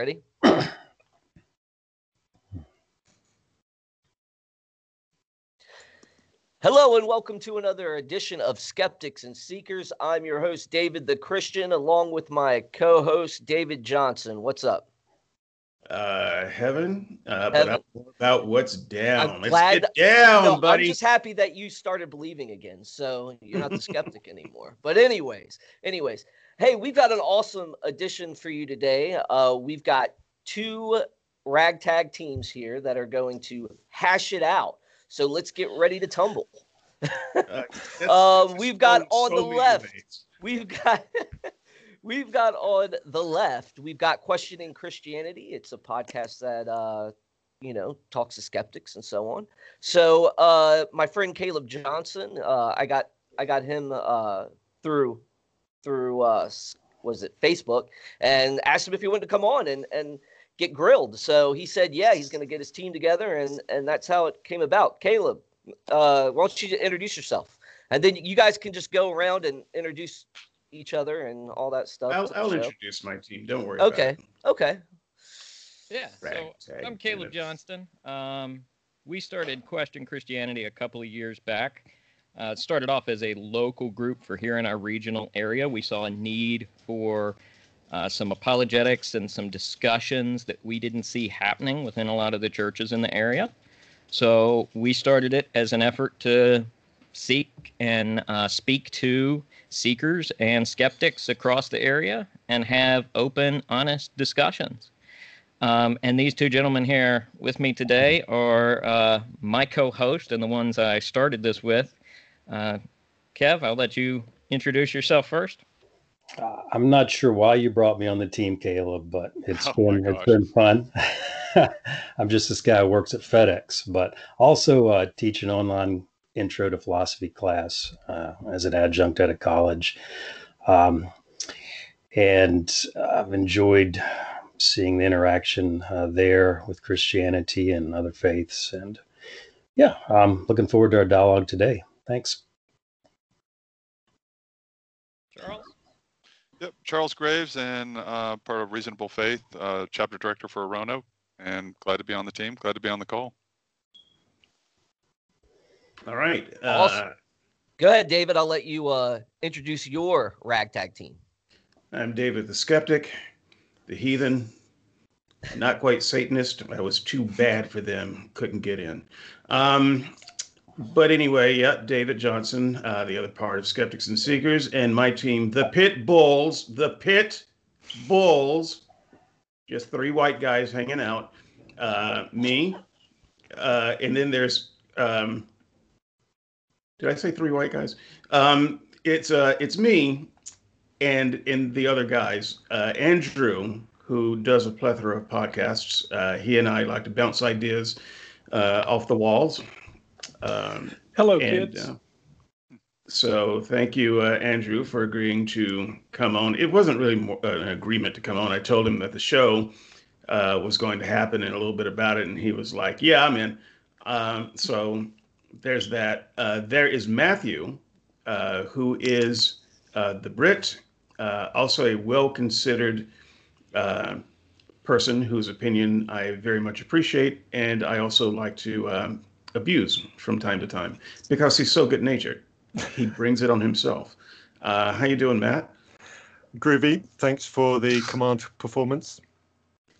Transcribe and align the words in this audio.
Ready? 0.00 0.22
Hello 6.62 6.96
and 6.96 7.06
welcome 7.06 7.38
to 7.40 7.58
another 7.58 7.96
edition 7.96 8.40
of 8.40 8.58
Skeptics 8.58 9.24
and 9.24 9.36
Seekers. 9.36 9.92
I'm 10.00 10.24
your 10.24 10.40
host, 10.40 10.70
David 10.70 11.06
the 11.06 11.16
Christian, 11.16 11.72
along 11.72 12.12
with 12.12 12.30
my 12.30 12.62
co 12.72 13.02
host, 13.02 13.44
David 13.44 13.84
Johnson. 13.84 14.40
What's 14.40 14.64
up? 14.64 14.88
Uh, 15.90 16.46
heaven, 16.48 17.18
uh, 17.26 17.50
heaven. 17.50 17.82
but 17.92 18.06
about 18.16 18.46
what's 18.46 18.76
down. 18.76 19.28
I'm 19.28 19.42
Let's 19.42 19.50
glad, 19.50 19.82
get 19.82 19.94
down, 19.96 20.44
no, 20.44 20.56
buddy. 20.56 20.84
I'm 20.84 20.88
just 20.88 21.02
happy 21.02 21.34
that 21.34 21.54
you 21.54 21.68
started 21.68 22.08
believing 22.08 22.52
again, 22.52 22.82
so 22.84 23.36
you're 23.42 23.60
not 23.60 23.70
the 23.70 23.82
skeptic 23.82 24.28
anymore. 24.28 24.78
But 24.82 24.96
anyways, 24.96 25.58
anyways, 25.84 26.24
hey, 26.60 26.76
we've 26.76 26.94
got 26.94 27.10
an 27.10 27.18
awesome 27.18 27.74
edition 27.82 28.36
for 28.36 28.50
you 28.50 28.66
today. 28.66 29.18
Uh, 29.28 29.54
we've 29.54 29.82
got 29.82 30.10
two 30.44 31.02
ragtag 31.44 32.12
teams 32.12 32.48
here 32.48 32.80
that 32.80 32.96
are 32.96 33.06
going 33.06 33.40
to 33.40 33.68
hash 33.88 34.32
it 34.32 34.42
out 34.42 34.76
so 35.10 35.26
let's 35.26 35.50
get 35.50 35.68
ready 35.76 35.98
to 35.98 36.06
tumble. 36.06 36.48
uh, 37.02 37.62
um, 38.08 38.56
we've 38.56 38.78
got 38.78 39.02
on 39.10 39.30
so 39.30 39.36
the 39.36 39.42
left. 39.42 40.20
We've 40.40 40.68
got 40.68 41.04
we've 42.02 42.30
got 42.30 42.54
on 42.54 42.94
the 43.06 43.22
left. 43.22 43.80
We've 43.80 43.98
got 43.98 44.20
questioning 44.20 44.72
Christianity. 44.72 45.48
It's 45.50 45.72
a 45.72 45.78
podcast 45.78 46.38
that 46.38 46.68
uh, 46.68 47.10
you 47.60 47.74
know 47.74 47.96
talks 48.12 48.36
to 48.36 48.42
skeptics 48.42 48.94
and 48.94 49.04
so 49.04 49.28
on. 49.28 49.48
So 49.80 50.26
uh, 50.38 50.84
my 50.92 51.08
friend 51.08 51.34
Caleb 51.34 51.66
Johnson, 51.66 52.38
uh, 52.42 52.74
I 52.76 52.86
got 52.86 53.08
I 53.36 53.44
got 53.46 53.64
him 53.64 53.92
uh, 53.92 54.44
through 54.84 55.20
through 55.82 56.22
uh, 56.22 56.50
was 57.02 57.22
it 57.22 57.40
Facebook 57.40 57.88
and 58.20 58.60
asked 58.64 58.86
him 58.86 58.94
if 58.94 59.00
he 59.00 59.08
wanted 59.08 59.22
to 59.22 59.26
come 59.26 59.44
on 59.44 59.68
and 59.68 59.86
and 59.92 60.18
get 60.58 60.72
grilled. 60.74 61.18
So 61.18 61.52
he 61.52 61.64
said, 61.66 61.94
yeah, 61.94 62.14
he's 62.14 62.28
going 62.28 62.40
to 62.40 62.46
get 62.46 62.60
his 62.60 62.70
team 62.70 62.92
together, 62.92 63.36
and 63.36 63.60
and 63.68 63.88
that's 63.88 64.06
how 64.06 64.26
it 64.26 64.42
came 64.44 64.62
about. 64.62 65.00
Caleb, 65.00 65.40
uh, 65.90 66.30
why 66.30 66.42
don't 66.42 66.62
you 66.62 66.76
introduce 66.76 67.16
yourself, 67.16 67.58
and 67.90 68.04
then 68.04 68.16
you 68.16 68.36
guys 68.36 68.58
can 68.58 68.72
just 68.72 68.92
go 68.92 69.10
around 69.10 69.44
and 69.44 69.62
introduce 69.74 70.26
each 70.72 70.94
other 70.94 71.22
and 71.22 71.50
all 71.50 71.70
that 71.70 71.88
stuff. 71.88 72.12
I'll, 72.12 72.30
I'll 72.34 72.52
introduce 72.52 73.02
my 73.02 73.16
team. 73.16 73.46
Don't 73.46 73.66
worry. 73.66 73.80
Okay. 73.80 74.16
Okay. 74.44 74.78
Yeah. 75.90 76.08
So 76.20 76.52
I'm 76.84 76.96
Caleb 76.96 77.32
Johnston. 77.32 77.88
Um, 78.04 78.62
we 79.06 79.18
started 79.18 79.66
Question 79.66 80.06
Christianity 80.06 80.64
a 80.64 80.70
couple 80.70 81.00
of 81.00 81.08
years 81.08 81.40
back. 81.40 81.90
Uh, 82.38 82.52
it 82.52 82.58
started 82.58 82.88
off 82.88 83.08
as 83.08 83.22
a 83.22 83.34
local 83.34 83.90
group 83.90 84.22
for 84.24 84.36
here 84.36 84.58
in 84.58 84.66
our 84.66 84.78
regional 84.78 85.30
area. 85.34 85.68
We 85.68 85.82
saw 85.82 86.04
a 86.04 86.10
need 86.10 86.68
for 86.86 87.36
uh, 87.92 88.08
some 88.08 88.30
apologetics 88.32 89.14
and 89.14 89.30
some 89.30 89.50
discussions 89.50 90.44
that 90.44 90.58
we 90.62 90.78
didn't 90.78 91.02
see 91.02 91.28
happening 91.28 91.84
within 91.84 92.06
a 92.06 92.14
lot 92.14 92.34
of 92.34 92.40
the 92.40 92.48
churches 92.48 92.92
in 92.92 93.02
the 93.02 93.12
area. 93.12 93.50
So 94.08 94.68
we 94.74 94.92
started 94.92 95.34
it 95.34 95.48
as 95.54 95.72
an 95.72 95.82
effort 95.82 96.18
to 96.20 96.64
seek 97.12 97.72
and 97.80 98.22
uh, 98.28 98.48
speak 98.48 98.90
to 98.90 99.42
seekers 99.68 100.30
and 100.38 100.66
skeptics 100.66 101.28
across 101.28 101.68
the 101.68 101.82
area 101.82 102.26
and 102.48 102.64
have 102.64 103.06
open, 103.14 103.62
honest 103.68 104.16
discussions. 104.16 104.90
Um, 105.60 105.98
and 106.02 106.18
these 106.18 106.34
two 106.34 106.48
gentlemen 106.48 106.84
here 106.84 107.28
with 107.38 107.60
me 107.60 107.72
today 107.72 108.22
are 108.28 108.82
uh, 108.84 109.20
my 109.42 109.66
co 109.66 109.90
host 109.90 110.32
and 110.32 110.42
the 110.42 110.46
ones 110.46 110.78
I 110.78 110.98
started 111.00 111.42
this 111.42 111.62
with. 111.62 111.94
Uh, 112.50 112.78
Kev, 113.34 113.62
I'll 113.62 113.76
let 113.76 113.96
you 113.96 114.24
introduce 114.50 114.92
yourself 114.92 115.28
first. 115.28 115.60
Uh, 116.38 116.56
I'm 116.72 116.90
not 116.90 117.10
sure 117.10 117.32
why 117.32 117.54
you 117.54 117.70
brought 117.70 117.98
me 117.98 118.06
on 118.06 118.18
the 118.18 118.26
team, 118.26 118.56
Caleb, 118.56 119.10
but 119.10 119.32
it's 119.46 119.66
oh 119.68 119.72
been 119.72 120.06
it's 120.06 120.24
been 120.24 120.46
fun. 120.46 120.90
I'm 122.18 122.28
just 122.28 122.48
this 122.48 122.60
guy 122.60 122.80
who 122.80 122.86
works 122.86 123.14
at 123.14 123.20
FedEx, 123.20 123.90
but 123.90 124.14
also 124.38 124.88
uh, 124.88 125.06
teach 125.16 125.42
an 125.42 125.50
online 125.50 126.06
intro 126.34 126.70
to 126.70 126.78
philosophy 126.78 127.28
class 127.28 127.96
uh, 128.08 128.34
as 128.52 128.64
an 128.64 128.74
adjunct 128.74 129.20
at 129.20 129.30
a 129.30 129.34
college. 129.34 129.98
Um, 130.66 131.08
and 132.14 132.72
I've 132.96 133.32
enjoyed 133.32 134.02
seeing 134.58 134.98
the 134.98 135.06
interaction 135.06 135.82
uh, 135.82 136.08
there 136.10 136.62
with 136.68 136.82
Christianity 136.82 137.70
and 137.70 137.94
other 137.94 138.12
faiths. 138.12 138.72
And 138.72 138.98
yeah, 139.74 139.94
I'm 140.08 140.46
looking 140.46 140.66
forward 140.66 140.90
to 140.92 140.98
our 140.98 141.04
dialogue 141.04 141.48
today. 141.48 141.82
Thanks. 142.10 142.42
Charles? 145.38 145.64
Yep, 146.60 146.74
Charles 146.82 147.14
Graves 147.14 147.56
and 147.56 147.96
uh, 147.98 148.36
part 148.38 148.62
of 148.62 148.72
Reasonable 148.72 149.08
Faith, 149.08 149.44
uh, 149.60 149.86
chapter 149.92 150.18
director 150.18 150.48
for 150.48 150.66
Orono, 150.66 151.02
and 151.38 151.76
glad 151.78 151.98
to 151.98 152.04
be 152.04 152.12
on 152.12 152.26
the 152.26 152.32
team. 152.32 152.56
Glad 152.56 152.72
to 152.74 152.80
be 152.80 152.88
on 152.88 152.98
the 152.98 153.06
call. 153.06 153.32
All 156.08 156.16
right. 156.16 156.52
Uh, 156.64 156.68
awesome. 156.68 157.10
Go 157.78 157.90
ahead, 157.90 158.08
David. 158.08 158.36
I'll 158.36 158.44
let 158.44 158.64
you 158.64 158.88
uh, 158.88 159.20
introduce 159.42 159.86
your 159.86 160.34
ragtag 160.42 160.96
team. 160.96 161.14
I'm 161.92 162.12
David 162.12 162.48
the 162.48 162.54
Skeptic, 162.54 163.12
the 163.86 163.94
Heathen, 163.94 164.48
not 165.54 165.78
quite 165.78 166.02
Satanist. 166.02 166.64
I 166.72 166.80
was 166.80 166.98
too 166.98 167.24
bad 167.24 167.70
for 167.70 167.80
them. 167.80 168.30
Couldn't 168.34 168.60
get 168.60 168.80
in. 168.80 169.04
Um, 169.48 170.12
but 170.80 171.10
anyway, 171.10 171.54
yeah, 171.54 171.82
David 171.84 172.18
Johnson, 172.18 172.80
uh, 172.84 173.04
the 173.04 173.18
other 173.18 173.28
part 173.28 173.58
of 173.58 173.66
Skeptics 173.66 174.08
and 174.08 174.18
Seekers, 174.18 174.68
and 174.68 174.94
my 174.94 175.10
team, 175.10 175.50
the 175.50 175.66
Pit 175.66 176.06
Bulls, 176.06 176.74
the 176.74 176.90
Pit 176.90 177.44
Bulls, 178.08 178.86
just 179.68 179.90
three 179.90 180.10
white 180.10 180.40
guys 180.40 180.72
hanging 180.72 181.00
out, 181.00 181.34
uh, 181.78 182.24
me, 182.32 182.74
uh, 183.58 183.96
and 184.00 184.16
then 184.16 184.30
there's, 184.30 184.70
um, 184.96 185.46
did 186.98 187.10
I 187.10 187.14
say 187.14 187.30
three 187.30 187.50
white 187.50 187.72
guys? 187.72 187.96
Um, 188.30 188.80
it's 189.04 189.30
uh, 189.30 189.56
it's 189.60 189.76
me, 189.76 190.28
and 191.02 191.42
and 191.46 191.74
the 191.74 191.86
other 191.86 192.04
guys, 192.04 192.60
uh, 192.70 192.92
Andrew, 192.96 193.80
who 193.98 194.36
does 194.36 194.66
a 194.66 194.70
plethora 194.70 195.18
of 195.18 195.28
podcasts. 195.28 196.04
Uh, 196.10 196.38
he 196.38 196.58
and 196.58 196.68
I 196.68 196.84
like 196.84 197.04
to 197.04 197.10
bounce 197.10 197.42
ideas 197.42 197.98
uh, 198.52 198.84
off 198.86 199.08
the 199.08 199.16
walls 199.16 199.62
um, 200.42 200.90
Hello, 201.16 201.38
and, 201.38 201.72
kids. 201.72 201.88
Uh, 201.88 201.96
so 203.08 203.60
thank 203.60 203.96
you, 203.96 204.20
uh, 204.22 204.38
Andrew, 204.40 204.84
for 204.84 205.02
agreeing 205.02 205.44
to 205.46 205.96
come 206.12 206.36
on. 206.36 206.54
It 206.54 206.70
wasn't 206.70 206.98
really 206.98 207.16
more, 207.16 207.38
uh, 207.44 207.58
an 207.58 207.68
agreement 207.68 208.14
to 208.14 208.20
come 208.20 208.38
on. 208.38 208.52
I 208.52 208.58
told 208.60 208.86
him 208.86 208.98
that 209.00 209.12
the 209.12 209.18
show 209.18 209.70
uh, 210.28 210.60
was 210.62 210.78
going 210.78 211.00
to 211.00 211.06
happen 211.06 211.42
and 211.42 211.54
a 211.54 211.58
little 211.58 211.72
bit 211.72 211.88
about 211.88 212.18
it, 212.18 212.28
and 212.28 212.38
he 212.38 212.52
was 212.52 212.72
like, 212.72 213.02
"Yeah, 213.02 213.24
I'm 213.24 213.36
in." 213.36 213.58
Um, 214.06 214.52
so 214.54 215.04
there's 215.60 215.90
that. 215.90 216.30
Uh, 216.38 216.60
there 216.60 216.86
is 216.86 217.08
Matthew, 217.08 217.76
uh, 218.26 218.62
who 218.64 218.96
is 219.00 219.56
the 219.92 220.32
Brit, 220.34 220.80
also 221.18 221.86
a 221.86 221.96
well-considered 221.96 223.08
person 224.84 225.22
whose 225.22 225.48
opinion 225.48 226.08
I 226.08 226.32
very 226.32 226.60
much 226.60 226.80
appreciate, 226.80 227.44
and 227.52 227.84
I 227.84 227.98
also 227.98 228.30
like 228.30 228.56
to 228.58 228.88
um, 228.88 229.24
abuse 229.54 230.06
from 230.16 230.38
time 230.38 230.60
to 230.60 230.66
time 230.66 230.98
because 231.28 231.56
he's 231.56 231.72
so 231.72 231.86
good 231.86 232.02
natured. 232.02 232.42
He 232.94 233.06
brings 233.06 233.42
it 233.42 233.50
on 233.50 233.60
himself. 233.60 234.16
Uh, 234.62 234.92
how 234.92 235.06
you 235.06 235.16
doing, 235.16 235.38
Matt? 235.38 235.70
Groovy. 236.58 237.02
Thanks 237.18 237.46
for 237.46 237.80
the 237.80 238.00
command 238.02 238.44
performance. 238.58 239.20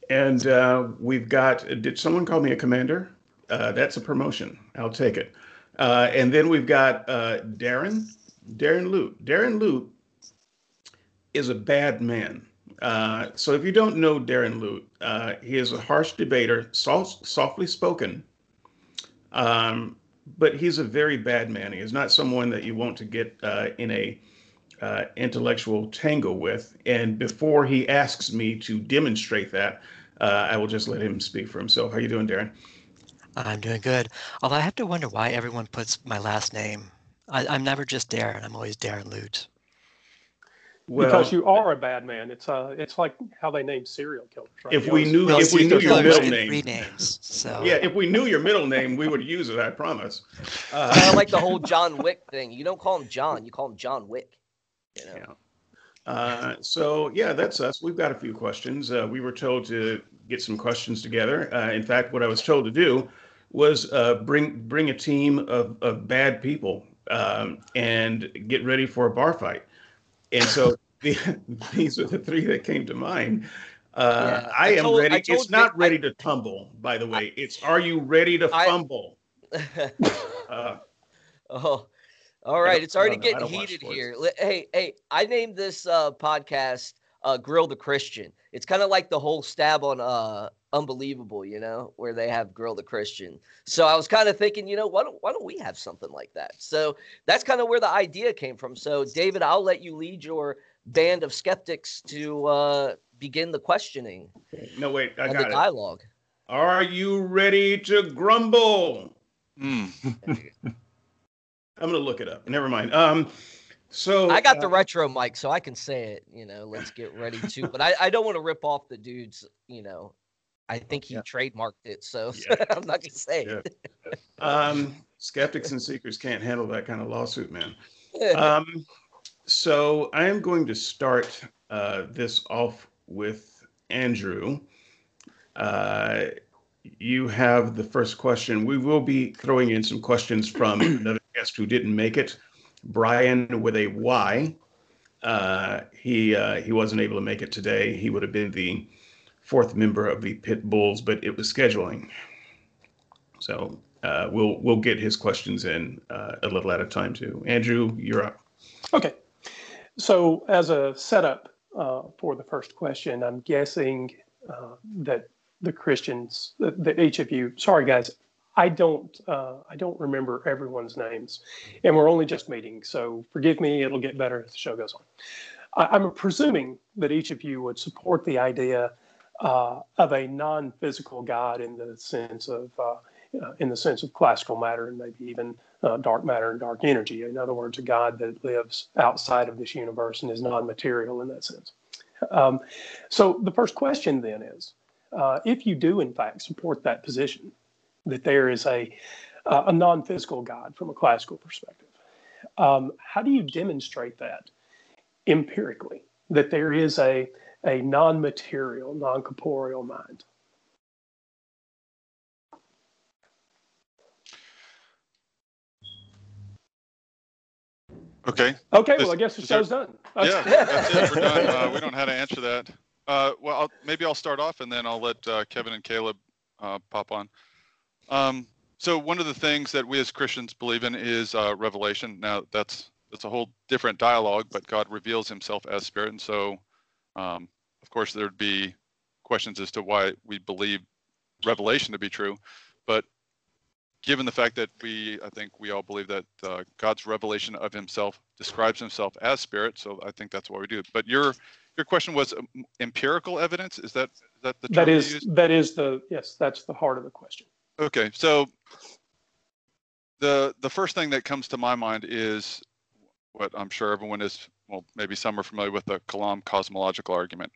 And 0.09 0.47
uh, 0.47 0.89
we've 0.99 1.29
got. 1.29 1.67
Did 1.83 1.99
someone 1.99 2.27
call 2.27 2.41
me 2.41 2.53
a 2.53 2.57
commander? 2.57 3.11
Uh, 3.49 3.73
that's 3.73 3.97
a 3.97 4.01
promotion. 4.01 4.59
I'll 4.77 4.91
take 4.91 5.17
it. 5.17 5.35
Uh, 5.79 6.11
and 6.13 6.33
then 6.33 6.49
we've 6.49 6.67
got 6.67 7.09
uh, 7.09 7.41
Darren. 7.57 8.07
Darren 8.57 8.91
Lute. 8.91 9.25
Darren 9.25 9.61
Lute 9.61 9.91
is 11.35 11.49
a 11.49 11.55
bad 11.55 12.01
man. 12.01 12.45
Uh, 12.83 13.29
so 13.35 13.53
if 13.53 13.65
you 13.65 13.73
don't 13.73 13.97
know 13.97 14.19
Darren 14.19 14.61
Lute, 14.61 14.87
he 15.43 15.59
is 15.59 15.73
a 15.73 15.81
harsh 15.81 16.13
debater, 16.13 16.69
soft, 16.73 17.27
softly 17.27 17.67
spoken, 17.67 18.25
um, 19.33 19.97
but 20.39 20.55
he's 20.55 20.79
a 20.79 20.85
very 20.85 21.17
bad 21.17 21.51
man. 21.51 21.73
He 21.73 21.81
is 21.81 21.93
not 21.93 22.13
someone 22.13 22.51
that 22.51 22.63
you 22.63 22.75
want 22.75 22.97
to 22.99 23.05
get 23.05 23.37
uh, 23.43 23.69
in 23.79 23.91
a 23.91 24.19
uh, 24.81 25.05
intellectual 25.17 25.89
tangle 25.89 26.39
with. 26.39 26.77
And 26.87 27.19
before 27.19 27.65
he 27.67 27.89
asks 27.89 28.33
me 28.33 28.59
to 28.61 28.79
demonstrate 28.79 29.51
that, 29.53 29.83
uh, 30.21 30.49
I 30.51 30.57
will 30.57 30.67
just 30.67 30.89
let 30.89 31.03
him 31.03 31.21
speak 31.21 31.49
for 31.49 31.59
himself. 31.59 31.93
How 31.93 31.99
are 31.99 32.01
you 32.01 32.09
doing, 32.09 32.27
Darren? 32.27 32.51
I'm 33.37 33.61
doing 33.61 33.81
good. 33.81 34.09
Although 34.43 34.57
I 34.57 34.61
have 34.61 34.75
to 34.77 34.87
wonder 34.87 35.09
why 35.09 35.31
everyone 35.31 35.67
puts 35.67 36.05
my 36.05 36.19
last 36.19 36.53
name. 36.53 36.91
I, 37.29 37.55
am 37.55 37.65
never 37.65 37.85
just 37.85 38.11
Darren. 38.11 38.45
I'm 38.45 38.55
always 38.55 38.77
Darren 38.77 39.11
Lute. 39.11 39.47
Well, 40.91 41.07
because 41.07 41.31
you 41.31 41.47
are 41.47 41.71
a 41.71 41.77
bad 41.77 42.05
man. 42.05 42.33
It's 42.33 42.49
uh, 42.49 42.75
it's 42.77 42.99
like 42.99 43.15
how 43.41 43.53
they 43.53 43.63
name 43.63 43.87
serial 43.87 44.27
killers. 44.27 44.51
Right? 44.65 44.75
If 44.75 44.91
we 44.91 45.05
knew, 45.05 45.27
well, 45.27 45.39
if 45.39 45.53
we 45.53 45.69
knew 45.69 45.79
your 45.79 46.03
middle 46.03 46.29
name, 46.29 46.49
three 46.49 46.63
names. 46.63 47.21
So 47.23 47.63
yeah, 47.65 47.75
if 47.75 47.95
we 47.95 48.09
knew 48.09 48.27
your 48.27 48.41
middle 48.41 48.67
name, 48.67 48.97
we 48.97 49.07
would 49.07 49.23
use 49.23 49.51
it. 49.51 49.61
I 49.61 49.71
promise. 49.71 50.23
Uh, 50.73 50.93
kind 50.93 51.09
of 51.11 51.15
like 51.15 51.29
the 51.29 51.39
whole 51.39 51.61
John 51.61 51.97
Wick 51.99 52.23
thing. 52.33 52.51
You 52.51 52.65
don't 52.65 52.81
call 52.81 53.01
him 53.01 53.07
John, 53.07 53.45
you 53.45 53.53
call 53.53 53.67
him 53.67 53.77
John 53.77 54.09
Wick. 54.09 54.37
You 54.97 55.07
know? 55.07 55.15
Yeah. 55.17 56.13
Uh, 56.13 56.57
so 56.61 57.13
yeah, 57.15 57.35
that's 57.35 57.61
us. 57.61 57.81
We've 57.81 57.97
got 57.97 58.11
a 58.11 58.17
few 58.17 58.35
questions. 58.35 58.91
Uh, 58.91 59.07
we 59.09 59.21
were 59.21 59.31
told 59.31 59.67
to 59.67 60.03
get 60.29 60.43
some 60.43 60.59
questions 60.59 61.03
together. 61.03 61.55
Uh, 61.55 61.71
in 61.71 61.85
fact, 61.85 62.13
what 62.13 62.25
I 62.25 62.27
was 62.27 62.43
told 62.43 62.65
to 62.65 62.73
do 62.73 63.09
was 63.53 63.93
uh, 63.93 64.17
bring 64.17 64.67
bring 64.67 64.91
a 64.91 64.95
team 64.95 65.39
of, 65.39 65.77
of 65.83 66.09
bad 66.09 66.43
people 66.43 66.85
um, 67.13 67.59
and 67.77 68.29
get 68.49 68.65
ready 68.65 68.87
for 68.87 69.07
a 69.07 69.11
bar 69.11 69.33
fight. 69.33 69.63
And 70.33 70.45
so 70.45 70.77
the, 71.01 71.17
these 71.73 71.99
are 71.99 72.07
the 72.07 72.19
three 72.19 72.45
that 72.47 72.65
came 72.65 72.87
to 72.87 72.95
mind. 72.95 73.49
Uh, 73.95 74.43
yeah, 74.45 74.53
I, 74.57 74.69
I, 74.69 74.73
am 74.73 74.85
told, 74.85 75.01
ready. 75.01 75.23
It's 75.27 75.51
not 75.51 75.77
ready 75.77 75.97
I, 75.97 76.03
to 76.03 76.15
tumble, 76.15 76.71
by 76.81 76.97
the 76.97 77.07
way. 77.07 77.33
It's 77.37 77.63
are 77.63 77.81
you 77.81 77.99
ready 77.99 78.39
to 78.39 78.49
fumble? 78.49 79.19
uh, 80.49 80.77
oh, 81.51 81.87
all 82.45 82.63
right. 82.63 82.83
It's 82.83 82.95
already 82.95 83.17
getting 83.17 83.49
heated 83.49 83.83
here. 83.83 84.15
Hey, 84.39 84.69
hey, 84.73 84.95
I 85.11 85.25
named 85.27 85.57
this 85.57 85.87
uh, 85.87 86.13
podcast 86.13 86.95
uh, 87.25 87.37
"Grill 87.37 87.67
the 87.67 87.77
Christian." 87.77 88.33
It's 88.53 88.67
kind 88.67 88.83
of 88.83 88.91
like 88.91 89.11
the 89.11 89.19
whole 89.19 89.43
stab 89.43 89.85
on 89.85 90.01
uh, 90.01 90.51
Unbelievable, 90.73 91.45
you 91.45 91.59
know, 91.59 91.93
where 91.97 92.13
they 92.13 92.29
have 92.29 92.55
girl 92.55 92.77
the 92.77 92.83
Christian. 92.83 93.41
So 93.67 93.89
I 93.89 93.97
was 93.97 94.07
kind 94.07 94.29
of 94.29 94.37
thinking, 94.37 94.69
you 94.69 94.77
know, 94.77 94.87
why 94.87 95.03
don't 95.03 95.17
why 95.21 95.33
don't 95.33 95.45
we 95.45 95.59
have 95.59 95.77
something 95.77 96.11
like 96.13 96.33
that? 96.35 96.53
So 96.59 96.97
that's 97.27 97.43
kind 97.43 97.61
of 97.61 97.69
where 97.69 97.81
the 97.81 97.89
idea 97.89 98.33
came 98.33 98.57
from. 98.57 98.77
So 98.77 99.05
David, 99.05 99.43
I'll 99.43 99.65
let 99.65 99.83
you 99.83 99.97
lead 99.97 100.23
your 100.23 100.59
band 100.87 101.25
of 101.25 101.35
skeptics 101.35 102.01
to 102.03 102.47
uh, 102.47 102.95
begin 103.19 103.51
the 103.51 103.59
questioning. 103.59 104.29
No, 104.79 104.93
wait, 104.93 105.13
I 105.19 105.33
got 105.33 105.39
the 105.39 105.49
it. 105.49 105.51
dialogue. 105.51 106.03
Are 106.49 106.85
you 106.85 107.21
ready 107.21 107.77
to 107.79 108.05
grumble? 108.05 109.17
Mm. 109.61 109.91
I'm 110.65 110.77
gonna 111.81 111.99
look 111.99 112.21
it 112.21 112.29
up. 112.29 112.49
Never 112.49 112.69
mind. 112.69 112.95
Um, 112.95 113.29
so 113.91 114.31
I 114.31 114.41
got 114.41 114.59
uh, 114.59 114.61
the 114.61 114.69
retro 114.69 115.09
mic, 115.09 115.37
so 115.37 115.51
I 115.51 115.61
can 115.61 115.75
say 115.75 116.13
it. 116.13 116.25
You 116.33 116.47
know, 116.47 116.65
let's 116.65 116.91
get 116.91 117.13
ready 117.15 117.39
to. 117.39 117.69
But 117.69 117.81
I, 117.81 117.95
I 118.01 118.11
don't 118.11 118.25
want 118.25 118.37
to 118.37 118.41
rip 118.41 118.65
off 118.65 118.89
the 118.89 118.97
dude's. 118.97 119.47
You 119.67 119.83
know, 119.83 120.15
I 120.69 120.79
think 120.79 121.05
he 121.05 121.15
yeah. 121.15 121.23
trademarked 121.23 121.85
it, 121.85 122.05
so, 122.05 122.33
yeah. 122.49 122.65
I'm 122.71 122.87
not 122.87 123.03
gonna 123.03 123.11
say 123.11 123.45
yeah. 123.45 123.61
it. 123.65 124.21
um, 124.39 124.95
skeptics 125.19 125.73
and 125.73 125.83
seekers 125.83 126.17
can't 126.17 126.43
handle 126.43 126.67
that 126.69 126.87
kind 126.87 127.03
of 127.03 127.09
lawsuit, 127.09 127.51
man. 127.51 127.75
Um, 128.35 128.85
so 129.47 130.11
I 130.13 130.29
am 130.29 130.41
going 130.41 130.67
to 130.67 130.75
start 130.75 131.41
uh, 131.71 132.07
this 132.11 132.45
off 132.51 132.89
with 133.07 133.65
Andrew. 133.89 134.59
Uh, 135.55 136.27
you 136.99 137.29
have 137.29 137.77
the 137.77 137.85
first 137.85 138.19
question. 138.19 138.65
We 138.65 138.79
will 138.79 139.01
be 139.01 139.33
throwing 139.33 139.71
in 139.71 139.85
some 139.85 140.01
questions 140.01 140.49
from 140.49 140.81
another 140.81 141.21
guest 141.37 141.57
who 141.57 141.67
didn't 141.67 141.95
make 141.95 142.17
it, 142.17 142.37
Brian 142.85 143.63
with 143.63 143.77
a 143.77 143.89
Y. 143.89 144.55
Uh, 145.23 145.81
he 145.93 146.35
uh, 146.35 146.63
he 146.63 146.73
wasn't 146.73 147.01
able 147.01 147.17
to 147.17 147.21
make 147.21 147.43
it 147.43 147.53
today. 147.53 147.97
He 147.97 148.11
would 148.11 148.23
have 148.23 148.33
been 148.33 148.51
the 148.51 148.87
fourth 149.43 149.75
member 149.75 150.07
of 150.07 150.23
the 150.23 150.35
Pit 150.35 150.69
Bulls, 150.69 151.01
but 151.01 151.23
it 151.23 151.37
was 151.37 151.53
scheduling. 151.53 152.09
So 153.39 153.79
uh, 154.03 154.29
we'll 154.33 154.59
we'll 154.61 154.77
get 154.81 154.99
his 154.99 155.17
questions 155.17 155.65
in 155.65 156.01
uh, 156.11 156.37
a 156.43 156.49
little 156.49 156.71
at 156.73 156.81
a 156.81 156.87
time 156.87 157.13
too. 157.13 157.43
Andrew, 157.47 157.97
you're 157.99 158.25
up. 158.25 158.41
Okay. 158.95 159.15
So 159.99 160.45
as 160.49 160.71
a 160.71 160.95
setup 160.97 161.51
uh, 161.77 162.03
for 162.19 162.35
the 162.35 162.45
first 162.45 162.75
question, 162.75 163.23
I'm 163.23 163.41
guessing 163.41 164.11
uh, 164.49 164.77
that 165.01 165.29
the 165.61 165.73
Christians, 165.73 166.55
that, 166.59 166.83
that, 166.83 166.99
each 166.99 167.19
of 167.19 167.31
you, 167.31 167.53
sorry 167.57 167.85
guys, 167.85 168.11
I 168.61 168.69
don't 168.69 169.19
uh, 169.27 169.55
I 169.71 169.77
don't 169.77 169.99
remember 169.99 170.43
everyone's 170.47 170.97
names, 170.97 171.41
and 171.83 171.97
we're 171.97 172.11
only 172.11 172.27
just 172.27 172.49
meeting, 172.51 172.83
so 172.83 173.25
forgive 173.33 173.59
me. 173.59 173.83
It'll 173.85 174.05
get 174.09 174.19
better 174.19 174.45
as 174.45 174.53
the 174.53 174.59
show 174.59 174.77
goes 174.77 174.93
on. 174.95 175.03
I, 175.83 175.97
I'm 175.97 176.11
presuming 176.13 176.79
that 176.97 177.11
each 177.11 177.31
of 177.31 177.43
you 177.43 177.63
would 177.63 177.79
support 177.79 178.25
the 178.27 178.39
idea 178.39 178.93
uh, 179.41 179.81
of 179.97 180.13
a 180.13 180.27
non-physical 180.27 181.23
God 181.23 181.63
in 181.63 181.79
the 181.79 181.97
sense 181.97 182.49
of 182.49 182.71
uh, 182.79 182.97
uh, 183.43 183.53
in 183.61 183.71
the 183.71 183.77
sense 183.77 184.03
of 184.03 184.13
classical 184.13 184.57
matter 184.57 184.89
and 184.89 184.99
maybe 184.99 185.25
even 185.31 185.55
uh, 185.83 185.97
dark 185.97 186.23
matter 186.25 186.51
and 186.51 186.61
dark 186.61 186.81
energy. 186.83 187.23
In 187.23 187.39
other 187.39 187.55
words, 187.55 187.79
a 187.79 187.83
God 187.83 188.19
that 188.19 188.45
lives 188.45 188.89
outside 188.99 189.49
of 189.49 189.57
this 189.57 189.75
universe 189.75 190.23
and 190.23 190.31
is 190.31 190.43
non-material 190.43 191.23
in 191.23 191.29
that 191.29 191.45
sense. 191.45 191.73
Um, 192.31 192.61
so 193.09 193.41
the 193.43 193.53
first 193.53 193.75
question 193.75 194.21
then 194.21 194.43
is, 194.43 194.75
uh, 195.17 195.41
if 195.47 195.65
you 195.67 195.75
do 195.75 196.01
in 196.01 196.13
fact 196.13 196.43
support 196.43 196.83
that 196.83 197.03
position, 197.03 197.53
that 198.07 198.25
there 198.25 198.49
is 198.49 198.67
a 198.67 198.95
uh, 199.47 199.65
a 199.67 199.73
non-physical 199.73 200.43
God 200.43 200.77
from 200.77 200.91
a 200.91 200.93
classical 200.95 201.39
perspective, 201.39 201.89
um, 202.59 202.93
how 202.99 203.23
do 203.23 203.31
you 203.31 203.43
demonstrate 203.43 204.19
that 204.19 204.51
empirically? 205.27 206.03
That 206.29 206.51
there 206.51 206.73
is 206.73 206.99
a 206.99 207.29
a 207.65 207.83
non-material, 207.83 208.95
non-corporeal 208.95 209.83
mind. 209.83 210.25
Okay. 218.27 218.55
Okay. 218.73 218.97
Well, 218.99 219.13
I 219.13 219.17
guess 219.17 219.37
the 219.37 219.43
show's 219.43 219.69
done. 219.69 219.97
yeah, 220.17 220.43
that's 220.45 220.95
it. 220.95 221.11
We're 221.11 221.23
done. 221.23 221.47
Uh, 221.47 221.71
we 221.73 221.81
don't 221.81 221.93
know 221.93 221.99
how 221.99 222.05
to 222.05 222.13
answer 222.13 222.41
that. 222.41 222.71
Uh, 223.07 223.33
well, 223.41 223.63
I'll, 223.63 223.71
maybe 223.85 224.05
I'll 224.05 224.15
start 224.15 224.39
off 224.39 224.61
and 224.61 224.71
then 224.71 224.87
I'll 224.87 225.01
let 225.01 225.27
uh, 225.27 225.45
Kevin 225.49 225.73
and 225.73 225.83
Caleb 225.83 226.17
uh, 226.61 226.79
pop 226.91 227.13
on. 227.13 227.29
Um, 228.11 228.47
so 228.79 228.99
one 228.99 229.19
of 229.19 229.27
the 229.27 229.35
things 229.35 229.73
that 229.73 229.87
we 229.87 230.01
as 230.01 230.11
Christians 230.11 230.53
believe 230.53 230.85
in 230.85 230.95
is 230.95 231.35
uh, 231.35 231.55
revelation. 231.57 232.19
Now 232.21 232.43
that's 232.51 232.91
that's 233.11 233.25
a 233.25 233.31
whole 233.31 233.51
different 233.69 233.99
dialogue, 233.99 234.47
but 234.51 234.67
God 234.67 234.87
reveals 234.91 235.29
Himself 235.29 235.65
as 235.67 235.87
Spirit, 235.87 236.11
and 236.11 236.21
so 236.21 236.59
um, 237.17 237.49
of 237.83 237.91
course, 237.91 238.13
there'd 238.13 238.37
be 238.37 238.75
questions 239.25 239.61
as 239.61 239.71
to 239.73 239.83
why 239.83 240.13
we 240.25 240.39
believe 240.39 240.81
revelation 241.45 241.93
to 241.93 241.99
be 241.99 242.09
true, 242.09 242.37
but 242.87 243.05
given 244.03 244.25
the 244.25 244.33
fact 244.33 244.57
that 244.57 244.71
we, 244.83 245.19
I 245.23 245.29
think 245.31 245.61
we 245.61 245.71
all 245.71 245.83
believe 245.83 246.09
that 246.09 246.25
uh, 246.43 246.65
God's 246.79 247.07
revelation 247.07 247.55
of 247.57 247.73
Himself 247.73 248.21
describes 248.39 248.81
Himself 248.81 249.17
as 249.23 249.41
Spirit, 249.41 249.79
so 249.79 250.01
I 250.05 250.11
think 250.11 250.31
that's 250.31 250.51
why 250.51 250.59
we 250.59 250.67
do. 250.67 250.83
But 250.93 251.07
your 251.07 251.35
your 251.77 251.85
question 251.85 252.15
was 252.15 252.33
um, 252.33 252.49
empirical 252.81 253.39
evidence. 253.39 253.79
Is 253.79 253.93
that 253.93 254.11
is 254.13 254.43
that 254.43 254.61
the 254.61 254.69
that 254.69 254.89
is 254.89 255.27
that 255.35 255.51
is 255.51 255.75
the 255.75 256.03
yes 256.11 256.37
that's 256.39 256.65
the 256.65 256.75
heart 256.75 256.99
of 256.99 257.05
the 257.05 257.11
question. 257.11 257.47
Okay, 257.81 258.11
so 258.13 258.47
the 260.19 260.55
the 260.61 260.69
first 260.69 260.95
thing 260.95 261.09
that 261.11 261.25
comes 261.25 261.49
to 261.49 261.57
my 261.57 261.75
mind 261.75 262.05
is 262.07 262.63
what 263.33 263.53
I'm 263.57 263.71
sure 263.71 263.93
everyone 263.93 264.21
is 264.21 264.49
well 264.69 264.85
maybe 264.97 265.15
some 265.17 265.41
are 265.41 265.43
familiar 265.43 265.71
with 265.71 265.87
the 265.87 265.99
Kalam 266.01 266.45
cosmological 266.45 267.15
argument. 267.15 267.51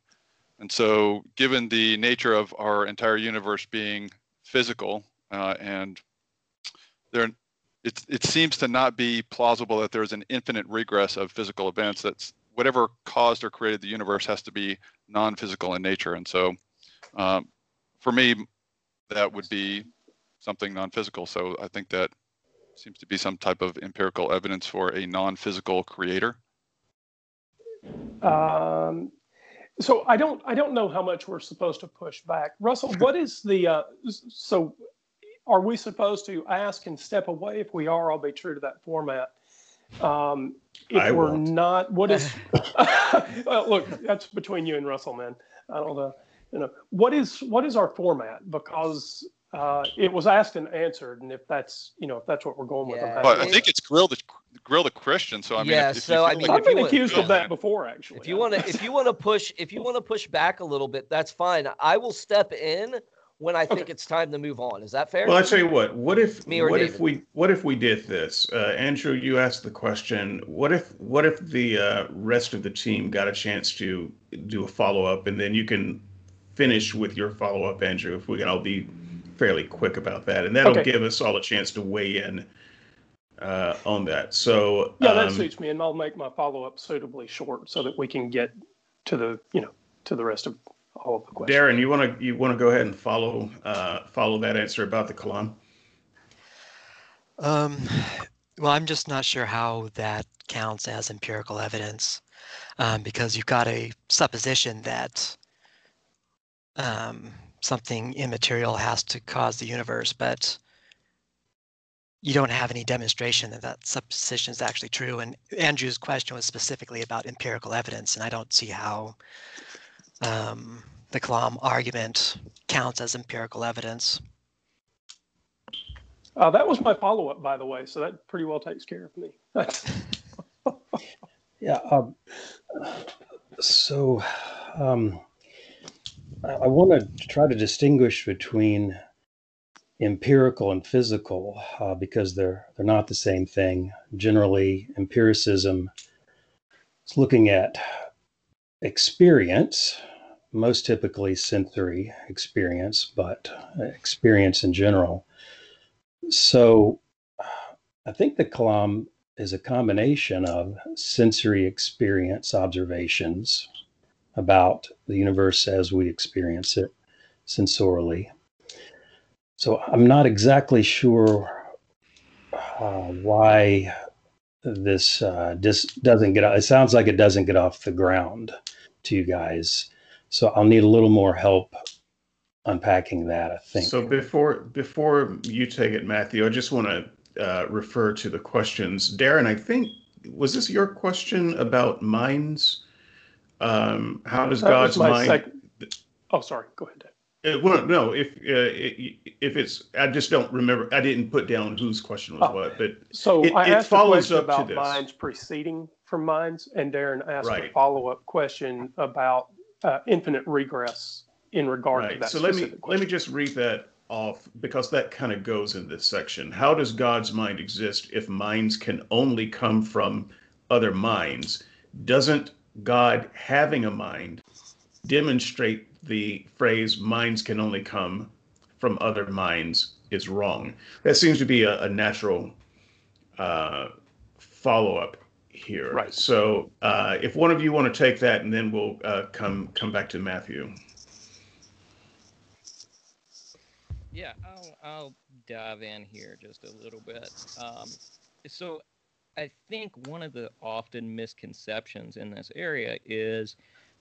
And 0.61 0.73
so, 0.73 1.23
given 1.37 1.69
the 1.69 1.97
nature 1.99 2.33
of 2.33 2.55
our 2.59 2.87
entire 2.87 3.19
universe 3.19 3.67
being 3.67 4.11
physical, 4.45 5.05
uh, 5.31 5.57
and 5.61 6.01
there, 7.13 7.29
it, 7.83 8.03
it 8.09 8.25
seems 8.25 8.57
to 8.59 8.69
not 8.69 8.97
be 8.97 9.23
plausible 9.31 9.79
that 9.81 9.91
there's 9.93 10.13
an 10.13 10.25
infinite 10.31 10.65
regress 10.69 11.17
of 11.17 11.33
physical 11.33 11.69
events. 11.69 12.03
That's 12.03 12.33
whatever 12.55 12.89
caused 13.05 13.45
or 13.45 13.51
created 13.51 13.83
the 13.83 13.89
universe 13.89 14.25
has 14.27 14.43
to 14.43 14.53
be 14.53 14.79
non-physical 15.09 15.75
in 15.75 15.83
nature. 15.83 16.15
And 16.15 16.27
so, 16.27 16.55
um, 17.17 17.49
for 18.01 18.13
me, 18.13 18.37
that 19.11 19.31
would 19.33 19.49
be 19.49 19.85
something 20.45 20.75
non-physical. 20.75 21.27
So 21.27 21.57
I 21.61 21.69
think 21.69 21.89
that 21.89 22.11
seems 22.77 22.99
to 22.99 23.07
be 23.07 23.17
some 23.17 23.37
type 23.39 23.63
of 23.63 23.79
empirical 23.79 24.33
evidence 24.33 24.67
for 24.67 24.91
a 24.91 25.07
non-physical 25.07 25.85
creator. 25.85 26.37
Um, 28.23 29.11
so 29.81 30.05
I 30.07 30.17
don't 30.17 30.41
I 30.47 30.55
don't 30.55 30.73
know 30.73 30.89
how 30.89 31.03
much 31.03 31.27
we're 31.27 31.41
supposed 31.41 31.81
to 31.81 31.87
push 31.87 32.23
back. 32.23 32.53
Russell, 32.61 32.95
what 32.95 33.17
is 33.17 33.43
the 33.43 33.67
uh, 33.67 33.83
so 34.29 34.75
are 35.47 35.61
we 35.61 35.77
supposed 35.77 36.27
to 36.27 36.47
ask 36.47 36.87
and 36.87 36.99
step 36.99 37.29
away? 37.29 37.61
If 37.61 37.75
we 37.75 37.87
are, 37.87 38.13
I'll 38.13 38.19
be 38.19 38.33
true 38.33 38.55
to 38.55 38.61
that 38.61 38.83
format. 38.83 39.31
Um, 40.01 40.55
if 40.89 41.03
I 41.03 41.13
we're 41.13 41.33
won't. 41.33 41.51
not, 41.51 41.93
what 41.93 42.11
is? 42.11 42.33
well, 43.47 43.69
look, 43.69 44.03
that's 44.03 44.27
between 44.27 44.67
you 44.67 44.77
and 44.77 44.87
Russell, 44.87 45.15
man. 45.15 45.37
I 45.71 45.79
don't 45.79 45.97
know. 45.97 46.15
You 46.53 46.61
know 46.61 46.71
what 46.91 47.13
is 47.13 47.43
what 47.43 47.65
is 47.65 47.77
our 47.77 47.89
format? 47.89 48.51
Because 48.51 49.27
uh, 49.55 49.85
it 49.97 50.13
was 50.13 50.27
asked 50.27 50.57
and 50.57 50.69
answered, 50.75 51.23
and 51.23 51.31
if 51.31 51.47
that's 51.47 51.93
you 51.99 52.09
know 52.09 52.17
if 52.17 52.27
that's 52.27 52.45
what 52.45 52.59
we're 52.59 52.65
going 52.65 52.91
with, 52.91 53.01
yeah. 53.01 53.23
well, 53.23 53.41
I 53.41 53.47
think 53.47 53.69
it's 53.69 53.81
grill 53.81 54.09
the 54.09 54.17
grill 54.65 54.83
the 54.83 54.91
Christian. 54.91 55.43
So 55.43 55.57
I 55.57 55.63
mean, 55.63 55.73
yeah. 55.73 55.91
If, 55.91 55.99
if 55.99 56.03
so 56.03 56.25
I 56.25 56.35
mean, 56.35 56.49
like 56.49 56.59
I've 56.59 56.65
been 56.65 56.85
accused 56.85 57.17
of 57.17 57.29
that 57.29 57.49
before, 57.49 57.87
actually. 57.87 58.21
If 58.21 58.27
you 58.27 58.37
want 58.37 58.55
to, 58.55 58.61
if 58.69 58.83
you 58.83 58.93
want 58.93 59.07
to 59.07 59.15
push, 59.15 59.53
if 59.57 59.73
you 59.73 59.83
want 59.83 59.97
to 59.97 60.01
push 60.01 60.27
back 60.27 60.61
a 60.61 60.65
little 60.65 60.89
bit, 60.89 61.09
that's 61.09 61.31
fine. 61.31 61.69
I 61.79 61.97
will 61.97 62.13
step 62.13 62.53
in 62.53 62.97
when 63.39 63.55
I 63.57 63.67
think 63.67 63.83
okay. 63.83 63.93
it's 63.93 64.07
time 64.07 64.33
to 64.33 64.39
move 64.39 64.59
on. 64.59 64.83
Is 64.83 64.93
that 64.93 65.11
fair? 65.11 65.27
Well, 65.29 65.37
I 65.37 65.43
tell 65.43 65.59
you 65.59 65.69
what. 65.69 65.95
What 65.95 66.19
if 66.19 66.47
Me 66.47 66.61
or 66.61 66.71
what 66.71 66.79
David? 66.79 66.95
if 66.95 67.01
we 67.01 67.23
what 67.33 67.51
if 67.51 67.63
we 67.63 67.77
did 67.77 68.07
this? 68.07 68.49
Uh, 68.53 68.75
Andrew, 68.77 69.13
you 69.13 69.39
asked 69.39 69.63
the 69.63 69.71
question. 69.71 70.43
What 70.47 70.73
if 70.73 70.99
what 71.01 71.25
if 71.25 71.39
the 71.39 71.79
uh, 71.79 72.07
rest 72.11 72.55
of 72.55 72.65
the 72.65 72.71
team 72.71 73.11
got 73.11 73.29
a 73.29 73.33
chance 73.33 73.73
to 73.77 74.11
do 74.47 74.65
a 74.65 74.69
follow 74.69 75.05
up, 75.05 75.27
and 75.27 75.39
then 75.39 75.55
you 75.55 75.65
can 75.65 76.01
finish 76.55 76.93
with 76.93 77.17
your 77.17 77.31
follow 77.31 77.65
up, 77.65 77.83
Andrew? 77.83 78.17
If 78.17 78.27
we 78.27 78.39
can 78.39 78.49
all 78.49 78.61
be 78.61 78.89
fairly 79.37 79.65
quick 79.65 79.97
about 79.97 80.27
that, 80.27 80.45
and 80.45 80.55
that'll 80.55 80.73
okay. 80.73 80.91
give 80.91 81.03
us 81.03 81.21
all 81.21 81.37
a 81.37 81.43
chance 81.43 81.71
to 81.73 81.81
weigh 81.81 82.23
in 82.23 82.45
uh, 83.41 83.77
on 83.85 84.05
that. 84.07 84.35
So 84.35 84.95
yeah, 85.01 85.13
that 85.15 85.29
um, 85.29 85.35
suits 85.35 85.61
me, 85.61 85.69
and 85.69 85.81
I'll 85.81 85.95
make 85.95 86.17
my 86.17 86.31
follow 86.31 86.65
up 86.65 86.79
suitably 86.79 87.27
short 87.27 87.71
so 87.71 87.83
that 87.83 87.99
we 87.99 88.07
can 88.09 88.31
get 88.31 88.53
to 89.07 89.17
the 89.17 89.41
you 89.53 89.61
know 89.61 89.71
to 90.05 90.17
the 90.17 90.25
rest 90.25 90.47
of 90.47 90.57
all 90.97 91.17
of 91.17 91.27
the 91.27 91.33
questions. 91.33 91.59
Darren, 91.59 91.79
you 91.79 91.89
want 91.89 92.19
to 92.19 92.25
you 92.25 92.37
want 92.37 92.53
to 92.53 92.59
go 92.59 92.69
ahead 92.69 92.83
and 92.83 92.95
follow 92.95 93.51
uh, 93.65 94.01
follow 94.07 94.39
that 94.39 94.57
answer 94.57 94.83
about 94.83 95.09
the 95.09 95.15
kalam? 95.15 95.55
Um, 97.39 97.77
well, 98.59 98.73
I'm 98.73 98.87
just 98.87 99.09
not 99.09 99.25
sure 99.25 99.45
how 99.45 99.89
that 99.95 100.27
counts 100.47 100.87
as 100.87 101.11
empirical 101.11 101.59
evidence 101.59 102.23
um, 102.79 103.03
because 103.03 103.37
you've 103.37 103.47
got 103.47 103.67
a 103.67 103.91
supposition 104.09 104.83
that 104.83 105.37
um, 106.77 107.31
something 107.65 108.13
immaterial 108.15 108.77
has 108.77 109.03
to 109.03 109.21
cause 109.21 109.57
the 109.57 109.67
universe, 109.67 110.13
but 110.13 110.59
you 112.21 112.35
don't 112.35 112.51
have 112.51 112.71
any 112.71 112.85
demonstration 112.85 113.51
that 113.51 113.63
that 113.63 113.87
supposition 113.87 114.53
is 114.53 114.61
actually 114.61 114.91
true. 114.91 115.21
And 115.21 115.37
Andrew's 115.59 115.99
question 115.99 116.37
was 116.37 116.45
specifically 116.45 117.03
about 117.03 117.27
empirical 117.27 117.73
evidence, 117.73 118.17
and 118.17 118.23
I 118.23 118.29
don't 118.29 118.53
see 118.53 118.67
how 118.67 119.17
um, 120.21 120.83
the 121.11 121.21
Kalam 121.21 121.57
argument 121.63 122.37
counts 122.69 123.01
as 123.01 123.15
empirical 123.15 123.65
evidence. 123.65 124.21
Uh, 126.37 126.51
that 126.51 126.67
was 126.67 126.81
my 126.81 126.95
follow 126.95 127.29
up, 127.29 127.43
by 127.43 127.57
the 127.57 127.65
way, 127.65 127.87
so 127.87 128.01
that 128.01 128.27
pretty 128.27 128.45
well 128.45 128.61
takes 128.61 128.85
care 128.85 129.07
of 129.07 129.17
me. 129.17 129.31
yeah. 131.61 131.79
Um, 131.91 132.15
so 133.61 134.23
um, 134.75 135.21
I, 136.47 136.67
want 136.67 137.19
to 137.19 137.27
try 137.27 137.49
to 137.49 137.55
distinguish 137.55 138.27
between 138.27 138.99
empirical 140.01 140.73
and 140.73 140.87
physical 140.87 141.63
uh, 141.81 141.95
because 141.95 142.35
they're 142.35 142.67
they're 142.77 142.85
not 142.85 143.07
the 143.07 143.15
same 143.15 143.47
thing. 143.47 143.93
Generally, 144.17 144.89
empiricism 144.99 145.91
is 147.09 147.17
looking 147.17 147.49
at 147.49 147.79
experience, 148.83 149.99
most 150.53 150.85
typically 150.85 151.35
sensory 151.35 152.13
experience, 152.29 153.11
but 153.17 153.51
experience 153.79 154.65
in 154.65 154.75
general. 154.75 155.27
So, 156.29 157.01
I 158.07 158.13
think 158.13 158.37
the 158.37 158.45
kalam 158.45 159.07
is 159.39 159.53
a 159.53 159.59
combination 159.59 160.45
of 160.45 160.77
sensory 160.95 161.65
experience 161.65 162.55
observations 162.55 163.69
about 164.37 164.87
the 165.07 165.17
universe 165.17 165.69
as 165.69 165.93
we 165.93 166.09
experience 166.09 166.77
it 166.77 166.93
sensorially 167.47 168.29
so 169.57 169.81
I'm 169.87 170.07
not 170.07 170.27
exactly 170.27 170.83
sure 170.83 171.51
uh, 172.53 173.09
why 173.23 173.95
this 174.63 175.23
uh, 175.23 175.57
just 175.61 176.03
doesn't 176.03 176.33
get. 176.33 176.45
It 176.45 176.63
sounds 176.63 176.95
like 176.95 177.07
it 177.07 177.17
doesn't 177.17 177.45
get 177.45 177.57
off 177.57 177.85
the 177.85 177.93
ground 177.93 178.53
to 179.05 179.17
you 179.17 179.25
guys. 179.25 179.91
So 180.29 180.49
I'll 180.49 180.65
need 180.65 180.83
a 180.83 180.89
little 180.89 181.11
more 181.11 181.35
help 181.35 181.75
unpacking 182.67 183.27
that. 183.27 183.53
I 183.53 183.59
think. 183.59 183.87
So 183.87 184.07
before 184.07 184.61
before 184.73 185.39
you 185.45 185.67
take 185.67 185.93
it, 185.93 186.05
Matthew, 186.05 186.45
I 186.45 186.49
just 186.49 186.73
want 186.73 186.89
to 186.89 187.43
uh, 187.43 187.67
refer 187.69 188.13
to 188.15 188.29
the 188.29 188.39
questions. 188.39 189.17
Darren, 189.17 189.47
I 189.47 189.55
think 189.55 189.89
was 190.31 190.55
this 190.55 190.69
your 190.69 190.87
question 190.87 191.55
about 191.59 192.03
minds? 192.03 192.85
Um, 193.61 194.23
how 194.27 194.47
does 194.47 194.61
that 194.61 194.69
God's 194.69 194.99
mind? 194.99 195.27
Sec- 195.27 195.91
oh, 196.31 196.41
sorry. 196.41 196.67
Go 196.77 196.87
ahead. 196.87 197.05
Uh, 197.45 197.59
well, 197.63 197.85
no, 197.85 198.13
if 198.13 198.29
uh, 198.29 198.73
if 199.43 199.57
it's, 199.57 199.85
I 199.99 200.07
just 200.07 200.31
don't 200.31 200.51
remember. 200.51 200.89
I 200.93 201.01
didn't 201.01 201.31
put 201.31 201.47
down 201.47 201.77
whose 201.77 202.01
question 202.01 202.39
was 202.39 202.49
oh. 202.51 202.55
what, 202.55 202.79
but 202.79 202.97
so 203.13 203.45
it, 203.45 203.55
I 203.55 203.69
asked 203.69 203.93
a 203.93 204.07
question 204.07 204.39
about 204.39 204.73
minds 204.73 205.13
preceding 205.13 205.87
from 206.05 206.25
minds, 206.25 206.71
and 206.75 206.93
Darren 206.93 207.27
asked 207.29 207.49
right. 207.49 207.67
a 207.67 207.73
follow 207.73 208.09
up 208.09 208.25
question 208.25 208.91
about 208.97 209.49
uh, 209.83 209.99
infinite 210.07 210.43
regress 210.47 211.25
in 211.53 211.69
regard 211.69 212.05
right. 212.05 212.15
to 212.15 212.21
that. 212.21 212.31
So 212.31 212.41
let 212.41 212.55
me 212.55 212.63
question. 212.63 212.81
let 212.87 213.01
me 213.01 213.07
just 213.07 213.29
read 213.29 213.55
that 213.57 213.91
off 214.09 214.49
because 214.61 214.91
that 214.91 215.11
kind 215.11 215.31
of 215.31 215.43
goes 215.43 215.75
in 215.75 215.87
this 215.87 216.07
section. 216.07 216.51
How 216.51 216.73
does 216.73 216.93
God's 216.93 217.35
mind 217.35 217.61
exist 217.61 218.09
if 218.11 218.27
minds 218.27 218.79
can 218.79 219.03
only 219.11 219.49
come 219.49 219.83
from 219.83 220.31
other 220.71 220.93
minds? 220.93 221.65
Doesn't 222.07 222.53
God 222.83 223.31
having 223.35 223.85
a 223.85 223.91
mind 223.91 224.43
demonstrate 225.07 225.87
the 226.03 226.45
phrase 226.57 226.99
minds 226.99 227.43
can 227.43 227.61
only 227.61 227.83
come 227.83 228.31
from 228.79 228.99
other 229.01 229.27
minds 229.27 229.95
is 230.11 230.29
wrong. 230.29 230.75
That 231.03 231.17
seems 231.17 231.39
to 231.39 231.45
be 231.45 231.63
a, 231.63 231.83
a 231.83 231.89
natural 231.89 232.51
uh, 233.39 233.89
follow 234.39 234.97
up 234.97 235.17
here. 235.49 235.93
Right. 235.93 236.13
So 236.13 236.71
uh, 236.83 237.17
if 237.23 237.37
one 237.37 237.51
of 237.51 237.63
you 237.63 237.73
want 237.73 237.93
to 237.93 237.97
take 237.97 238.21
that, 238.21 238.43
and 238.43 238.53
then 238.53 238.71
we'll 238.71 238.99
uh, 239.05 239.27
come 239.33 239.69
come 239.75 239.93
back 239.93 240.09
to 240.11 240.19
Matthew. 240.19 240.73
Yeah, 244.13 244.33
I'll, 244.45 244.77
I'll 244.85 245.15
dive 245.49 245.83
in 245.83 246.05
here 246.05 246.39
just 246.41 246.65
a 246.65 246.71
little 246.71 247.01
bit. 247.01 247.31
Um, 247.57 247.91
so 248.47 248.81
I 249.37 249.51
think 249.69 250.07
one 250.07 250.23
of 250.23 250.33
the 250.33 250.51
often 250.63 251.15
misconceptions 251.17 252.17
in 252.17 252.31
this 252.31 252.53
area 252.55 252.99
is 253.05 253.57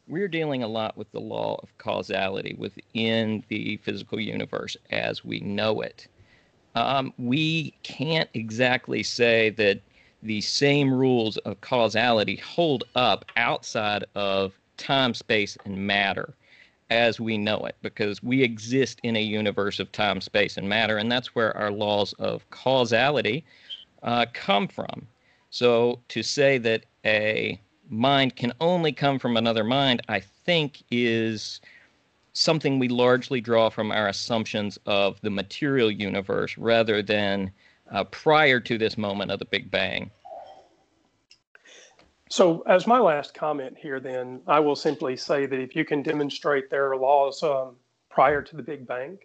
we're 0.08 0.28
dealing 0.28 0.62
a 0.62 0.68
lot 0.68 0.96
with 0.96 1.12
the 1.12 1.20
law 1.20 1.60
of 1.64 1.76
causality 1.80 2.56
within 2.58 3.44
the 3.48 3.78
physical 3.78 4.20
universe 4.20 4.78
as 4.92 5.26
we 5.26 5.40
know 5.40 5.82
it. 5.82 6.08
Um, 6.76 7.14
we 7.18 7.72
can't 7.82 8.30
exactly 8.36 9.02
say 9.02 9.50
that 9.52 9.82
the 10.22 10.42
same 10.42 10.94
rules 10.94 11.38
of 11.38 11.62
causality 11.62 12.36
hold 12.36 12.84
up 12.96 13.26
outside 13.36 14.06
of 14.14 14.54
time, 14.78 15.16
space, 15.16 15.58
and 15.66 15.88
matter 15.88 16.36
as 16.92 17.20
we 17.20 17.40
know 17.40 17.66
it 17.66 17.76
because 17.82 18.22
we 18.22 18.44
exist 18.44 19.00
in 19.02 19.16
a 19.16 19.22
universe 19.22 19.80
of 19.80 19.92
time, 19.92 20.22
space, 20.22 20.58
and 20.58 20.70
matter, 20.70 20.98
and 20.98 21.12
that's 21.12 21.34
where 21.34 21.58
our 21.58 21.72
laws 21.72 22.14
of 22.14 22.48
causality 22.52 23.44
uh, 24.04 24.28
come 24.34 24.68
from. 24.68 25.08
So 25.54 26.02
to 26.08 26.24
say 26.24 26.58
that 26.58 26.88
a 27.06 27.62
mind 27.88 28.36
can 28.36 28.54
only 28.60 28.92
come 28.92 29.20
from 29.20 29.38
another 29.38 29.64
mind, 29.64 30.02
I 30.10 30.20
think 30.20 30.82
is 30.90 31.62
something 32.34 32.80
we 32.80 32.88
largely 32.88 33.40
draw 33.40 33.70
from 33.70 33.92
our 33.92 34.08
assumptions 34.08 34.80
of 34.88 35.22
the 35.22 35.30
material 35.30 35.92
universe 35.92 36.58
rather 36.58 37.04
than 37.04 37.52
uh, 37.92 38.04
prior 38.06 38.60
to 38.62 38.80
this 38.80 38.98
moment 38.98 39.30
of 39.30 39.38
the 39.38 39.46
Big 39.46 39.70
Bang. 39.70 40.10
So, 42.32 42.62
as 42.62 42.88
my 42.88 42.98
last 42.98 43.36
comment 43.36 43.78
here, 43.78 44.00
then, 44.00 44.42
I 44.48 44.60
will 44.60 44.76
simply 44.76 45.16
say 45.16 45.46
that 45.46 45.60
if 45.60 45.76
you 45.76 45.86
can 45.86 46.02
demonstrate 46.02 46.72
there 46.72 46.90
are 46.90 46.98
laws 46.98 47.44
um, 47.44 47.76
prior 48.10 48.42
to 48.42 48.56
the 48.56 48.64
Big 48.64 48.88
Bang, 48.88 49.20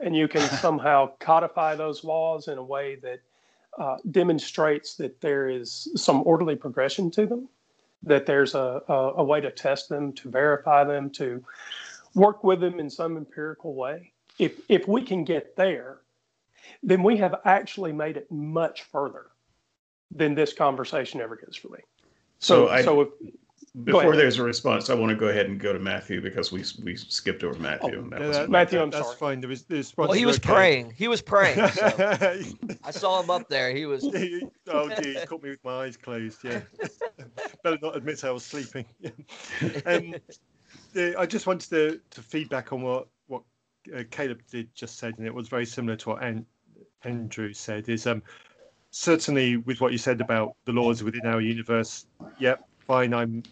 and 0.00 0.14
you 0.14 0.28
can 0.28 0.42
somehow 0.60 1.12
codify 1.18 1.76
those 1.76 2.04
laws 2.04 2.48
in 2.48 2.58
a 2.58 2.62
way 2.62 2.96
that 2.96 3.20
uh, 3.78 3.96
demonstrates 4.10 4.94
that 4.96 5.20
there 5.20 5.48
is 5.48 5.88
some 5.96 6.22
orderly 6.24 6.56
progression 6.56 7.10
to 7.12 7.26
them, 7.26 7.48
that 8.02 8.26
there's 8.26 8.54
a, 8.54 8.82
a, 8.88 8.94
a 9.16 9.24
way 9.24 9.40
to 9.40 9.50
test 9.50 9.88
them, 9.88 10.12
to 10.12 10.30
verify 10.30 10.84
them, 10.84 11.10
to 11.10 11.42
work 12.14 12.44
with 12.44 12.60
them 12.60 12.80
in 12.80 12.88
some 12.90 13.16
empirical 13.16 13.74
way. 13.74 14.12
If, 14.38 14.60
if 14.68 14.86
we 14.86 15.02
can 15.02 15.24
get 15.24 15.56
there, 15.56 15.98
then 16.82 17.02
we 17.02 17.16
have 17.18 17.34
actually 17.44 17.92
made 17.92 18.16
it 18.16 18.30
much 18.30 18.82
further 18.82 19.26
than 20.10 20.34
this 20.34 20.52
conversation 20.52 21.20
ever 21.20 21.36
gets 21.36 21.56
for 21.56 21.68
me. 21.68 21.78
So, 22.38 22.66
so, 22.66 22.72
I, 22.72 22.82
so 22.82 23.00
if, 23.00 23.08
before 23.84 24.16
there's 24.16 24.38
a 24.38 24.42
response, 24.42 24.88
I 24.88 24.94
want 24.94 25.10
to 25.10 25.16
go 25.16 25.28
ahead 25.28 25.46
and 25.46 25.60
go 25.60 25.72
to 25.72 25.78
Matthew 25.78 26.22
because 26.22 26.50
we 26.50 26.64
we 26.82 26.96
skipped 26.96 27.44
over 27.44 27.58
Matthew. 27.58 28.02
Oh, 28.06 28.08
that 28.10 28.32
that, 28.32 28.50
Matthew, 28.50 28.80
I'm 28.80 28.90
that's 28.90 29.04
sorry. 29.04 29.16
fine. 29.16 29.40
There 29.40 29.50
was, 29.50 29.64
the 29.64 29.76
response 29.76 30.08
well, 30.08 30.16
he 30.16 30.24
was 30.24 30.36
okay. 30.36 30.52
praying. 30.52 30.94
He 30.96 31.08
was 31.08 31.20
praying. 31.20 31.68
So. 31.68 32.40
I 32.84 32.90
saw 32.90 33.20
him 33.20 33.28
up 33.28 33.48
there. 33.48 33.74
He 33.74 33.84
was. 33.84 34.04
oh, 34.68 34.90
geez, 35.02 35.24
caught 35.26 35.42
me 35.42 35.50
with 35.50 35.64
my 35.64 35.84
eyes 35.84 35.96
closed. 35.96 36.42
Yeah, 36.42 36.60
better 37.62 37.78
not 37.82 37.96
admit 37.96 38.24
I 38.24 38.30
was 38.30 38.44
sleeping. 38.44 38.86
um, 39.84 40.14
I 41.18 41.26
just 41.26 41.46
wanted 41.46 41.68
to 41.70 42.00
to 42.10 42.22
feedback 42.22 42.72
on 42.72 42.80
what 42.80 43.08
what 43.26 43.42
uh, 43.94 44.04
Caleb 44.10 44.40
did 44.50 44.74
just 44.74 44.98
said, 44.98 45.14
and 45.18 45.26
it 45.26 45.34
was 45.34 45.48
very 45.48 45.66
similar 45.66 45.96
to 45.96 46.10
what 46.10 46.22
An- 46.22 46.46
Andrew 47.04 47.52
said. 47.52 47.90
Is 47.90 48.06
um 48.06 48.22
certainly 48.90 49.58
with 49.58 49.82
what 49.82 49.92
you 49.92 49.98
said 49.98 50.22
about 50.22 50.56
the 50.64 50.72
laws 50.72 51.02
within 51.02 51.26
our 51.26 51.42
universe. 51.42 52.06
Yep, 52.38 52.66
fine. 52.78 53.12
I'm 53.12 53.42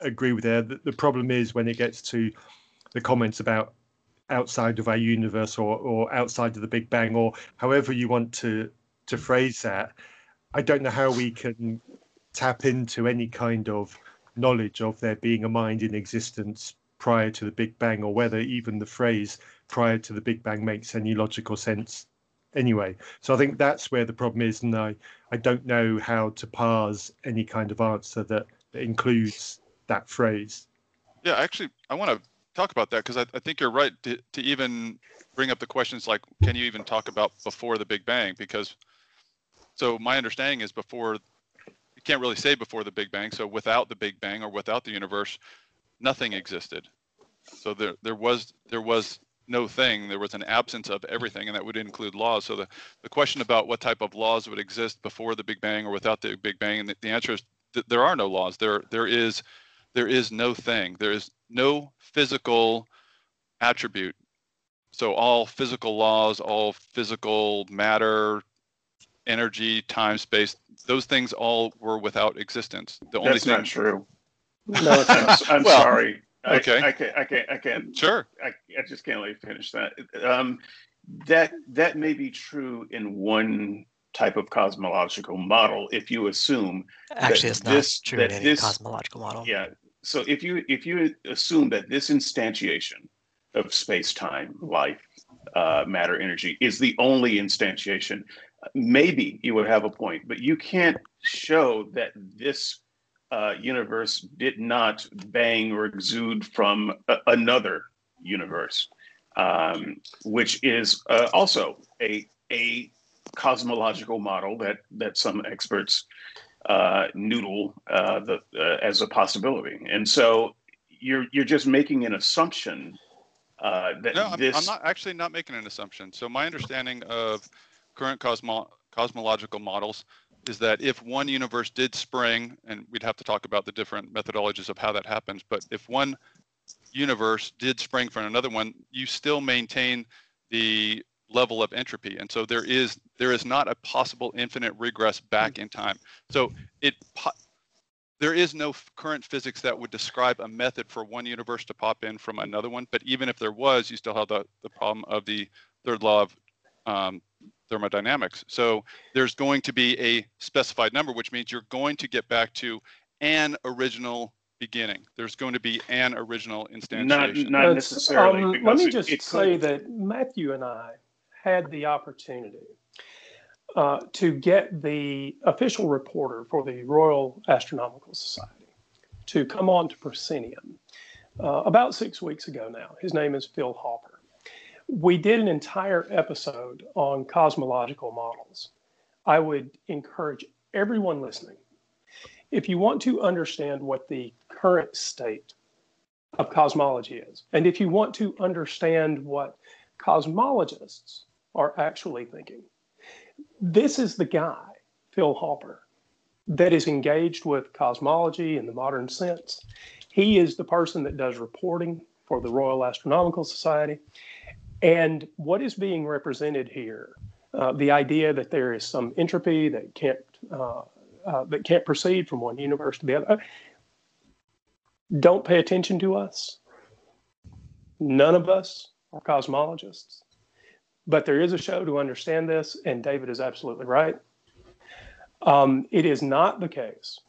agree 0.00 0.32
with 0.32 0.44
there. 0.44 0.62
The, 0.62 0.92
problem 0.92 1.30
is 1.30 1.54
when 1.54 1.68
it 1.68 1.78
gets 1.78 2.02
to 2.02 2.30
the 2.92 3.00
comments 3.00 3.40
about 3.40 3.74
outside 4.30 4.78
of 4.78 4.88
our 4.88 4.96
universe 4.96 5.58
or, 5.58 5.78
or 5.78 6.12
outside 6.12 6.56
of 6.56 6.62
the 6.62 6.68
Big 6.68 6.90
Bang 6.90 7.14
or 7.14 7.32
however 7.56 7.92
you 7.92 8.08
want 8.08 8.32
to 8.34 8.70
to 9.06 9.16
phrase 9.16 9.62
that. 9.62 9.92
I 10.54 10.62
don't 10.62 10.82
know 10.82 10.90
how 10.90 11.12
we 11.12 11.30
can 11.30 11.80
tap 12.32 12.64
into 12.64 13.06
any 13.06 13.28
kind 13.28 13.68
of 13.68 13.98
knowledge 14.36 14.80
of 14.80 14.98
there 15.00 15.16
being 15.16 15.44
a 15.44 15.48
mind 15.48 15.82
in 15.82 15.94
existence 15.94 16.74
prior 16.98 17.30
to 17.30 17.44
the 17.44 17.50
Big 17.52 17.78
Bang, 17.78 18.02
or 18.02 18.12
whether 18.12 18.38
even 18.38 18.78
the 18.78 18.86
phrase 18.86 19.38
prior 19.68 19.98
to 19.98 20.12
the 20.12 20.20
Big 20.20 20.42
Bang 20.42 20.64
makes 20.64 20.94
any 20.94 21.14
logical 21.14 21.56
sense 21.56 22.06
anyway. 22.54 22.96
So 23.20 23.34
I 23.34 23.36
think 23.36 23.58
that's 23.58 23.90
where 23.92 24.04
the 24.04 24.12
problem 24.12 24.42
is, 24.42 24.62
and 24.62 24.74
I 24.74 24.96
I 25.30 25.36
don't 25.36 25.66
know 25.66 25.98
how 25.98 26.30
to 26.30 26.46
parse 26.46 27.12
any 27.24 27.44
kind 27.44 27.70
of 27.70 27.80
answer 27.80 28.22
that, 28.24 28.46
that 28.72 28.82
includes 28.82 29.60
that 29.88 30.08
phrase. 30.08 30.66
Yeah, 31.24 31.34
actually, 31.34 31.70
I 31.90 31.94
want 31.94 32.10
to 32.10 32.28
talk 32.54 32.70
about 32.70 32.90
that 32.90 33.04
because 33.04 33.16
I, 33.16 33.26
I, 33.34 33.38
think 33.40 33.60
you're 33.60 33.70
right 33.70 33.92
to, 34.04 34.18
to 34.32 34.40
even 34.40 34.98
bring 35.34 35.50
up 35.50 35.58
the 35.58 35.66
questions 35.66 36.06
like, 36.06 36.20
can 36.42 36.56
you 36.56 36.64
even 36.64 36.84
talk 36.84 37.08
about 37.08 37.32
before 37.44 37.78
the 37.78 37.84
Big 37.84 38.04
Bang? 38.06 38.34
Because 38.38 38.76
so 39.74 39.98
my 39.98 40.16
understanding 40.16 40.62
is 40.62 40.72
before 40.72 41.14
you 41.14 42.02
can't 42.04 42.20
really 42.20 42.36
say 42.36 42.54
before 42.54 42.84
the 42.84 42.90
Big 42.90 43.10
Bang. 43.10 43.30
So 43.30 43.46
without 43.46 43.88
the 43.88 43.96
Big 43.96 44.20
Bang 44.20 44.42
or 44.42 44.50
without 44.50 44.84
the 44.84 44.90
universe, 44.90 45.38
nothing 46.00 46.32
existed. 46.32 46.88
So 47.44 47.74
there 47.74 47.94
there 48.02 48.14
was 48.14 48.52
there 48.68 48.82
was 48.82 49.20
no 49.48 49.68
thing. 49.68 50.08
There 50.08 50.18
was 50.18 50.34
an 50.34 50.42
absence 50.44 50.88
of 50.88 51.04
everything, 51.04 51.48
and 51.48 51.54
that 51.54 51.64
would 51.64 51.76
include 51.76 52.14
laws. 52.14 52.44
So 52.44 52.56
the, 52.56 52.66
the 53.02 53.08
question 53.08 53.40
about 53.40 53.68
what 53.68 53.80
type 53.80 54.00
of 54.00 54.14
laws 54.14 54.48
would 54.48 54.58
exist 54.58 55.00
before 55.02 55.34
the 55.34 55.44
Big 55.44 55.60
Bang 55.60 55.86
or 55.86 55.92
without 55.92 56.20
the 56.20 56.36
Big 56.36 56.58
Bang, 56.58 56.80
and 56.80 56.88
the, 56.88 56.96
the 57.00 57.10
answer 57.10 57.32
is 57.32 57.42
th- 57.72 57.86
there 57.86 58.02
are 58.02 58.16
no 58.16 58.26
laws. 58.26 58.56
There 58.56 58.82
there 58.90 59.06
is 59.06 59.42
there 59.94 60.08
is 60.08 60.30
no 60.30 60.54
thing. 60.54 60.96
There 60.98 61.12
is 61.12 61.30
no 61.48 61.92
physical 61.98 62.86
attribute. 63.60 64.16
So 64.92 65.14
all 65.14 65.46
physical 65.46 65.96
laws, 65.96 66.40
all 66.40 66.72
physical 66.72 67.66
matter, 67.70 68.42
energy, 69.26 69.82
time, 69.82 70.18
space, 70.18 70.56
those 70.86 71.04
things 71.04 71.32
all 71.32 71.72
were 71.78 71.98
without 71.98 72.38
existence. 72.38 72.98
The 73.12 73.18
only 73.18 73.32
That's 73.32 73.44
thing, 73.44 73.52
not 73.56 73.64
true. 73.66 74.06
No, 74.66 75.04
I'm, 75.08 75.36
I'm 75.48 75.62
well, 75.62 75.80
sorry. 75.80 76.22
Okay. 76.46 76.80
I, 76.80 76.88
I, 76.88 76.92
can't. 76.92 77.16
I 77.16 77.24
can't. 77.24 77.50
I 77.50 77.56
can't. 77.58 77.96
Sure. 77.96 78.26
I, 78.42 78.48
I 78.48 78.82
just 78.86 79.04
can't 79.04 79.20
let 79.20 79.30
you 79.30 79.36
finish 79.36 79.72
that. 79.72 79.92
Um, 80.24 80.58
that 81.26 81.52
that 81.68 81.96
may 81.96 82.14
be 82.14 82.30
true 82.30 82.86
in 82.90 83.16
one 83.16 83.84
type 84.16 84.36
of 84.38 84.48
cosmological 84.48 85.36
model 85.36 85.88
if 85.92 86.10
you 86.10 86.28
assume 86.28 86.84
actually 87.10 87.50
it's 87.50 87.60
this, 87.60 88.00
not 88.00 88.08
true 88.08 88.24
in 88.24 88.32
any 88.32 88.44
this, 88.44 88.60
cosmological 88.60 89.20
model. 89.20 89.46
Yeah. 89.46 89.66
So 90.02 90.24
if 90.26 90.42
you 90.42 90.64
if 90.68 90.86
you 90.86 91.14
assume 91.26 91.68
that 91.70 91.90
this 91.90 92.08
instantiation 92.08 93.00
of 93.54 93.74
space 93.74 94.14
time, 94.14 94.54
life, 94.60 95.02
uh, 95.54 95.84
matter, 95.86 96.18
energy 96.18 96.56
is 96.60 96.78
the 96.78 96.94
only 96.98 97.32
instantiation, 97.36 98.22
maybe 98.74 99.38
you 99.42 99.54
would 99.54 99.66
have 99.66 99.84
a 99.84 99.90
point. 99.90 100.26
But 100.26 100.38
you 100.38 100.56
can't 100.56 100.96
show 101.22 101.88
that 101.92 102.12
this 102.14 102.80
uh, 103.30 103.54
universe 103.60 104.20
did 104.36 104.58
not 104.58 105.06
bang 105.12 105.72
or 105.72 105.86
exude 105.86 106.46
from 106.46 106.92
a- 107.08 107.18
another 107.26 107.82
universe, 108.22 108.88
um, 109.36 109.96
which 110.24 110.62
is 110.62 111.02
uh, 111.10 111.28
also 111.34 111.78
a 112.00 112.26
a 112.52 112.90
cosmological 113.36 114.18
model 114.18 114.58
that 114.58 114.78
that 114.92 115.16
some 115.16 115.42
experts 115.50 116.06
uh, 116.68 117.06
noodle 117.14 117.74
uh, 117.88 118.20
the, 118.20 118.38
uh, 118.58 118.78
as 118.82 119.00
a 119.00 119.06
possibility. 119.06 119.78
And 119.88 120.08
so 120.08 120.56
you're 120.88 121.26
you're 121.32 121.44
just 121.44 121.66
making 121.66 122.04
an 122.04 122.14
assumption 122.14 122.98
uh, 123.60 123.92
that 124.02 124.14
no, 124.14 124.26
I'm, 124.32 124.38
this. 124.38 124.56
I'm 124.56 124.64
not 124.64 124.80
actually 124.84 125.14
not 125.14 125.32
making 125.32 125.56
an 125.56 125.66
assumption. 125.66 126.12
So 126.12 126.28
my 126.28 126.46
understanding 126.46 127.02
of 127.04 127.48
current 127.94 128.20
cosmo- 128.20 128.70
cosmological 128.90 129.60
models 129.60 130.04
is 130.48 130.58
that 130.58 130.80
if 130.80 131.02
one 131.02 131.28
universe 131.28 131.70
did 131.70 131.94
spring, 131.94 132.56
and 132.66 132.86
we'd 132.90 133.02
have 133.02 133.16
to 133.16 133.24
talk 133.24 133.44
about 133.44 133.64
the 133.64 133.72
different 133.72 134.12
methodologies 134.12 134.68
of 134.68 134.78
how 134.78 134.92
that 134.92 135.06
happens, 135.06 135.42
but 135.48 135.64
if 135.70 135.88
one 135.88 136.16
universe 136.92 137.52
did 137.58 137.80
spring 137.80 138.08
from 138.08 138.26
another 138.26 138.48
one, 138.48 138.74
you 138.90 139.06
still 139.06 139.40
maintain 139.40 140.06
the 140.50 141.04
level 141.30 141.62
of 141.62 141.72
entropy. 141.72 142.16
And 142.18 142.30
so 142.30 142.46
there 142.46 142.64
is 142.64 142.98
there 143.18 143.32
is 143.32 143.44
not 143.44 143.68
a 143.68 143.74
possible 143.76 144.32
infinite 144.36 144.74
regress 144.78 145.20
back 145.20 145.58
in 145.58 145.68
time. 145.68 145.96
So 146.30 146.52
it 146.80 146.94
there 148.18 148.34
is 148.34 148.54
no 148.54 148.74
current 148.96 149.24
physics 149.24 149.60
that 149.60 149.78
would 149.78 149.90
describe 149.90 150.40
a 150.40 150.48
method 150.48 150.86
for 150.88 151.04
one 151.04 151.26
universe 151.26 151.64
to 151.66 151.74
pop 151.74 152.04
in 152.04 152.16
from 152.16 152.38
another 152.38 152.70
one. 152.70 152.86
But 152.90 153.02
even 153.04 153.28
if 153.28 153.38
there 153.38 153.52
was, 153.52 153.90
you 153.90 153.96
still 153.96 154.14
have 154.14 154.28
the, 154.28 154.44
the 154.62 154.70
problem 154.70 155.04
of 155.08 155.24
the 155.26 155.48
third 155.84 156.02
law 156.02 156.22
of 156.22 156.36
um, 156.86 157.20
thermodynamics. 157.68 158.44
So 158.48 158.84
there's 159.14 159.34
going 159.34 159.60
to 159.62 159.72
be 159.72 159.98
a 160.00 160.24
specified 160.38 160.92
number, 160.94 161.12
which 161.12 161.32
means 161.32 161.52
you're 161.52 161.66
going 161.68 161.96
to 161.96 162.08
get 162.08 162.26
back 162.28 162.54
to 162.54 162.80
an 163.20 163.56
original 163.64 164.32
beginning. 164.58 165.02
There's 165.16 165.36
going 165.36 165.52
to 165.52 165.60
be 165.60 165.82
an 165.88 166.14
original 166.14 166.66
instantiation. 166.72 167.06
Not, 167.06 167.36
not 167.50 167.74
necessarily. 167.74 168.42
Um, 168.42 168.64
let 168.64 168.76
me 168.76 168.88
just 168.88 169.10
it, 169.10 169.14
it 169.14 169.22
say 169.22 169.52
could. 169.52 169.60
that 169.62 169.90
Matthew 169.90 170.54
and 170.54 170.64
I 170.64 170.92
had 171.46 171.70
the 171.70 171.86
opportunity 171.86 172.66
uh, 173.76 174.00
to 174.12 174.32
get 174.32 174.82
the 174.82 175.36
official 175.44 175.88
reporter 175.88 176.44
for 176.50 176.64
the 176.64 176.82
Royal 176.84 177.40
Astronomical 177.48 178.14
Society 178.14 178.66
to 179.26 179.44
come 179.44 179.68
on 179.68 179.88
to 179.88 179.96
Proscenium 179.96 180.78
uh, 181.42 181.62
about 181.64 181.94
six 181.94 182.20
weeks 182.20 182.48
ago 182.48 182.68
now. 182.68 182.96
His 183.00 183.14
name 183.14 183.34
is 183.34 183.46
Phil 183.46 183.72
Hopper 183.72 184.16
we 184.88 185.18
did 185.18 185.40
an 185.40 185.48
entire 185.48 186.06
episode 186.10 186.84
on 186.94 187.24
cosmological 187.24 188.12
models. 188.12 188.70
I 189.24 189.38
would 189.38 189.70
encourage 189.88 190.44
everyone 190.74 191.20
listening, 191.20 191.56
if 192.52 192.68
you 192.68 192.78
want 192.78 193.02
to 193.02 193.22
understand 193.22 193.80
what 193.80 194.08
the 194.08 194.32
current 194.48 194.94
state 194.94 195.54
of 196.38 196.50
cosmology 196.50 197.16
is, 197.16 197.44
and 197.52 197.66
if 197.66 197.80
you 197.80 197.88
want 197.88 198.14
to 198.14 198.36
understand 198.38 199.18
what 199.24 199.56
cosmologists 199.98 201.22
are 201.56 201.74
actually 201.78 202.24
thinking, 202.24 202.62
this 203.60 203.98
is 203.98 204.16
the 204.16 204.24
guy, 204.24 204.64
Phil 205.10 205.34
Hopper, 205.34 205.82
that 206.46 206.72
is 206.72 206.86
engaged 206.86 207.44
with 207.44 207.72
cosmology 207.72 208.56
in 208.56 208.66
the 208.66 208.72
modern 208.72 209.08
sense. 209.08 209.60
He 210.12 210.38
is 210.38 210.56
the 210.56 210.64
person 210.64 211.02
that 211.02 211.16
does 211.16 211.38
reporting 211.38 212.00
for 212.24 212.40
the 212.40 212.50
Royal 212.50 212.84
Astronomical 212.84 213.42
Society. 213.44 213.98
And 214.82 215.26
what 215.36 215.62
is 215.62 215.74
being 215.74 216.06
represented 216.06 216.68
here? 216.68 217.14
Uh, 217.54 217.72
the 217.72 217.90
idea 217.90 218.32
that 218.32 218.50
there 218.50 218.74
is 218.74 218.84
some 218.84 219.14
entropy 219.16 219.68
that 219.70 219.94
can't 219.94 220.18
uh, 220.52 220.82
uh, 221.26 221.44
that 221.44 221.64
can't 221.64 221.84
proceed 221.84 222.28
from 222.28 222.40
one 222.40 222.58
universe 222.58 222.98
to 222.98 223.06
the 223.06 223.16
other. 223.16 223.42
Don't 225.18 225.44
pay 225.44 225.58
attention 225.58 225.98
to 226.00 226.14
us. 226.14 226.58
None 227.98 228.34
of 228.34 228.48
us 228.48 228.88
are 229.12 229.20
cosmologists, 229.20 230.22
but 231.06 231.24
there 231.24 231.40
is 231.40 231.52
a 231.52 231.58
show 231.58 231.84
to 231.84 231.98
understand 231.98 232.48
this, 232.48 232.76
and 232.84 233.02
David 233.02 233.28
is 233.28 233.40
absolutely 233.40 233.86
right. 233.86 234.16
Um, 235.42 235.86
it 235.90 236.04
is 236.04 236.22
not 236.22 236.60
the 236.60 236.68
case 236.68 237.20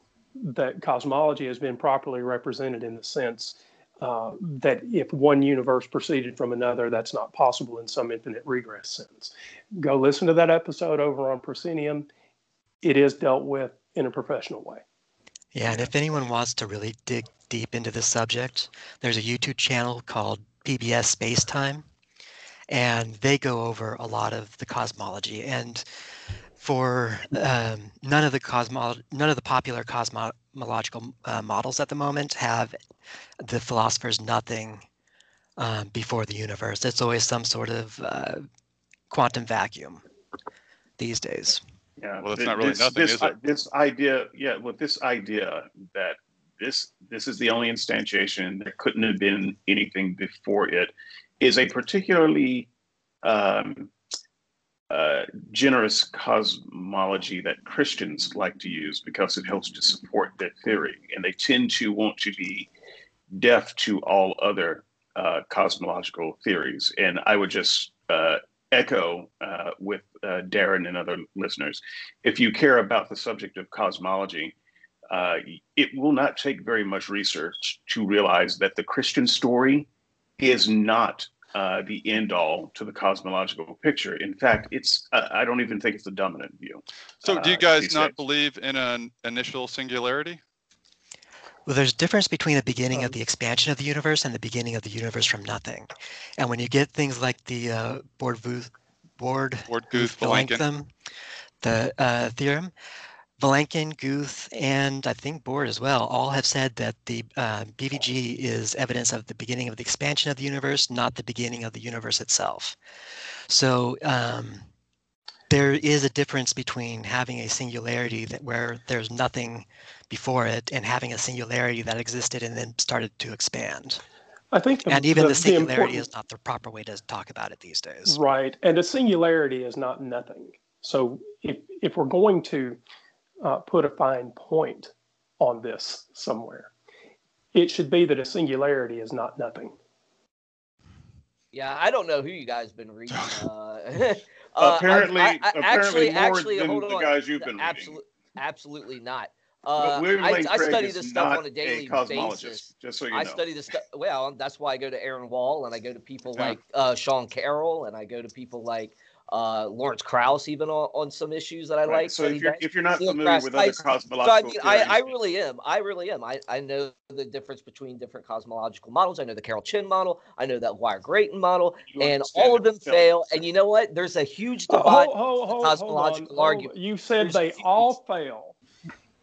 that 0.44 0.82
cosmology 0.82 1.48
has 1.48 1.60
been 1.60 1.78
properly 1.78 2.22
represented 2.22 2.84
in 2.84 2.96
the 2.96 3.04
sense 3.04 3.56
uh, 4.02 4.32
that 4.42 4.82
if 4.92 5.12
one 5.12 5.42
universe 5.42 5.88
proceeded 5.88 6.38
from 6.38 6.54
another, 6.54 6.90
that's 6.90 7.14
not 7.14 7.34
possible 7.34 7.80
in 7.80 7.88
some 7.88 8.12
infinite 8.12 8.44
regress 8.46 8.90
sense. 8.90 9.34
Go 9.80 9.96
listen 9.98 10.28
to 10.28 10.34
that 10.36 10.50
episode 10.50 11.00
over 11.00 11.32
on 11.32 11.40
Proscenium. 11.40 12.08
It 12.82 12.96
is 12.96 13.16
dealt 13.16 13.46
with 13.46 13.72
in 13.96 14.06
a 14.06 14.12
professional 14.12 14.62
way. 14.62 14.80
Yeah, 15.54 15.72
and 15.72 15.82
if 15.82 15.96
anyone 15.96 16.30
wants 16.30 16.54
to 16.56 16.68
really 16.68 16.94
dig 17.06 17.26
deep 17.50 17.74
into 17.74 17.90
this 17.90 18.06
subject, 18.06 18.70
there's 19.02 19.18
a 19.18 19.22
YouTube 19.22 19.58
channel 19.58 20.04
called 20.06 20.40
PBS 20.66 21.06
Space 21.06 21.44
Time, 21.44 21.84
and 22.70 23.16
they 23.16 23.38
go 23.38 23.66
over 23.66 23.96
a 24.00 24.08
lot 24.08 24.34
of 24.34 24.58
the 24.58 24.66
cosmology. 24.66 25.44
And 25.44 25.84
for 26.56 27.18
um, 27.42 27.92
none 28.04 28.26
of 28.26 28.32
the 28.34 28.40
cosmo 28.40 28.96
none 29.12 29.30
of 29.30 29.38
the 29.38 29.42
popular 29.42 29.84
cosmological 29.86 31.14
uh, 31.24 31.42
models 31.42 31.80
at 31.80 31.88
the 31.88 31.96
moment 31.96 32.34
have 32.34 32.76
the 33.46 33.60
philosopher's 33.60 34.20
nothing 34.20 34.80
um, 35.58 35.88
before 35.94 36.26
the 36.26 36.36
universe. 36.36 36.84
It's 36.84 37.02
always 37.02 37.24
some 37.24 37.46
sort 37.46 37.70
of 37.70 38.00
uh, 38.04 38.36
quantum 39.10 39.46
vacuum 39.46 40.02
these 40.98 41.20
days. 41.20 41.62
Yeah, 42.02 42.22
well, 42.22 42.34
it's 42.34 42.44
not 42.44 42.58
really 42.58 42.70
this, 42.70 42.80
nothing, 42.80 43.02
this, 43.02 43.14
is 43.14 43.22
it? 43.22 43.42
This 43.42 43.74
idea, 43.74 44.26
yeah, 44.36 44.58
well, 44.58 44.74
this 44.78 45.02
idea 45.02 45.64
that 45.96 46.18
this 46.60 46.92
this 47.10 47.28
is 47.28 47.40
the 47.40 47.50
only 47.50 47.70
instantiation, 47.70 48.64
there 48.64 48.74
couldn't 48.78 49.04
have 49.04 49.20
been 49.20 49.56
anything 49.68 50.14
before 50.14 50.68
it, 50.68 50.92
is 51.40 51.58
a 51.58 51.66
particularly 51.66 52.70
um, 53.24 53.90
uh, 54.90 55.24
generous 55.52 56.06
cosmology 56.06 57.42
that 57.42 57.64
Christians 57.66 58.36
like 58.36 58.58
to 58.60 58.70
use 58.70 59.02
because 59.02 59.38
it 59.38 59.46
helps 59.46 59.70
to 59.72 59.82
support 59.82 60.32
their 60.40 60.52
theory, 60.64 60.98
and 61.16 61.24
they 61.24 61.34
tend 61.34 61.72
to 61.72 61.92
want 61.92 62.18
to 62.18 62.34
be 62.34 62.70
deaf 63.40 63.76
to 63.76 64.00
all 64.00 64.36
other 64.42 64.86
uh, 65.16 65.42
cosmological 65.50 66.38
theories. 66.44 66.92
And 66.98 67.20
I 67.26 67.36
would 67.36 67.50
just 67.50 67.92
uh, 68.10 68.38
echo 68.72 69.30
uh, 69.42 69.72
with 69.80 70.02
uh, 70.24 70.42
Darren 70.50 70.88
and 70.88 70.98
other 70.98 71.18
listeners 71.36 71.82
if 72.24 72.40
you 72.40 72.52
care 72.52 72.80
about 72.80 73.10
the 73.10 73.16
subject 73.16 73.58
of 73.58 73.70
cosmology, 73.70 74.56
uh, 75.10 75.38
it 75.76 75.90
will 75.96 76.12
not 76.12 76.38
take 76.38 76.66
very 76.66 76.84
much 76.84 77.10
research 77.10 77.80
to 77.90 78.06
realize 78.06 78.58
that 78.58 78.76
the 78.76 78.84
Christian 78.84 79.26
story 79.26 79.88
is 80.40 80.70
not 80.70 81.28
uh, 81.56 81.82
the 81.88 82.08
end 82.08 82.32
all 82.32 82.72
to 82.76 82.86
the 82.86 82.92
cosmological 82.92 83.80
picture. 83.82 84.16
In 84.18 84.34
fact, 84.34 84.68
it's 84.72 85.08
uh, 85.12 85.28
I 85.32 85.46
don't 85.46 85.62
even 85.62 85.80
think 85.80 85.96
it's 85.96 86.04
the 86.04 86.12
dominant 86.12 86.54
view. 86.60 86.84
So, 87.20 87.40
do 87.42 87.50
you 87.50 87.56
uh, 87.56 87.60
guys 87.60 87.94
not 87.94 88.10
days. 88.10 88.16
believe 88.16 88.60
in 88.62 88.76
an 88.76 89.12
initial 89.24 89.68
singularity? 89.68 90.40
Well, 91.66 91.76
there's 91.76 91.94
a 91.94 91.98
difference 91.98 92.28
between 92.28 92.56
the 92.56 92.64
beginning 92.64 93.04
of 93.04 93.12
the 93.12 93.22
expansion 93.22 93.72
of 93.72 93.78
the 93.78 93.84
universe 93.84 94.24
and 94.24 94.34
the 94.34 94.40
beginning 94.40 94.76
of 94.76 94.84
the 94.84 94.90
universe 94.90 95.26
from 95.26 95.44
nothing. 95.44 95.86
And 96.38 96.50
when 96.50 96.60
you 96.60 96.70
get 96.70 96.90
things 96.92 97.22
like 97.22 97.44
the 97.46 97.72
uh, 97.72 98.00
Borde 98.20 98.42
Borde 99.18 99.58
Guth 99.90 100.18
the 101.62 101.92
uh, 101.98 102.30
theorem, 102.30 102.72
Vilenkin, 103.42 103.96
Guth, 103.98 104.50
and 104.52 105.06
I 105.06 105.14
think 105.14 105.44
Borde 105.44 105.68
as 105.68 105.80
well, 105.80 106.08
all 106.08 106.32
have 106.32 106.46
said 106.46 106.76
that 106.78 106.96
the 107.06 107.24
uh, 107.36 107.66
BVG 107.78 108.38
is 108.40 108.74
evidence 108.76 109.14
of 109.14 109.28
the 109.28 109.36
beginning 109.36 109.70
of 109.70 109.76
the 109.76 109.82
expansion 109.82 110.32
of 110.32 110.38
the 110.38 110.44
universe, 110.44 110.90
not 110.90 111.14
the 111.14 111.24
beginning 111.24 111.64
of 111.64 111.74
the 111.74 111.80
universe 111.80 112.20
itself. 112.20 112.76
So 113.48 113.96
um, 114.02 114.62
there 115.52 115.74
is 115.74 116.04
a 116.04 116.10
difference 116.10 116.52
between 116.52 117.04
having 117.04 117.40
a 117.42 117.48
singularity 117.48 118.26
that 118.26 118.44
where 118.44 118.80
there's 118.88 119.12
nothing 119.12 119.66
before 120.10 120.48
it 120.48 120.72
and 120.74 120.84
having 120.84 121.14
a 121.14 121.18
singularity 121.18 121.84
that 121.84 121.98
existed 121.98 122.42
and 122.42 122.58
then 122.58 122.74
started 122.80 123.12
to 123.20 123.34
expand. 123.34 124.00
I 124.52 124.60
think, 124.60 124.84
the, 124.84 124.94
and 124.94 125.06
even 125.06 125.24
the, 125.24 125.30
the 125.30 125.36
singularity 125.36 125.94
the 125.94 126.00
is 126.00 126.14
not 126.14 126.28
the 126.30 126.40
proper 126.40 126.72
way 126.72 126.82
to 126.84 126.98
talk 127.06 127.30
about 127.30 127.52
it 127.52 127.60
these 127.60 127.82
days. 127.82 128.18
Right, 128.20 128.58
and 128.64 128.80
a 128.80 128.84
singularity 128.84 129.64
is 129.64 129.78
not 129.78 130.02
nothing. 130.02 130.48
So 130.82 131.20
if 131.44 131.58
if 131.82 131.98
we're 131.98 132.06
going 132.06 132.42
to 132.44 132.78
uh, 133.44 133.58
put 133.58 133.86
a 133.86 133.90
fine 133.90 134.32
point 134.32 134.92
on 135.40 135.62
this 135.62 136.06
somewhere. 136.14 136.72
It 137.54 137.72
should 137.72 137.90
be 137.90 138.06
that 138.06 138.20
a 138.20 138.26
singularity 138.26 139.00
is 139.00 139.14
not 139.14 139.40
nothing. 139.40 139.72
Yeah, 141.52 141.76
I 141.80 141.90
don't 141.92 142.08
know 142.08 142.22
who 142.22 142.30
you 142.30 142.46
guys 142.46 142.72
been 142.72 142.92
reading. 142.92 143.18
Uh, 144.56 144.74
apparently, 144.78 145.22
I, 145.22 145.40
I, 145.44 145.52
apparently, 145.56 146.10
actually, 146.10 146.66
more 146.66 146.82
than 146.82 146.90
the 146.90 146.98
guys 146.98 147.28
you've 147.28 147.44
been 147.44 147.60
absolutely, 147.60 148.06
reading. 148.36 148.48
Absolutely 148.48 149.00
not. 149.00 149.30
Uh, 149.64 150.02
I, 150.04 150.44
I, 150.50 150.58
study 150.58 150.92
this 150.92 151.10
stuff 151.10 151.38
on 151.38 151.46
a 151.46 151.50
daily 151.50 151.90
a 151.92 152.06
basis. 152.06 152.74
Just 152.82 152.98
so 152.98 153.06
you 153.06 153.12
know. 153.12 153.18
I 153.18 153.24
study 153.24 153.54
this 153.54 153.66
stuff. 153.66 153.82
Well, 153.94 154.32
that's 154.32 154.60
why 154.60 154.74
I 154.74 154.78
go 154.78 154.90
to 154.90 155.04
Aron 155.04 155.30
Wall 155.30 155.66
and 155.66 155.76
I 155.76 155.80
go 155.80 155.94
to 155.94 156.00
people 156.00 156.34
yeah. 156.36 156.50
like 156.50 156.60
uh, 156.74 156.96
Sean 156.96 157.28
Carroll 157.28 157.86
and 157.86 157.96
I 157.96 158.06
go 158.06 158.22
to 158.22 158.30
people 158.30 158.64
like 158.64 158.96
uh, 159.32 159.68
Lawrence 159.68 160.02
Krauss 160.02 160.48
even 160.48 160.70
on, 160.70 160.90
on 160.94 161.12
some 161.12 161.34
issues 161.34 161.68
that 161.68 161.78
I 161.78 161.86
right. 161.86 162.04
like. 162.04 162.12
So 162.12 162.24
if 162.24 162.42
you're, 162.42 162.56
if 162.62 162.74
you're 162.74 162.84
not 162.84 162.98
familiar 162.98 163.24
Krauss, 163.24 163.44
with 163.44 163.56
other 163.56 163.74
cosmological 163.74 164.52
so 164.52 164.60
I, 164.64 164.78
mean, 164.78 164.88
I, 164.90 164.98
I, 164.98 165.00
really 165.00 165.38
am. 165.38 165.60
I 165.66 165.78
really 165.80 166.12
am. 166.12 166.24
I, 166.24 166.40
I 166.48 166.60
know 166.60 166.92
the 167.10 167.26
difference 167.26 167.62
between 167.62 167.98
different 167.98 168.26
cosmological 168.26 168.92
models. 168.92 169.20
I 169.20 169.26
know 169.26 169.34
the 169.34 169.42
Carroll-Chen 169.42 169.88
model. 169.88 170.22
I 170.38 170.46
know 170.46 170.60
that 170.60 170.72
Aguirre-Gratton 170.72 171.40
model, 171.40 171.76
you 171.94 172.02
and 172.02 172.24
all 172.36 172.56
of 172.56 172.64
them 172.64 172.80
fail. 172.80 173.26
And 173.34 173.44
you 173.44 173.52
know 173.54 173.68
what? 173.68 173.94
There's 173.94 174.16
a 174.16 174.24
huge 174.24 174.68
divide 174.68 175.08
oh, 175.10 175.14
oh, 175.16 175.60
oh, 175.60 175.64
cosmological 175.64 176.40
argument. 176.40 176.78
You 176.78 176.96
said 176.98 177.26
There's 177.26 177.34
they 177.34 177.52
all 177.64 178.06
fail. 178.08 178.56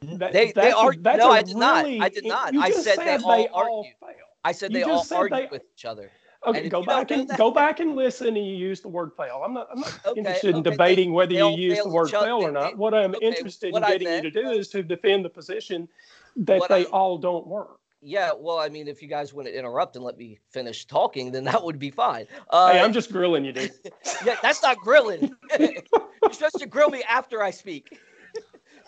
That, 0.03 0.33
they 0.35 0.53
they 0.53 0.71
argue. 0.71 1.01
No, 1.01 1.31
I 1.31 1.41
did 1.41 1.55
really, 1.55 1.61
not. 1.61 1.87
I 1.87 2.09
did 2.11 2.27
not. 2.27 2.55
I 2.57 2.71
said, 2.71 2.97
said 2.97 2.99
they, 2.99 3.17
they 3.17 3.49
all, 3.49 3.79
argue. 3.79 3.93
Fail. 4.01 4.27
I 4.45 4.53
said 4.53 4.73
you 4.73 4.79
they 4.79 4.83
all 4.85 5.07
argue 5.11 5.37
they, 5.37 5.49
with 5.51 5.63
each 5.75 5.87
other. 5.87 6.11
Okay, 6.47 6.69
go 6.69 6.83
back 6.83 7.11
and 7.11 7.29
go 7.37 7.51
back 7.51 7.81
and 7.81 7.97
listen. 7.97 8.29
And 8.29 8.47
you 8.47 8.55
use 8.57 8.81
the 8.81 8.89
word 8.89 9.13
fail. 9.17 9.43
I'm 9.45 9.55
not. 9.55 9.69
I'm 9.71 9.81
not 9.81 9.99
okay, 10.07 10.19
interested 10.19 10.51
okay, 10.51 10.59
in 10.59 10.63
debating 10.63 11.11
they, 11.11 11.15
whether 11.15 11.33
you 11.33 11.49
use 11.51 11.83
the 11.83 11.89
word 11.89 12.11
fail 12.11 12.45
or 12.45 12.51
not. 12.51 12.77
What 12.77 12.95
I'm 12.95 13.15
okay, 13.15 13.27
interested 13.27 13.75
in 13.75 13.81
getting 13.83 14.09
meant, 14.09 14.25
you 14.25 14.31
to 14.31 14.43
do 14.43 14.51
is 14.51 14.69
to 14.69 14.83
defend 14.83 15.25
the 15.25 15.31
position 15.31 15.89
that 16.37 16.69
they 16.69 16.87
I, 16.87 16.89
all 16.91 17.19
don't 17.19 17.47
work. 17.47 17.81
Yeah, 18.07 18.33
well, 18.39 18.59
I 18.59 18.69
mean, 18.69 18.87
if 18.87 19.01
you 19.01 19.09
guys 19.09 19.33
want 19.33 19.49
to 19.49 19.59
interrupt 19.59 19.97
and 19.97 20.05
let 20.05 20.19
me 20.19 20.39
finish 20.51 20.85
talking, 20.85 21.33
then 21.33 21.45
that 21.45 21.63
would 21.63 21.79
be 21.79 21.91
fine. 21.91 22.27
Uh, 22.51 22.73
hey, 22.73 22.81
I'm 22.81 22.93
just 22.93 23.11
grilling 23.11 23.47
you, 23.47 23.53
dude. 23.53 23.73
yeah, 24.25 24.37
that's 24.43 24.63
not 24.63 24.77
grilling. 24.77 25.35
You're 25.59 26.33
supposed 26.33 26.59
to 26.59 26.67
grill 26.67 26.91
me 26.91 27.03
after 27.09 27.43
I 27.43 27.51
speak. 27.51 27.99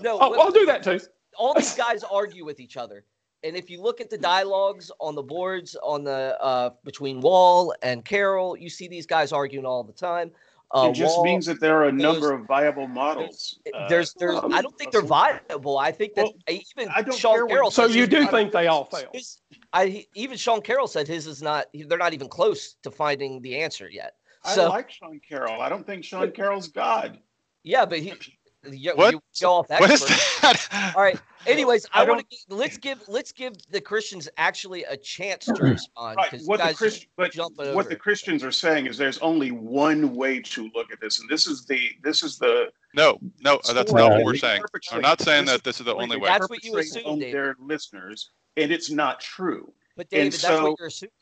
no, 0.00 0.18
oh, 0.20 0.38
I'll 0.38 0.50
do 0.50 0.66
that 0.66 0.82
too. 0.82 1.00
All 1.38 1.54
these 1.54 1.74
guys 1.74 2.02
argue 2.04 2.44
with 2.44 2.60
each 2.60 2.76
other 2.76 3.04
and 3.42 3.56
if 3.56 3.70
you 3.70 3.80
look 3.80 4.00
at 4.00 4.10
the 4.10 4.18
dialogues 4.18 4.90
on 5.00 5.14
the 5.14 5.22
boards 5.22 5.76
on 5.82 6.04
the 6.04 6.36
uh, 6.40 6.70
between 6.84 7.20
Wall 7.20 7.74
and 7.82 8.04
Carroll, 8.04 8.56
you 8.56 8.68
see 8.68 8.88
these 8.88 9.06
guys 9.06 9.32
arguing 9.32 9.66
all 9.66 9.84
the 9.84 9.92
time. 9.92 10.30
Uh, 10.72 10.88
it 10.90 10.94
just 10.94 11.16
Wall 11.16 11.24
means 11.24 11.46
that 11.46 11.60
there 11.60 11.76
are 11.76 11.88
a 11.88 11.92
number 11.92 12.32
of 12.32 12.44
viable 12.46 12.88
models. 12.88 13.60
There's, 13.88 14.14
there's, 14.14 14.36
uh, 14.36 14.48
I 14.52 14.60
don't 14.62 14.76
think 14.76 14.90
they're 14.90 15.00
viable. 15.00 15.78
I 15.78 15.92
think 15.92 16.14
that 16.14 16.24
well, 16.24 16.34
even 16.48 16.92
I 16.92 17.02
don't 17.02 17.16
Sean 17.16 17.48
Carroll. 17.48 17.70
So 17.70 17.86
you 17.86 18.06
do 18.06 18.26
think 18.26 18.52
they 18.52 18.66
all 18.66 18.84
fail? 18.84 19.10
His, 19.12 19.40
I 19.72 20.06
even 20.14 20.36
Sean 20.36 20.60
Carroll 20.60 20.88
said 20.88 21.06
his 21.06 21.26
is 21.26 21.40
not. 21.40 21.66
They're 21.72 21.98
not 21.98 22.14
even 22.14 22.28
close 22.28 22.74
to 22.82 22.90
finding 22.90 23.40
the 23.42 23.56
answer 23.56 23.88
yet. 23.88 24.14
So, 24.54 24.64
I 24.64 24.68
like 24.68 24.90
Sean 24.90 25.20
Carroll. 25.26 25.60
I 25.60 25.68
don't 25.68 25.86
think 25.86 26.04
Sean 26.04 26.30
Carroll's 26.32 26.68
God. 26.68 27.18
Yeah, 27.62 27.84
but 27.84 28.00
he 28.00 28.14
you, 28.70 28.92
what? 28.94 29.12
You 29.12 29.22
go 29.40 29.52
off 29.54 29.70
what 29.70 29.90
is 29.90 30.04
that? 30.04 30.92
All 30.96 31.02
right. 31.02 31.20
Anyways, 31.46 31.86
I, 31.92 32.02
I 32.02 32.08
want 32.08 32.28
to 32.28 32.36
let's 32.54 32.76
give 32.76 33.02
let's 33.08 33.32
give 33.32 33.54
the 33.70 33.80
Christians 33.80 34.28
actually 34.36 34.84
a 34.84 34.96
chance 34.96 35.46
to 35.46 35.62
respond. 35.62 36.16
Right. 36.16 36.40
What 36.44 36.60
the 36.60 36.74
Christ, 36.74 37.06
but 37.16 37.34
what 37.74 37.88
the 37.88 37.96
Christians 37.96 38.44
are 38.44 38.52
saying 38.52 38.86
is 38.86 38.98
there's 38.98 39.18
only 39.18 39.50
one 39.50 40.14
way 40.14 40.40
to 40.40 40.70
look 40.74 40.92
at 40.92 41.00
this, 41.00 41.20
and 41.20 41.28
this 41.28 41.46
is 41.46 41.64
the 41.66 41.90
this 42.02 42.22
is 42.22 42.38
the 42.38 42.70
no 42.94 43.18
no 43.40 43.60
uh, 43.68 43.72
that's 43.72 43.92
not 43.92 44.10
what 44.10 44.24
we're 44.24 44.36
saying. 44.36 44.62
I'm 44.92 45.00
not 45.00 45.20
saying 45.20 45.46
that 45.46 45.64
this 45.64 45.80
is 45.80 45.86
the 45.86 45.94
only 45.94 46.16
way. 46.16 46.28
That's 46.28 46.48
what 46.48 46.64
you 46.64 46.76
assume, 46.78 47.18
David. 47.18 47.34
Their 47.34 47.56
listeners, 47.60 48.30
and 48.56 48.70
it's 48.70 48.90
not 48.90 49.20
true. 49.20 49.72
But 49.96 50.10
David, 50.10 50.24
and 50.24 50.32
that's 50.32 50.42
so, 50.42 50.70
what 50.70 50.78
you're 50.78 50.88
assuming. 50.88 51.12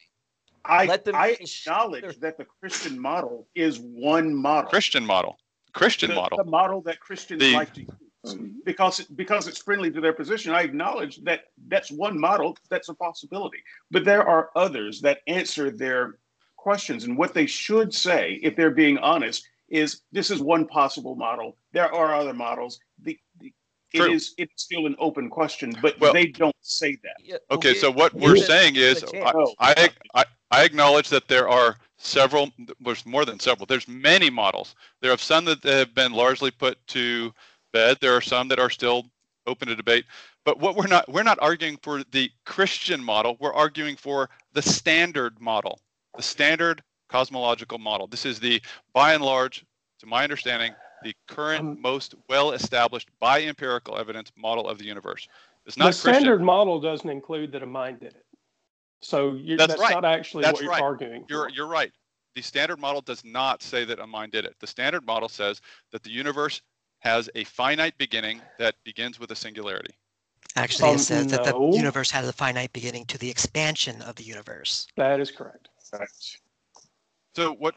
I, 0.66 0.98
I 1.12 1.37
acknowledge 1.40 2.18
that 2.20 2.38
the 2.38 2.46
Christian 2.60 2.98
model 2.98 3.46
is 3.54 3.78
one 3.80 4.34
model. 4.34 4.70
Christian 4.70 5.04
model. 5.04 5.37
Christian 5.74 6.10
the, 6.10 6.14
model. 6.14 6.38
The 6.38 6.50
model 6.50 6.80
that 6.82 7.00
Christians 7.00 7.40
the, 7.40 7.52
like 7.52 7.74
to 7.74 7.80
use. 7.82 7.90
Um, 8.26 8.38
mm-hmm. 8.38 8.48
Because, 8.64 9.00
because 9.00 9.48
it's 9.48 9.58
friendly 9.58 9.90
to 9.90 10.00
their 10.00 10.12
position. 10.12 10.52
I 10.52 10.62
acknowledge 10.62 11.22
that 11.24 11.44
that's 11.68 11.90
one 11.90 12.18
model, 12.18 12.56
that's 12.70 12.88
a 12.88 12.94
possibility. 12.94 13.58
But 13.90 14.04
there 14.04 14.26
are 14.26 14.50
others 14.56 15.00
that 15.02 15.20
answer 15.26 15.70
their 15.70 16.18
questions. 16.56 17.04
And 17.04 17.18
what 17.18 17.34
they 17.34 17.46
should 17.46 17.92
say, 17.92 18.40
if 18.42 18.56
they're 18.56 18.70
being 18.70 18.98
honest, 18.98 19.46
is 19.68 20.02
this 20.12 20.30
is 20.30 20.40
one 20.40 20.66
possible 20.66 21.14
model. 21.14 21.56
There 21.72 21.92
are 21.92 22.14
other 22.14 22.34
models. 22.34 22.78
The, 23.02 23.18
the 23.40 23.52
it 23.92 24.10
is 24.10 24.34
it's 24.38 24.62
still 24.62 24.87
an 24.87 24.96
open 24.98 25.30
question, 25.30 25.72
but 25.80 25.98
well, 26.00 26.12
they 26.12 26.26
don't 26.26 26.56
say 26.60 26.98
that. 27.04 27.40
Okay, 27.52 27.74
so 27.74 27.92
what 27.92 28.12
we're 28.12 28.37
saying 28.37 28.74
is, 28.74 29.04
I, 29.04 29.32
oh. 29.34 29.54
I, 29.60 29.88
I, 30.14 30.24
I 30.50 30.64
acknowledge 30.64 31.08
that 31.10 31.28
there 31.28 31.48
are 31.48 31.76
several, 31.96 32.50
there's 32.80 33.06
more 33.06 33.24
than 33.24 33.38
several, 33.38 33.66
there's 33.66 33.87
many 33.87 34.30
models. 34.30 34.74
There 35.00 35.12
are 35.12 35.18
some 35.18 35.44
that 35.44 35.62
have 35.62 35.94
been 35.94 36.12
largely 36.12 36.50
put 36.50 36.84
to 36.88 37.32
bed. 37.74 37.98
There 38.00 38.16
are 38.16 38.22
some 38.22 38.48
that 38.48 38.58
are 38.58 38.70
still 38.70 39.04
open 39.46 39.68
to 39.68 39.76
debate. 39.76 40.06
But 40.44 40.58
what 40.58 40.76
we're 40.76 40.87
not, 40.87 41.06
we're 41.10 41.22
not 41.22 41.38
arguing 41.42 41.76
for 41.82 42.02
the 42.12 42.30
Christian 42.46 43.04
model. 43.04 43.37
We're 43.40 43.52
arguing 43.52 43.96
for 43.96 44.30
the 44.54 44.62
standard 44.62 45.38
model, 45.40 45.80
the 46.16 46.22
standard 46.22 46.82
cosmological 47.08 47.78
model. 47.78 48.06
This 48.06 48.24
is 48.24 48.40
the, 48.40 48.62
by 48.94 49.12
and 49.12 49.22
large, 49.22 49.64
to 50.00 50.06
my 50.06 50.22
understanding, 50.22 50.72
the 51.02 51.14
current 51.28 51.60
um, 51.60 51.82
most 51.82 52.14
well-established 52.30 53.10
by 53.20 53.42
empirical 53.42 53.98
evidence 53.98 54.32
model 54.37 54.66
of 54.66 54.78
the 54.78 54.84
universe. 54.84 55.28
It's 55.66 55.76
not 55.76 55.84
the 55.84 55.90
Christian. 55.90 56.14
standard 56.14 56.42
model 56.42 56.80
doesn't 56.80 57.08
include 57.08 57.52
that 57.52 57.62
a 57.62 57.66
mind 57.66 58.00
did 58.00 58.14
it. 58.14 58.24
So 59.02 59.38
that's, 59.56 59.66
that's 59.68 59.80
right. 59.80 59.94
not 59.94 60.04
actually 60.06 60.44
that's 60.44 60.54
what 60.54 60.62
you're 60.62 60.72
right. 60.72 60.82
arguing. 60.82 61.26
You're 61.28 61.50
you're 61.50 61.66
right. 61.66 61.92
The 62.34 62.42
standard 62.42 62.80
model 62.80 63.02
does 63.02 63.22
not 63.22 63.62
say 63.62 63.84
that 63.84 63.98
a 63.98 64.06
mind 64.06 64.32
did 64.32 64.46
it. 64.46 64.54
The 64.60 64.66
standard 64.66 65.04
model 65.04 65.28
says 65.28 65.60
that 65.92 66.02
the 66.02 66.10
universe 66.10 66.62
has 67.04 67.28
a 67.34 67.44
finite 67.44 67.96
beginning 67.98 68.40
that 68.58 68.74
begins 68.82 69.20
with 69.20 69.30
a 69.30 69.36
singularity. 69.36 69.94
Actually, 70.56 70.90
um, 70.90 70.96
it 70.96 71.00
says 71.00 71.26
no. 71.26 71.36
that 71.36 71.44
the 71.44 71.76
universe 71.76 72.10
has 72.10 72.28
a 72.28 72.32
finite 72.32 72.72
beginning 72.72 73.04
to 73.06 73.18
the 73.18 73.28
expansion 73.28 74.00
of 74.02 74.14
the 74.16 74.22
universe. 74.22 74.86
That 74.96 75.20
is 75.20 75.30
correct. 75.30 75.68
Right. 75.92 76.08
So 77.34 77.52
what 77.54 77.74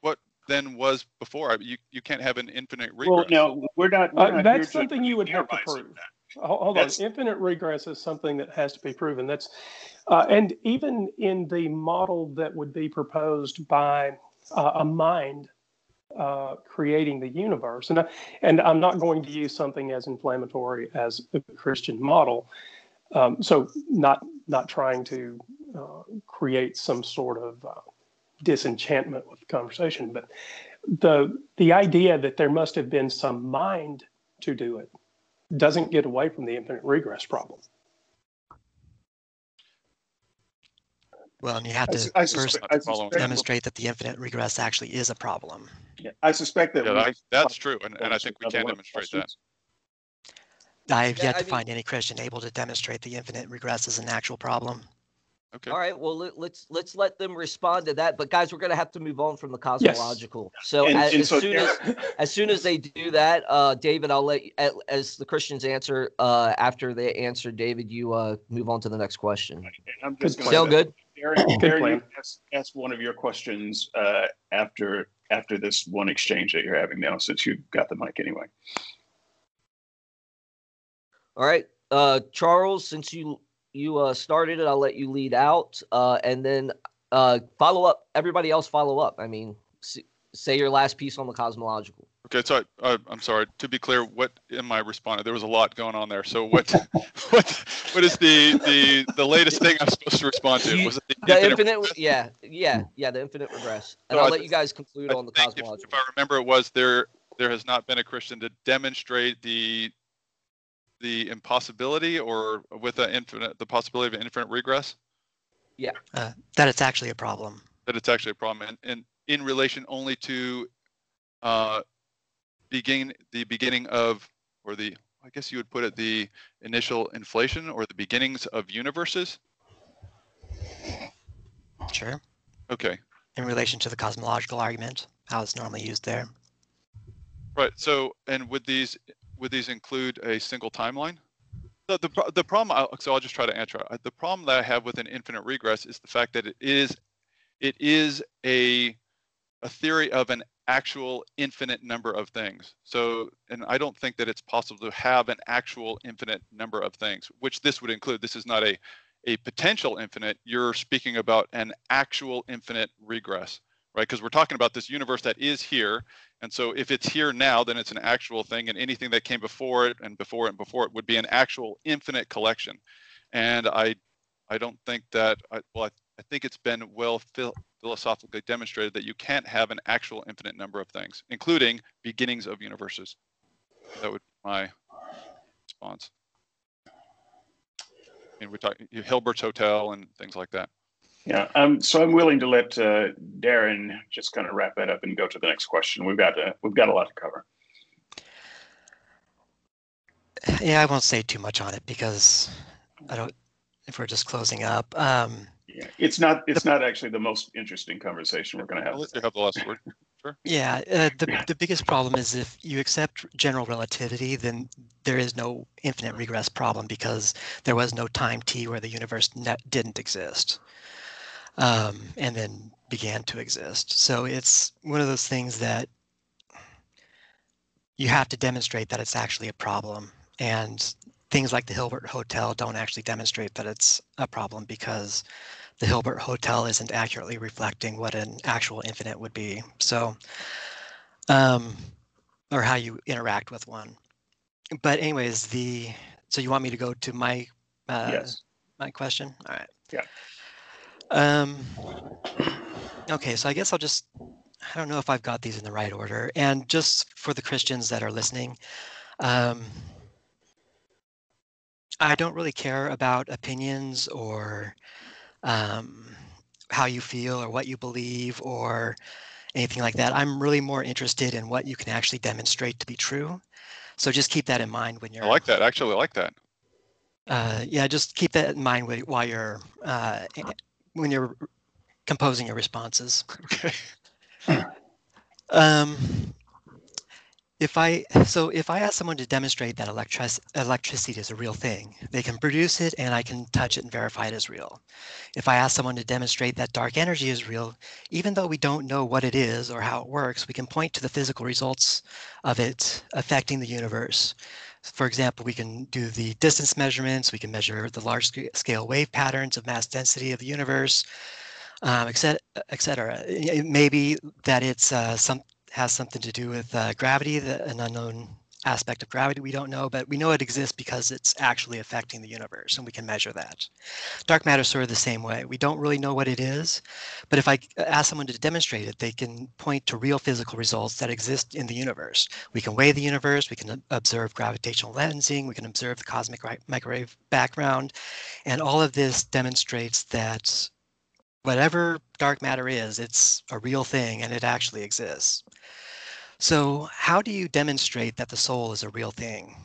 what 0.00 0.18
then 0.46 0.76
was 0.76 1.06
before? 1.18 1.56
You 1.60 1.76
you 1.90 2.02
can't 2.02 2.20
have 2.20 2.36
an 2.38 2.48
infinite 2.50 2.90
regress. 2.92 3.08
Well, 3.08 3.24
no, 3.30 3.66
we're 3.76 3.88
not. 3.88 4.14
We're 4.14 4.26
uh, 4.26 4.30
not 4.30 4.44
that's 4.44 4.70
something 4.70 5.02
you 5.02 5.16
would 5.16 5.28
have 5.30 5.48
to 5.48 5.58
prove. 5.66 5.96
Hold 6.36 6.76
that's, 6.76 7.00
on. 7.00 7.06
Infinite 7.06 7.38
regress 7.38 7.86
is 7.86 8.00
something 8.00 8.36
that 8.38 8.50
has 8.50 8.72
to 8.74 8.80
be 8.80 8.92
proven. 8.92 9.26
That's 9.26 9.48
uh, 10.08 10.26
and 10.28 10.52
even 10.62 11.08
in 11.18 11.48
the 11.48 11.68
model 11.68 12.34
that 12.34 12.54
would 12.54 12.72
be 12.72 12.88
proposed 12.88 13.66
by 13.68 14.18
uh, 14.50 14.72
a 14.74 14.84
mind 14.84 15.48
uh, 16.18 16.56
creating 16.66 17.20
the 17.20 17.28
universe, 17.28 17.90
and 17.90 18.06
and 18.42 18.60
I'm 18.60 18.80
not 18.80 18.98
going 18.98 19.22
to 19.24 19.30
use 19.30 19.54
something 19.54 19.92
as 19.92 20.06
inflammatory 20.06 20.90
as 20.94 21.22
the 21.32 21.40
Christian 21.56 22.00
model. 22.00 22.48
Um, 23.14 23.42
so 23.42 23.68
not 23.90 24.24
not 24.46 24.68
trying 24.68 25.04
to 25.04 25.40
uh, 25.76 26.02
create 26.26 26.76
some 26.76 27.02
sort 27.02 27.38
of 27.38 27.64
uh, 27.64 27.80
disenchantment 28.42 29.28
with 29.28 29.40
the 29.40 29.46
conversation, 29.46 30.12
but 30.12 30.28
the 30.86 31.36
the 31.56 31.72
idea 31.72 32.18
that 32.18 32.36
there 32.36 32.50
must 32.50 32.74
have 32.74 32.90
been 32.90 33.10
some 33.10 33.44
mind 33.44 34.04
to 34.42 34.54
do 34.54 34.78
it 34.78 34.90
doesn't 35.56 35.90
get 35.90 36.04
away 36.04 36.28
from 36.28 36.44
the 36.44 36.56
infinite 36.56 36.82
regress 36.82 37.24
problem. 37.24 37.60
Well, 41.44 41.58
and 41.58 41.66
you 41.66 41.74
have 41.74 41.90
to 41.90 42.10
I, 42.14 42.24
first 42.24 42.56
I 42.70 42.78
demonstrate 43.10 43.64
that 43.64 43.74
the 43.74 43.86
infinite 43.86 44.18
regress 44.18 44.58
actually 44.58 44.94
is 44.94 45.10
a 45.10 45.14
problem. 45.14 45.68
Yeah, 45.98 46.12
I 46.22 46.32
suspect 46.32 46.72
that. 46.72 46.86
Yeah, 46.86 46.92
I, 46.92 47.12
that's 47.30 47.56
true, 47.56 47.76
and, 47.84 48.00
and 48.00 48.14
I 48.14 48.16
think 48.16 48.36
we 48.40 48.50
can 48.50 48.64
demonstrate 48.64 49.10
that. 49.10 49.30
I 50.90 51.04
have 51.04 51.18
yeah, 51.18 51.24
yet 51.24 51.38
to 51.40 51.40
I 51.40 51.42
find 51.42 51.68
any 51.68 51.82
Christian 51.82 52.18
able 52.18 52.40
to 52.40 52.50
demonstrate 52.50 53.02
the 53.02 53.16
infinite 53.16 53.50
regress 53.50 53.86
is 53.86 53.98
an 53.98 54.08
actual 54.08 54.38
problem. 54.38 54.84
Okay. 55.56 55.70
All 55.70 55.78
right. 55.78 55.96
Well, 55.96 56.16
let, 56.16 56.30
us 56.30 56.34
let's, 56.38 56.66
let's 56.70 56.96
let 56.96 57.18
them 57.18 57.36
respond 57.36 57.84
to 57.86 57.94
that. 57.94 58.16
But 58.16 58.30
guys, 58.30 58.50
we're 58.50 58.58
going 58.58 58.70
to 58.70 58.76
have 58.76 58.90
to 58.92 58.98
move 58.98 59.20
on 59.20 59.36
from 59.36 59.52
the 59.52 59.58
cosmological. 59.58 60.50
Yes. 60.54 60.66
So, 60.66 60.86
and, 60.86 60.98
as, 60.98 61.12
and 61.12 61.22
as 61.22 61.28
so 61.28 61.40
soon 61.40 61.56
as 61.56 61.96
as 62.18 62.32
soon 62.32 62.48
as 62.48 62.62
they 62.62 62.78
do 62.78 63.10
that, 63.10 63.44
uh, 63.50 63.74
David, 63.74 64.10
I'll 64.10 64.24
let 64.24 64.42
you, 64.44 64.50
as 64.88 65.18
the 65.18 65.26
Christians 65.26 65.64
answer 65.64 66.10
uh, 66.18 66.54
after 66.56 66.94
they 66.94 67.12
answer. 67.12 67.52
David, 67.52 67.92
you 67.92 68.14
uh, 68.14 68.36
move 68.48 68.70
on 68.70 68.80
to 68.80 68.88
the 68.88 68.96
next 68.96 69.18
question. 69.18 69.62
I'm 70.02 70.16
just 70.16 70.42
still 70.42 70.66
good. 70.66 70.92
Darren, 71.24 71.36
Darren 71.60 72.02
ask, 72.18 72.40
ask, 72.52 72.74
one 72.74 72.92
of 72.92 73.00
your 73.00 73.12
questions 73.12 73.90
uh, 73.94 74.26
after 74.52 75.08
after 75.30 75.58
this 75.58 75.86
one 75.86 76.08
exchange 76.08 76.52
that 76.52 76.64
you're 76.64 76.78
having 76.78 77.00
now, 77.00 77.18
since 77.18 77.46
you've 77.46 77.68
got 77.70 77.88
the 77.88 77.96
mic 77.96 78.20
anyway. 78.20 78.44
All 81.36 81.46
right, 81.46 81.66
uh, 81.90 82.20
Charles, 82.32 82.86
since 82.86 83.12
you 83.12 83.40
you 83.72 83.98
uh, 83.98 84.14
started 84.14 84.60
it, 84.60 84.66
I'll 84.66 84.78
let 84.78 84.94
you 84.94 85.10
lead 85.10 85.34
out, 85.34 85.80
uh, 85.90 86.18
and 86.22 86.44
then 86.44 86.70
uh, 87.10 87.40
follow 87.58 87.84
up. 87.84 88.06
Everybody 88.14 88.50
else 88.50 88.68
follow 88.68 88.98
up. 88.98 89.16
I 89.18 89.26
mean, 89.26 89.56
say 90.34 90.58
your 90.58 90.70
last 90.70 90.98
piece 90.98 91.18
on 91.18 91.26
the 91.26 91.32
cosmological. 91.32 92.06
Okay, 92.26 92.42
so 92.44 92.64
I, 92.82 92.96
am 93.10 93.20
sorry. 93.20 93.46
To 93.58 93.68
be 93.68 93.78
clear, 93.78 94.02
what 94.04 94.32
in 94.48 94.64
my 94.64 94.78
response? 94.78 95.22
There 95.24 95.32
was 95.32 95.42
a 95.42 95.46
lot 95.46 95.74
going 95.74 95.94
on 95.94 96.08
there. 96.08 96.24
So 96.24 96.44
what, 96.46 96.70
what, 97.30 97.64
what 97.92 98.04
is 98.04 98.16
the 98.16 98.58
the 98.64 99.04
the 99.14 99.26
latest 99.26 99.60
thing 99.60 99.76
I'm 99.80 99.88
supposed 99.88 100.20
to 100.20 100.26
respond 100.26 100.62
to? 100.62 100.84
Was 100.86 100.96
it 100.96 101.02
the, 101.08 101.14
the 101.26 101.50
infinite? 101.50 101.74
infinite 101.74 101.98
yeah, 101.98 102.30
yeah, 102.42 102.84
yeah. 102.96 103.10
The 103.10 103.20
infinite 103.20 103.50
regress. 103.52 103.96
And 104.08 104.16
so 104.16 104.20
I'll 104.20 104.26
I, 104.26 104.30
let 104.30 104.42
you 104.42 104.48
guys 104.48 104.72
conclude 104.72 105.12
I 105.12 105.14
on 105.14 105.26
the 105.26 105.32
cosmology. 105.32 105.82
If, 105.82 105.92
if 105.92 105.94
I 105.94 106.02
remember, 106.16 106.36
it 106.36 106.46
was 106.46 106.70
there. 106.70 107.08
There 107.36 107.50
has 107.50 107.66
not 107.66 107.86
been 107.86 107.98
a 107.98 108.04
Christian 108.04 108.40
to 108.40 108.50
demonstrate 108.64 109.42
the 109.42 109.90
the 111.00 111.28
impossibility 111.28 112.18
or 112.18 112.62
with 112.80 112.96
the 112.96 113.14
infinite 113.14 113.58
the 113.58 113.66
possibility 113.66 114.16
of 114.16 114.22
infinite 114.22 114.48
regress? 114.48 114.96
Yeah. 115.76 115.90
Uh, 116.14 116.32
that 116.56 116.68
it's 116.68 116.80
actually 116.80 117.10
a 117.10 117.14
problem. 117.14 117.60
That 117.86 117.96
it's 117.96 118.08
actually 118.08 118.32
a 118.32 118.36
problem, 118.36 118.66
and, 118.66 118.78
and 118.82 119.04
in 119.28 119.42
relation 119.42 119.84
only 119.88 120.16
to 120.16 120.68
uh, 121.42 121.82
begin 122.74 123.12
the 123.30 123.44
beginning 123.44 123.86
of, 123.86 124.28
or 124.64 124.74
the 124.74 124.96
I 125.24 125.28
guess 125.30 125.52
you 125.52 125.58
would 125.58 125.70
put 125.70 125.84
it 125.84 125.94
the 125.94 126.28
initial 126.62 127.06
inflation 127.08 127.70
or 127.70 127.86
the 127.86 127.94
beginnings 127.94 128.46
of 128.46 128.70
universes. 128.70 129.38
Sure. 131.92 132.20
Okay. 132.70 132.98
In 133.36 133.44
relation 133.44 133.78
to 133.78 133.88
the 133.88 133.96
cosmological 133.96 134.58
argument, 134.58 135.06
how 135.26 135.40
it's 135.40 135.54
normally 135.54 135.82
used 135.82 136.04
there. 136.04 136.26
Right. 137.56 137.70
So, 137.76 138.16
and 138.26 138.50
would 138.50 138.66
these 138.66 138.98
would 139.38 139.52
these 139.52 139.68
include 139.68 140.18
a 140.24 140.40
single 140.40 140.70
timeline? 140.70 141.16
The, 141.86 141.98
the, 141.98 142.32
the 142.34 142.44
problem, 142.44 142.86
so 142.98 143.12
I'll 143.12 143.20
just 143.20 143.34
try 143.34 143.46
to 143.46 143.56
answer. 143.56 143.78
The 144.02 144.10
problem 144.10 144.46
that 144.46 144.58
I 144.58 144.62
have 144.62 144.84
with 144.84 144.98
an 144.98 145.06
infinite 145.06 145.42
regress 145.44 145.86
is 145.86 145.98
the 146.00 146.08
fact 146.08 146.32
that 146.32 146.46
it 146.46 146.56
is, 146.60 146.96
it 147.60 147.76
is 147.78 148.22
a, 148.44 148.96
a 149.64 149.68
theory 149.68 150.12
of 150.12 150.30
an 150.30 150.42
actual 150.68 151.24
infinite 151.36 151.82
number 151.82 152.12
of 152.12 152.28
things. 152.28 152.74
So, 152.84 153.30
and 153.50 153.64
I 153.66 153.78
don't 153.78 153.96
think 153.96 154.16
that 154.16 154.28
it's 154.28 154.42
possible 154.42 154.78
to 154.88 154.96
have 154.96 155.28
an 155.28 155.38
actual 155.46 155.98
infinite 156.04 156.42
number 156.52 156.80
of 156.80 156.94
things, 156.94 157.30
which 157.40 157.60
this 157.60 157.82
would 157.82 157.90
include. 157.90 158.20
This 158.20 158.36
is 158.36 158.46
not 158.46 158.62
a, 158.62 158.78
a 159.26 159.36
potential 159.38 159.96
infinite. 159.98 160.38
You're 160.44 160.74
speaking 160.74 161.16
about 161.16 161.48
an 161.52 161.72
actual 161.90 162.44
infinite 162.48 162.90
regress 163.04 163.60
right? 163.94 164.02
Because 164.02 164.22
we're 164.22 164.28
talking 164.28 164.56
about 164.56 164.74
this 164.74 164.90
universe 164.90 165.22
that 165.22 165.38
is 165.38 165.62
here. 165.62 166.04
And 166.42 166.52
so 166.52 166.72
if 166.72 166.90
it's 166.90 167.08
here 167.08 167.32
now, 167.32 167.64
then 167.64 167.76
it's 167.76 167.92
an 167.92 167.98
actual 167.98 168.42
thing. 168.42 168.68
And 168.68 168.76
anything 168.76 169.10
that 169.10 169.24
came 169.24 169.40
before 169.40 169.86
it 169.86 169.96
and 170.02 170.18
before 170.18 170.46
it 170.46 170.50
and 170.50 170.58
before 170.58 170.84
it 170.84 170.92
would 170.92 171.06
be 171.06 171.16
an 171.16 171.26
actual 171.26 171.78
infinite 171.84 172.28
collection. 172.28 172.78
And 173.32 173.66
I, 173.68 173.94
I 174.50 174.58
don't 174.58 174.78
think 174.84 175.04
that, 175.12 175.38
I, 175.50 175.60
well, 175.74 175.84
I, 175.84 175.90
I 176.18 176.22
think 176.30 176.44
it's 176.44 176.58
been 176.58 176.82
well 176.92 177.20
philosophically 177.84 178.40
demonstrated 178.46 178.94
that 178.94 179.04
you 179.04 179.12
can't 179.12 179.46
have 179.46 179.70
an 179.70 179.78
actual 179.84 180.24
infinite 180.26 180.56
number 180.56 180.80
of 180.80 180.88
things, 180.88 181.22
including 181.28 181.78
beginnings 182.02 182.46
of 182.46 182.62
universes. 182.62 183.16
That 184.00 184.10
would 184.10 184.22
be 184.22 184.48
my 184.50 184.70
response. 185.66 186.10
And 188.40 188.48
mean, 188.48 188.52
we 188.52 188.56
talk 188.56 188.78
Hilbert's 188.90 189.42
Hotel 189.42 189.92
and 189.92 190.06
things 190.16 190.34
like 190.34 190.48
that. 190.52 190.70
Yeah, 191.26 191.48
um, 191.54 191.78
so 191.82 192.02
I'm 192.02 192.12
willing 192.12 192.40
to 192.40 192.48
let 192.48 192.78
uh, 192.78 193.08
Darren 193.40 193.94
just 194.10 194.32
kind 194.32 194.46
of 194.46 194.54
wrap 194.54 194.72
that 194.76 194.88
up 194.88 195.00
and 195.02 195.14
go 195.14 195.26
to 195.26 195.38
the 195.38 195.46
next 195.46 195.66
question. 195.66 196.06
We've 196.06 196.16
got 196.16 196.38
uh, 196.38 196.54
we've 196.62 196.74
got 196.74 196.88
a 196.88 196.92
lot 196.92 197.08
to 197.08 197.14
cover. 197.14 197.44
Yeah, 200.62 200.80
I 200.80 200.86
won't 200.86 201.02
say 201.02 201.20
too 201.20 201.38
much 201.38 201.60
on 201.60 201.74
it 201.74 201.84
because 201.84 202.48
I 203.10 203.16
don't. 203.16 203.32
If 203.86 203.98
we're 203.98 204.06
just 204.06 204.24
closing 204.24 204.62
up, 204.62 204.98
um, 204.98 205.48
yeah, 205.74 205.88
it's 205.98 206.20
not 206.20 206.44
it's 206.46 206.62
the, 206.62 206.70
not 206.70 206.82
actually 206.82 207.10
the 207.10 207.18
most 207.18 207.50
interesting 207.54 207.98
conversation 207.98 208.60
we're 208.60 208.66
going 208.66 208.82
to 208.82 208.90
have. 208.90 208.98
Let's 208.98 209.12
have 209.12 209.32
the 209.32 209.40
last 209.40 209.66
word. 209.66 209.78
Sure. 210.22 210.38
Yeah, 210.44 210.80
uh, 210.90 211.10
the 211.18 211.44
the 211.46 211.54
biggest 211.54 211.86
problem 211.86 212.14
is 212.14 212.34
if 212.34 212.56
you 212.62 212.80
accept 212.80 213.26
general 213.36 213.66
relativity, 213.66 214.36
then 214.36 214.70
there 215.02 215.18
is 215.18 215.36
no 215.36 215.66
infinite 215.82 216.14
regress 216.14 216.48
problem 216.48 216.86
because 216.86 217.34
there 217.64 217.74
was 217.74 217.94
no 217.94 218.06
time 218.08 218.40
t 218.42 218.66
where 218.66 218.80
the 218.80 218.88
universe 218.88 219.28
didn't 219.68 219.98
exist 219.98 220.60
um, 221.58 222.00
and 222.16 222.34
then 222.34 222.70
began 222.88 223.22
to 223.24 223.38
exist. 223.38 223.98
So 223.98 224.24
it's 224.24 224.72
one 224.82 225.00
of 225.00 225.06
those 225.06 225.26
things 225.28 225.58
that 225.58 225.88
you 227.96 228.08
have 228.08 228.28
to 228.28 228.36
demonstrate 228.36 228.88
that 228.88 229.00
it's 229.00 229.16
actually 229.16 229.48
a 229.48 229.52
problem. 229.52 230.10
And 230.40 230.94
things 231.30 231.52
like 231.52 231.66
the 231.66 231.74
Hilbert 231.74 232.06
Hotel 232.06 232.54
don't 232.54 232.76
actually 232.76 233.02
demonstrate 233.04 233.54
that 233.54 233.66
it's 233.66 234.00
a 234.18 234.26
problem 234.26 234.64
because 234.64 235.24
the 235.80 235.86
Hilbert 235.86 236.18
Hotel 236.18 236.66
isn't 236.66 236.92
accurately 236.92 237.38
reflecting 237.38 237.96
what 237.96 238.14
an 238.14 238.38
actual 238.44 238.82
infinite 238.84 239.18
would 239.18 239.34
be. 239.34 239.62
So, 239.80 240.16
um, 241.28 241.76
or 242.52 242.62
how 242.62 242.76
you 242.76 242.98
interact 243.06 243.50
with 243.50 243.66
one. 243.66 243.96
But 244.82 245.00
anyways, 245.00 245.48
the 245.48 245.88
so 246.28 246.40
you 246.40 246.50
want 246.50 246.62
me 246.62 246.70
to 246.70 246.76
go 246.76 246.94
to 246.94 247.12
my 247.12 247.46
uh, 247.88 248.08
yes. 248.10 248.42
my 248.78 248.90
question? 248.90 249.34
All 249.48 249.54
right. 249.54 249.68
Yeah. 249.92 250.02
Um, 251.10 251.58
okay, 253.10 253.36
so 253.36 253.48
I 253.48 253.52
guess 253.52 253.72
I'll 253.72 253.78
just, 253.78 254.06
I 254.20 254.78
don't 254.78 254.88
know 254.88 254.98
if 254.98 255.10
I've 255.10 255.22
got 255.22 255.42
these 255.42 255.58
in 255.58 255.64
the 255.64 255.72
right 255.72 255.92
order. 255.92 256.30
And 256.34 256.68
just 256.68 257.06
for 257.16 257.34
the 257.34 257.42
Christians 257.42 257.88
that 257.90 258.02
are 258.02 258.10
listening, 258.10 258.56
um, 259.20 259.64
I 262.00 262.14
don't 262.14 262.34
really 262.34 262.52
care 262.52 262.88
about 262.88 263.28
opinions 263.28 264.08
or 264.08 264.74
um, 265.44 266.16
how 266.70 266.86
you 266.86 267.00
feel 267.00 267.40
or 267.40 267.48
what 267.48 267.68
you 267.68 267.76
believe 267.76 268.40
or 268.42 268.96
anything 269.54 269.82
like 269.82 269.94
that. 269.94 270.14
I'm 270.14 270.42
really 270.42 270.60
more 270.60 270.82
interested 270.82 271.34
in 271.34 271.48
what 271.48 271.66
you 271.66 271.76
can 271.76 271.90
actually 271.90 272.18
demonstrate 272.18 272.80
to 272.80 272.86
be 272.86 272.96
true. 272.96 273.40
So 273.96 274.10
just 274.10 274.30
keep 274.30 274.46
that 274.46 274.60
in 274.60 274.70
mind 274.70 275.00
when 275.00 275.12
you're. 275.12 275.24
I 275.24 275.28
like 275.28 275.44
that. 275.44 275.62
Actually, 275.62 275.92
I 275.92 275.96
like 275.96 276.14
that. 276.14 276.34
Uh, 277.28 277.64
yeah, 277.68 277.86
just 277.86 278.16
keep 278.16 278.32
that 278.32 278.54
in 278.56 278.62
mind 278.62 278.86
while 279.06 279.24
you're 279.24 279.60
uh, 279.84 280.26
when 280.94 281.10
you're 281.10 281.36
composing 282.06 282.46
your 282.46 282.56
responses. 282.56 283.24
Okay. 283.44 283.72
um, 285.50 285.96
if 287.64 287.78
I 287.78 288.04
so 288.24 288.50
if 288.50 288.68
I 288.68 288.80
ask 288.80 288.94
someone 288.94 289.16
to 289.16 289.26
demonstrate 289.26 289.76
that 289.76 289.88
electric, 289.88 290.30
electricity 290.54 291.18
is 291.18 291.30
a 291.30 291.34
real 291.34 291.54
thing, 291.54 291.94
they 292.10 292.22
can 292.22 292.36
produce 292.38 292.80
it 292.86 292.94
and 292.98 293.14
I 293.14 293.22
can 293.22 293.46
touch 293.52 293.78
it 293.78 293.84
and 293.84 293.92
verify 293.92 294.26
it 294.26 294.34
as 294.34 294.50
real. 294.50 294.80
If 295.34 295.48
I 295.48 295.56
ask 295.56 295.74
someone 295.74 295.96
to 295.96 296.04
demonstrate 296.04 296.56
that 296.56 296.74
dark 296.74 296.96
energy 296.98 297.30
is 297.30 297.48
real, 297.48 297.74
even 298.10 298.34
though 298.34 298.46
we 298.46 298.58
don't 298.58 298.86
know 298.86 299.04
what 299.06 299.24
it 299.24 299.34
is 299.34 299.70
or 299.70 299.80
how 299.80 300.02
it 300.02 300.08
works, 300.08 300.46
we 300.46 300.54
can 300.54 300.66
point 300.66 300.92
to 300.92 301.02
the 301.02 301.14
physical 301.16 301.46
results 301.46 302.02
of 302.44 302.60
it 302.60 303.02
affecting 303.14 303.60
the 303.60 303.74
universe. 303.78 304.34
For 304.82 305.06
example, 305.06 305.46
we 305.46 305.54
can 305.54 305.84
do 305.84 306.08
the 306.10 306.34
distance 306.34 306.76
measurements, 306.76 307.32
we 307.32 307.38
can 307.38 307.50
measure 307.50 307.88
the 307.88 308.04
large 308.04 308.30
scale 308.54 308.86
wave 308.86 309.10
patterns 309.10 309.56
of 309.56 309.66
mass 309.66 309.86
density 309.86 310.32
of 310.32 310.38
the 310.40 310.52
universe, 310.56 311.04
um, 311.82 312.08
et, 312.08 312.18
cetera, 312.18 312.40
et 312.68 312.82
cetera. 312.82 313.22
It 313.26 313.64
may 313.64 313.88
be 313.88 314.18
that 314.44 314.62
it's 314.62 314.92
uh, 314.92 315.16
some 315.16 315.40
has 315.74 315.90
something 315.90 316.22
to 316.22 316.30
do 316.30 316.50
with 316.50 316.72
uh, 316.72 316.92
gravity, 316.94 317.40
the, 317.40 317.64
an 317.64 317.80
unknown 317.80 318.28
aspect 318.64 319.02
of 319.02 319.08
gravity 319.08 319.40
we 319.40 319.50
don't 319.50 319.68
know, 319.68 319.90
but 319.90 320.08
we 320.08 320.16
know 320.16 320.30
it 320.30 320.40
exists 320.40 320.70
because 320.70 321.10
it's 321.10 321.34
actually 321.38 321.80
affecting 321.80 322.22
the 322.22 322.28
universe 322.28 322.76
and 322.76 322.86
we 322.86 322.92
can 322.92 323.04
measure 323.04 323.32
that. 323.32 323.66
Dark 324.28 324.46
matter 324.46 324.60
is 324.60 324.68
sort 324.68 324.82
of 324.82 324.88
the 324.88 324.94
same 324.94 325.24
way. 325.24 325.44
We 325.44 325.58
don't 325.58 325.80
really 325.80 325.98
know 325.98 326.14
what 326.14 326.28
it 326.28 326.38
is, 326.38 326.80
but 327.28 327.40
if 327.40 327.48
I 327.48 327.58
ask 327.76 328.08
someone 328.08 328.28
to 328.28 328.38
demonstrate 328.38 328.86
it, 328.86 329.00
they 329.00 329.10
can 329.10 329.48
point 329.58 329.84
to 329.86 329.96
real 329.96 330.20
physical 330.20 330.56
results 330.56 330.96
that 330.98 331.10
exist 331.10 331.56
in 331.56 331.66
the 331.66 331.74
universe. 331.74 332.28
We 332.52 332.60
can 332.60 332.76
weigh 332.76 332.92
the 332.92 333.02
universe, 333.02 333.50
we 333.50 333.56
can 333.56 333.82
observe 333.90 334.32
gravitational 334.32 334.94
lensing, 334.94 335.48
we 335.48 335.54
can 335.54 335.66
observe 335.66 335.98
the 335.98 336.04
cosmic 336.04 336.40
microwave 336.68 337.16
background, 337.30 337.92
and 338.46 338.62
all 338.62 338.80
of 338.80 338.92
this 338.92 339.24
demonstrates 339.24 340.04
that 340.04 340.70
whatever 341.44 341.98
dark 342.18 342.40
matter 342.40 342.68
is, 342.68 342.98
it's 342.98 343.42
a 343.50 343.58
real 343.58 343.84
thing 343.84 344.22
and 344.22 344.32
it 344.32 344.42
actually 344.42 344.82
exists. 344.82 345.42
So, 346.44 346.90
how 346.92 347.22
do 347.22 347.30
you 347.30 347.48
demonstrate 347.48 348.16
that 348.16 348.28
the 348.28 348.36
soul 348.36 348.72
is 348.72 348.82
a 348.82 348.90
real 348.90 349.12
thing? 349.12 349.56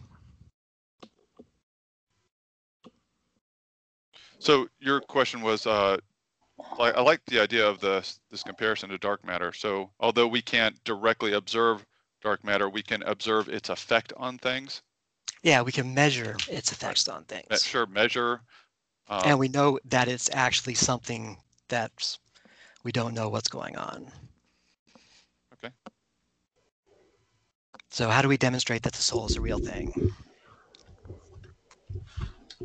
So 4.40 4.70
your 4.80 5.02
question 5.02 5.42
was, 5.42 5.68
uh, 5.68 5.98
I 6.80 7.02
like 7.02 7.20
the 7.26 7.42
idea 7.42 7.68
of 7.68 7.82
this 7.82 8.22
this 8.30 8.44
comparison 8.44 8.90
to 8.92 8.98
dark 8.98 9.26
matter. 9.26 9.52
So 9.52 9.92
although 10.00 10.26
we 10.26 10.42
can't 10.42 10.82
directly 10.86 11.34
observe 11.34 11.86
dark 12.22 12.46
matter, 12.46 12.70
we 12.70 12.82
can 12.82 13.04
observe 13.04 13.50
its 13.50 13.68
effect 13.68 14.14
on 14.16 14.38
things. 14.38 14.82
Yeah, 15.44 15.62
we 15.64 15.74
can 15.74 15.94
measure 15.94 16.38
its 16.48 16.72
effects 16.72 17.10
on 17.10 17.26
things. 17.26 17.62
Sure, 17.62 17.88
measure. 17.88 18.40
Um, 19.10 19.24
and 19.26 19.40
we 19.40 19.50
know 19.50 19.80
that 19.84 20.08
it's 20.08 20.30
actually 20.32 20.76
something 20.76 21.40
that 21.68 22.18
we 22.84 22.94
don't 22.94 23.14
know 23.14 23.28
what's 23.28 23.50
going 23.50 23.76
on. 23.76 24.14
Okay. 25.52 25.74
So 27.90 28.10
how 28.10 28.22
do 28.22 28.28
we 28.28 28.38
demonstrate 28.38 28.84
that 28.84 28.94
the 28.94 29.02
soul 29.02 29.26
is 29.26 29.36
a 29.36 29.42
real 29.42 29.60
thing? 29.60 30.14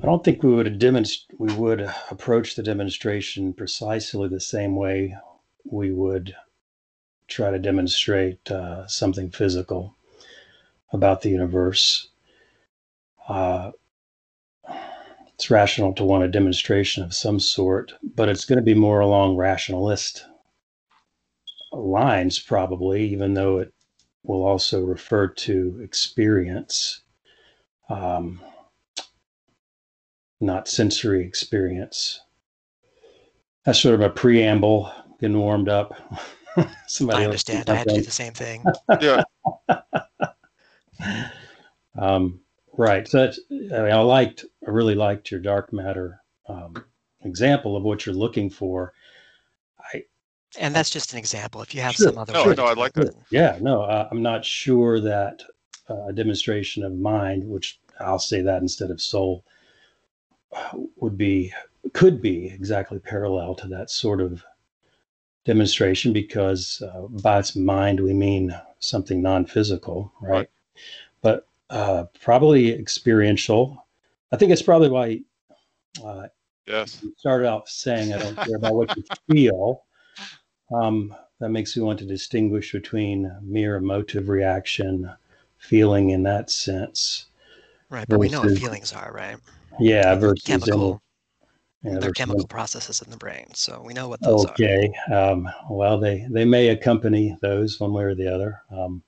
I 0.03 0.07
don't 0.07 0.23
think 0.23 0.43
we 0.43 0.53
would 0.55 0.79
demonst- 0.79 1.27
we 1.39 1.53
would 1.55 1.81
approach 2.11 2.57
the 2.57 2.63
demonstration 2.63 3.53
precisely 3.55 4.29
the 4.29 4.41
same 4.41 4.77
way 4.77 5.17
we 5.65 5.93
would 5.93 6.35
try 7.27 7.51
to 7.51 7.59
demonstrate 7.59 8.51
uh, 8.51 8.87
something 8.87 9.31
physical 9.31 9.97
about 10.93 11.23
the 11.23 11.31
universe. 11.31 12.09
Uh, 13.29 13.73
it's 15.35 15.51
rational 15.51 15.95
to 15.95 16.05
want 16.05 16.25
a 16.25 16.29
demonstration 16.29 17.03
of 17.03 17.15
some 17.15 17.41
sort, 17.41 17.95
but 18.03 18.29
it's 18.29 18.45
going 18.45 18.59
to 18.59 18.63
be 18.63 18.75
more 18.75 19.01
along 19.01 19.37
rationalist 19.37 20.27
lines, 21.73 22.39
probably, 22.39 23.05
even 23.09 23.35
though 23.35 23.59
it 23.59 23.73
will 24.25 24.45
also 24.45 24.85
refer 24.85 25.29
to 25.29 25.81
experience. 25.83 27.03
Um, 27.89 28.41
not 30.41 30.69
sensory 30.69 31.25
experience. 31.25 32.21
That's 33.65 33.81
sort 33.81 33.95
of 33.95 34.01
a 34.01 34.11
preamble, 34.11 34.93
getting 35.21 35.39
warmed 35.39 35.69
up. 35.69 35.95
Somebody 36.87 37.23
I 37.23 37.25
understand. 37.25 37.71
I 37.71 37.77
had 37.77 37.89
to 37.89 37.95
do 37.95 38.03
the 38.03 38.11
same 38.11 38.33
thing. 38.33 38.65
yeah. 39.01 39.23
um, 41.99 42.41
right. 42.77 43.09
So 43.09 43.19
that's, 43.19 43.41
I, 43.51 43.55
mean, 43.55 43.93
I 43.93 44.01
liked, 44.01 44.45
I 44.67 44.71
really 44.71 44.95
liked 44.95 45.31
your 45.31 45.41
dark 45.41 45.73
matter 45.73 46.21
um, 46.49 46.75
example 47.23 47.77
of 47.77 47.83
what 47.83 48.05
you're 48.05 48.15
looking 48.15 48.51
for. 48.51 48.93
I, 50.57 50.61
and 50.65 50.75
that's 50.75 50.91
just 50.91 51.13
an 51.13 51.19
example. 51.19 51.63
If 51.63 51.75
you 51.75 51.81
have 51.81 51.95
sure, 51.95 52.09
some 52.09 52.19
other, 52.19 52.33
no, 52.33 52.53
no, 52.53 52.67
I 52.67 52.75
like 52.75 52.93
that. 52.95 53.15
Yeah, 53.31 53.59
no, 53.61 53.83
uh, 53.83 54.09
I'm 54.11 54.23
not 54.23 54.45
sure 54.45 55.01
that 55.01 55.43
uh, 55.89 56.07
a 56.07 56.13
demonstration 56.13 56.83
of 56.85 56.95
mind, 56.95 57.45
which 57.45 57.81
I'll 58.01 58.19
say 58.19 58.43
that 58.43 58.63
instead 58.63 58.91
of 58.91 59.01
soul, 59.01 59.45
would 60.97 61.17
be 61.17 61.53
could 61.93 62.23
be 62.23 62.47
exactly 62.47 62.99
parallel 62.99 63.55
to 63.55 63.69
that 63.69 63.91
sort 63.91 64.21
of 64.21 64.45
demonstration 65.45 66.13
because 66.13 66.83
uh, 66.83 67.03
by 67.23 67.39
its 67.39 67.55
mind 67.55 68.01
we 68.01 68.15
mean 68.15 68.59
something 68.79 69.21
non-physical 69.21 70.11
right, 70.21 70.31
right. 70.31 70.51
but 71.21 71.47
uh, 71.71 72.05
probably 72.21 72.73
experiential 72.73 73.87
i 74.33 74.37
think 74.37 74.53
it's 74.53 74.63
probably 74.63 74.89
why 74.89 75.21
uh, 76.05 76.27
yes 76.67 77.01
you 77.03 77.13
started 77.19 77.47
out 77.47 77.69
saying 77.69 78.13
i 78.13 78.19
don't 78.19 78.37
care 78.37 78.57
about 78.57 78.75
what 78.75 78.97
you 78.97 79.05
feel 79.31 79.83
um, 80.75 81.15
that 81.41 81.51
makes 81.51 81.77
me 81.77 81.83
want 81.83 81.99
to 81.99 82.07
distinguish 82.07 82.73
between 82.73 83.31
mere 83.43 83.77
emotive 83.77 84.29
reaction 84.29 85.11
feeling 85.59 86.11
in 86.11 86.23
that 86.23 86.51
sense 86.51 87.27
right 87.91 88.07
but 88.09 88.19
we 88.19 88.29
know 88.29 88.41
what 88.41 88.59
feelings 88.59 88.93
are 88.93 89.13
right 89.13 89.39
yeah, 89.81 90.15
versus 90.15 90.43
chemical. 90.45 91.01
Yeah, 91.83 91.99
they're 91.99 92.13
chemical 92.13 92.47
processes 92.47 93.03
in 93.03 93.11
the 93.11 93.17
brain, 93.17 93.47
so 93.53 93.83
we 93.85 93.93
know 93.93 94.09
what 94.09 94.21
those 94.21 94.47
okay. 94.47 94.91
are. 95.09 95.13
Okay. 95.13 95.15
Um, 95.15 95.49
well, 95.69 95.99
they 95.99 96.27
they 96.31 96.45
may 96.45 96.69
accompany 96.69 97.37
those 97.43 97.79
one 97.79 97.93
way 97.93 98.05
or 98.05 98.15
the 98.15 98.33
other. 98.33 98.63
Um, 98.71 99.03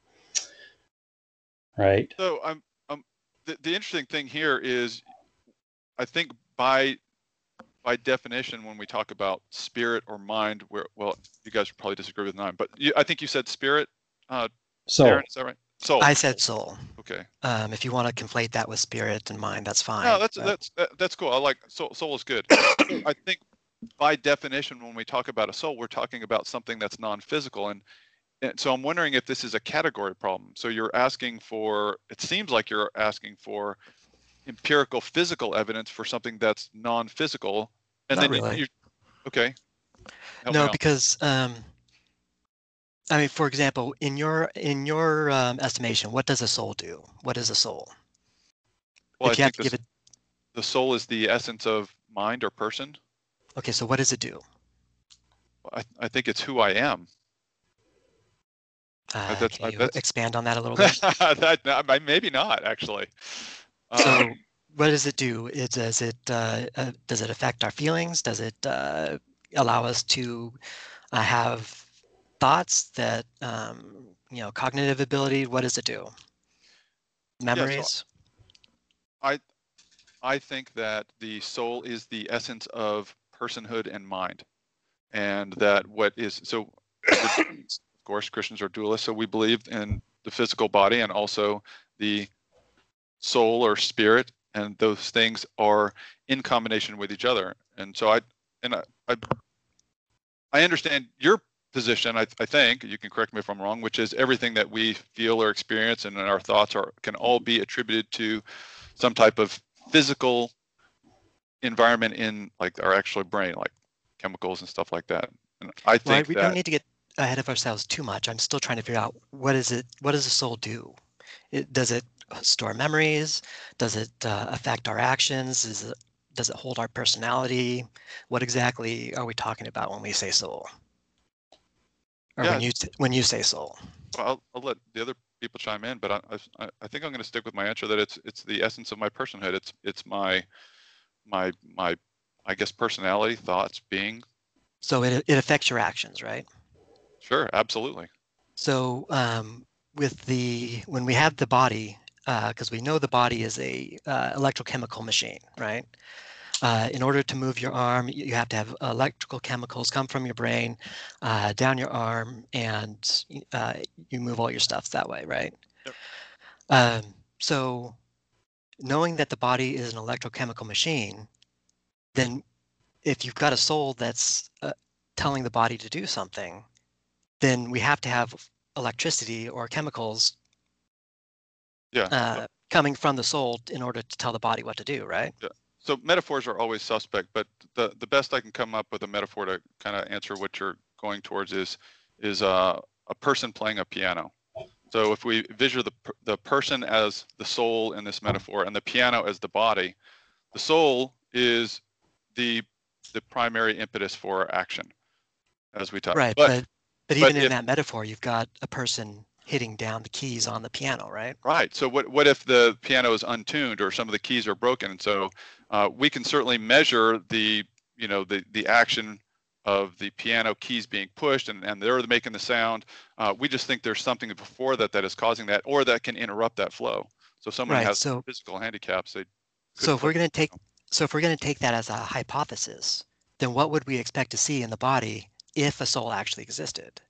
right. 1.79 2.13
So 2.19 2.41
I'm 2.45 2.63
um, 2.91 3.03
the, 3.47 3.57
the 3.63 3.75
interesting 3.75 4.05
thing 4.07 4.27
here 4.27 4.59
is, 4.59 5.03
I 5.99 6.05
think 6.05 6.33
by 6.59 6.97
by 7.87 7.95
definition, 7.95 8.65
when 8.65 8.77
we 8.77 8.85
talk 8.85 9.13
about 9.13 9.41
spirit 9.51 10.03
or 10.09 10.19
mind, 10.19 10.65
where 10.69 10.87
well, 10.97 11.17
you 11.45 11.53
guys 11.53 11.71
probably 11.71 11.95
disagree 11.95 12.25
with 12.25 12.35
mine, 12.35 12.55
but 12.59 12.69
you, 12.77 12.93
I 12.97 13.05
think 13.05 13.23
you 13.23 13.29
said 13.29 13.49
spirit. 13.49 13.89
Uh, 14.29 14.49
so 14.89 15.07
Aaron, 15.07 15.25
is 15.27 15.35
that 15.35 15.45
right? 15.45 15.57
Soul. 15.79 16.03
I 16.03 16.13
said 16.13 16.41
soul. 16.41 16.77
Okay. 16.99 17.23
Um, 17.43 17.73
if 17.73 17.85
you 17.85 17.93
want 17.93 18.09
to 18.09 18.25
conflate 18.25 18.51
that 18.53 18.69
with 18.69 18.81
spirit 18.81 19.31
and 19.31 19.39
mind, 19.39 19.67
that's 19.67 19.83
fine. 19.83 20.05
No, 20.05 20.19
that's 20.19 20.37
but... 20.37 20.47
that's 20.47 20.71
that, 20.77 20.99
that's 20.99 21.15
cool. 21.15 21.33
I 21.33 21.37
like 21.37 21.59
soul. 21.69 21.95
Soul 21.95 22.17
is 22.17 22.25
good. 22.25 22.45
I 22.51 23.15
think 23.25 23.39
by 23.99 24.17
definition, 24.17 24.83
when 24.83 24.97
we 24.97 25.05
talk 25.05 25.29
about 25.29 25.49
a 25.49 25.53
soul, 25.53 25.77
we're 25.77 25.87
talking 25.87 26.25
about 26.25 26.49
something 26.49 26.81
that's 26.81 26.99
non-physical, 26.99 27.69
and, 27.69 27.83
and 28.43 28.59
so 28.59 28.75
I'm 28.75 28.83
wondering 28.83 29.15
if 29.15 29.27
this 29.27 29.45
is 29.45 29.55
a 29.55 29.61
category 29.61 30.17
problem. 30.17 30.51
So 30.57 30.67
you're 30.69 30.91
asking 30.93 31.39
for. 31.39 31.99
It 32.11 32.21
seems 32.21 32.51
like 32.51 32.69
you're 32.69 32.91
asking 32.97 33.37
for 33.39 33.79
empirical 34.49 35.01
physical 35.01 35.55
evidence 35.55 35.91
for 35.91 36.05
something 36.05 36.39
that's 36.39 36.71
non-physical, 36.73 37.71
and 38.09 38.19
Not 38.19 38.23
then 38.23 38.31
really. 38.31 38.59
you. 38.59 38.67
Okay. 39.27 39.55
Help 40.45 40.55
no, 40.55 40.69
because 40.71 41.17
um, 41.21 41.55
I 43.11 43.19
mean, 43.19 43.29
for 43.29 43.47
example, 43.47 43.95
in 44.01 44.17
your 44.17 44.51
in 44.55 44.87
your 44.87 45.31
um, 45.31 45.59
estimation, 45.61 46.13
what 46.13 46.27
does 46.27 46.41
a 46.43 46.49
soul 46.49 46.75
do? 46.75 47.03
What 47.23 47.37
is 47.37 47.51
a 47.51 47.55
soul? 47.55 47.89
Well, 49.21 49.31
if 49.31 49.39
I 49.39 49.43
you 49.43 49.45
have 49.45 49.53
to 49.53 49.63
give 49.63 49.75
it, 49.75 49.83
the 50.55 50.63
soul 50.63 50.95
is 50.95 51.07
the 51.07 51.29
essence 51.29 51.67
of 51.67 51.95
mind 52.15 52.45
or 52.45 52.51
person. 52.51 52.97
Okay, 53.57 53.73
so 53.73 53.87
what 53.87 53.97
does 53.97 54.13
it 54.13 54.21
do? 54.21 54.41
I, 55.73 55.83
I 55.99 56.09
think 56.09 56.29
it's 56.29 56.41
who 56.41 56.61
I 56.61 56.71
am. 56.71 57.07
Uh, 59.15 59.49
can 59.51 59.71
you 59.73 59.89
expand 59.95 60.35
on 60.35 60.45
that 60.45 60.57
a 60.57 60.61
little 60.61 60.77
bit? 60.77 60.99
that, 61.21 62.03
maybe 62.05 62.29
not 62.29 62.65
actually. 62.65 63.07
So, 63.95 64.11
um, 64.11 64.39
what 64.77 64.89
does 64.89 65.07
it 65.07 65.17
do? 65.17 65.49
It 65.49 65.73
does 65.73 66.03
it 66.03 66.17
uh, 66.31 66.67
uh, 66.77 66.93
does 67.07 67.23
it 67.23 67.31
affect 67.31 67.65
our 67.65 67.71
feelings? 67.71 68.23
Does 68.23 68.41
it 68.41 68.55
uh, 68.67 69.19
allow 69.57 69.85
us 69.85 70.03
to 70.05 70.53
uh, 71.13 71.23
have 71.23 71.87
thoughts 72.41 72.91
that 72.91 73.25
um, 73.43 74.07
you 74.31 74.43
know 74.43 74.51
cognitive 74.51 75.01
ability 75.01 75.47
what 75.47 75.63
does 75.63 75.79
it 75.79 75.85
do 75.85 76.07
memories 77.43 77.77
yeah, 77.77 77.83
so 77.83 78.05
i 79.23 79.41
i 80.23 80.39
think 80.39 80.73
that 80.75 81.07
the 81.21 81.41
soul 81.41 81.83
is 81.83 82.07
the 82.07 82.27
essence 82.31 82.67
of 82.69 83.15
personhood 83.39 83.93
and 83.93 84.07
mind 84.07 84.43
and 85.13 85.53
that 85.55 85.87
what 85.87 86.13
is 86.17 86.41
so 86.45 86.69
of 87.11 87.45
course 88.05 88.29
christians 88.29 88.61
are 88.61 88.69
dualists 88.69 89.01
so 89.01 89.13
we 89.13 89.27
believe 89.27 89.61
in 89.71 90.03
the 90.25 90.31
physical 90.31 90.69
body 90.69 91.01
and 91.01 91.13
also 91.13 91.63
the 91.99 92.27
soul 93.21 93.63
or 93.63 93.77
spirit 93.77 94.33
and 94.57 94.77
those 94.79 95.11
things 95.11 95.47
are 95.59 95.93
in 96.27 96.43
combination 96.43 96.97
with 96.97 97.13
each 97.13 97.25
other 97.25 97.55
and 97.79 97.97
so 97.97 98.09
i 98.09 98.21
and 98.65 98.75
i 98.75 98.83
i, 99.09 99.15
I 100.53 100.65
understand 100.65 101.07
your 101.19 101.41
position, 101.77 102.17
I, 102.17 102.27
I, 102.41 102.47
think, 102.47 102.85
you 102.85 102.97
can 102.97 103.11
correct 103.11 103.35
me 103.35 103.39
if 103.39 103.51
I'm 103.51 103.61
wrong, 103.61 103.83
which 103.83 103.99
is 103.99 104.15
everything 104.15 104.55
that 104.55 104.71
we 104.71 104.95
feel 104.95 105.43
or 105.43 105.51
experience 105.51 106.07
and 106.07 106.17
our 106.17 106.41
thoughts 106.41 106.75
are 106.75 106.95
can 107.03 107.15
all 107.17 107.39
be 107.39 107.61
attributed 107.61 108.11
to 108.13 108.43
some 108.95 109.13
type 109.13 109.39
of 109.39 109.61
physical 109.91 110.51
environment 111.61 112.15
in 112.15 112.51
like 112.59 112.83
our 112.83 112.95
actual 112.95 113.25
brain, 113.25 113.55
like 113.57 113.73
chemicals 114.19 114.63
and 114.63 114.71
stuff 114.71 114.91
like 114.91 115.07
that. 115.09 115.29
And 115.61 115.71
I 115.85 115.99
think 115.99 116.29
we 116.29 116.35
that, 116.35 116.41
don't 116.41 116.55
need 116.55 116.65
to 116.65 116.71
get 116.71 116.83
ahead 117.19 117.39
of 117.39 117.47
ourselves 117.51 117.87
too 117.87 118.03
much. 118.03 118.27
I'm 118.27 118.39
still 118.39 118.59
trying 118.59 118.79
to 118.79 118.83
figure 118.83 118.99
out 118.99 119.15
what 119.31 119.55
is 119.55 119.71
it, 119.71 119.85
what 120.01 120.13
does 120.13 120.25
the 120.25 120.31
soul 120.31 120.57
do? 120.57 120.95
It, 121.53 121.75
does 121.75 121.91
it 121.91 122.05
store 122.43 122.75
memories? 122.75 123.43
Does 123.79 123.97
it 123.97 124.11
uh, 124.25 124.47
affect 124.49 124.89
our 124.89 124.99
actions? 124.99 125.65
Is 125.65 125.85
it, 125.85 125.95
does 126.35 126.51
it 126.51 126.57
hold 126.57 126.79
our 126.79 126.89
personality? 126.89 127.85
What 128.29 128.43
exactly 128.43 129.15
are 129.15 129.25
we 129.25 129.35
talking 129.35 129.67
about 129.67 129.91
when 129.91 130.03
we 130.03 130.13
say 130.13 130.31
soul? 130.31 130.69
or 132.37 132.45
yeah. 132.45 132.53
when 132.53 132.61
you 132.61 132.71
when 132.99 133.13
you 133.13 133.23
say 133.23 133.43
soul? 133.43 133.79
Well, 134.17 134.27
I'll, 134.27 134.43
I'll 134.55 134.63
let 134.63 134.77
the 134.93 135.03
other 135.03 135.15
people 135.41 135.59
chime 135.59 135.85
in, 135.85 135.99
but 135.99 136.11
I, 136.11 136.21
I, 136.59 136.69
I 136.81 136.89
think 136.89 137.05
I'm 137.05 137.11
going 137.11 137.23
to 137.23 137.25
stick 137.25 137.45
with 137.45 137.55
my 137.55 137.67
answer 137.67 137.87
that 137.87 137.99
it's 137.99 138.19
it's 138.25 138.43
the 138.43 138.63
essence 138.63 138.93
of 138.93 138.99
my 138.99 139.09
personhood. 139.09 139.55
It's 139.55 139.73
it's 139.85 140.07
my 140.07 140.43
my 141.27 141.53
my 141.77 141.97
I 142.45 142.55
guess 142.55 142.71
personality, 142.73 143.35
thoughts, 143.35 143.81
being. 143.91 144.23
So 144.81 145.03
it 145.05 145.25
it 145.27 145.39
affects 145.39 145.71
your 145.71 145.79
actions, 145.79 146.23
right? 146.23 146.47
Sure, 147.21 147.49
absolutely. 147.53 148.07
So 148.55 149.07
um, 149.11 149.67
with 149.97 150.25
the 150.27 150.83
when 150.87 151.05
we 151.05 151.15
have 151.15 151.37
the 151.37 151.47
body, 151.47 151.99
because 152.27 152.71
uh, 152.71 152.73
we 152.73 152.81
know 152.81 152.99
the 152.99 153.09
body 153.09 153.43
is 153.45 153.59
a 153.59 153.97
uh, 154.07 154.33
electrochemical 154.33 155.05
machine, 155.05 155.39
right? 155.59 155.87
uh, 156.63 156.89
in 156.93 157.03
order 157.03 157.23
to 157.23 157.37
move 157.37 157.61
your 157.61 157.73
arm, 157.73 158.09
you 158.09 158.35
have 158.35 158.49
to 158.49 158.57
have 158.57 158.75
electrical 158.81 159.41
chemicals 159.41 159.91
come 159.91 160.07
from 160.07 160.25
your 160.25 160.35
brain 160.35 160.77
uh, 161.23 161.53
down 161.53 161.79
your 161.79 161.91
arm, 161.91 162.45
and 162.53 163.25
uh, 163.53 163.75
you 164.11 164.21
move 164.21 164.41
all 164.41 164.51
your 164.51 164.61
stuff 164.61 164.89
that 164.91 165.09
way, 165.09 165.25
right? 165.27 165.55
Yep. 165.85 165.95
Um, 166.69 167.15
so, 167.39 167.95
knowing 168.79 169.17
that 169.17 169.31
the 169.31 169.37
body 169.37 169.77
is 169.77 169.93
an 169.93 169.99
electrochemical 169.99 170.67
machine, 170.67 171.29
then 172.15 172.43
if 173.03 173.25
you've 173.25 173.35
got 173.35 173.53
a 173.53 173.57
soul 173.57 173.95
that's 173.95 174.51
uh, 174.63 174.73
telling 175.17 175.43
the 175.43 175.51
body 175.51 175.77
to 175.77 175.89
do 175.89 176.07
something, 176.07 176.65
then 177.41 177.71
we 177.71 177.81
have 177.81 178.01
to 178.01 178.09
have 178.09 178.35
electricity 178.77 179.49
or 179.49 179.69
chemicals 179.69 180.37
yeah. 181.93 182.09
Uh, 182.11 182.47
coming 182.71 182.95
from 182.95 183.17
the 183.17 183.23
soul 183.23 183.61
in 183.71 183.83
order 183.83 184.03
to 184.03 184.17
tell 184.17 184.33
the 184.33 184.39
body 184.39 184.63
what 184.63 184.77
to 184.77 184.85
do, 184.85 185.05
right? 185.05 185.33
Yeah. 185.43 185.49
So 185.79 185.99
metaphors 186.03 186.49
are 186.49 186.59
always 186.59 186.83
suspect, 186.83 187.29
but 187.33 187.47
the, 187.75 187.93
the 188.01 188.09
best 188.09 188.35
I 188.35 188.41
can 188.41 188.51
come 188.51 188.75
up 188.75 188.87
with 188.91 189.03
a 189.05 189.07
metaphor 189.07 189.45
to 189.47 189.61
kind 189.79 189.95
of 189.95 190.11
answer 190.11 190.35
what 190.35 190.59
you're 190.59 190.77
going 191.01 191.21
towards 191.23 191.53
is 191.53 191.79
is 192.19 192.43
uh, 192.43 192.81
a 193.09 193.15
person 193.15 193.53
playing 193.53 193.79
a 193.79 193.85
piano. 193.85 194.33
So 194.91 195.13
if 195.13 195.25
we 195.25 195.45
visual 195.57 195.85
the 195.85 196.13
the 196.25 196.39
person 196.39 196.83
as 196.83 197.27
the 197.39 197.45
soul 197.45 197.93
in 197.93 198.05
this 198.05 198.23
metaphor 198.23 198.65
and 198.65 198.75
the 198.75 198.81
piano 198.81 199.23
as 199.23 199.39
the 199.39 199.49
body, 199.49 199.95
the 200.53 200.59
soul 200.59 201.15
is 201.33 201.83
the 202.35 202.63
the 203.13 203.21
primary 203.23 203.79
impetus 203.79 204.15
for 204.15 204.53
action, 204.55 204.91
as 205.75 205.93
we 205.93 206.01
talked. 206.01 206.17
Right, 206.17 206.35
but 206.37 206.49
but, 206.49 206.65
but 207.09 207.17
even 207.19 207.29
but 207.29 207.37
in 207.37 207.43
if, 207.45 207.49
that 207.51 207.65
metaphor, 207.65 208.05
you've 208.05 208.21
got 208.21 208.49
a 208.63 208.67
person 208.67 209.25
hitting 209.47 209.77
down 209.77 210.03
the 210.03 210.09
keys 210.09 210.49
on 210.49 210.61
the 210.61 210.69
piano, 210.69 211.09
right? 211.09 211.37
Right. 211.45 211.75
So 211.75 211.89
what 211.89 212.09
what 212.09 212.27
if 212.27 212.45
the 212.45 212.77
piano 212.83 213.15
is 213.15 213.25
untuned 213.27 213.81
or 213.81 213.91
some 213.91 214.09
of 214.09 214.13
the 214.13 214.19
keys 214.19 214.47
are 214.47 214.57
broken? 214.57 214.91
And 214.91 215.01
so 215.01 215.31
uh, 215.71 215.89
we 215.97 216.11
can 216.11 216.25
certainly 216.25 216.59
measure 216.59 217.21
the 217.31 217.65
you 217.97 218.09
know 218.09 218.25
the 218.25 218.45
the 218.51 218.67
action 218.67 219.21
of 219.65 219.97
the 219.99 220.11
piano 220.11 220.55
keys 220.57 220.87
being 220.87 221.09
pushed 221.17 221.49
and, 221.49 221.65
and 221.65 221.81
they're 221.81 222.05
making 222.07 222.33
the 222.33 222.39
sound. 222.39 222.85
Uh, 223.19 223.35
we 223.37 223.49
just 223.49 223.67
think 223.67 223.83
there's 223.83 224.03
something 224.03 224.29
before 224.37 224.77
that 224.77 224.93
that 224.93 225.05
is 225.05 225.15
causing 225.15 225.47
that 225.47 225.63
or 225.65 225.85
that 225.85 226.03
can 226.03 226.17
interrupt 226.17 226.57
that 226.57 226.73
flow. 226.73 227.07
So 227.41 227.51
someone 227.51 227.79
right, 227.79 227.87
has 227.87 227.99
so, 227.99 228.23
physical 228.23 228.59
handicaps. 228.59 229.13
They 229.13 229.25
so 229.75 229.95
if 229.95 230.03
we're 230.03 230.13
going 230.13 230.27
to 230.27 230.31
take 230.31 230.51
so 230.91 231.05
if 231.05 231.15
we're 231.15 231.21
going 231.21 231.37
to 231.37 231.45
take 231.45 231.61
that 231.61 231.75
as 231.75 231.89
a 231.89 231.95
hypothesis, 231.95 233.05
then 233.39 233.55
what 233.55 233.71
would 233.71 233.87
we 233.87 233.97
expect 233.97 234.33
to 234.33 234.37
see 234.37 234.63
in 234.63 234.71
the 234.71 234.77
body 234.77 235.31
if 235.55 235.81
a 235.81 235.87
soul 235.87 236.13
actually 236.13 236.43
existed? 236.43 237.01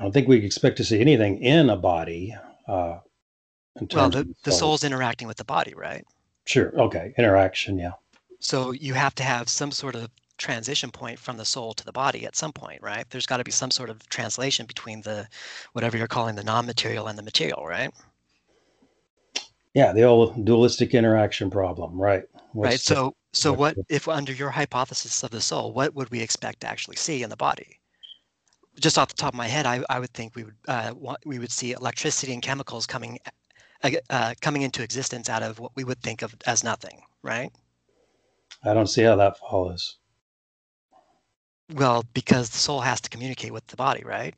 I 0.00 0.02
don't 0.02 0.12
think 0.12 0.28
we 0.28 0.38
expect 0.38 0.78
to 0.78 0.84
see 0.84 0.98
anything 0.98 1.42
in 1.42 1.68
a 1.68 1.76
body. 1.76 2.34
Uh, 2.66 3.00
well, 3.92 4.08
the, 4.08 4.34
the 4.44 4.50
soul's 4.50 4.82
interacting 4.82 5.28
with 5.28 5.36
the 5.36 5.44
body, 5.44 5.74
right? 5.76 6.04
Sure. 6.46 6.72
Okay. 6.80 7.12
Interaction. 7.18 7.78
Yeah. 7.78 7.92
So 8.38 8.72
you 8.72 8.94
have 8.94 9.14
to 9.16 9.22
have 9.22 9.50
some 9.50 9.70
sort 9.70 9.94
of 9.94 10.08
transition 10.38 10.90
point 10.90 11.18
from 11.18 11.36
the 11.36 11.44
soul 11.44 11.74
to 11.74 11.84
the 11.84 11.92
body 11.92 12.24
at 12.24 12.34
some 12.34 12.50
point, 12.50 12.80
right? 12.80 13.04
There's 13.10 13.26
got 13.26 13.36
to 13.36 13.44
be 13.44 13.50
some 13.50 13.70
sort 13.70 13.90
of 13.90 14.08
translation 14.08 14.64
between 14.64 15.02
the 15.02 15.28
whatever 15.74 15.98
you're 15.98 16.06
calling 16.06 16.34
the 16.34 16.44
non-material 16.44 17.08
and 17.08 17.18
the 17.18 17.22
material, 17.22 17.66
right? 17.66 17.92
Yeah, 19.74 19.92
the 19.92 20.04
old 20.04 20.46
dualistic 20.46 20.94
interaction 20.94 21.50
problem, 21.50 22.00
right? 22.00 22.24
What's 22.54 22.70
right. 22.70 22.80
So, 22.80 23.14
so 23.34 23.52
what 23.52 23.76
if 23.90 24.08
under 24.08 24.32
your 24.32 24.50
hypothesis 24.50 25.22
of 25.22 25.30
the 25.30 25.42
soul, 25.42 25.74
what 25.74 25.94
would 25.94 26.10
we 26.10 26.22
expect 26.22 26.60
to 26.60 26.68
actually 26.68 26.96
see 26.96 27.22
in 27.22 27.28
the 27.28 27.36
body? 27.36 27.79
Just 28.80 28.98
off 28.98 29.08
the 29.08 29.14
top 29.14 29.34
of 29.34 29.38
my 29.38 29.46
head, 29.46 29.66
I, 29.66 29.82
I 29.88 30.00
would 30.00 30.12
think 30.12 30.34
we 30.34 30.44
would 30.44 30.56
uh, 30.66 30.92
we 31.24 31.38
would 31.38 31.52
see 31.52 31.72
electricity 31.72 32.32
and 32.32 32.42
chemicals 32.42 32.86
coming 32.86 33.18
uh, 33.82 33.90
uh, 34.08 34.34
coming 34.40 34.62
into 34.62 34.82
existence 34.82 35.28
out 35.28 35.42
of 35.42 35.58
what 35.58 35.72
we 35.76 35.84
would 35.84 36.00
think 36.02 36.22
of 36.22 36.34
as 36.46 36.64
nothing, 36.64 37.02
right? 37.22 37.52
I 38.64 38.74
don't 38.74 38.88
see 38.88 39.02
how 39.02 39.16
that 39.16 39.38
follows. 39.38 39.96
Well, 41.72 42.04
because 42.14 42.50
the 42.50 42.58
soul 42.58 42.80
has 42.80 43.00
to 43.02 43.10
communicate 43.10 43.52
with 43.52 43.66
the 43.68 43.76
body, 43.76 44.02
right? 44.04 44.34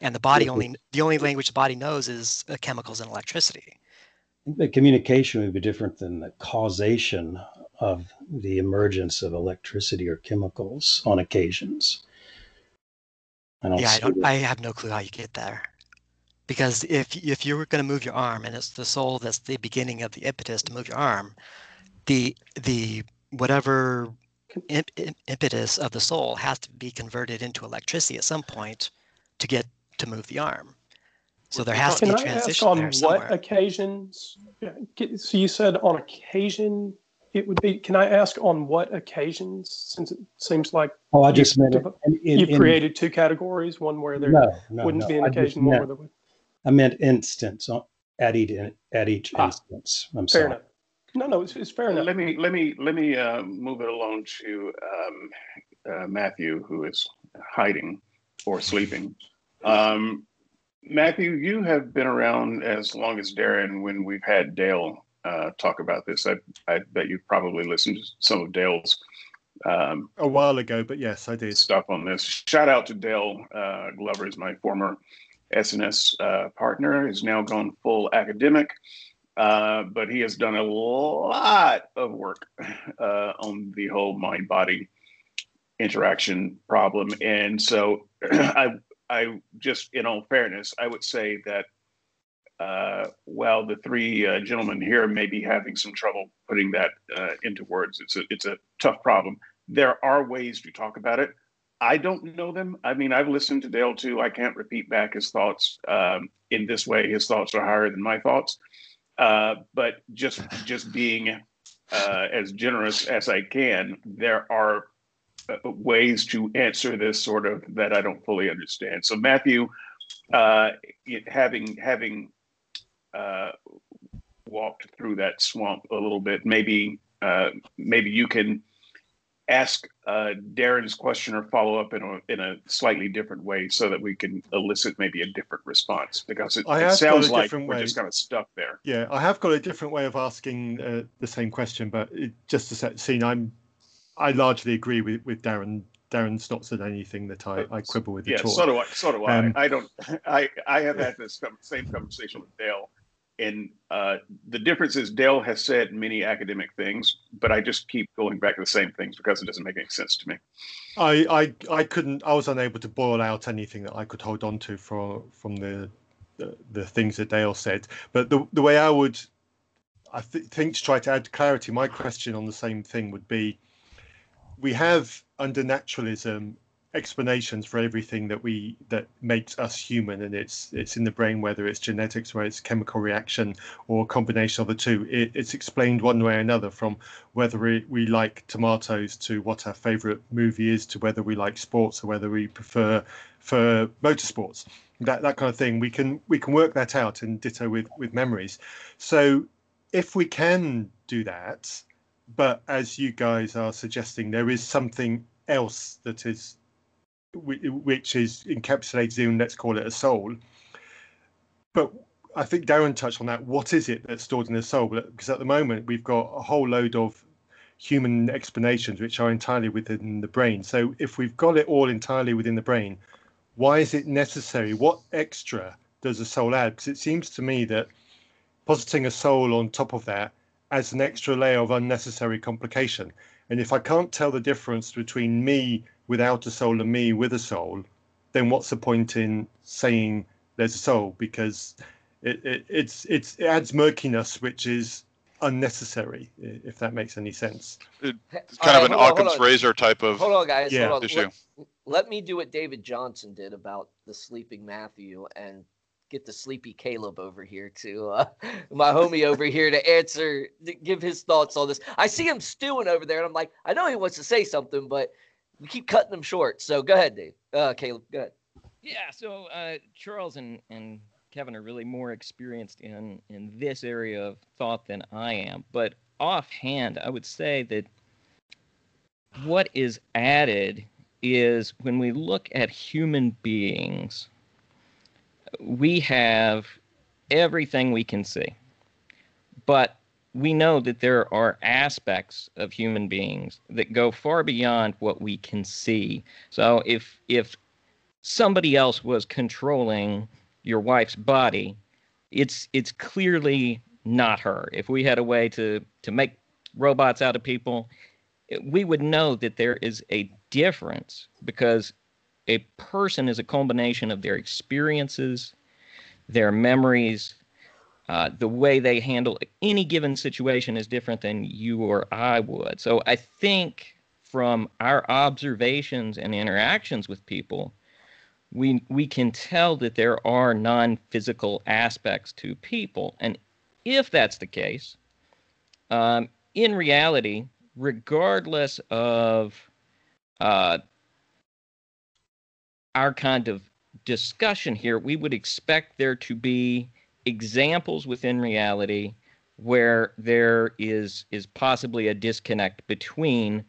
And 0.00 0.14
the 0.14 0.20
body 0.20 0.48
only 0.48 0.74
the 0.92 1.00
only 1.00 1.18
language 1.18 1.46
the 1.46 1.52
body 1.52 1.74
knows 1.74 2.08
is 2.08 2.44
uh, 2.48 2.56
chemicals 2.60 3.00
and 3.00 3.10
electricity. 3.10 3.78
The 4.46 4.68
communication 4.68 5.40
would 5.40 5.54
be 5.54 5.60
different 5.60 5.98
than 5.98 6.20
the 6.20 6.32
causation 6.38 7.40
of 7.80 8.12
the 8.30 8.58
emergence 8.58 9.22
of 9.22 9.32
electricity 9.32 10.08
or 10.08 10.16
chemicals 10.16 11.02
on 11.04 11.18
occasions. 11.18 12.02
I 13.66 13.68
don't. 13.68 13.80
Yeah, 13.80 13.90
I 13.90 13.98
don't. 14.00 14.24
I 14.24 14.34
have 14.34 14.60
no 14.60 14.72
clue 14.72 14.90
how 14.90 14.98
you 14.98 15.10
get 15.10 15.34
there, 15.34 15.62
because 16.46 16.84
if 16.84 17.16
if 17.16 17.44
you 17.44 17.56
were 17.56 17.66
going 17.66 17.84
to 17.84 17.92
move 17.92 18.04
your 18.04 18.14
arm 18.14 18.44
and 18.44 18.54
it's 18.54 18.70
the 18.70 18.84
soul 18.84 19.18
that's 19.18 19.38
the 19.38 19.56
beginning 19.58 20.02
of 20.02 20.12
the 20.12 20.22
impetus 20.22 20.62
to 20.62 20.72
move 20.72 20.88
your 20.88 20.98
arm, 20.98 21.34
the 22.06 22.36
the 22.62 23.02
whatever 23.30 24.12
imp, 24.68 24.90
impetus 25.26 25.78
of 25.78 25.90
the 25.90 26.00
soul 26.00 26.36
has 26.36 26.58
to 26.60 26.70
be 26.70 26.90
converted 26.90 27.42
into 27.42 27.64
electricity 27.64 28.16
at 28.16 28.24
some 28.24 28.42
point 28.42 28.90
to 29.38 29.46
get 29.46 29.66
to 29.98 30.08
move 30.08 30.26
the 30.28 30.38
arm. 30.38 30.74
So 31.50 31.64
there 31.64 31.74
has 31.74 32.00
Can 32.00 32.08
to 32.08 32.14
be 32.14 32.20
a 32.22 32.24
transition 32.24 32.68
I 32.68 32.70
ask 32.70 32.78
on 32.78 32.82
there 32.82 32.92
somewhere. 32.92 33.18
what 33.28 33.32
occasions? 33.32 34.38
So 35.16 35.38
you 35.38 35.48
said 35.48 35.76
on 35.78 35.96
occasion 35.96 36.94
it 37.36 37.46
would 37.46 37.60
be. 37.60 37.78
Can 37.78 37.94
I 37.94 38.08
ask 38.08 38.38
on 38.40 38.66
what 38.66 38.94
occasions? 38.94 39.70
Since 39.70 40.12
it 40.12 40.18
seems 40.38 40.72
like 40.72 40.90
oh, 41.12 41.22
I 41.22 41.32
just 41.32 41.58
meant 41.58 41.76
you 42.22 42.56
created 42.56 42.96
two 42.96 43.10
categories. 43.10 43.78
One 43.78 44.00
where 44.00 44.18
there 44.18 44.30
no, 44.30 44.50
no, 44.70 44.84
wouldn't 44.84 45.02
no, 45.02 45.08
be 45.08 45.18
an 45.18 45.24
I 45.24 45.28
occasion, 45.28 45.64
one 45.64 45.78
where 45.78 45.86
there 45.86 45.96
would. 45.96 46.08
I 46.64 46.70
meant 46.70 46.96
instance 47.00 47.68
at 48.18 48.36
each 48.36 48.52
at 48.92 49.08
each 49.08 49.34
ah, 49.36 49.46
instance. 49.46 50.08
I'm 50.16 50.26
fair 50.26 50.42
sorry. 50.42 50.46
enough. 50.46 50.62
No, 51.14 51.26
no, 51.26 51.42
it's, 51.42 51.56
it's 51.56 51.70
fair 51.70 51.90
enough. 51.90 52.06
Let 52.06 52.16
me 52.16 52.36
let 52.38 52.52
me 52.52 52.74
let 52.78 52.94
me 52.94 53.16
uh, 53.16 53.42
move 53.42 53.82
it 53.82 53.88
along 53.88 54.24
to 54.40 54.72
um, 54.82 55.30
uh, 55.94 56.06
Matthew, 56.06 56.64
who 56.64 56.84
is 56.84 57.06
hiding 57.52 58.00
or 58.46 58.60
sleeping. 58.60 59.14
Um, 59.62 60.26
Matthew, 60.82 61.32
you 61.32 61.62
have 61.64 61.92
been 61.92 62.06
around 62.06 62.62
as 62.62 62.94
long 62.94 63.18
as 63.18 63.34
Darren 63.34 63.82
when 63.82 64.04
we've 64.04 64.22
had 64.24 64.54
Dale 64.54 65.05
uh, 65.26 65.50
talk 65.58 65.80
about 65.80 66.06
this. 66.06 66.26
I, 66.26 66.34
I 66.68 66.80
bet 66.92 67.08
you've 67.08 67.26
probably 67.26 67.64
listened 67.64 67.96
to 67.96 68.02
some 68.20 68.42
of 68.42 68.52
Dale's 68.52 68.98
um, 69.64 70.10
a 70.18 70.28
while 70.28 70.58
ago, 70.58 70.84
but 70.84 70.98
yes, 70.98 71.28
I 71.28 71.36
did 71.36 71.56
stuff 71.56 71.86
on 71.88 72.04
this. 72.04 72.22
Shout 72.22 72.68
out 72.68 72.86
to 72.86 72.94
Dale 72.94 73.44
uh, 73.54 73.90
Glover, 73.96 74.26
is 74.26 74.36
my 74.36 74.54
former 74.56 74.98
SNS 75.54 76.14
uh, 76.20 76.50
partner. 76.50 77.08
Is 77.08 77.24
now 77.24 77.42
gone 77.42 77.76
full 77.82 78.10
academic, 78.12 78.70
uh, 79.36 79.84
but 79.84 80.08
he 80.08 80.20
has 80.20 80.36
done 80.36 80.56
a 80.56 80.62
lot 80.62 81.84
of 81.96 82.12
work 82.12 82.46
uh, 82.98 83.32
on 83.40 83.72
the 83.74 83.88
whole 83.88 84.18
mind 84.18 84.46
body 84.46 84.88
interaction 85.78 86.58
problem, 86.68 87.08
and 87.20 87.60
so 87.60 88.06
I 88.30 88.74
I 89.08 89.40
just 89.58 89.94
in 89.94 90.06
all 90.06 90.26
fairness, 90.28 90.74
I 90.78 90.86
would 90.86 91.04
say 91.04 91.38
that 91.46 91.66
uh, 92.58 93.08
while 93.24 93.66
the 93.66 93.76
three 93.76 94.26
uh, 94.26 94.40
gentlemen 94.40 94.80
here 94.80 95.06
may 95.06 95.26
be 95.26 95.42
having 95.42 95.76
some 95.76 95.92
trouble 95.92 96.30
putting 96.48 96.70
that 96.70 96.90
uh, 97.16 97.30
into 97.42 97.64
words, 97.64 98.00
it's 98.00 98.16
a 98.16 98.22
it's 98.30 98.46
a 98.46 98.56
tough 98.80 99.02
problem. 99.02 99.36
There 99.68 100.02
are 100.04 100.24
ways 100.24 100.62
to 100.62 100.70
talk 100.70 100.96
about 100.96 101.20
it. 101.20 101.30
I 101.80 101.98
don't 101.98 102.36
know 102.36 102.52
them. 102.52 102.78
I 102.84 102.94
mean, 102.94 103.12
I've 103.12 103.28
listened 103.28 103.62
to 103.62 103.68
Dale 103.68 103.94
too. 103.94 104.20
I 104.20 104.30
can't 104.30 104.56
repeat 104.56 104.88
back 104.88 105.12
his 105.12 105.30
thoughts 105.30 105.78
um, 105.86 106.30
in 106.50 106.66
this 106.66 106.86
way. 106.86 107.10
His 107.10 107.26
thoughts 107.26 107.54
are 107.54 107.64
higher 107.64 107.90
than 107.90 108.02
my 108.02 108.18
thoughts. 108.20 108.58
Uh, 109.18 109.56
but 109.74 109.96
just 110.14 110.40
just 110.64 110.92
being 110.92 111.38
uh, 111.92 112.26
as 112.32 112.52
generous 112.52 113.06
as 113.06 113.28
I 113.28 113.42
can, 113.42 113.98
there 114.06 114.50
are 114.50 114.86
uh, 115.50 115.56
ways 115.64 116.24
to 116.26 116.50
answer 116.54 116.96
this 116.96 117.22
sort 117.22 117.44
of 117.46 117.62
that 117.74 117.94
I 117.94 118.00
don't 118.00 118.24
fully 118.24 118.48
understand. 118.48 119.04
So 119.04 119.14
Matthew, 119.14 119.68
having 120.32 121.76
having 121.76 122.30
uh, 123.16 123.52
walked 124.48 124.88
through 124.96 125.16
that 125.16 125.40
swamp 125.40 125.86
a 125.90 125.94
little 125.94 126.20
bit, 126.20 126.44
maybe 126.44 126.98
uh, 127.22 127.50
maybe 127.78 128.10
you 128.10 128.26
can 128.28 128.62
ask 129.48 129.86
uh, 130.06 130.30
Darren's 130.54 130.94
question 130.94 131.34
or 131.34 131.44
follow 131.44 131.78
up 131.78 131.94
in 131.94 132.02
a 132.02 132.32
in 132.32 132.40
a 132.40 132.56
slightly 132.66 133.08
different 133.08 133.42
way, 133.44 133.68
so 133.68 133.88
that 133.88 134.00
we 134.00 134.14
can 134.14 134.42
elicit 134.52 134.98
maybe 134.98 135.22
a 135.22 135.26
different 135.26 135.64
response. 135.64 136.24
Because 136.26 136.56
it, 136.56 136.66
it 136.68 136.92
sounds 136.92 137.30
like 137.30 137.52
we're 137.52 137.64
way. 137.64 137.80
just 137.80 137.96
kind 137.96 138.06
of 138.06 138.14
stuck 138.14 138.48
there. 138.56 138.80
Yeah, 138.84 139.06
I 139.10 139.20
have 139.20 139.40
got 139.40 139.52
a 139.52 139.60
different 139.60 139.92
way 139.92 140.04
of 140.04 140.16
asking 140.16 140.80
uh, 140.80 141.02
the 141.20 141.26
same 141.26 141.50
question, 141.50 141.90
but 141.90 142.08
it, 142.12 142.32
just 142.48 142.68
to 142.68 142.74
set 142.74 142.94
the 142.94 142.98
scene, 142.98 143.22
I'm 143.22 143.52
I 144.16 144.32
largely 144.32 144.74
agree 144.74 145.00
with 145.00 145.24
with 145.24 145.42
Darren. 145.42 145.82
Darren's 146.08 146.48
not 146.52 146.64
said 146.64 146.80
anything 146.80 147.26
that 147.26 147.48
I, 147.48 147.64
I 147.68 147.80
quibble 147.80 148.12
with 148.12 148.28
yeah, 148.28 148.36
at 148.36 148.44
all. 148.44 148.52
Yeah, 148.52 148.56
so 148.56 148.66
do 148.66 148.78
I. 148.78 148.84
So 148.92 149.12
do 149.12 149.24
I. 149.24 149.38
Um, 149.38 149.52
I 149.56 149.66
don't. 149.66 149.90
I 150.26 150.48
I 150.66 150.80
have 150.82 150.98
had 150.98 151.16
this 151.18 151.40
same 151.62 151.88
conversation 151.90 152.40
with 152.40 152.56
Dale 152.58 152.90
and 153.38 153.70
uh, 153.90 154.16
the 154.48 154.58
difference 154.58 154.96
is 154.96 155.10
Dale 155.10 155.40
has 155.40 155.62
said 155.62 155.92
many 155.92 156.24
academic 156.24 156.70
things, 156.74 157.18
but 157.40 157.52
I 157.52 157.60
just 157.60 157.88
keep 157.88 158.08
going 158.16 158.38
back 158.38 158.56
to 158.56 158.62
the 158.62 158.66
same 158.66 158.92
things 158.92 159.16
because 159.16 159.42
it 159.42 159.46
doesn't 159.46 159.64
make 159.64 159.76
any 159.76 159.86
sense 159.88 160.16
to 160.18 160.28
me. 160.28 160.36
I, 160.96 161.26
I, 161.70 161.74
I 161.74 161.84
couldn't. 161.84 162.22
I 162.24 162.32
was 162.32 162.48
unable 162.48 162.80
to 162.80 162.88
boil 162.88 163.20
out 163.20 163.48
anything 163.48 163.82
that 163.84 163.94
I 163.94 164.04
could 164.04 164.22
hold 164.22 164.42
on 164.42 164.58
to 164.60 164.76
for, 164.76 165.22
from 165.32 165.56
the, 165.56 165.90
the, 166.38 166.56
the 166.72 166.86
things 166.86 167.16
that 167.16 167.28
Dale 167.28 167.54
said. 167.54 167.86
But 168.12 168.30
the 168.30 168.46
the 168.52 168.62
way 168.62 168.78
I 168.78 168.90
would 168.90 169.20
I 170.12 170.22
th- 170.22 170.46
think 170.46 170.74
to 170.76 170.82
try 170.82 170.98
to 171.00 171.10
add 171.10 171.30
clarity, 171.32 171.72
my 171.72 171.88
question 171.88 172.34
on 172.34 172.46
the 172.46 172.52
same 172.52 172.82
thing 172.82 173.10
would 173.10 173.28
be: 173.28 173.58
we 174.58 174.72
have 174.72 175.22
under 175.38 175.62
naturalism 175.62 176.56
explanations 176.96 177.66
for 177.66 177.78
everything 177.78 178.26
that 178.28 178.42
we 178.42 178.76
that 178.88 179.06
makes 179.20 179.58
us 179.58 179.76
human 179.76 180.22
and 180.22 180.34
it's 180.34 180.72
it's 180.72 180.96
in 180.96 181.04
the 181.04 181.10
brain 181.10 181.40
whether 181.40 181.66
it's 181.68 181.78
genetics 181.78 182.34
or 182.34 182.42
it's 182.42 182.58
chemical 182.58 183.00
reaction 183.00 183.54
or 183.86 184.04
a 184.04 184.06
combination 184.06 184.62
of 184.62 184.68
the 184.68 184.74
two. 184.74 185.06
It, 185.10 185.30
it's 185.34 185.54
explained 185.54 186.00
one 186.00 186.22
way 186.22 186.36
or 186.36 186.40
another 186.40 186.70
from 186.70 186.96
whether 187.34 187.58
we, 187.58 187.84
we 187.88 188.06
like 188.06 188.44
tomatoes 188.46 189.16
to 189.18 189.42
what 189.42 189.66
our 189.66 189.74
favorite 189.74 190.20
movie 190.32 190.70
is 190.70 190.86
to 190.86 190.98
whether 190.98 191.22
we 191.22 191.36
like 191.36 191.58
sports 191.58 192.02
or 192.02 192.06
whether 192.06 192.30
we 192.30 192.48
prefer 192.48 193.04
for 193.38 193.88
motorsports. 194.02 194.66
That 195.00 195.22
that 195.22 195.36
kind 195.36 195.50
of 195.50 195.56
thing. 195.56 195.78
We 195.78 195.90
can 195.90 196.20
we 196.28 196.38
can 196.38 196.54
work 196.54 196.72
that 196.74 196.96
out 196.96 197.22
and 197.22 197.40
ditto 197.40 197.68
with 197.68 197.88
with 197.98 198.14
memories. 198.14 198.58
So 198.96 199.46
if 199.92 200.16
we 200.16 200.24
can 200.24 200.90
do 201.06 201.22
that 201.24 201.82
but 202.34 202.60
as 202.66 202.98
you 202.98 203.12
guys 203.12 203.54
are 203.54 203.72
suggesting 203.72 204.32
there 204.32 204.50
is 204.50 204.60
something 204.60 205.24
else 205.48 206.00
that 206.02 206.26
is 206.26 206.56
which 207.42 208.16
is 208.16 208.44
encapsulated 208.44 209.18
in 209.18 209.38
let's 209.38 209.56
call 209.56 209.78
it 209.78 209.86
a 209.86 209.90
soul. 209.90 210.34
But 211.72 211.92
I 212.34 212.44
think 212.44 212.66
Darren 212.66 212.94
touched 212.94 213.20
on 213.20 213.26
that. 213.26 213.44
What 213.44 213.72
is 213.72 213.88
it 213.88 214.06
that's 214.06 214.24
stored 214.24 214.48
in 214.48 214.54
the 214.54 214.62
soul? 214.62 214.88
Because 214.88 215.30
at 215.30 215.38
the 215.38 215.44
moment 215.44 215.86
we've 215.86 216.04
got 216.04 216.32
a 216.34 216.42
whole 216.42 216.68
load 216.68 216.94
of 216.94 217.24
human 217.78 218.30
explanations 218.30 219.00
which 219.00 219.20
are 219.20 219.30
entirely 219.30 219.68
within 219.68 220.20
the 220.20 220.28
brain. 220.28 220.62
So 220.62 220.94
if 220.98 221.18
we've 221.18 221.36
got 221.36 221.56
it 221.56 221.66
all 221.66 221.88
entirely 221.88 222.34
within 222.34 222.54
the 222.54 222.62
brain, 222.62 222.98
why 223.54 223.78
is 223.78 223.94
it 223.94 224.06
necessary? 224.06 224.74
What 224.74 225.00
extra 225.12 225.76
does 226.02 226.20
a 226.20 226.24
soul 226.24 226.54
add? 226.54 226.72
Because 226.72 226.88
it 226.88 226.98
seems 226.98 227.30
to 227.30 227.42
me 227.42 227.64
that 227.66 227.88
positing 228.66 229.06
a 229.06 229.10
soul 229.10 229.54
on 229.54 229.70
top 229.70 229.92
of 229.92 230.04
that 230.06 230.32
adds 230.70 230.92
an 230.92 231.00
extra 231.00 231.36
layer 231.36 231.60
of 231.60 231.70
unnecessary 231.70 232.38
complication. 232.38 233.12
And 233.50 233.60
if 233.60 233.72
I 233.72 233.78
can't 233.78 234.10
tell 234.10 234.30
the 234.30 234.40
difference 234.40 234.92
between 234.92 235.44
me 235.44 235.84
without 236.08 236.46
a 236.46 236.50
soul 236.50 236.80
and 236.80 236.90
me 236.90 237.12
with 237.12 237.32
a 237.32 237.38
soul, 237.38 237.84
then 238.32 238.50
what's 238.50 238.70
the 238.70 238.76
point 238.76 239.16
in 239.16 239.46
saying 239.62 240.26
there's 240.56 240.74
a 240.74 240.78
soul? 240.78 241.14
Because 241.18 241.74
it, 242.22 242.44
it 242.44 242.66
it's 242.68 243.04
it's 243.06 243.36
it 243.36 243.46
adds 243.46 243.72
murkiness, 243.72 244.42
which 244.42 244.66
is 244.66 245.04
unnecessary, 245.42 246.30
if 246.38 246.78
that 246.78 246.94
makes 246.94 247.16
any 247.16 247.32
sense. 247.32 247.78
It's 248.02 248.58
kind 248.58 248.84
of 248.84 248.90
an 248.90 248.98
Occam's 248.98 249.38
razor 249.38 249.72
type 249.72 250.02
of 250.02 250.18
hold 250.18 250.32
on, 250.32 250.46
guys. 250.46 250.72
Yeah. 250.72 250.88
Hold 250.88 251.02
on. 251.02 251.04
issue. 251.04 251.28
Let, 251.56 251.66
let 251.86 252.08
me 252.08 252.20
do 252.20 252.36
what 252.36 252.50
David 252.50 252.82
Johnson 252.82 253.34
did 253.34 253.52
about 253.52 253.88
the 254.06 254.14
sleeping 254.14 254.64
Matthew 254.66 255.26
and 255.36 255.64
get 256.08 256.24
the 256.24 256.32
sleepy 256.32 256.72
Caleb 256.72 257.18
over 257.18 257.44
here 257.44 257.70
to 257.76 258.10
uh, 258.10 258.24
my 258.70 258.90
homie 258.92 259.24
over 259.24 259.44
here 259.44 259.70
to 259.70 259.90
answer, 259.90 260.48
to 260.64 260.74
give 260.74 261.02
his 261.02 261.22
thoughts 261.22 261.56
on 261.56 261.68
this. 261.68 261.80
I 261.96 262.06
see 262.06 262.26
him 262.26 262.40
stewing 262.40 262.88
over 262.88 263.04
there, 263.04 263.18
and 263.18 263.26
I'm 263.26 263.32
like, 263.32 263.52
I 263.64 263.72
know 263.72 263.88
he 263.88 263.96
wants 263.96 264.16
to 264.16 264.24
say 264.24 264.44
something, 264.44 264.88
but 264.88 265.12
we 265.58 265.66
keep 265.66 265.86
cutting 265.86 266.10
them 266.10 266.22
short. 266.22 266.60
So 266.60 266.82
go 266.82 266.94
ahead, 266.94 267.16
Dave. 267.16 267.32
Uh, 267.52 267.74
Caleb, 267.74 268.02
go 268.12 268.18
ahead. 268.18 268.32
Yeah. 268.82 269.10
So 269.10 269.46
uh, 269.46 269.78
Charles 269.94 270.36
and 270.36 270.60
and 270.70 271.00
Kevin 271.32 271.56
are 271.56 271.62
really 271.62 271.84
more 271.84 272.12
experienced 272.12 272.80
in 272.80 273.20
in 273.28 273.52
this 273.58 273.84
area 273.84 274.22
of 274.22 274.36
thought 274.58 274.86
than 274.86 275.02
I 275.12 275.34
am. 275.34 275.64
But 275.72 275.94
offhand, 276.20 276.98
I 276.98 277.10
would 277.10 277.26
say 277.26 277.62
that 277.64 277.84
what 279.44 279.68
is 279.74 280.00
added 280.14 280.84
is 281.22 281.74
when 281.80 281.98
we 281.98 282.12
look 282.12 282.48
at 282.54 282.70
human 282.70 283.36
beings, 283.42 284.28
we 285.60 286.00
have 286.00 286.66
everything 287.30 287.92
we 287.92 288.04
can 288.04 288.24
see, 288.24 288.54
but 289.66 289.98
we 290.34 290.52
know 290.52 290.80
that 290.80 291.00
there 291.00 291.32
are 291.32 291.58
aspects 291.62 292.50
of 292.56 292.72
human 292.72 293.08
beings 293.08 293.60
that 293.70 293.92
go 293.92 294.10
far 294.10 294.42
beyond 294.42 294.94
what 294.98 295.20
we 295.22 295.38
can 295.38 295.64
see. 295.64 296.22
So 296.50 296.82
if 296.84 297.18
if 297.28 297.56
somebody 298.22 298.76
else 298.76 299.02
was 299.02 299.24
controlling 299.24 300.28
your 300.62 300.80
wife's 300.80 301.16
body, 301.16 301.76
it's 302.30 302.68
it's 302.72 302.92
clearly 302.92 303.80
not 304.04 304.40
her. 304.40 304.68
If 304.72 304.88
we 304.88 305.04
had 305.04 305.18
a 305.18 305.24
way 305.24 305.48
to 305.50 305.80
to 306.02 306.10
make 306.10 306.32
robots 306.76 307.22
out 307.22 307.36
of 307.36 307.42
people, 307.42 307.88
we 308.62 308.84
would 308.84 309.02
know 309.02 309.36
that 309.36 309.56
there 309.56 309.76
is 309.76 310.04
a 310.12 310.30
difference 310.50 311.28
because 311.44 311.92
a 312.48 312.58
person 312.76 313.28
is 313.28 313.38
a 313.38 313.44
combination 313.44 314.10
of 314.10 314.22
their 314.22 314.36
experiences, 314.36 315.54
their 316.28 316.52
memories, 316.52 317.34
uh, 318.08 318.30
the 318.38 318.48
way 318.48 318.78
they 318.78 319.00
handle 319.00 319.38
any 319.62 319.84
given 319.84 320.14
situation 320.16 320.76
is 320.76 320.86
different 320.86 321.20
than 321.20 321.44
you 321.44 321.82
or 321.82 322.06
I 322.12 322.40
would. 322.40 322.80
So 322.80 323.02
I 323.06 323.16
think 323.16 323.96
from 324.22 324.68
our 324.80 325.04
observations 325.08 326.18
and 326.18 326.34
interactions 326.34 327.08
with 327.08 327.24
people, 327.26 327.72
we 328.52 328.82
we 328.88 329.06
can 329.06 329.32
tell 329.32 329.76
that 329.78 329.96
there 329.96 330.24
are 330.26 330.54
non-physical 330.54 331.62
aspects 331.66 332.32
to 332.34 332.54
people, 332.54 333.16
and 333.20 333.38
if 333.84 334.10
that's 334.10 334.38
the 334.38 334.46
case, 334.46 334.96
um, 335.90 336.28
in 336.54 336.74
reality, 336.74 337.44
regardless 337.76 338.80
of 338.90 339.70
uh, 340.40 340.78
our 342.96 343.12
kind 343.12 343.46
of 343.46 343.62
discussion 344.04 344.74
here, 344.74 344.98
we 344.98 345.14
would 345.14 345.34
expect 345.34 345.98
there 345.98 346.16
to 346.16 346.34
be 346.34 346.88
examples 347.26 348.06
within 348.06 348.40
reality 348.40 349.14
where 349.56 350.12
there 350.18 350.72
is 350.78 351.26
is 351.30 351.46
possibly 351.46 352.08
a 352.08 352.14
disconnect 352.14 352.86
between 352.86 353.64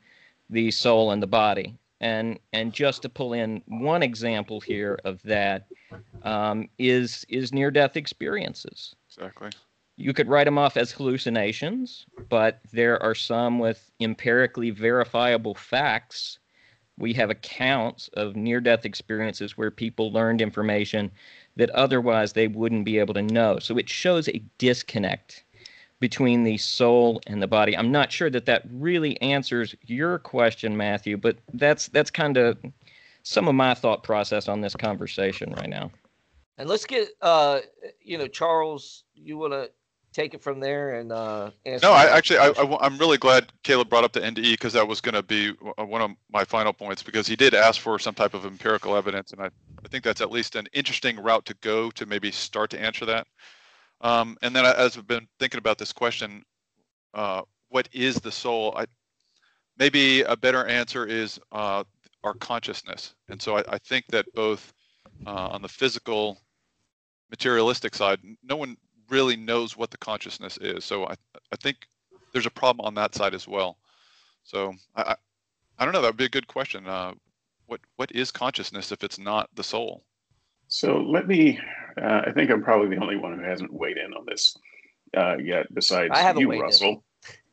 the 0.49 0.71
soul 0.71 1.11
and 1.11 1.21
the 1.21 1.27
body. 1.27 1.77
And 1.99 2.39
and 2.53 2.73
just 2.73 3.01
to 3.03 3.09
pull 3.09 3.33
in 3.33 3.61
one 3.67 4.01
example 4.01 4.61
here 4.61 4.99
of 5.03 5.21
that 5.23 5.67
um, 6.23 6.69
is 6.77 7.25
is 7.29 7.53
near 7.53 7.69
death 7.69 7.97
experiences. 7.97 8.95
Exactly. 9.09 9.49
You 9.97 10.13
could 10.13 10.27
write 10.29 10.45
them 10.45 10.59
off 10.59 10.77
as 10.77 10.91
hallucinations 10.91 12.05
but 12.29 12.59
there 12.71 13.01
are 13.01 13.15
some 13.15 13.57
with 13.57 13.91
empirically 13.99 14.69
verifiable 14.69 15.55
facts 15.55 16.37
we 16.97 17.13
have 17.13 17.29
accounts 17.29 18.09
of 18.13 18.35
near 18.35 18.59
death 18.59 18.85
experiences 18.85 19.57
where 19.57 19.71
people 19.71 20.11
learned 20.11 20.41
information 20.41 21.11
that 21.55 21.69
otherwise 21.71 22.33
they 22.33 22.47
wouldn't 22.47 22.85
be 22.85 22.99
able 22.99 23.13
to 23.13 23.21
know. 23.21 23.59
So 23.59 23.77
it 23.77 23.89
shows 23.89 24.27
a 24.27 24.41
disconnect 24.57 25.43
between 25.99 26.43
the 26.43 26.57
soul 26.57 27.21
and 27.27 27.41
the 27.41 27.47
body. 27.47 27.75
I'm 27.75 27.91
not 27.91 28.11
sure 28.11 28.29
that 28.29 28.45
that 28.45 28.63
really 28.71 29.19
answers 29.21 29.75
your 29.85 30.19
question, 30.19 30.77
Matthew, 30.77 31.17
but 31.17 31.37
that's 31.53 31.87
that's 31.87 32.11
kind 32.11 32.37
of 32.37 32.57
some 33.23 33.47
of 33.47 33.55
my 33.55 33.73
thought 33.73 34.03
process 34.03 34.47
on 34.47 34.61
this 34.61 34.75
conversation 34.75 35.53
right 35.53 35.69
now. 35.69 35.91
And 36.57 36.69
let's 36.69 36.85
get 36.85 37.09
uh 37.21 37.61
you 38.01 38.17
know 38.17 38.27
Charles, 38.27 39.03
you 39.15 39.37
want 39.37 39.53
to 39.53 39.71
take 40.17 40.33
it 40.33 40.41
from 40.41 40.59
there 40.59 40.95
and 40.95 41.11
uh 41.11 41.51
no 41.83 41.91
i 41.93 42.05
actually 42.05 42.39
I, 42.39 42.47
I 42.47 42.77
i'm 42.81 42.97
really 42.97 43.19
glad 43.19 43.53
caleb 43.61 43.87
brought 43.87 44.03
up 44.03 44.13
the 44.13 44.21
nde 44.21 44.51
because 44.51 44.73
that 44.73 44.87
was 44.87 44.99
going 44.99 45.13
to 45.13 45.21
be 45.21 45.49
one 45.77 46.01
of 46.01 46.11
my 46.33 46.43
final 46.43 46.73
points 46.73 47.03
because 47.03 47.27
he 47.27 47.35
did 47.35 47.53
ask 47.53 47.79
for 47.79 47.99
some 47.99 48.15
type 48.15 48.33
of 48.33 48.43
empirical 48.43 48.95
evidence 48.95 49.31
and 49.31 49.41
i, 49.41 49.45
I 49.45 49.87
think 49.89 50.03
that's 50.03 50.19
at 50.19 50.31
least 50.31 50.55
an 50.55 50.67
interesting 50.73 51.19
route 51.19 51.45
to 51.45 51.53
go 51.61 51.91
to 51.91 52.05
maybe 52.07 52.31
start 52.31 52.71
to 52.71 52.81
answer 52.81 53.05
that. 53.05 53.27
Um, 54.01 54.37
and 54.41 54.55
then 54.55 54.65
as 54.65 54.97
i've 54.97 55.05
been 55.05 55.27
thinking 55.39 55.59
about 55.59 55.77
this 55.77 55.93
question 55.93 56.43
uh, 57.13 57.43
what 57.69 57.87
is 57.91 58.15
the 58.15 58.31
soul? 58.31 58.73
I 58.75 58.85
maybe 59.77 60.21
a 60.23 60.35
better 60.35 60.65
answer 60.65 61.05
is 61.05 61.39
uh, 61.51 61.83
our 62.23 62.33
consciousness. 62.33 63.13
And 63.29 63.39
so 63.39 63.57
i, 63.57 63.63
I 63.69 63.77
think 63.77 64.05
that 64.07 64.25
both 64.33 64.73
uh, 65.27 65.49
on 65.51 65.61
the 65.61 65.69
physical 65.69 66.39
materialistic 67.29 67.93
side 67.93 68.19
no 68.41 68.55
one 68.55 68.77
really 69.09 69.35
knows 69.35 69.77
what 69.77 69.91
the 69.91 69.97
consciousness 69.97 70.57
is. 70.57 70.85
So 70.85 71.05
I, 71.05 71.15
I 71.51 71.55
think 71.61 71.87
there's 72.33 72.45
a 72.45 72.51
problem 72.51 72.85
on 72.85 72.93
that 72.95 73.15
side 73.15 73.33
as 73.33 73.47
well. 73.47 73.77
So 74.43 74.73
I, 74.95 75.15
I 75.77 75.85
don't 75.85 75.93
know. 75.93 76.01
That 76.01 76.09
would 76.09 76.17
be 76.17 76.25
a 76.25 76.29
good 76.29 76.47
question. 76.47 76.87
Uh, 76.87 77.13
what 77.67 77.81
what 77.97 78.11
is 78.13 78.31
consciousness 78.31 78.91
if 78.91 79.03
it's 79.03 79.19
not 79.19 79.49
the 79.55 79.63
soul? 79.63 80.03
So 80.67 80.97
let 80.97 81.27
me. 81.27 81.59
Uh, 82.01 82.21
I 82.27 82.31
think 82.31 82.51
I'm 82.51 82.63
probably 82.63 82.95
the 82.95 83.01
only 83.01 83.17
one 83.17 83.37
who 83.37 83.43
hasn't 83.43 83.73
weighed 83.73 83.97
in 83.97 84.13
on 84.13 84.25
this 84.27 84.55
uh, 85.15 85.37
yet, 85.37 85.73
besides 85.73 86.11
I 86.13 86.21
haven't 86.21 86.41
you, 86.41 86.61
Russell. 86.61 86.89
In. 86.89 87.01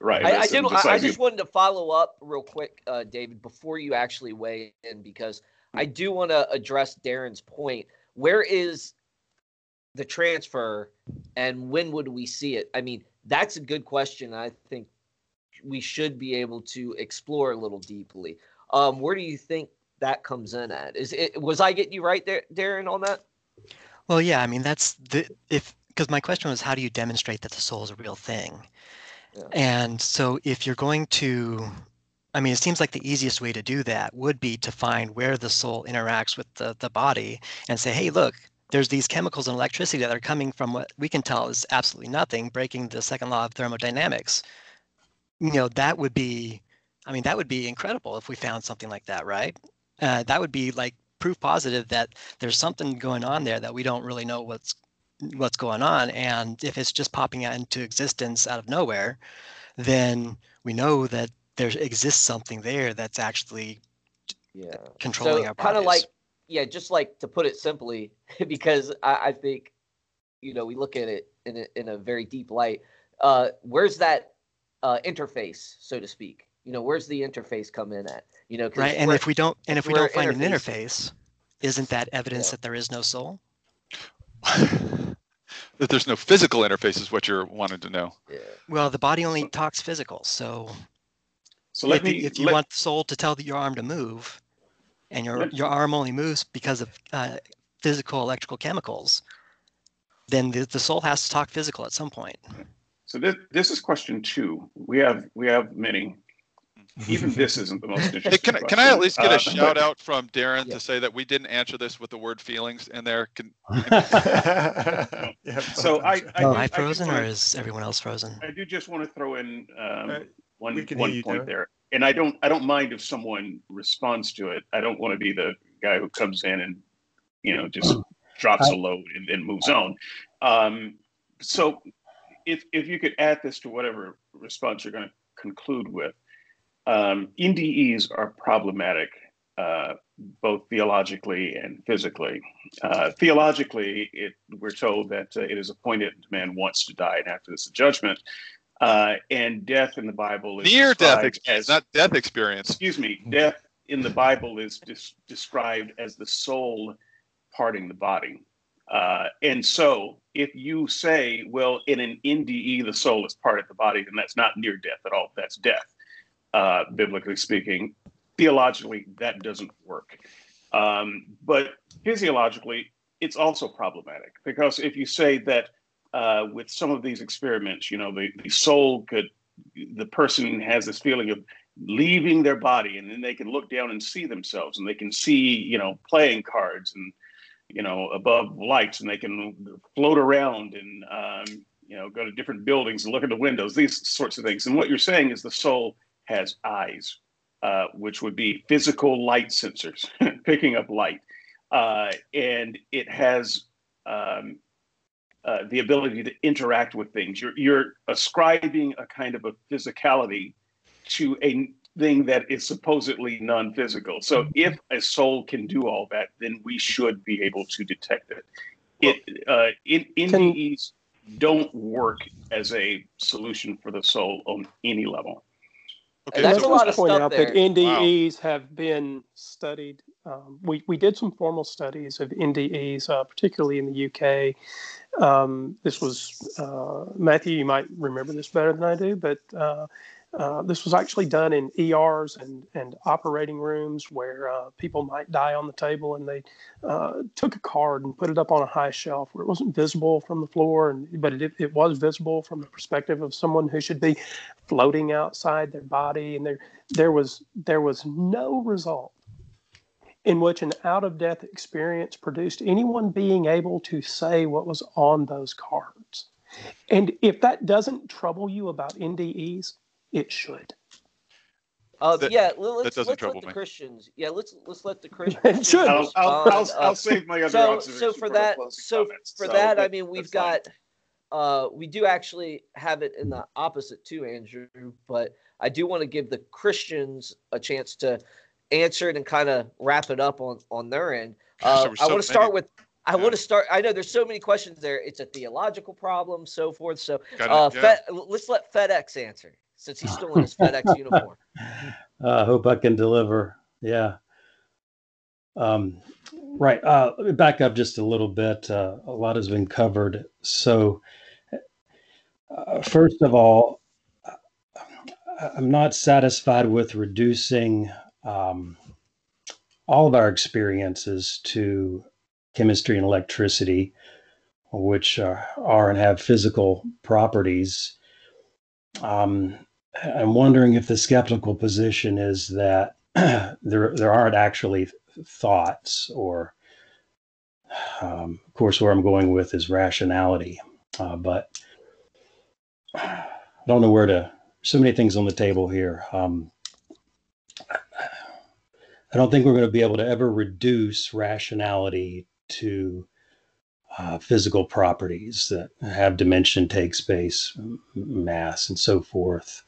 Right. 0.01 0.25
I, 0.25 0.41
I 0.41 0.47
did. 0.47 0.65
I, 0.67 0.83
I, 0.85 0.99
just 0.99 1.17
you. 1.17 1.23
wanted 1.23 1.39
to 1.39 1.47
follow 1.47 1.91
up 1.91 2.17
real 2.21 2.43
quick, 2.43 2.83
uh, 2.87 3.05
David, 3.05 3.41
before 3.41 3.79
you 3.79 3.95
actually 3.95 4.33
weigh 4.33 4.75
in, 4.85 5.03
because 5.03 5.43
I 5.73 5.87
do 5.87 6.13
want 6.13 6.31
to 6.31 6.49
address 6.51 6.97
Darren's 7.05 7.41
point. 7.41 7.87
Where 8.15 8.43
is 8.43 8.93
the 9.95 10.05
transfer 10.05 10.91
and 11.37 11.71
when 11.71 11.93
would 11.93 12.09
we 12.09 12.27
see 12.27 12.57
it? 12.57 12.71
I 12.75 12.81
mean, 12.81 13.05
that's 13.27 13.57
a 13.57 13.61
good 13.61 13.85
question. 13.85 14.35
I 14.35 14.51
think 14.69 14.87
we 15.63 15.81
should 15.81 16.19
be 16.19 16.35
able 16.35 16.61
to 16.63 16.95
explore 16.99 17.53
a 17.53 17.57
little 17.57 17.79
deeply. 17.79 18.37
Um, 18.73 19.01
where 19.01 19.15
do 19.15 19.23
you 19.23 19.39
think 19.39 19.71
that 20.01 20.23
comes 20.25 20.55
in 20.55 20.71
at? 20.71 20.97
Is 20.97 21.13
it 21.13 21.41
was 21.41 21.61
I 21.61 21.73
getting 21.73 21.93
you 21.93 22.05
right 22.05 22.25
there, 22.27 22.43
Darren, 22.53 22.91
on 22.91 23.01
that? 23.03 23.25
Well, 24.09 24.21
yeah. 24.21 24.43
I 24.43 24.47
mean, 24.47 24.63
that's 24.63 24.95
the 24.95 25.29
if 25.49 25.75
because 25.89 26.11
my 26.11 26.21
question 26.21 26.51
was, 26.51 26.61
how 26.61 26.75
do 26.75 26.83
you 26.83 26.91
demonstrate 26.91 27.41
that 27.43 27.53
the 27.53 27.61
soul 27.61 27.85
is 27.85 27.91
a 27.91 27.95
real 27.95 28.17
thing? 28.17 28.61
Yeah. 29.37 29.43
And 29.53 30.01
so 30.01 30.39
if 30.45 30.67
you're 30.67 30.75
going 30.75 31.07
to, 31.07 31.71
I 32.35 32.41
mean, 32.41 32.53
it 32.53 32.59
seems 32.59 32.81
like 32.81 32.91
the 32.91 33.09
easiest 33.09 33.41
way 33.41 33.53
to 33.53 33.63
do 33.63 33.83
that 33.85 34.15
would 34.15 34.41
be 34.41 34.57
to 34.59 34.73
find 34.73 35.15
where 35.15 35.37
the 35.37 35.51
soul 35.51 35.85
interacts 35.89 36.37
with 36.37 36.53
the, 36.55 36.77
the 36.81 36.91
body 36.91 37.41
and 37.69 37.79
say, 37.79 37.93
hey, 37.93 38.11
look, 38.11 38.35
there's 38.75 38.89
these 38.89 39.07
chemicals 39.07 39.47
and 39.47 39.55
electricity 39.55 40.01
that 40.01 40.11
are 40.11 40.18
coming 40.18 40.51
from 40.51 40.72
what 40.72 40.93
we 40.99 41.09
can 41.09 41.22
tell 41.22 41.49
is 41.49 41.64
absolutely 41.70 42.11
nothing, 42.11 42.49
breaking 42.49 42.89
the 42.89 43.01
second 43.01 43.31
law 43.31 43.45
of 43.45 43.53
thermodynamics. 43.53 44.43
You 45.39 45.53
know, 45.53 45.68
that 45.68 45.97
would 45.97 46.12
be, 46.12 46.61
I 47.07 47.12
mean, 47.12 47.22
that 47.22 47.37
would 47.37 47.47
be 47.47 47.68
incredible 47.68 48.16
if 48.16 48.29
we 48.29 48.35
found 48.35 48.64
something 48.64 48.89
like 48.89 49.07
that, 49.07 49.27
right? 49.27 49.57
Uh, 50.03 50.25
that 50.25 50.41
would 50.41 50.51
be 50.51 50.72
like 50.72 50.97
proof 51.20 51.39
positive 51.39 51.87
that 51.87 52.16
there's 52.41 52.59
something 52.59 52.99
going 52.99 53.22
on 53.22 53.45
there 53.45 53.61
that 53.61 53.72
we 53.72 53.85
don't 53.85 54.03
really 54.03 54.25
know 54.25 54.43
what's 54.43 54.75
what's 55.37 55.57
going 55.57 55.81
on. 55.81 56.11
And 56.11 56.62
if 56.64 56.77
it's 56.77 56.91
just 56.91 57.12
popping 57.12 57.45
out 57.45 57.55
into 57.55 57.81
existence 57.81 58.49
out 58.49 58.59
of 58.59 58.68
nowhere, 58.68 59.18
then 59.77 60.37
we 60.64 60.72
know 60.72 61.07
that 61.07 61.31
there 61.55 61.68
exists 61.68 62.20
something 62.20 62.61
there 62.61 62.93
that's 62.93 63.20
actually 63.20 63.83
yeah 64.53 64.75
controlling 64.99 65.45
so 65.45 65.49
our 65.51 65.55
bodies. 65.55 65.64
Kind 65.64 65.79
of 65.79 65.85
like 65.85 66.05
yeah, 66.49 66.65
just 66.65 66.91
like 66.91 67.19
to 67.21 67.29
put 67.29 67.47
it 67.47 67.57
simply, 67.57 68.13
because 68.49 68.93
I, 69.03 69.19
I 69.27 69.33
think 69.33 69.73
you 70.41 70.55
know 70.55 70.65
we 70.65 70.75
look 70.75 70.97
at 70.97 71.09
it 71.09 71.29
in 71.47 71.59
a, 71.59 71.67
in 71.77 71.89
a 71.89 71.99
very 71.99 72.25
deep 72.25 72.51
light. 72.51 72.81
Uh, 73.21 73.49
where's 73.63 73.97
that 73.99 74.33
uh, 74.83 74.99
interface, 75.05 75.77
so 75.79 76.01
to 76.01 76.07
speak? 76.07 76.47
You 76.65 76.73
know, 76.73 76.83
where's 76.83 77.07
the 77.07 77.21
interface 77.21 77.73
come 77.73 77.93
in 77.93 78.09
at? 78.09 78.25
You 78.49 78.59
know, 78.59 78.71
right. 78.77 78.95
And 78.97 79.13
if 79.13 79.27
we 79.27 79.35
don't, 79.35 79.57
and 79.69 79.79
if 79.79 79.87
we 79.87 79.95
don't 79.95 80.13
find 80.13 80.31
an 80.31 80.41
interface, 80.41 81.13
isn't 81.61 81.89
that 81.91 82.09
evidence 82.13 82.49
yeah. 82.49 82.51
that 82.53 82.63
there 82.63 82.75
is 82.75 82.91
no 82.91 83.03
soul? 83.03 83.41
that 85.79 85.89
there's 85.89 86.07
no 86.07 86.17
physical 86.17 86.61
interface 86.61 87.01
is 87.01 87.11
what 87.11 87.29
you're 87.29 87.45
wanting 87.45 87.81
to 87.81 87.91
know. 87.91 88.13
Yeah. 88.31 88.39
Well, 88.69 88.91
the 88.91 88.99
body 88.99 89.25
only 89.25 89.49
talks 89.49 89.81
physical, 89.81 90.23
so. 90.25 90.71
So 91.73 91.89
let 91.89 91.99
if, 91.99 92.03
me. 92.05 92.25
If 92.25 92.39
you 92.39 92.47
let, 92.47 92.53
want 92.53 92.71
the 92.71 92.77
soul 92.77 93.05
to 93.05 93.17
tell 93.17 93.37
your 93.41 93.57
arm 93.57 93.75
to 93.77 93.83
move, 93.83 94.41
and 95.11 95.25
your 95.25 95.49
your 95.49 95.69
arm 95.69 95.95
only 95.95 96.13
moves 96.13 96.45
because 96.45 96.81
of 96.81 96.89
uh, 97.13 97.37
physical 97.83 98.23
electrical 98.23 98.57
chemicals, 98.57 99.23
then 100.29 100.51
the, 100.51 100.67
the 100.67 100.79
soul 100.79 101.01
has 101.03 101.25
to 101.25 101.31
talk 101.31 101.51
physical 101.51 101.85
at 101.85 101.93
some 101.93 102.11
point. 102.11 102.37
So 103.07 103.19
this 103.19 103.37
this 103.51 103.71
is 103.71 103.81
question 103.81 104.23
two. 104.23 104.69
We 104.75 104.99
have 104.99 105.25
we 105.35 105.47
have 105.49 105.77
many. 105.77 106.17
Even 107.09 107.33
this 107.35 107.59
isn't 107.59 107.81
the 107.81 107.89
most 107.89 108.15
interesting. 108.15 108.31
Hey, 108.31 108.39
can, 108.39 108.57
I, 108.57 108.61
can 108.61 108.79
I 108.79 108.89
at 108.89 109.01
least 109.01 109.17
get 109.19 109.33
a 109.33 109.35
uh, 109.35 109.39
shout 109.39 109.77
out 109.77 109.99
from 109.99 110.29
Darren 110.29 110.67
yeah. 110.67 110.75
to 110.75 110.81
say 110.81 111.01
that 111.01 111.13
we 111.13 111.25
didn't 111.25 111.49
answer 111.49 111.77
this 111.77 111.99
with 111.99 112.11
the 112.11 112.19
word 112.19 112.41
feelings 112.41 112.87
in 112.89 113.03
there? 113.03 113.29
Can, 113.35 113.53
yeah, 113.91 115.59
so 115.75 116.01
I, 116.03 116.23
I, 116.37 116.45
oh, 116.45 116.55
I, 116.55 116.69
frozen 116.69 117.11
or 117.11 117.25
is 117.25 117.57
everyone 117.57 117.83
else 117.83 117.99
frozen? 117.99 118.39
I 118.43 118.53
do 118.53 118.65
just 118.65 118.89
want 118.89 119.03
to 119.03 119.11
throw 119.11 119.35
in 119.35 119.67
um, 119.77 120.11
uh, 120.11 120.19
one 120.59 120.87
one 120.95 121.23
point 121.23 121.47
there 121.47 121.69
and 121.95 122.05
I 122.05 122.13
don't 122.13 122.37
I 122.43 122.49
don't 122.49 122.65
mind 122.65 122.93
if 122.93 123.01
someone 123.01 123.61
responds 123.69 124.33
to 124.35 124.51
it. 124.51 124.65
I 124.73 124.81
don't 124.81 124.99
want 124.99 125.15
to 125.15 125.19
be 125.19 125.33
the 125.33 125.55
guy 125.83 125.99
who 125.99 126.11
comes 126.11 126.43
in 126.43 126.61
and 126.61 126.77
you 127.43 127.57
know 127.57 127.69
just 127.69 127.97
drops 128.39 128.69
a 128.69 128.75
load 128.75 129.05
and 129.15 129.29
then 129.29 129.45
moves 129.45 129.69
on. 129.69 129.95
Um, 130.43 130.97
so 131.41 131.81
if 132.45 132.65
if 132.73 132.89
you 132.89 132.99
could 132.99 133.15
add 133.19 133.41
this 133.43 133.61
to 133.61 133.69
whatever 133.69 134.19
response 134.33 134.85
you're 134.85 134.93
going 134.93 135.05
to 135.05 135.13
conclude 135.41 135.89
with, 135.89 136.15
um, 136.87 137.29
NDEs 137.39 138.11
are 138.11 138.35
problematic 138.37 139.11
uh, 139.57 139.95
both 140.43 140.63
theologically 140.69 141.55
and 141.55 141.83
physically. 141.87 142.41
Uh, 142.83 143.11
theologically, 143.19 144.11
it, 144.13 144.33
we're 144.59 144.71
told 144.71 145.09
that 145.11 145.29
uh, 145.37 145.43
it 145.43 145.59
is 145.59 145.71
appointed 145.71 146.13
and 146.15 146.25
man 146.31 146.55
wants 146.57 146.85
to 146.87 146.95
die, 146.95 147.19
and 147.19 147.29
after 147.29 147.53
this 147.53 147.67
judgment. 147.67 148.19
Uh, 148.81 149.14
and 149.31 149.64
death 149.64 149.99
in 149.99 150.07
the 150.07 150.12
Bible 150.12 150.61
is 150.61 150.72
near 150.72 150.95
death 150.95 151.25
experience, 151.25 151.68
as, 151.68 151.68
not 151.68 151.85
death 151.93 152.14
experience. 152.14 152.70
Excuse 152.70 152.99
me, 152.99 153.25
death 153.31 153.62
in 153.89 154.01
the 154.01 154.11
Bible 154.11 154.59
is 154.59 154.79
dis- 154.79 155.14
described 155.29 155.93
as 155.99 156.16
the 156.16 156.27
soul 156.27 156.95
parting 157.57 157.89
the 157.89 157.95
body. 157.95 158.43
Uh, 158.91 159.27
and 159.43 159.64
so, 159.64 160.18
if 160.35 160.55
you 160.55 160.87
say, 160.89 161.45
well, 161.49 161.81
in 161.87 162.01
an 162.01 162.20
NDE, 162.25 162.85
the 162.85 162.93
soul 162.93 163.25
is 163.25 163.35
part 163.35 163.59
of 163.59 163.68
the 163.68 163.75
body, 163.75 164.03
then 164.03 164.14
that's 164.16 164.37
not 164.37 164.57
near 164.57 164.77
death 164.77 164.99
at 165.07 165.12
all. 165.12 165.33
That's 165.37 165.57
death, 165.57 165.87
uh, 166.53 166.85
biblically 166.95 167.37
speaking. 167.37 167.95
Theologically, 168.37 169.07
that 169.18 169.39
doesn't 169.43 169.70
work. 169.85 170.18
Um, 170.72 171.27
but 171.45 171.75
physiologically, 172.05 172.93
it's 173.20 173.37
also 173.37 173.68
problematic 173.68 174.33
because 174.45 174.79
if 174.81 174.97
you 174.97 175.07
say 175.07 175.39
that 175.39 175.70
uh, 176.15 176.47
with 176.53 176.71
some 176.71 176.93
of 176.93 177.03
these 177.03 177.21
experiments, 177.21 177.91
you 177.91 177.99
know, 177.99 178.15
the, 178.15 178.29
the 178.43 178.49
soul 178.49 179.03
could, 179.03 179.29
the 179.97 180.07
person 180.07 180.61
has 180.61 180.87
this 180.87 181.01
feeling 181.01 181.31
of 181.31 181.41
leaving 181.85 182.43
their 182.43 182.55
body 182.55 182.99
and 182.99 183.11
then 183.11 183.21
they 183.21 183.35
can 183.35 183.49
look 183.49 183.69
down 183.69 183.91
and 183.91 184.01
see 184.01 184.25
themselves 184.25 184.79
and 184.79 184.89
they 184.89 184.95
can 184.95 185.11
see, 185.11 185.57
you 185.57 185.77
know, 185.77 185.99
playing 186.09 186.45
cards 186.45 186.95
and, 186.95 187.12
you 187.69 187.83
know, 187.83 188.09
above 188.11 188.57
lights 188.57 189.01
and 189.01 189.11
they 189.11 189.17
can 189.17 189.57
float 189.97 190.17
around 190.17 190.75
and, 190.75 191.05
um, 191.11 191.65
you 191.85 191.97
know, 191.97 192.09
go 192.09 192.25
to 192.25 192.31
different 192.31 192.65
buildings 192.65 193.05
and 193.05 193.12
look 193.12 193.25
at 193.25 193.29
the 193.29 193.37
windows, 193.37 193.75
these 193.75 194.09
sorts 194.09 194.39
of 194.39 194.45
things. 194.45 194.67
And 194.67 194.77
what 194.77 194.89
you're 194.89 194.99
saying 194.99 195.33
is 195.33 195.43
the 195.43 195.51
soul 195.51 195.97
has 196.27 196.55
eyes, 196.62 197.19
uh, 197.65 197.87
which 197.93 198.23
would 198.23 198.37
be 198.37 198.65
physical 198.69 199.27
light 199.27 199.49
sensors, 199.49 200.07
picking 200.45 200.77
up 200.77 200.89
light. 200.89 201.21
Uh, 201.73 202.12
and 202.33 202.79
it 202.93 203.11
has 203.11 203.65
um, 204.07 204.59
uh, 205.45 205.59
the 205.69 205.81
ability 205.81 206.23
to 206.23 206.33
interact 206.43 206.95
with 206.95 207.13
things. 207.13 207.41
You're, 207.41 207.57
you're 207.57 207.85
ascribing 208.09 208.95
a 208.99 209.07
kind 209.07 209.35
of 209.35 209.45
a 209.45 209.53
physicality 209.71 210.55
to 211.09 211.37
a 211.43 211.71
thing 211.99 212.25
that 212.25 212.51
is 212.51 212.67
supposedly 212.67 213.39
non-physical. 213.41 214.21
So 214.23 214.47
if 214.55 214.77
a 214.91 215.01
soul 215.01 215.45
can 215.45 215.67
do 215.67 215.83
all 215.87 216.09
that, 216.11 216.29
then 216.41 216.61
we 216.65 216.79
should 216.79 217.23
be 217.25 217.43
able 217.43 217.65
to 217.67 217.85
detect 217.85 218.33
it. 218.33 218.45
It 219.01 219.47
uh, 219.47 219.69
in, 219.85 220.07
NDEs 220.17 220.93
don't 221.39 221.73
work 221.75 222.21
as 222.51 222.73
a 222.75 223.05
solution 223.19 223.77
for 223.77 223.91
the 223.91 224.03
soul 224.03 224.43
on 224.47 224.67
any 224.83 225.07
level. 225.07 225.44
Okay, 226.29 226.41
that's 226.41 226.61
so 226.61 226.68
a 226.68 226.72
lot 226.75 226.89
of 226.89 226.97
point 226.97 227.12
out 227.12 227.31
there. 227.31 227.47
that 227.47 227.55
NDEs 227.55 228.43
wow. 228.43 228.51
have 228.51 228.75
been 228.75 229.22
studied. 229.35 230.03
Um, 230.25 230.59
we 230.62 230.83
we 230.87 230.97
did 230.97 231.18
some 231.18 231.33
formal 231.33 231.64
studies 231.64 232.18
of 232.18 232.31
NDEs, 232.31 233.11
uh, 233.11 233.25
particularly 233.25 233.79
in 233.79 233.93
the 233.93 234.07
UK, 234.07 234.57
um, 235.20 235.77
this 235.83 236.01
was 236.01 236.57
uh, 236.59 237.07
Matthew. 237.16 237.57
You 237.59 237.64
might 237.64 237.87
remember 237.97 238.33
this 238.33 238.49
better 238.49 238.72
than 238.72 238.85
I 238.85 238.95
do, 238.95 239.16
but 239.16 239.39
uh, 239.57 239.87
uh, 240.39 240.62
this 240.62 240.85
was 240.85 240.95
actually 240.95 241.26
done 241.26 241.53
in 241.53 241.70
ERs 241.78 242.37
and, 242.37 242.66
and 242.74 242.97
operating 243.05 243.59
rooms 243.59 244.11
where 244.11 244.51
uh, 244.51 244.70
people 244.78 245.05
might 245.05 245.30
die 245.30 245.55
on 245.55 245.66
the 245.66 245.72
table, 245.72 246.16
and 246.16 246.26
they 246.26 246.43
uh, 246.82 247.22
took 247.37 247.55
a 247.55 247.61
card 247.61 248.05
and 248.05 248.16
put 248.16 248.30
it 248.30 248.39
up 248.39 248.51
on 248.51 248.62
a 248.62 248.66
high 248.66 248.91
shelf 248.91 249.28
where 249.32 249.45
it 249.45 249.49
wasn't 249.49 249.74
visible 249.74 250.20
from 250.22 250.41
the 250.41 250.47
floor, 250.49 250.91
and 250.91 251.20
but 251.20 251.35
it, 251.35 251.53
it 251.59 251.72
was 251.72 251.99
visible 251.99 252.43
from 252.43 252.61
the 252.61 252.66
perspective 252.66 253.22
of 253.22 253.32
someone 253.32 253.68
who 253.68 253.80
should 253.80 254.01
be 254.01 254.16
floating 254.66 255.12
outside 255.12 255.70
their 255.70 255.82
body, 255.82 256.35
and 256.35 256.45
there 256.45 256.59
there 256.91 257.12
was 257.12 257.45
there 257.55 257.80
was 257.80 258.05
no 258.05 258.62
result 258.62 259.12
in 260.24 260.41
which 260.41 260.62
an 260.62 260.72
out 260.85 261.05
of 261.05 261.18
death 261.18 261.45
experience 261.45 262.16
produced 262.16 262.62
anyone 262.62 263.11
being 263.11 263.47
able 263.47 263.78
to 263.78 264.03
say 264.03 264.47
what 264.47 264.66
was 264.66 264.82
on 264.97 265.26
those 265.26 265.55
cards. 265.55 266.26
And 266.89 267.12
if 267.20 267.41
that 267.43 267.66
doesn't 267.66 268.09
trouble 268.09 268.49
you 268.49 268.68
about 268.68 268.99
NDEs, 268.99 269.74
it 270.15 270.33
should. 270.33 270.73
Uh, 272.01 272.17
that, 272.17 272.31
yeah, 272.31 272.51
let's, 272.57 272.97
let's 272.97 273.09
let 273.09 273.19
the 273.19 273.33
me. 273.33 273.53
Christians. 273.53 274.11
Yeah, 274.17 274.31
let's 274.31 274.55
let's 274.67 274.85
let 274.85 275.03
the 275.03 275.09
Christians. 275.19 275.69
should. 275.69 275.89
I'll, 275.89 276.11
I'll, 276.17 276.49
I'll, 276.51 276.71
I'll, 276.79 276.95
save 276.95 277.27
my 277.27 277.43
other 277.43 277.51
so, 277.51 277.81
so 277.81 278.12
for 278.12 278.31
that, 278.31 278.57
so 278.71 279.05
comments. 279.05 279.35
for 279.37 279.47
so 279.47 279.53
that, 279.53 279.79
I 279.79 279.89
mean, 279.89 280.09
we've 280.09 280.31
got. 280.31 280.67
Uh, 281.33 281.69
we 281.73 281.87
do 281.87 282.07
actually 282.07 282.62
have 282.77 283.03
it 283.03 283.12
in 283.19 283.29
the 283.29 283.45
opposite 283.57 284.05
too, 284.05 284.25
Andrew. 284.25 284.69
But 285.09 285.35
I 285.61 285.69
do 285.69 285.87
want 285.87 286.01
to 286.03 286.07
give 286.07 286.31
the 286.31 286.39
Christians 286.53 287.35
a 287.51 287.59
chance 287.59 287.97
to 287.97 288.21
answer 288.71 289.09
it 289.09 289.17
and 289.17 289.27
kind 289.27 289.49
of 289.49 289.71
wrap 289.79 290.11
it 290.11 290.21
up 290.21 290.41
on 290.41 290.59
on 290.71 290.91
their 290.91 291.15
end. 291.15 291.35
Uh, 291.62 291.95
so 291.95 292.05
I 292.05 292.09
want 292.09 292.21
to 292.21 292.29
start 292.29 292.53
with. 292.53 292.67
I 293.07 293.12
yeah. 293.12 293.17
want 293.17 293.31
to 293.31 293.39
start. 293.39 293.67
I 293.71 293.81
know 293.81 293.93
there's 293.93 294.11
so 294.11 294.25
many 294.25 294.41
questions 294.41 294.81
there. 294.81 295.01
It's 295.01 295.21
a 295.21 295.25
theological 295.25 295.95
problem, 295.95 296.45
so 296.45 296.73
forth. 296.73 296.99
So 296.99 297.21
uh, 297.41 297.71
yeah. 297.73 297.81
Fed, 297.81 298.01
let's 298.11 298.49
let 298.49 298.71
FedEx 298.75 299.17
answer 299.17 299.55
since 299.85 300.01
he's 300.01 300.12
still 300.12 300.35
in 300.35 300.43
his 300.43 300.55
FedEx 300.55 300.97
uniform. 300.97 301.37
Uh, 302.22 302.43
I 302.43 302.45
hope 302.45 302.66
I 302.66 302.76
can 302.76 302.97
deliver. 302.97 303.57
Yeah. 303.80 304.16
Um, 305.57 306.01
right. 306.59 306.82
Uh, 306.82 307.12
let 307.18 307.26
me 307.26 307.32
back 307.32 307.61
up 307.61 307.74
just 307.74 307.99
a 307.99 308.05
little 308.05 308.28
bit. 308.28 308.70
Uh, 308.70 308.97
a 309.07 309.12
lot 309.12 309.37
has 309.37 309.49
been 309.49 309.66
covered. 309.66 310.24
So, 310.43 311.03
uh, 312.57 312.80
first 312.82 313.20
of 313.20 313.35
all, 313.35 313.80
I'm 315.57 315.70
not 315.70 315.95
satisfied 315.95 316.66
with 316.66 316.95
reducing 316.95 317.91
um, 318.24 318.76
all 319.87 320.07
of 320.07 320.14
our 320.14 320.28
experiences 320.28 321.41
to 321.45 322.05
chemistry 322.55 322.97
and 322.97 323.05
electricity 323.05 323.93
which 324.72 325.18
are, 325.18 325.47
are 325.57 325.91
and 325.91 325.99
have 325.99 326.20
physical 326.20 326.82
properties. 327.03 327.97
Um, 329.03 329.59
I'm 330.03 330.35
wondering 330.35 330.75
if 330.75 330.87
the 330.87 330.97
skeptical 330.97 331.55
position 331.55 332.19
is 332.19 332.49
that 332.49 332.97
there 333.15 333.95
there 333.95 334.13
aren't 334.13 334.35
actually 334.35 334.89
thoughts, 335.25 336.11
or 336.15 336.55
um, 338.01 338.41
of 338.47 338.55
course, 338.55 338.81
where 338.81 338.91
I'm 338.93 339.03
going 339.03 339.33
with 339.33 339.55
is 339.55 339.71
rationality. 339.71 340.61
Uh, 340.99 341.17
but 341.17 341.51
I 342.95 343.27
don't 343.67 343.81
know 343.81 343.91
where 343.91 344.07
to. 344.07 344.33
So 344.63 344.79
many 344.79 344.93
things 344.93 345.17
on 345.17 345.27
the 345.27 345.33
table 345.33 345.69
here. 345.69 346.05
Um, 346.13 346.51
I 349.15 349.17
don't 349.17 349.31
think 349.31 349.45
we're 349.45 349.53
going 349.53 349.65
to 349.65 349.71
be 349.71 349.83
able 349.83 349.97
to 349.99 350.07
ever 350.07 350.31
reduce 350.33 351.15
rationality 351.15 352.27
to 352.49 353.07
uh, 353.97 354.19
physical 354.19 354.65
properties 354.65 355.49
that 355.51 355.71
have 355.89 356.17
dimension, 356.17 356.69
take 356.69 356.95
space, 356.95 357.57
mass, 357.95 358.69
and 358.69 358.79
so 358.79 359.01
forth. 359.01 359.63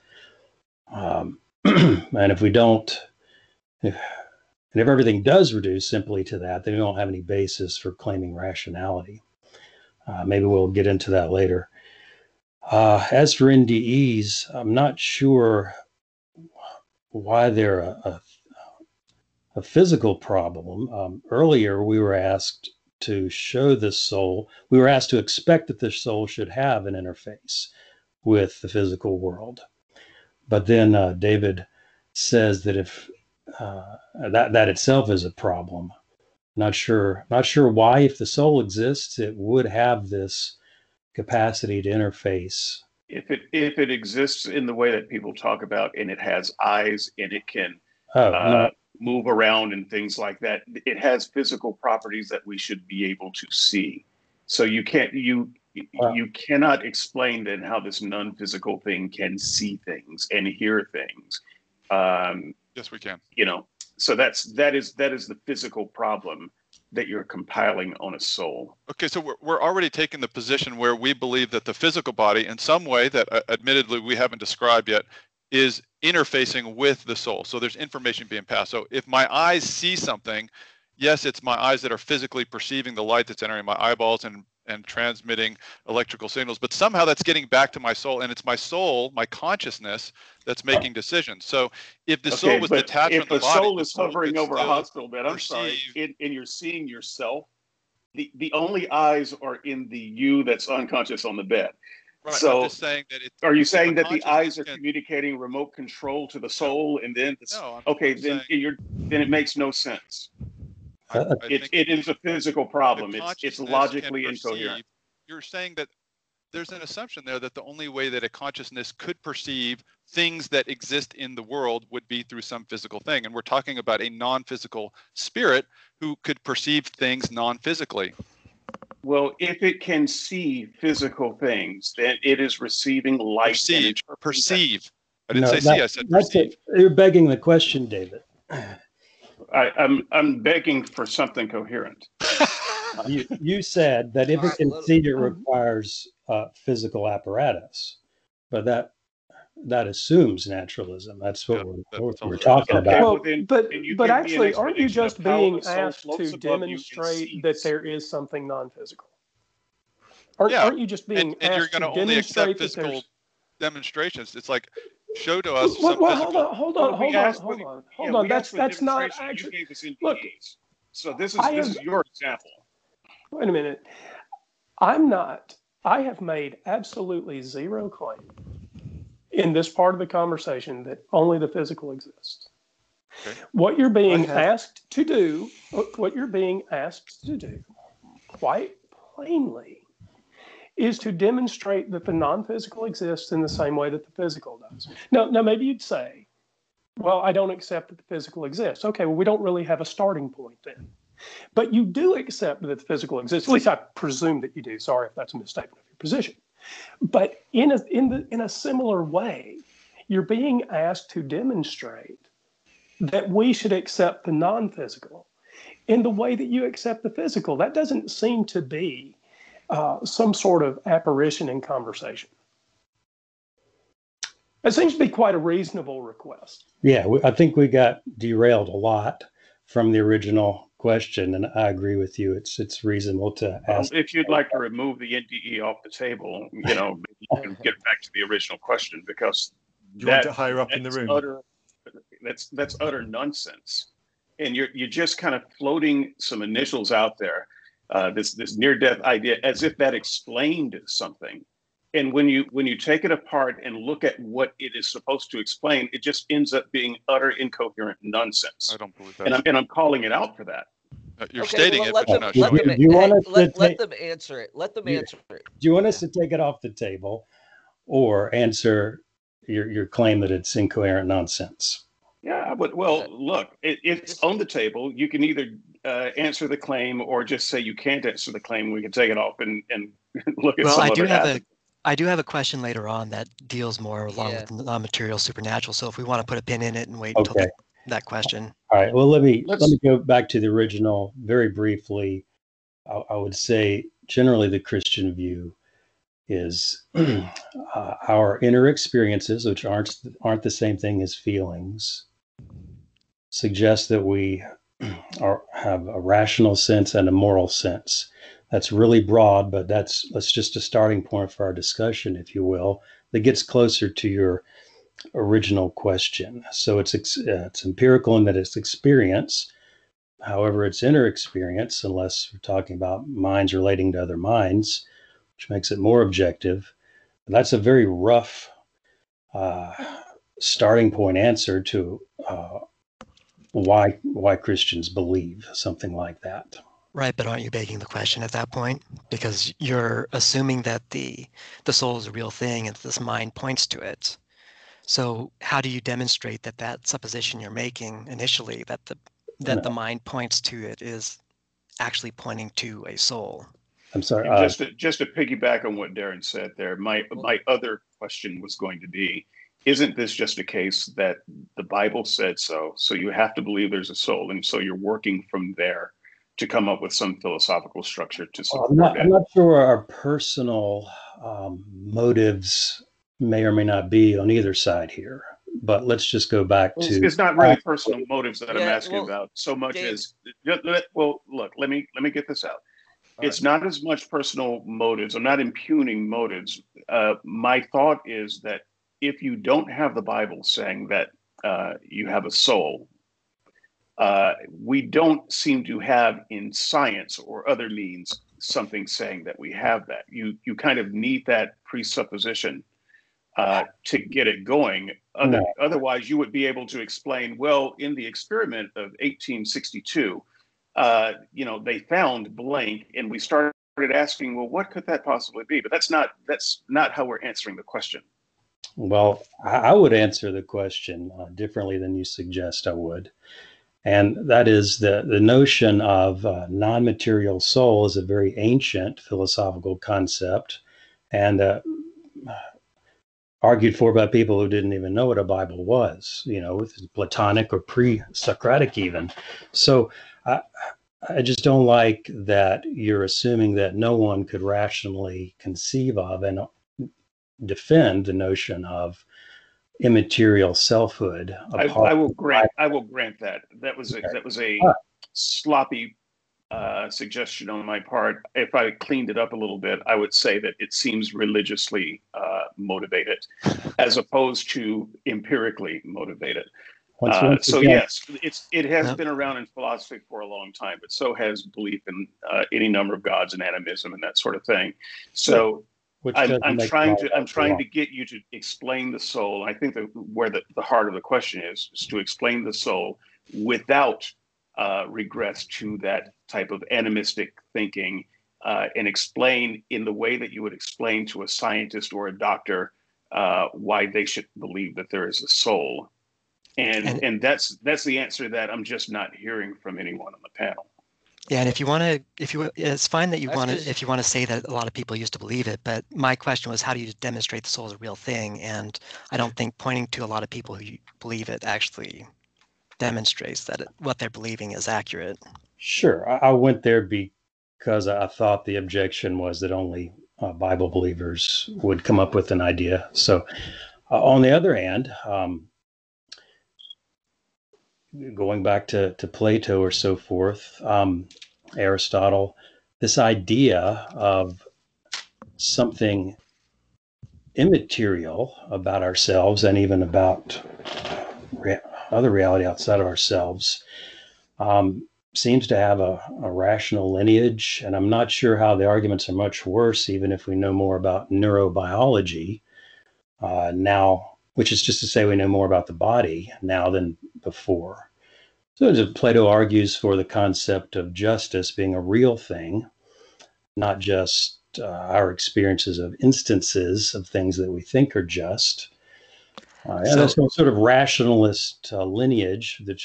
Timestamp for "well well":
165.81-166.17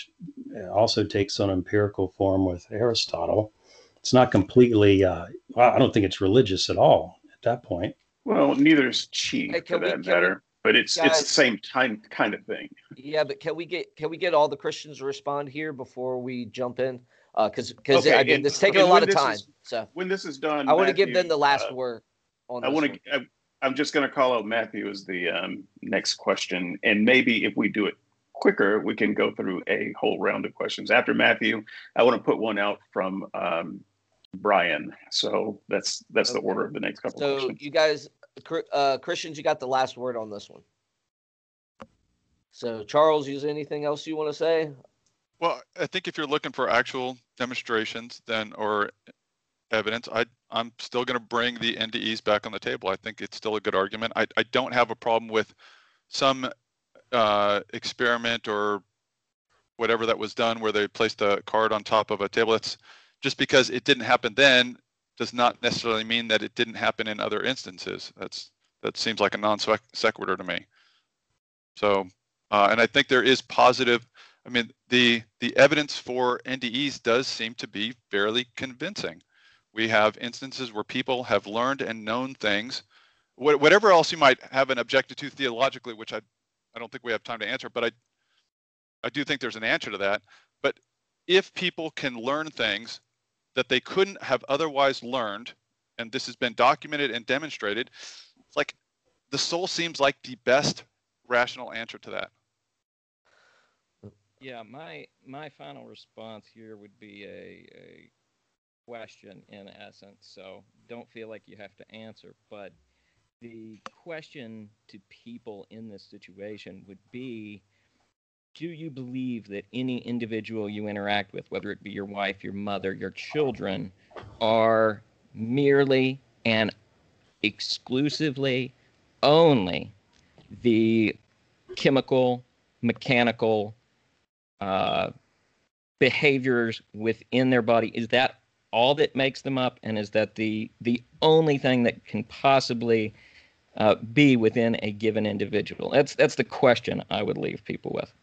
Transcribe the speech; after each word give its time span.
also 0.73 1.05
takes 1.05 1.39
on 1.39 1.49
empirical 1.49 2.09
form 2.17 2.45
with 2.45 2.67
Aristotle. 2.69 3.53
It's 3.95 4.13
not 4.13 4.29
completely, 4.29 5.05
uh, 5.05 5.27
I 5.55 5.79
don't 5.79 5.93
think 5.93 6.05
it's 6.05 6.19
religious 6.19 6.69
at 6.69 6.77
all 6.77 7.15
at 7.31 7.41
that 7.43 7.63
point. 7.63 7.95
Well, 8.25 8.55
neither 8.55 8.89
is 8.89 9.07
chi 9.13 9.47
hey, 9.49 9.61
for 9.65 9.79
that 9.79 9.99
we, 9.99 10.03
matter 10.03 10.43
but 10.63 10.75
it's 10.75 10.95
Guys, 10.95 11.07
it's 11.07 11.19
the 11.21 11.27
same 11.27 11.57
time 11.59 12.01
kind 12.09 12.33
of 12.33 12.45
thing. 12.45 12.69
Yeah, 12.95 13.23
but 13.23 13.39
can 13.39 13.55
we 13.55 13.65
get 13.65 13.95
can 13.95 14.09
we 14.09 14.17
get 14.17 14.33
all 14.33 14.47
the 14.47 14.57
Christians 14.57 14.99
to 14.99 15.05
respond 15.05 15.49
here 15.49 15.73
before 15.73 16.19
we 16.19 16.45
jump 16.45 16.79
in? 16.79 16.99
Because 17.35 17.71
uh, 17.71 17.75
because 17.77 18.07
okay, 18.07 18.17
I 18.17 18.23
mean, 18.23 18.45
it's 18.45 18.59
taking 18.59 18.81
a 18.81 18.85
lot 18.85 19.03
of 19.03 19.09
time. 19.09 19.35
Is, 19.35 19.47
so 19.63 19.87
when 19.93 20.07
this 20.07 20.25
is 20.25 20.37
done, 20.37 20.69
I 20.69 20.73
want 20.73 20.87
to 20.87 20.93
give 20.93 21.13
them 21.13 21.27
the 21.27 21.37
last 21.37 21.67
uh, 21.71 21.75
word. 21.75 22.01
I 22.49 22.69
want 22.69 22.99
to. 23.05 23.25
I'm 23.63 23.75
just 23.75 23.93
going 23.93 24.07
to 24.07 24.13
call 24.13 24.33
out 24.33 24.45
Matthew 24.45 24.89
as 24.89 25.05
the 25.05 25.29
um, 25.29 25.63
next 25.83 26.15
question, 26.15 26.77
and 26.83 27.05
maybe 27.05 27.45
if 27.45 27.55
we 27.55 27.69
do 27.69 27.85
it 27.85 27.95
quicker, 28.33 28.79
we 28.79 28.95
can 28.95 29.13
go 29.13 29.31
through 29.31 29.61
a 29.67 29.93
whole 29.99 30.19
round 30.19 30.45
of 30.45 30.53
questions. 30.55 30.89
After 30.89 31.13
Matthew, 31.13 31.63
I 31.95 32.03
want 32.03 32.17
to 32.17 32.23
put 32.23 32.39
one 32.39 32.57
out 32.57 32.79
from 32.91 33.27
um, 33.35 33.81
Brian. 34.35 34.91
So 35.11 35.61
that's 35.69 36.03
that's 36.09 36.31
okay. 36.31 36.39
the 36.39 36.45
order 36.45 36.65
of 36.65 36.73
the 36.73 36.79
next 36.79 37.01
couple. 37.01 37.19
So 37.19 37.33
questions. 37.33 37.61
you 37.61 37.71
guys 37.71 38.09
uh, 38.73 38.97
Christians, 38.99 39.37
you 39.37 39.43
got 39.43 39.59
the 39.59 39.67
last 39.67 39.97
word 39.97 40.17
on 40.17 40.29
this 40.29 40.49
one. 40.49 40.61
So, 42.51 42.83
Charles, 42.83 43.27
is 43.27 43.45
anything 43.45 43.85
else 43.85 44.05
you 44.05 44.15
want 44.15 44.29
to 44.29 44.33
say? 44.33 44.71
Well, 45.39 45.61
I 45.79 45.87
think 45.87 46.07
if 46.07 46.17
you're 46.17 46.27
looking 46.27 46.51
for 46.51 46.69
actual 46.69 47.17
demonstrations, 47.37 48.21
then 48.27 48.53
or 48.53 48.91
evidence, 49.71 50.07
I 50.11 50.25
I'm 50.51 50.71
still 50.77 51.05
going 51.05 51.17
to 51.17 51.25
bring 51.25 51.55
the 51.55 51.75
NDEs 51.75 52.23
back 52.23 52.45
on 52.45 52.51
the 52.51 52.59
table. 52.59 52.89
I 52.89 52.97
think 52.97 53.21
it's 53.21 53.37
still 53.37 53.55
a 53.55 53.61
good 53.61 53.73
argument. 53.73 54.13
I 54.15 54.27
I 54.37 54.43
don't 54.51 54.73
have 54.73 54.91
a 54.91 54.95
problem 54.95 55.31
with 55.31 55.53
some 56.09 56.49
uh, 57.11 57.61
experiment 57.73 58.47
or 58.47 58.83
whatever 59.77 60.05
that 60.05 60.17
was 60.17 60.35
done 60.35 60.59
where 60.59 60.71
they 60.71 60.87
placed 60.87 61.21
a 61.21 61.41
card 61.45 61.71
on 61.71 61.83
top 61.83 62.11
of 62.11 62.21
a 62.21 62.29
table. 62.29 62.53
It's 62.53 62.77
just 63.21 63.37
because 63.37 63.69
it 63.69 63.83
didn't 63.83 64.03
happen 64.03 64.33
then 64.35 64.77
does 65.17 65.33
not 65.33 65.61
necessarily 65.61 66.03
mean 66.03 66.27
that 66.27 66.43
it 66.43 66.55
didn't 66.55 66.75
happen 66.75 67.07
in 67.07 67.19
other 67.19 67.41
instances. 67.41 68.11
That's 68.17 68.51
that 68.81 68.97
seems 68.97 69.19
like 69.19 69.35
a 69.35 69.37
non 69.37 69.59
sequitur 69.93 70.35
to 70.37 70.43
me. 70.43 70.65
So, 71.75 72.07
uh, 72.49 72.69
and 72.71 72.81
I 72.81 72.87
think 72.87 73.07
there 73.07 73.23
is 73.23 73.41
positive. 73.41 74.07
I 74.45 74.49
mean, 74.49 74.71
the 74.89 75.21
the 75.39 75.55
evidence 75.57 75.97
for 75.97 76.39
NDEs 76.45 77.01
does 77.01 77.27
seem 77.27 77.53
to 77.55 77.67
be 77.67 77.93
fairly 78.09 78.47
convincing. 78.55 79.21
We 79.73 79.87
have 79.89 80.17
instances 80.17 80.73
where 80.73 80.83
people 80.83 81.23
have 81.23 81.47
learned 81.47 81.81
and 81.81 82.03
known 82.03 82.33
things, 82.35 82.83
whatever 83.35 83.91
else 83.91 84.11
you 84.11 84.17
might 84.17 84.41
have 84.51 84.69
an 84.69 84.79
objective 84.79 85.17
to 85.17 85.29
theologically, 85.29 85.93
which 85.93 86.13
I 86.13 86.21
I 86.75 86.79
don't 86.79 86.91
think 86.91 87.03
we 87.03 87.11
have 87.11 87.23
time 87.23 87.39
to 87.39 87.47
answer, 87.47 87.69
but 87.69 87.85
I 87.85 87.91
I 89.03 89.09
do 89.09 89.23
think 89.23 89.41
there's 89.41 89.55
an 89.55 89.63
answer 89.63 89.91
to 89.91 89.97
that. 89.99 90.21
But 90.61 90.79
if 91.27 91.53
people 91.53 91.91
can 91.91 92.15
learn 92.15 92.49
things 92.49 93.01
that 93.55 93.69
they 93.69 93.79
couldn't 93.79 94.21
have 94.23 94.43
otherwise 94.47 95.03
learned, 95.03 95.53
and 95.97 96.11
this 96.11 96.25
has 96.25 96.35
been 96.35 96.53
documented 96.53 97.11
and 97.11 97.25
demonstrated. 97.25 97.89
Like 98.55 98.75
the 99.31 99.37
soul 99.37 99.67
seems 99.67 99.99
like 99.99 100.17
the 100.23 100.35
best 100.43 100.83
rational 101.27 101.71
answer 101.71 101.97
to 101.99 102.11
that. 102.11 102.31
Yeah, 104.39 104.63
my 104.63 105.07
my 105.25 105.49
final 105.49 105.85
response 105.85 106.45
here 106.53 106.75
would 106.75 106.99
be 106.99 107.25
a, 107.25 107.67
a 107.75 108.11
question 108.85 109.43
in 109.49 109.67
essence. 109.67 110.17
So 110.21 110.63
don't 110.89 111.09
feel 111.11 111.29
like 111.29 111.43
you 111.45 111.57
have 111.57 111.75
to 111.77 111.91
answer, 111.95 112.35
but 112.49 112.73
the 113.41 113.79
question 114.03 114.69
to 114.87 114.99
people 115.09 115.65
in 115.69 115.89
this 115.89 116.03
situation 116.03 116.83
would 116.87 116.99
be 117.11 117.61
do 118.53 118.67
you 118.67 118.89
believe 118.89 119.47
that 119.47 119.65
any 119.73 119.99
individual 119.99 120.69
you 120.69 120.87
interact 120.87 121.33
with, 121.33 121.49
whether 121.49 121.71
it 121.71 121.81
be 121.83 121.91
your 121.91 122.05
wife, 122.05 122.43
your 122.43 122.53
mother, 122.53 122.93
your 122.93 123.11
children, 123.11 123.91
are 124.39 125.01
merely 125.33 126.19
and 126.45 126.73
exclusively 127.43 128.73
only 129.23 129.91
the 130.61 131.15
chemical, 131.75 132.43
mechanical 132.81 133.73
uh, 134.59 135.11
behaviors 135.99 136.81
within 136.93 137.49
their 137.49 137.61
body? 137.61 137.91
Is 137.93 138.09
that 138.09 138.39
all 138.71 138.95
that 138.95 139.15
makes 139.15 139.41
them 139.41 139.57
up, 139.57 139.79
and 139.83 139.97
is 139.97 140.11
that 140.11 140.35
the 140.35 140.69
the 140.81 141.03
only 141.21 141.57
thing 141.57 141.83
that 141.83 142.03
can 142.05 142.23
possibly 142.25 143.13
uh, 143.77 143.95
be 143.95 144.35
within 144.35 144.77
a 144.81 144.91
given 144.91 145.25
individual? 145.25 145.89
That's 145.89 146.15
that's 146.15 146.35
the 146.35 146.43
question 146.43 147.03
I 147.09 147.23
would 147.23 147.37
leave 147.37 147.63
people 147.65 147.91
with. 147.93 148.13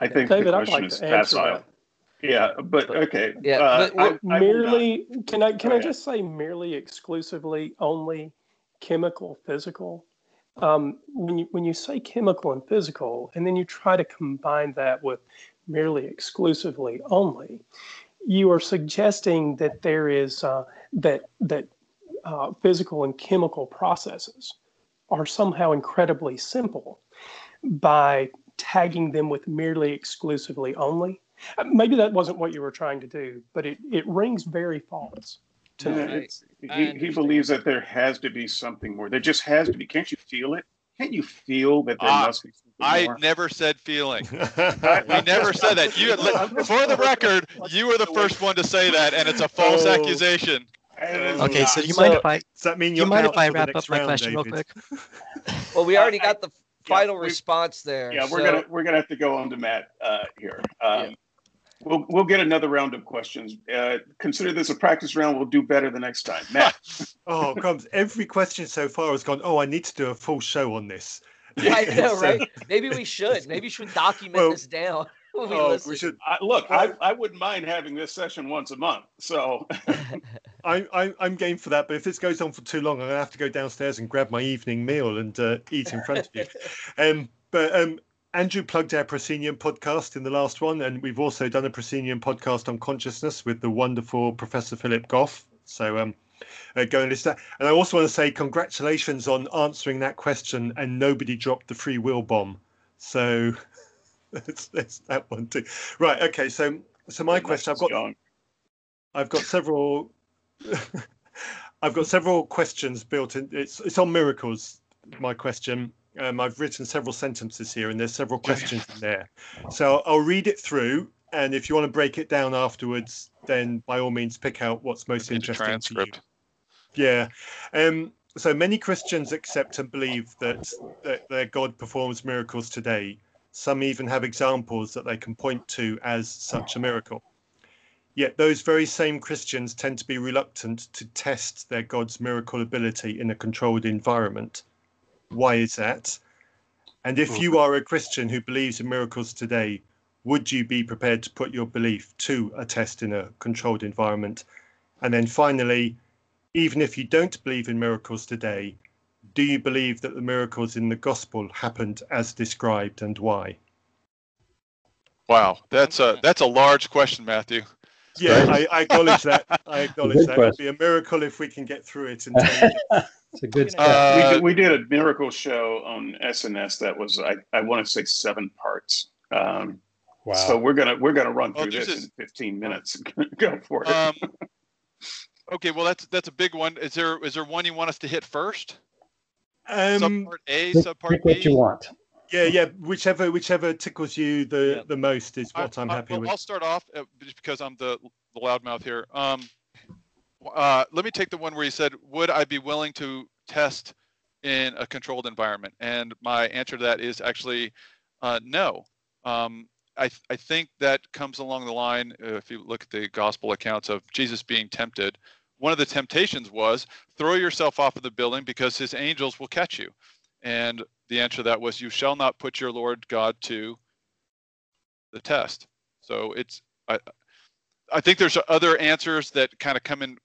I 0.00 0.08
think 0.08 0.28
David, 0.28 0.46
the 0.46 0.52
question 0.52 0.74
like 0.74 0.84
is 0.84 0.98
facile. 0.98 1.64
Yeah, 2.22 2.52
but 2.64 2.90
okay. 2.90 3.34
Yeah, 3.42 3.60
uh, 3.60 3.90
but, 3.94 4.18
I, 4.28 4.38
merely 4.40 5.06
I 5.10 5.22
can 5.26 5.42
I 5.42 5.52
can 5.52 5.72
I 5.72 5.78
just 5.78 6.04
say 6.04 6.20
merely 6.20 6.74
exclusively 6.74 7.74
only 7.78 8.32
chemical 8.80 9.38
physical. 9.46 10.04
Um, 10.58 10.98
when 11.14 11.38
you 11.38 11.48
when 11.52 11.64
you 11.64 11.72
say 11.72 12.00
chemical 12.00 12.52
and 12.52 12.66
physical, 12.66 13.30
and 13.34 13.46
then 13.46 13.56
you 13.56 13.64
try 13.64 13.96
to 13.96 14.04
combine 14.04 14.72
that 14.74 15.02
with 15.02 15.20
merely 15.68 16.06
exclusively 16.06 17.00
only, 17.06 17.60
you 18.26 18.50
are 18.50 18.60
suggesting 18.60 19.56
that 19.56 19.82
there 19.82 20.08
is 20.08 20.44
uh, 20.44 20.64
that 20.92 21.22
that 21.40 21.68
uh, 22.24 22.52
physical 22.62 23.04
and 23.04 23.16
chemical 23.16 23.66
processes 23.66 24.54
are 25.08 25.26
somehow 25.26 25.72
incredibly 25.72 26.36
simple 26.36 27.00
by 27.64 28.28
tagging 28.60 29.10
them 29.10 29.30
with 29.30 29.48
merely 29.48 29.92
exclusively 29.92 30.74
only. 30.74 31.20
Uh, 31.56 31.64
maybe 31.64 31.96
that 31.96 32.12
wasn't 32.12 32.36
what 32.36 32.52
you 32.52 32.60
were 32.60 32.70
trying 32.70 33.00
to 33.00 33.06
do, 33.06 33.42
but 33.54 33.64
it, 33.64 33.78
it 33.90 34.06
rings 34.06 34.44
very 34.44 34.78
false. 34.78 35.38
To 35.78 35.90
no, 35.90 36.06
me. 36.06 36.28
I, 36.68 36.74
he, 36.74 36.98
he 36.98 37.08
believes 37.08 37.48
that 37.48 37.64
there 37.64 37.80
has 37.80 38.18
to 38.18 38.28
be 38.28 38.46
something 38.46 38.94
more. 38.94 39.08
There 39.08 39.18
just 39.18 39.42
has 39.42 39.68
to 39.68 39.78
be. 39.78 39.86
Can't 39.86 40.10
you 40.10 40.18
feel 40.18 40.52
it? 40.54 40.66
Can't 40.98 41.14
you 41.14 41.22
feel 41.22 41.82
that 41.84 41.98
there 41.98 42.10
uh, 42.10 42.26
must 42.26 42.42
be 42.42 42.50
I 42.78 43.04
more? 43.04 43.18
never 43.18 43.48
said 43.48 43.80
feeling. 43.80 44.28
we 44.32 44.38
never 45.22 45.54
said 45.54 45.74
that. 45.74 45.96
You, 45.96 46.14
for 46.64 46.86
the 46.86 46.98
record, 47.00 47.46
you 47.70 47.88
were 47.88 47.96
the 47.96 48.06
first 48.06 48.42
one 48.42 48.54
to 48.56 48.64
say 48.64 48.90
that, 48.90 49.14
and 49.14 49.26
it's 49.26 49.40
a 49.40 49.48
false 49.48 49.86
oh. 49.86 49.92
accusation. 49.92 50.66
Okay, 51.02 51.64
so 51.64 51.80
you 51.80 51.94
so, 51.94 52.02
mind 52.02 52.14
if 52.14 52.26
I? 52.26 52.38
Does 52.38 52.62
that 52.64 52.78
mean 52.78 52.94
you 52.94 53.06
mind 53.06 53.26
if 53.26 53.36
I 53.36 53.48
wrap 53.48 53.74
up 53.74 53.88
my 53.88 54.04
question 54.04 54.34
David? 54.34 54.44
real 54.44 54.52
quick? 54.52 54.66
well, 55.74 55.86
we 55.86 55.96
already 55.96 56.18
got 56.18 56.42
the 56.42 56.50
final 56.84 57.16
yeah, 57.16 57.22
response 57.22 57.82
there. 57.82 58.12
Yeah, 58.12 58.24
we're 58.30 58.40
so. 58.40 58.44
gonna 58.44 58.64
we're 58.68 58.82
gonna 58.82 58.96
have 58.96 59.08
to 59.08 59.16
go 59.16 59.36
on 59.36 59.50
to 59.50 59.56
Matt 59.56 59.90
uh, 60.00 60.24
here. 60.38 60.60
Um, 60.80 61.00
yeah. 61.02 61.14
We'll 61.82 62.04
we'll 62.10 62.24
get 62.24 62.40
another 62.40 62.68
round 62.68 62.92
of 62.92 63.06
questions. 63.06 63.56
Uh, 63.74 63.98
consider 64.18 64.52
this 64.52 64.68
a 64.68 64.74
practice 64.74 65.16
round. 65.16 65.38
We'll 65.38 65.46
do 65.46 65.62
better 65.62 65.90
the 65.90 65.98
next 65.98 66.24
time. 66.24 66.44
Matt. 66.52 66.76
oh, 67.26 67.54
comes 67.54 67.86
every 67.92 68.26
question 68.26 68.66
so 68.66 68.86
far 68.88 69.12
has 69.12 69.22
gone. 69.22 69.40
Oh, 69.42 69.58
I 69.58 69.66
need 69.66 69.84
to 69.84 69.94
do 69.94 70.06
a 70.10 70.14
full 70.14 70.40
show 70.40 70.74
on 70.74 70.88
this. 70.88 71.22
I 71.56 71.84
know, 71.84 72.16
right? 72.20 72.40
Maybe 72.68 72.90
we 72.90 73.04
should. 73.04 73.46
Maybe 73.48 73.66
we 73.66 73.70
should 73.70 73.92
document 73.94 74.36
well, 74.36 74.50
this 74.50 74.66
down. 74.66 75.06
we, 75.34 75.40
oh, 75.40 75.78
we 75.86 75.96
should 75.96 76.18
I, 76.26 76.36
look. 76.42 76.66
I, 76.70 76.92
I 77.00 77.14
wouldn't 77.14 77.40
mind 77.40 77.64
having 77.64 77.94
this 77.94 78.12
session 78.12 78.48
once 78.50 78.72
a 78.72 78.76
month. 78.76 79.06
So 79.18 79.66
I, 80.64 80.86
I 80.92 81.14
I'm 81.20 81.34
game 81.36 81.56
for 81.56 81.70
that. 81.70 81.88
But 81.88 81.96
if 81.96 82.04
this 82.04 82.18
goes 82.18 82.40
on 82.40 82.52
for 82.52 82.62
too 82.62 82.80
long, 82.80 83.00
I'm 83.00 83.08
gonna 83.08 83.18
have 83.18 83.30
to 83.30 83.38
go 83.38 83.48
downstairs 83.48 83.98
and 83.98 84.08
grab 84.08 84.30
my 84.30 84.40
evening 84.40 84.84
meal 84.84 85.18
and 85.18 85.38
uh, 85.38 85.58
eat 85.70 85.92
in 85.92 86.02
front 86.04 86.26
of 86.26 86.28
you. 86.34 86.44
Um, 86.98 87.28
but 87.50 87.74
um, 87.74 87.98
Andrew 88.34 88.62
plugged 88.62 88.94
our 88.94 89.04
proscenium 89.04 89.56
podcast 89.56 90.16
in 90.16 90.22
the 90.22 90.30
last 90.30 90.60
one, 90.60 90.82
and 90.82 91.02
we've 91.02 91.18
also 91.18 91.48
done 91.48 91.64
a 91.64 91.70
proscenium 91.70 92.20
podcast 92.20 92.68
on 92.68 92.78
consciousness 92.78 93.44
with 93.44 93.60
the 93.60 93.70
wonderful 93.70 94.32
Professor 94.32 94.76
Philip 94.76 95.08
Goff. 95.08 95.46
So 95.64 95.98
um, 95.98 96.14
uh, 96.76 96.84
go 96.84 97.00
and 97.00 97.10
listen. 97.10 97.36
And 97.58 97.68
I 97.68 97.72
also 97.72 97.96
want 97.96 98.08
to 98.08 98.14
say 98.14 98.30
congratulations 98.30 99.28
on 99.28 99.48
answering 99.54 100.00
that 100.00 100.16
question, 100.16 100.72
and 100.76 100.98
nobody 100.98 101.36
dropped 101.36 101.68
the 101.68 101.74
free 101.74 101.98
will 101.98 102.22
bomb. 102.22 102.60
So 102.98 103.52
that's, 104.32 104.68
that's 104.68 104.98
that 105.00 105.30
one 105.30 105.46
too. 105.48 105.64
Right. 105.98 106.20
Okay. 106.22 106.48
So 106.48 106.78
so 107.08 107.24
my 107.24 107.40
question, 107.40 107.72
I've 107.72 107.78
got 107.78 108.14
I've 109.14 109.28
got 109.28 109.42
several. 109.42 110.12
I've 111.82 111.94
got 111.94 112.06
several 112.06 112.46
questions 112.46 113.04
built 113.04 113.36
in. 113.36 113.48
It's 113.52 113.80
it's 113.80 113.98
on 113.98 114.12
miracles. 114.12 114.80
My 115.18 115.34
question. 115.34 115.92
Um, 116.18 116.40
I've 116.40 116.58
written 116.58 116.84
several 116.84 117.12
sentences 117.12 117.72
here, 117.72 117.88
and 117.90 117.98
there's 117.98 118.12
several 118.12 118.40
questions 118.40 118.84
in 118.92 119.00
there. 119.00 119.30
So 119.68 120.02
I'll 120.06 120.18
read 120.18 120.48
it 120.48 120.58
through, 120.58 121.08
and 121.32 121.54
if 121.54 121.68
you 121.68 121.74
want 121.74 121.86
to 121.86 121.92
break 121.92 122.18
it 122.18 122.28
down 122.28 122.54
afterwards, 122.54 123.30
then 123.46 123.82
by 123.86 124.00
all 124.00 124.10
means 124.10 124.36
pick 124.36 124.60
out 124.60 124.82
what's 124.82 125.08
most 125.08 125.30
interesting 125.30 125.78
to 125.78 125.94
you. 126.04 126.12
Yeah. 126.94 127.28
Um, 127.72 128.12
so 128.36 128.52
many 128.52 128.76
Christians 128.76 129.32
accept 129.32 129.78
and 129.78 129.90
believe 129.90 130.34
that, 130.40 130.70
that 131.02 131.28
their 131.28 131.46
God 131.46 131.78
performs 131.78 132.24
miracles 132.24 132.68
today. 132.70 133.18
Some 133.52 133.82
even 133.82 134.06
have 134.06 134.24
examples 134.24 134.92
that 134.94 135.04
they 135.04 135.16
can 135.16 135.34
point 135.34 135.66
to 135.68 135.98
as 136.02 136.28
such 136.28 136.76
a 136.76 136.80
miracle. 136.80 137.22
Yet 138.14 138.36
those 138.36 138.62
very 138.62 138.86
same 138.86 139.20
Christians 139.20 139.74
tend 139.74 139.98
to 139.98 140.06
be 140.06 140.18
reluctant 140.18 140.92
to 140.94 141.04
test 141.06 141.68
their 141.68 141.82
God's 141.82 142.20
miracle 142.20 142.60
ability 142.60 143.20
in 143.20 143.30
a 143.30 143.34
controlled 143.34 143.84
environment. 143.84 144.62
Why 145.28 145.54
is 145.56 145.76
that? 145.76 146.18
And 147.04 147.18
if 147.18 147.40
you 147.40 147.56
are 147.58 147.74
a 147.74 147.82
Christian 147.82 148.28
who 148.28 148.40
believes 148.40 148.80
in 148.80 148.88
miracles 148.88 149.32
today, 149.32 149.82
would 150.24 150.52
you 150.52 150.64
be 150.64 150.82
prepared 150.82 151.22
to 151.22 151.30
put 151.30 151.54
your 151.54 151.66
belief 151.66 152.14
to 152.18 152.52
a 152.56 152.66
test 152.66 153.02
in 153.02 153.12
a 153.12 153.30
controlled 153.38 153.82
environment? 153.82 154.44
And 155.00 155.14
then 155.14 155.26
finally, 155.26 155.96
even 156.52 156.82
if 156.82 156.98
you 156.98 157.04
don't 157.04 157.42
believe 157.42 157.68
in 157.68 157.78
miracles 157.78 158.26
today, 158.26 158.76
do 159.34 159.42
you 159.42 159.58
believe 159.58 160.00
that 160.00 160.14
the 160.14 160.20
miracles 160.20 160.76
in 160.76 160.88
the 160.88 160.96
gospel 160.96 161.48
happened 161.54 162.02
as 162.10 162.32
described 162.32 163.02
and 163.02 163.18
why? 163.18 163.56
Wow, 165.28 165.58
that's 165.70 166.00
a 166.00 166.18
that's 166.22 166.40
a 166.40 166.46
large 166.46 166.90
question, 166.90 167.24
Matthew. 167.24 167.62
Yeah, 168.18 168.46
I, 168.48 168.66
I, 168.70 168.82
acknowledge 168.82 169.22
that. 169.22 169.44
I 169.66 169.80
acknowledge 169.82 170.26
that. 170.26 170.38
It'd 170.38 170.56
be 170.56 170.68
a 170.68 170.76
miracle 170.78 171.22
if 171.22 171.38
we 171.38 171.48
can 171.48 171.64
get 171.64 171.84
through 171.84 172.08
it. 172.08 172.26
And 172.26 172.36
it's 173.32 173.42
a 173.42 173.46
good. 173.46 173.74
Uh, 173.78 174.16
we, 174.16 174.32
did, 174.32 174.42
we 174.42 174.54
did 174.54 174.80
a 174.80 174.84
miracle 174.88 175.30
show 175.30 175.82
on 175.84 176.16
SNS 176.22 176.78
that 176.80 176.96
was 176.96 177.18
I, 177.20 177.36
I 177.52 177.60
want 177.60 177.84
to 177.84 177.90
say 177.90 178.04
seven 178.04 178.50
parts. 178.60 179.10
Um, 179.30 179.80
wow. 180.24 180.34
So 180.34 180.58
we're 180.58 180.72
gonna 180.72 180.96
we're 180.96 181.12
gonna 181.12 181.30
run 181.30 181.54
through 181.54 181.70
this 181.70 182.04
in 182.04 182.10
15 182.16 182.58
minutes. 182.58 183.00
Go 183.38 183.60
for 183.62 183.84
it. 183.84 183.88
Um, 183.88 184.14
okay, 185.52 185.70
well 185.70 185.84
that's 185.84 186.06
that's 186.06 186.28
a 186.28 186.32
big 186.32 186.54
one. 186.54 186.76
Is 186.78 186.94
there 186.94 187.22
is 187.24 187.34
there 187.34 187.44
one 187.44 187.64
you 187.64 187.74
want 187.74 187.90
us 187.90 187.98
to 187.98 188.08
hit 188.08 188.24
first? 188.24 188.78
Um, 189.68 190.00
subpart 190.00 190.36
A, 190.48 190.72
subpart 190.72 191.10
B. 191.10 191.18
What 191.22 191.44
you 191.44 191.56
want. 191.56 191.90
Yeah, 192.32 192.44
yeah. 192.44 192.64
Whichever, 192.78 193.30
whichever 193.30 193.72
tickles 193.72 194.16
you 194.16 194.44
the 194.44 194.76
yeah. 194.76 194.82
the 194.86 194.96
most 194.96 195.36
is 195.38 195.52
what 195.52 195.76
I, 195.76 195.82
am 195.82 195.88
happy 195.88 196.14
I, 196.14 196.18
with. 196.18 196.30
I'll 196.30 196.36
start 196.36 196.62
off 196.62 196.84
uh, 196.94 197.04
just 197.20 197.36
because 197.36 197.60
I'm 197.60 197.76
the 197.76 197.98
the 198.34 198.40
loudmouth 198.40 198.82
here. 198.82 199.06
Um, 199.12 199.48
uh, 200.54 200.84
let 200.92 201.04
me 201.04 201.10
take 201.10 201.30
the 201.30 201.36
one 201.36 201.54
where 201.54 201.64
you 201.64 201.70
said, 201.70 201.94
"Would 202.02 202.30
I 202.30 202.44
be 202.44 202.58
willing 202.58 202.92
to 202.94 203.28
test 203.48 203.94
in 204.42 204.74
a 204.76 204.86
controlled 204.86 205.26
environment?" 205.26 205.74
And 205.80 206.14
my 206.22 206.46
answer 206.48 206.76
to 206.76 206.84
that 206.84 207.00
is 207.00 207.20
actually 207.20 207.72
uh, 208.22 208.40
no. 208.44 208.84
Um, 209.24 209.68
I, 209.96 210.08
th- 210.08 210.22
I 210.30 210.36
think 210.36 210.68
that 210.78 211.00
comes 211.12 211.40
along 211.40 211.66
the 211.66 211.72
line. 211.72 212.12
Uh, 212.22 212.34
if 212.34 212.50
you 212.50 212.64
look 212.64 212.84
at 212.84 212.90
the 212.90 213.08
gospel 213.08 213.52
accounts 213.52 213.88
of 213.88 214.02
Jesus 214.12 214.42
being 214.42 214.68
tempted, 214.68 215.18
one 215.58 215.72
of 215.72 215.78
the 215.78 215.84
temptations 215.86 216.50
was 216.50 216.86
throw 217.18 217.34
yourself 217.34 217.78
off 217.78 217.96
of 217.96 218.02
the 218.02 218.10
building 218.10 218.44
because 218.44 218.78
his 218.78 218.94
angels 218.94 219.38
will 219.38 219.48
catch 219.48 219.78
you. 219.78 219.90
And 220.42 220.82
the 221.10 221.20
answer 221.20 221.36
to 221.38 221.42
that 221.42 221.60
was, 221.60 221.80
you 221.80 221.90
shall 221.90 222.16
not 222.16 222.38
put 222.38 222.60
your 222.60 222.72
Lord 222.72 223.06
God 223.08 223.36
to 223.42 223.76
the 225.12 225.20
test. 225.20 225.66
So 226.00 226.32
it's, 226.32 226.62
I, 226.88 226.98
I 227.92 228.00
think 228.00 228.16
there's 228.16 228.38
other 228.48 228.78
answers 228.78 229.30
that 229.32 229.58
kind 229.58 229.76
of 229.76 229.82
come 229.82 230.02
in. 230.02 230.16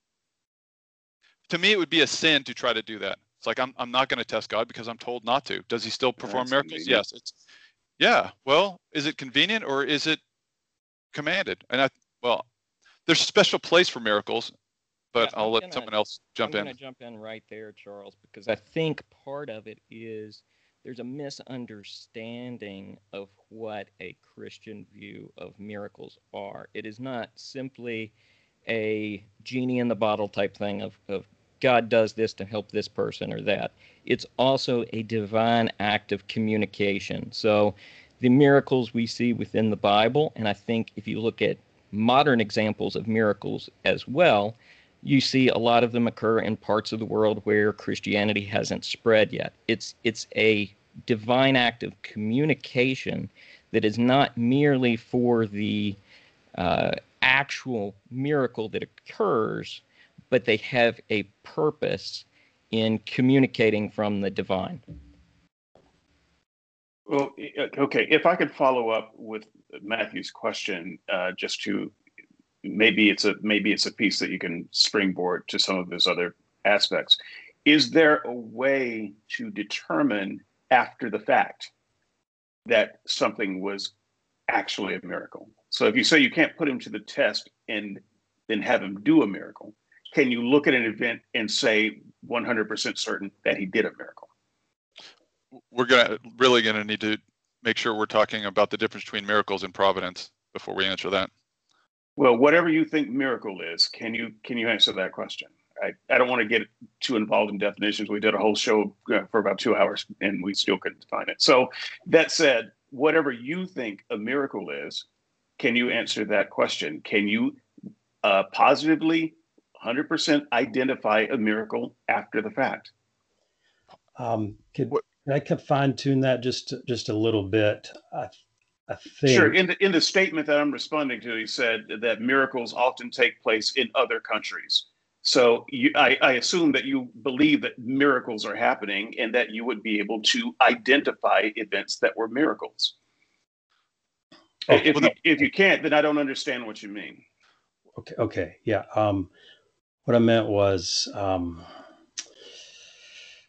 To 1.50 1.58
me, 1.58 1.72
it 1.72 1.78
would 1.78 1.90
be 1.90 2.02
a 2.02 2.08
sin 2.08 2.44
to 2.44 2.54
try 2.54 2.72
to 2.72 2.82
do 2.82 3.00
that. 3.00 3.18
It's 3.40 3.48
like 3.48 3.60
I'm, 3.60 3.74
I'm 3.78 3.92
not 3.92 4.10
going 4.10 4.20
to 4.20 4.26
test 4.26 4.50
God 4.50 4.68
because 4.68 4.88
I'm 4.88 4.98
told 4.98 5.26
not 5.26 5.44
to. 5.46 5.62
Does 5.68 5.84
he 5.84 5.90
still 5.90 6.14
perform 6.14 6.50
miracles? 6.50 6.84
Convenient. 6.84 6.88
Yes. 6.88 7.12
It's, 7.14 7.34
yeah. 8.00 8.30
Well, 8.46 8.80
is 8.94 9.06
it 9.06 9.18
convenient 9.18 9.66
or 9.66 9.84
is 9.84 10.08
it 10.08 10.20
commanded? 11.14 11.64
And 11.70 11.82
I, 11.82 11.90
well, 12.24 12.46
there's 13.06 13.22
a 13.22 13.26
special 13.26 13.60
place 13.60 13.90
for 13.90 14.00
miracles 14.00 14.52
but 15.16 15.32
yeah, 15.32 15.40
I'll 15.40 15.50
let 15.50 15.62
gonna, 15.62 15.74
someone 15.74 15.94
else 15.94 16.20
jump 16.36 16.54
I'm 16.54 16.56
in. 16.56 16.60
I'm 16.60 16.66
going 16.66 16.76
to 16.76 16.82
jump 16.82 16.98
in 17.00 17.18
right 17.18 17.44
there, 17.50 17.72
Charles, 17.72 18.16
because 18.22 18.50
I 18.50 18.56
think 18.56 19.02
part 19.24 19.50
of 19.50 19.66
it 19.66 19.80
is 19.90 20.44
there's 20.86 21.00
a 21.00 21.04
misunderstanding 21.04 23.00
of 23.12 23.28
what 23.50 23.88
a 24.00 24.16
Christian 24.22 24.86
view 24.94 25.34
of 25.36 25.60
miracles 25.60 26.20
are. 26.32 26.70
It 26.76 26.86
is 26.86 27.00
not 27.00 27.32
simply 27.34 28.14
a 28.68 29.24
genie 29.44 29.80
in 29.80 29.88
the 29.88 29.96
bottle 29.96 30.30
type 30.30 30.56
thing 30.56 30.84
of, 30.84 30.96
of 31.08 31.26
God 31.60 31.90
does 31.90 32.14
this 32.14 32.34
to 32.34 32.46
help 32.46 32.72
this 32.72 32.88
person 32.88 33.34
or 33.34 33.42
that. 33.42 33.72
It's 34.06 34.28
also 34.38 34.86
a 34.94 35.02
divine 35.02 35.72
act 35.80 36.12
of 36.12 36.28
communication. 36.28 37.32
So 37.32 37.74
the 38.20 38.30
miracles 38.30 38.94
we 38.94 39.08
see 39.08 39.34
within 39.34 39.72
the 39.72 39.76
Bible, 39.76 40.34
and 40.36 40.48
I 40.48 40.54
think 40.54 40.92
if 40.96 41.08
you 41.08 41.20
look 41.20 41.42
at 41.42 41.58
modern 41.92 42.40
examples 42.40 42.96
of 42.96 43.08
miracles 43.08 43.72
as 43.86 44.08
well, 44.08 44.56
you 45.06 45.22
see 45.22 45.50
a 45.50 45.58
lot 45.58 45.84
of 45.84 45.92
them 45.92 46.08
occur 46.08 46.40
in 46.40 46.58
parts 46.58 46.92
of 46.92 46.98
the 46.98 47.06
world 47.06 47.40
where 47.44 47.72
Christianity 47.72 48.44
hasn't 48.44 48.84
spread 48.84 49.32
yet. 49.32 49.54
It's 49.68 49.94
it's 50.04 50.26
a 50.36 50.74
divine 51.06 51.56
act 51.56 51.84
of 51.84 52.02
communication 52.02 53.30
that 53.72 53.86
is 53.86 54.00
not 54.00 54.36
merely 54.36 54.96
for 54.96 55.46
the 55.46 55.96
uh, 56.58 56.92
actual 57.22 57.94
miracle 58.10 58.68
that 58.70 58.82
occurs, 58.84 59.82
but 60.32 60.46
they 60.46 60.58
have 60.58 61.00
a 61.12 61.24
purpose 61.44 62.26
in 62.72 62.98
communicating 63.06 63.92
from 63.92 64.22
the 64.22 64.32
divine. 64.32 64.82
Well, 67.06 67.36
okay. 67.78 68.08
If 68.10 68.26
I 68.26 68.36
could 68.36 68.52
follow 68.52 68.90
up 68.90 69.12
with 69.16 69.44
Matthew's 69.84 70.32
question, 70.32 70.98
uh, 71.12 71.34
just 71.34 71.62
to 71.64 71.92
maybe 72.70 73.10
it's 73.10 73.26
a 73.26 73.36
maybe 73.42 73.72
it's 73.72 73.86
a 73.86 73.94
piece 73.94 74.20
that 74.20 74.30
you 74.30 74.40
can 74.40 74.68
springboard 74.72 75.48
to 75.48 75.60
some 75.60 75.78
of 75.78 75.90
those 75.90 76.08
other 76.08 76.36
aspects. 76.66 77.18
Is 77.66 77.92
there 77.92 78.22
a 78.26 78.34
way 78.34 79.14
to 79.38 79.50
determine 79.50 80.42
after 80.72 81.10
the 81.10 81.20
fact 81.20 81.72
that 82.66 83.00
something 83.08 83.62
was 83.62 83.94
actually 84.48 84.96
a 84.96 85.06
miracle? 85.06 85.50
So 85.70 85.88
if 85.88 85.96
you 85.96 86.04
say 86.04 86.20
you 86.20 86.32
can't 86.32 86.56
put 86.58 86.70
him 86.70 86.80
to 86.80 86.90
the 86.90 87.00
test 87.00 87.50
and 87.68 88.00
then 88.48 88.62
have 88.62 88.82
him 88.82 89.02
do 89.02 89.24
a 89.24 89.28
miracle, 89.28 89.74
can 90.14 90.32
you 90.32 90.48
look 90.48 90.68
at 90.68 90.74
an 90.74 90.84
event 90.84 91.22
and 91.34 91.50
say 91.50 92.00
100% 92.30 92.98
certain 92.98 93.32
that 93.44 93.58
he 93.58 93.66
did 93.66 93.86
a 93.86 93.92
miracle? 93.98 94.30
We're 95.72 95.86
gonna 95.86 96.20
really 96.38 96.62
gonna 96.62 96.84
need 96.84 97.02
to 97.02 97.18
make 97.64 97.78
sure 97.78 97.94
we're 97.96 98.06
talking 98.06 98.46
about 98.46 98.70
the 98.70 98.78
difference 98.78 99.06
between 99.06 99.26
miracles 99.26 99.64
and 99.64 99.74
providence 99.74 100.32
before 100.54 100.76
we 100.76 100.86
answer 100.86 101.10
that. 101.10 101.30
Well, 102.16 102.38
whatever 102.38 102.70
you 102.70 102.86
think 102.86 103.10
miracle 103.10 103.62
is, 103.62 103.88
can 103.88 104.14
you 104.14 104.34
can 104.44 104.58
you 104.58 104.70
answer 104.70 104.94
that 104.94 105.12
question? 105.12 105.50
I, 105.84 105.92
I 106.10 106.18
don't 106.18 106.30
want 106.30 106.42
to 106.42 106.48
get 106.48 106.68
too 107.02 107.18
involved 107.18 107.52
in 107.52 107.58
definitions. 107.58 108.10
We 108.10 108.20
did 108.20 108.34
a 108.34 108.38
whole 108.38 108.56
show 108.56 108.96
uh, 109.14 109.26
for 109.30 109.40
about 109.40 109.60
two 109.60 109.76
hours 109.76 110.06
and 110.22 110.42
we 110.42 110.54
still 110.54 110.78
couldn't 110.78 111.02
define 111.02 111.28
it. 111.28 111.42
So 111.42 111.70
that 112.08 112.32
said, 112.32 112.72
whatever 112.92 113.32
you 113.32 113.66
think 113.66 114.06
a 114.10 114.18
miracle 114.18 114.70
is, 114.70 115.06
can 115.58 115.76
you 115.76 115.90
answer 115.90 116.24
that 116.26 116.50
question? 116.50 117.02
Can 117.02 117.28
you 117.28 117.58
uh, 118.24 118.44
positively 118.54 119.36
100% 119.86 120.46
identify 120.54 121.28
a 121.32 121.38
miracle 121.38 121.96
after 122.08 122.42
the 122.42 122.50
fact? 122.50 122.92
Um, 124.18 124.56
could, 124.74 124.90
could 124.90 125.34
I 125.34 125.40
could 125.40 125.62
fine 125.62 125.96
tune 125.96 126.22
that 126.22 126.42
just 126.42 126.74
just 126.88 127.10
a 127.10 127.14
little 127.14 127.44
bit? 127.44 127.90
I 128.14 128.28
I 128.88 128.96
think. 128.96 129.38
Sure. 129.38 129.54
In 129.54 129.68
the 129.68 129.84
in 129.84 129.92
the 129.92 130.02
statement 130.02 130.46
that 130.48 130.60
I'm 130.60 130.72
responding 130.72 131.20
to, 131.22 131.36
he 131.36 131.48
said 131.48 131.86
that 132.02 132.22
miracles 132.22 132.74
often 132.74 133.10
take 133.10 133.42
place 133.42 133.74
in 133.76 133.90
other 133.96 134.20
countries. 134.20 134.86
So 135.24 135.66
you, 135.70 135.90
I, 135.96 136.18
I 136.22 136.32
assume 136.34 136.72
that 136.74 136.86
you 136.86 137.10
believe 137.24 137.62
that 137.64 137.80
miracles 137.80 138.46
are 138.46 138.56
happening 138.56 139.16
and 139.18 139.34
that 139.34 139.50
you 139.50 139.66
would 139.66 139.82
be 139.82 139.98
able 139.98 140.22
to 140.22 140.56
identify 140.62 141.50
events 141.56 141.98
that 141.98 142.16
were 142.16 142.28
miracles. 142.28 142.98
Oh, 144.70 144.76
if, 144.76 144.94
well, 144.94 145.06
you, 145.06 145.10
if 145.24 145.42
you 145.42 145.50
can't, 145.50 145.82
then 145.82 145.94
I 145.94 146.02
don't 146.04 146.20
understand 146.20 146.66
what 146.66 146.84
you 146.84 146.90
mean. 146.90 147.24
Okay. 147.98 148.14
Okay. 148.20 148.56
Yeah. 148.66 148.84
Um, 148.96 149.32
what 150.04 150.16
I 150.16 150.20
meant 150.20 150.48
was, 150.48 151.12
um, 151.16 151.66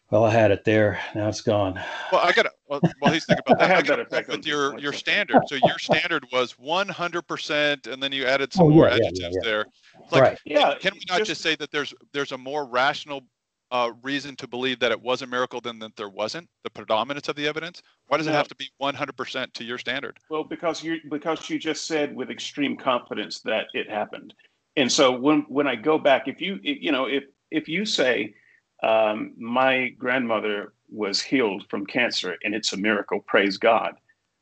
well, 0.09 0.23
I 0.23 0.31
had 0.31 0.51
it 0.51 0.63
there. 0.63 0.99
Now 1.15 1.27
it's 1.27 1.41
gone. 1.41 1.79
Well, 2.11 2.21
I 2.23 2.31
got 2.31 2.43
to. 2.43 2.51
Well, 2.69 2.79
while 2.99 3.11
he's 3.11 3.25
thinking 3.25 3.43
about 3.45 3.59
that, 3.59 3.71
I 3.71 3.75
have 3.75 3.87
that 3.87 3.99
effect 3.99 4.29
with 4.29 4.45
your 4.45 4.77
your 4.79 4.93
standard. 4.93 5.41
So 5.47 5.55
your 5.55 5.77
standard 5.79 6.25
was 6.31 6.53
100%, 6.53 7.87
and 7.87 8.01
then 8.01 8.11
you 8.11 8.25
added 8.25 8.53
some 8.53 8.67
oh, 8.67 8.69
more 8.69 8.87
yeah, 8.87 8.95
adjectives 8.95 9.19
yeah, 9.19 9.29
yeah, 9.31 9.39
there. 9.43 9.65
like, 10.11 10.21
right. 10.21 10.39
Yeah. 10.45 10.75
Can 10.79 10.93
we 10.93 11.01
not 11.09 11.19
just, 11.19 11.29
just, 11.29 11.41
say 11.41 11.55
that 11.55 11.71
there's 11.71 11.93
there's 12.13 12.31
a 12.31 12.37
more 12.37 12.65
rational 12.65 13.21
uh, 13.71 13.91
reason 14.01 14.35
to 14.37 14.47
believe 14.47 14.79
that 14.79 14.91
it 14.91 15.01
was 15.01 15.21
a 15.23 15.27
miracle 15.27 15.59
than 15.59 15.77
that 15.79 15.95
there 15.97 16.09
wasn't? 16.09 16.47
The 16.63 16.69
predominance 16.69 17.27
of 17.27 17.35
the 17.35 17.45
evidence. 17.45 17.81
Why 18.07 18.17
does 18.17 18.27
it 18.27 18.31
have 18.31 18.47
to 18.47 18.55
be 18.55 18.69
100% 18.81 19.53
to 19.53 19.63
your 19.65 19.77
standard? 19.77 20.17
Well, 20.29 20.45
because 20.45 20.81
you 20.81 20.99
because 21.09 21.49
you 21.49 21.59
just 21.59 21.85
said 21.85 22.15
with 22.15 22.29
extreme 22.29 22.77
confidence 22.77 23.41
that 23.41 23.65
it 23.73 23.89
happened, 23.89 24.33
and 24.77 24.89
so 24.89 25.11
when 25.11 25.41
when 25.49 25.67
I 25.67 25.75
go 25.75 25.97
back, 25.97 26.29
if 26.29 26.39
you 26.39 26.59
you 26.63 26.93
know 26.93 27.07
if 27.07 27.25
if 27.51 27.67
you 27.67 27.85
say 27.85 28.33
um, 28.83 29.33
my 29.37 29.89
grandmother 29.89 30.73
was 30.89 31.21
healed 31.21 31.65
from 31.69 31.85
cancer 31.85 32.37
and 32.43 32.53
it's 32.53 32.73
a 32.73 32.77
miracle. 32.77 33.19
Praise 33.21 33.57
God. 33.57 33.95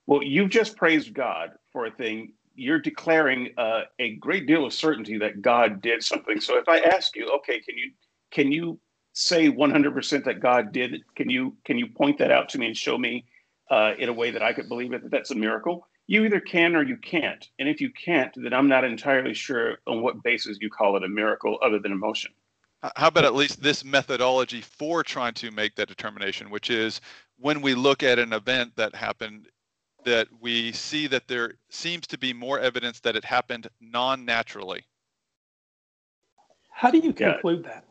Well, 0.07 0.24
you've 0.24 0.49
just 0.49 0.76
praised 0.76 1.14
God 1.14 1.52
for 1.72 1.86
a 1.86 1.91
thing. 1.91 2.34
You're 2.56 2.80
declaring 2.80 3.49
uh, 3.57 3.82
a 3.99 4.16
great 4.16 4.45
deal 4.45 4.66
of 4.66 4.74
certainty 4.74 5.18
that 5.18 5.41
God 5.41 5.82
did 5.82 6.03
something. 6.03 6.40
So 6.40 6.57
if 6.57 6.70
I 6.70 6.80
ask 6.80 7.16
you, 7.16 7.30
okay, 7.38 7.60
can 7.60 7.78
you 7.78 7.91
can 8.32 8.52
you 8.52 8.80
say 9.14 9.49
100% 9.49 10.26
that 10.26 10.41
God 10.41 10.72
did 10.72 10.94
it? 10.94 11.02
Can 11.16 11.30
you 11.30 11.56
can 11.66 11.78
you 11.78 11.88
point 11.88 12.18
that 12.20 12.32
out 12.32 12.49
to 12.49 12.57
me 12.57 12.68
and 12.68 12.78
show 12.78 12.98
me 12.98 13.26
uh, 13.70 13.94
in 13.98 14.10
a 14.10 14.14
way 14.14 14.32
that 14.32 14.44
I 14.44 14.53
could 14.53 14.70
believe 14.70 14.94
it 14.94 15.02
that 15.03 15.12
that's 15.12 15.32
a 15.32 15.36
miracle. 15.36 15.88
You 16.07 16.24
either 16.26 16.40
can 16.40 16.76
or 16.76 16.84
you 16.84 16.98
can't. 16.98 17.48
And 17.57 17.68
if 17.68 17.82
you 17.82 17.90
can't, 17.90 18.32
then 18.36 18.53
I'm 18.53 18.68
not 18.68 18.84
entirely 18.84 19.34
sure 19.34 19.80
on 19.88 20.02
what 20.02 20.22
basis 20.22 20.57
you 20.62 20.70
call 20.70 20.98
it 20.98 21.03
a 21.03 21.07
miracle 21.07 21.57
other 21.64 21.80
than 21.80 21.91
emotion. 21.91 22.32
Uh, 22.86 22.90
how 22.98 23.07
about 23.07 23.26
at 23.26 23.34
least 23.34 23.64
this 23.64 23.84
methodology 23.84 24.62
for 24.62 25.02
trying 25.02 25.34
to 25.34 25.49
make 25.49 25.74
that 25.74 25.88
determination, 25.88 26.52
which 26.52 26.70
is 26.70 27.02
when 27.40 27.60
we 27.60 27.74
look 27.74 28.03
at 28.03 28.20
an 28.20 28.32
event 28.32 28.72
that 28.76 28.94
happened, 28.94 29.48
that 30.03 30.28
we 30.40 30.72
see 30.72 31.07
that 31.07 31.28
there 31.28 31.56
seems 31.72 32.06
to 32.06 32.16
be 32.16 32.32
more 32.32 32.60
evidence 32.60 32.99
that 32.99 33.16
it 33.16 33.26
happened 33.26 33.68
non-naturally. 33.82 34.84
How 36.70 36.91
do 36.91 36.99
you 36.99 37.12
conclude 37.12 37.64
that? 37.64 37.86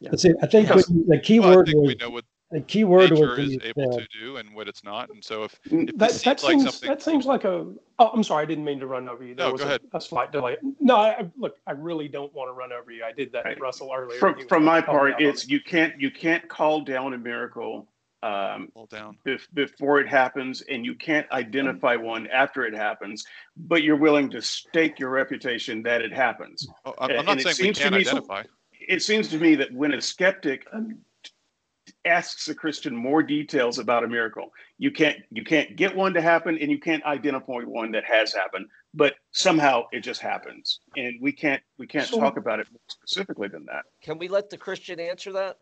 Yeah. 0.00 0.10
See, 0.16 0.32
I 0.42 0.48
think 0.48 0.66
the 0.70 1.20
key 1.22 1.38
well, 1.38 1.58
word 1.58 1.68
was, 1.68 1.86
we 1.86 1.94
know 1.94 2.10
what 2.10 2.24
the 2.50 2.60
key 2.60 2.84
word 2.84 3.10
nature 3.10 3.40
is 3.40 3.58
able 3.64 3.94
uh, 3.94 3.98
to 3.98 4.06
do 4.20 4.36
and 4.36 4.54
what 4.54 4.68
it's 4.68 4.84
not. 4.84 5.10
And 5.10 5.22
so 5.22 5.44
if, 5.44 5.60
mm, 5.64 5.88
if 5.88 5.96
that, 5.96 6.12
seems 6.12 6.22
that 6.22 6.40
seems 6.40 6.64
like 6.64 6.72
something... 6.72 6.88
that 6.88 7.02
seems 7.02 7.26
like 7.26 7.44
a 7.44 7.66
oh, 7.98 8.08
I'm 8.08 8.22
sorry, 8.22 8.42
I 8.42 8.46
didn't 8.46 8.64
mean 8.64 8.78
to 8.80 8.86
run 8.86 9.08
over 9.08 9.24
you. 9.24 9.34
There 9.34 9.46
no, 9.46 9.52
was 9.52 9.60
go 9.60 9.66
a, 9.66 9.70
ahead. 9.70 9.80
a 9.92 10.00
slight 10.00 10.32
delay. 10.32 10.56
No, 10.80 10.96
I, 10.96 11.28
look, 11.36 11.56
I 11.66 11.72
really 11.72 12.08
don't 12.08 12.32
want 12.34 12.48
to 12.48 12.52
run 12.52 12.72
over 12.72 12.92
you. 12.92 13.04
I 13.04 13.12
did 13.12 13.32
that 13.32 13.44
right. 13.44 13.60
Russell 13.60 13.90
earlier. 13.94 14.18
From, 14.18 14.46
from 14.48 14.64
my 14.64 14.80
part, 14.80 15.20
it's 15.20 15.48
you 15.48 15.60
can't 15.60 16.00
you 16.00 16.10
can't 16.10 16.48
call 16.48 16.82
down 16.82 17.14
a 17.14 17.18
miracle 17.18 17.88
um, 18.22 18.70
down. 18.90 19.16
Bef- 19.26 19.48
before 19.52 20.00
it 20.00 20.08
happens, 20.08 20.62
and 20.62 20.84
you 20.84 20.94
can't 20.94 21.30
identify 21.32 21.96
one 21.96 22.26
after 22.28 22.64
it 22.64 22.74
happens, 22.74 23.24
but 23.56 23.82
you're 23.82 23.96
willing 23.96 24.30
to 24.30 24.40
stake 24.40 24.98
your 24.98 25.10
reputation 25.10 25.82
that 25.82 26.00
it 26.00 26.12
happens. 26.12 26.68
Oh, 26.84 26.94
I'm, 26.98 27.10
I'm 27.10 27.26
not 27.26 27.40
saying 27.40 27.56
we 27.60 27.74
can't 27.74 27.94
identify. 27.94 28.42
So, 28.42 28.48
it 28.88 29.02
seems 29.02 29.28
to 29.28 29.38
me 29.38 29.56
that 29.56 29.72
when 29.72 29.94
a 29.94 30.00
skeptic 30.00 30.64
asks 32.06 32.48
a 32.48 32.54
Christian 32.54 32.94
more 32.94 33.22
details 33.22 33.78
about 33.78 34.04
a 34.04 34.08
miracle, 34.08 34.52
you 34.78 34.90
can't 34.90 35.18
you 35.30 35.44
can't 35.44 35.76
get 35.76 35.94
one 35.94 36.14
to 36.14 36.22
happen, 36.22 36.58
and 36.60 36.70
you 36.70 36.78
can't 36.78 37.04
identify 37.04 37.60
one 37.60 37.92
that 37.92 38.04
has 38.04 38.32
happened, 38.32 38.66
but 38.94 39.14
somehow 39.32 39.84
it 39.92 40.00
just 40.00 40.20
happens, 40.20 40.80
and 40.96 41.16
we 41.20 41.32
can't 41.32 41.62
we 41.78 41.86
can't 41.86 42.06
so, 42.06 42.18
talk 42.18 42.36
about 42.36 42.60
it 42.60 42.66
more 42.70 42.80
specifically 42.88 43.48
than 43.48 43.64
that. 43.66 43.84
Can 44.02 44.18
we 44.18 44.28
let 44.28 44.48
the 44.50 44.56
Christian 44.58 45.00
answer 45.00 45.32
that? 45.32 45.58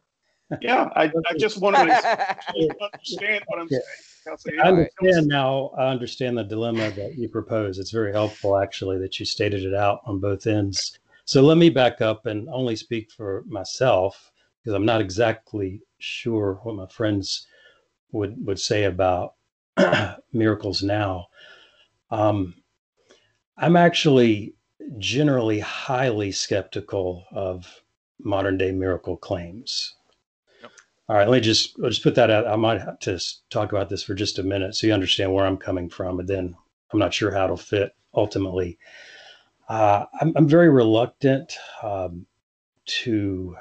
Yeah, 0.60 0.90
I, 0.94 1.04
I 1.04 1.38
just 1.38 1.58
want 1.58 1.74
to 1.74 1.82
understand 2.52 3.42
what 3.46 3.60
I'm 3.60 3.68
saying. 3.68 4.60
I 4.62 4.68
understand 4.68 5.26
now. 5.26 5.70
I 5.76 5.88
understand 5.88 6.36
the 6.36 6.44
dilemma 6.44 6.90
that 6.90 7.14
you 7.16 7.30
propose. 7.30 7.78
It's 7.78 7.90
very 7.90 8.12
helpful, 8.12 8.58
actually, 8.58 8.98
that 8.98 9.18
you 9.18 9.24
stated 9.24 9.64
it 9.64 9.74
out 9.74 10.00
on 10.04 10.20
both 10.20 10.46
ends. 10.46 10.98
So 11.24 11.40
let 11.40 11.56
me 11.56 11.70
back 11.70 12.02
up 12.02 12.26
and 12.26 12.48
only 12.50 12.76
speak 12.76 13.10
for 13.10 13.42
myself 13.48 14.32
because 14.64 14.74
I'm 14.74 14.84
not 14.84 15.00
exactly 15.00 15.80
sure 16.04 16.60
what 16.62 16.76
my 16.76 16.86
friends 16.86 17.46
would 18.12 18.34
would 18.46 18.60
say 18.60 18.84
about 18.84 19.34
miracles 20.32 20.82
now. 20.82 21.26
Um, 22.10 22.54
I'm 23.56 23.76
actually 23.76 24.54
generally 24.98 25.60
highly 25.60 26.30
skeptical 26.32 27.24
of 27.32 27.82
modern 28.20 28.58
day 28.58 28.72
miracle 28.72 29.16
claims. 29.16 29.94
All 31.08 31.16
right, 31.16 31.28
let 31.28 31.38
me 31.38 31.40
just 31.40 31.76
I'll 31.82 31.90
just 31.90 32.02
put 32.02 32.14
that 32.14 32.30
out. 32.30 32.46
I 32.46 32.56
might 32.56 32.80
have 32.80 32.98
to 33.00 33.20
talk 33.50 33.72
about 33.72 33.88
this 33.88 34.02
for 34.02 34.14
just 34.14 34.38
a 34.38 34.42
minute 34.42 34.74
so 34.74 34.86
you 34.86 34.92
understand 34.92 35.32
where 35.32 35.46
I'm 35.46 35.56
coming 35.56 35.88
from, 35.88 36.20
and 36.20 36.28
then 36.28 36.54
I'm 36.92 36.98
not 36.98 37.14
sure 37.14 37.30
how 37.30 37.44
it'll 37.44 37.56
fit 37.56 37.92
ultimately. 38.14 38.78
Uh, 39.68 40.04
I'm, 40.20 40.32
I'm, 40.36 40.46
very 40.46 40.68
reluctant 40.68 41.56
um, 41.82 42.26
to 42.84 43.56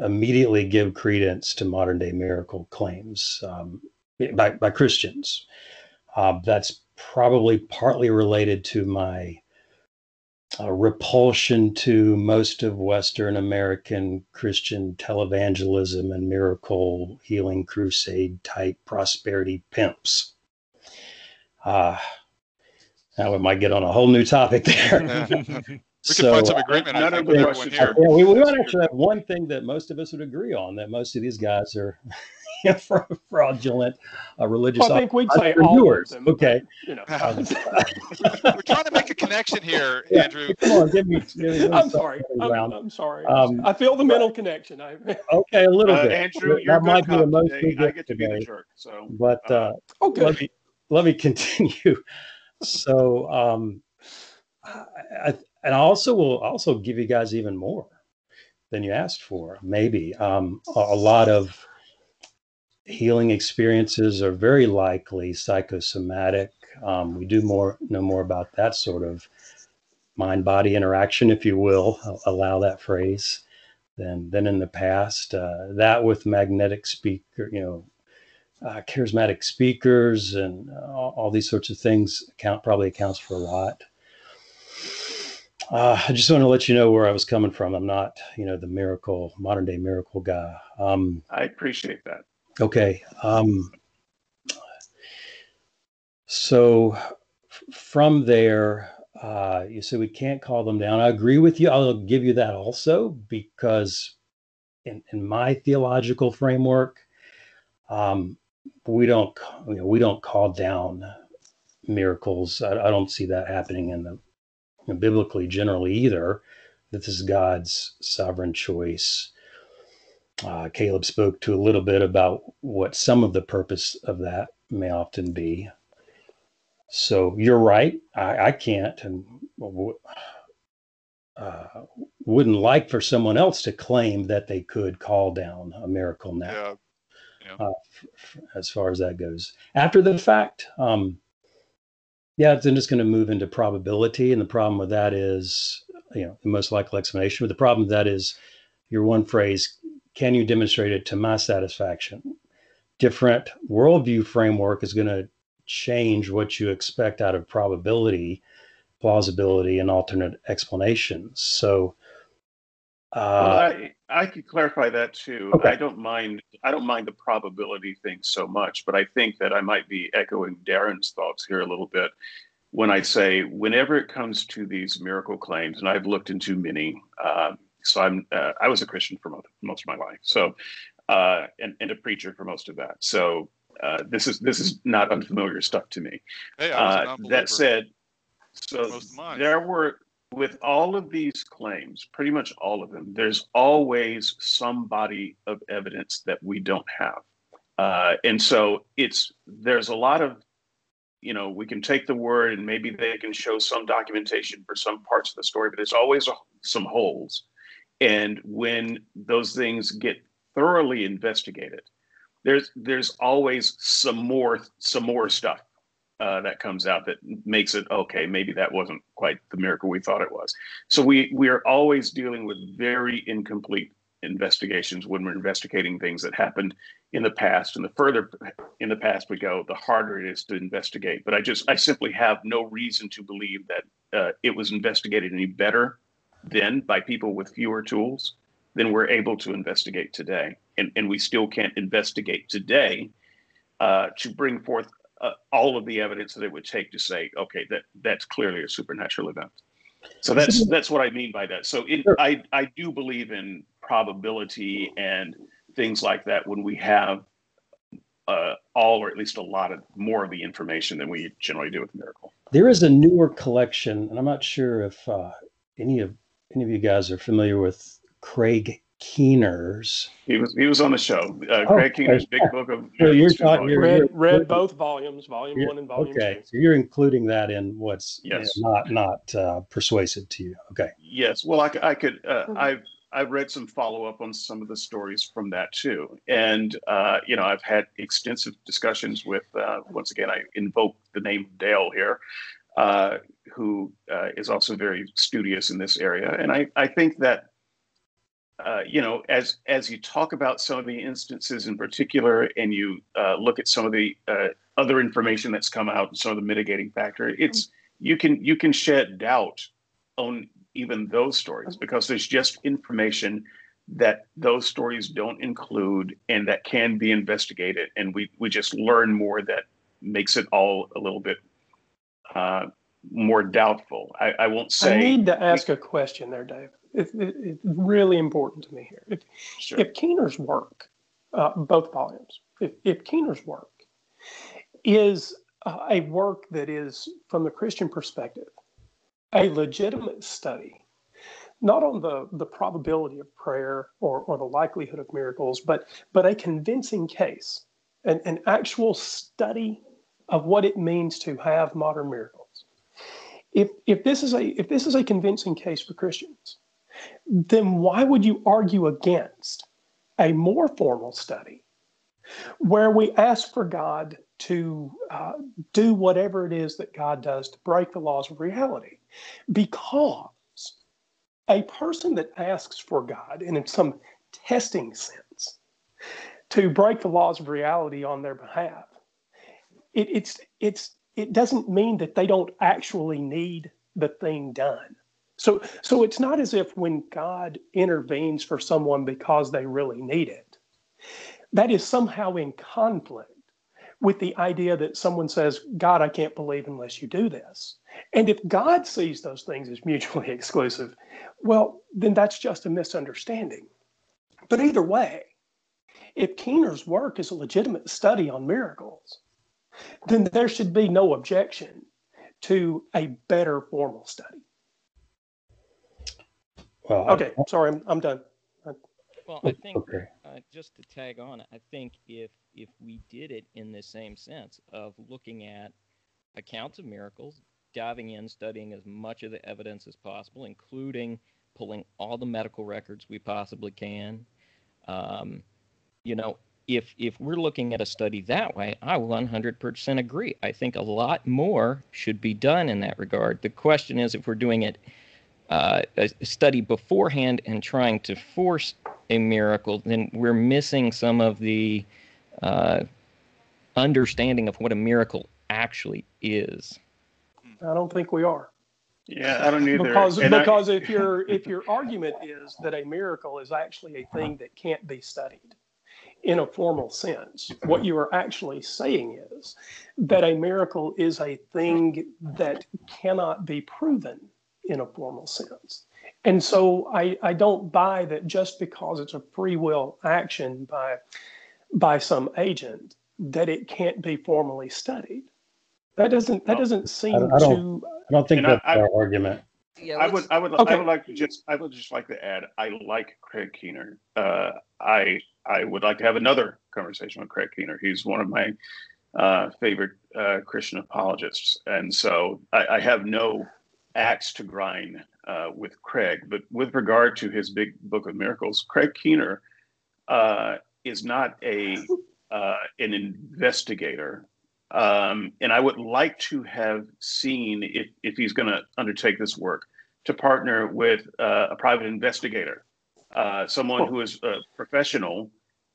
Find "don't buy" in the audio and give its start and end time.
477.32-478.04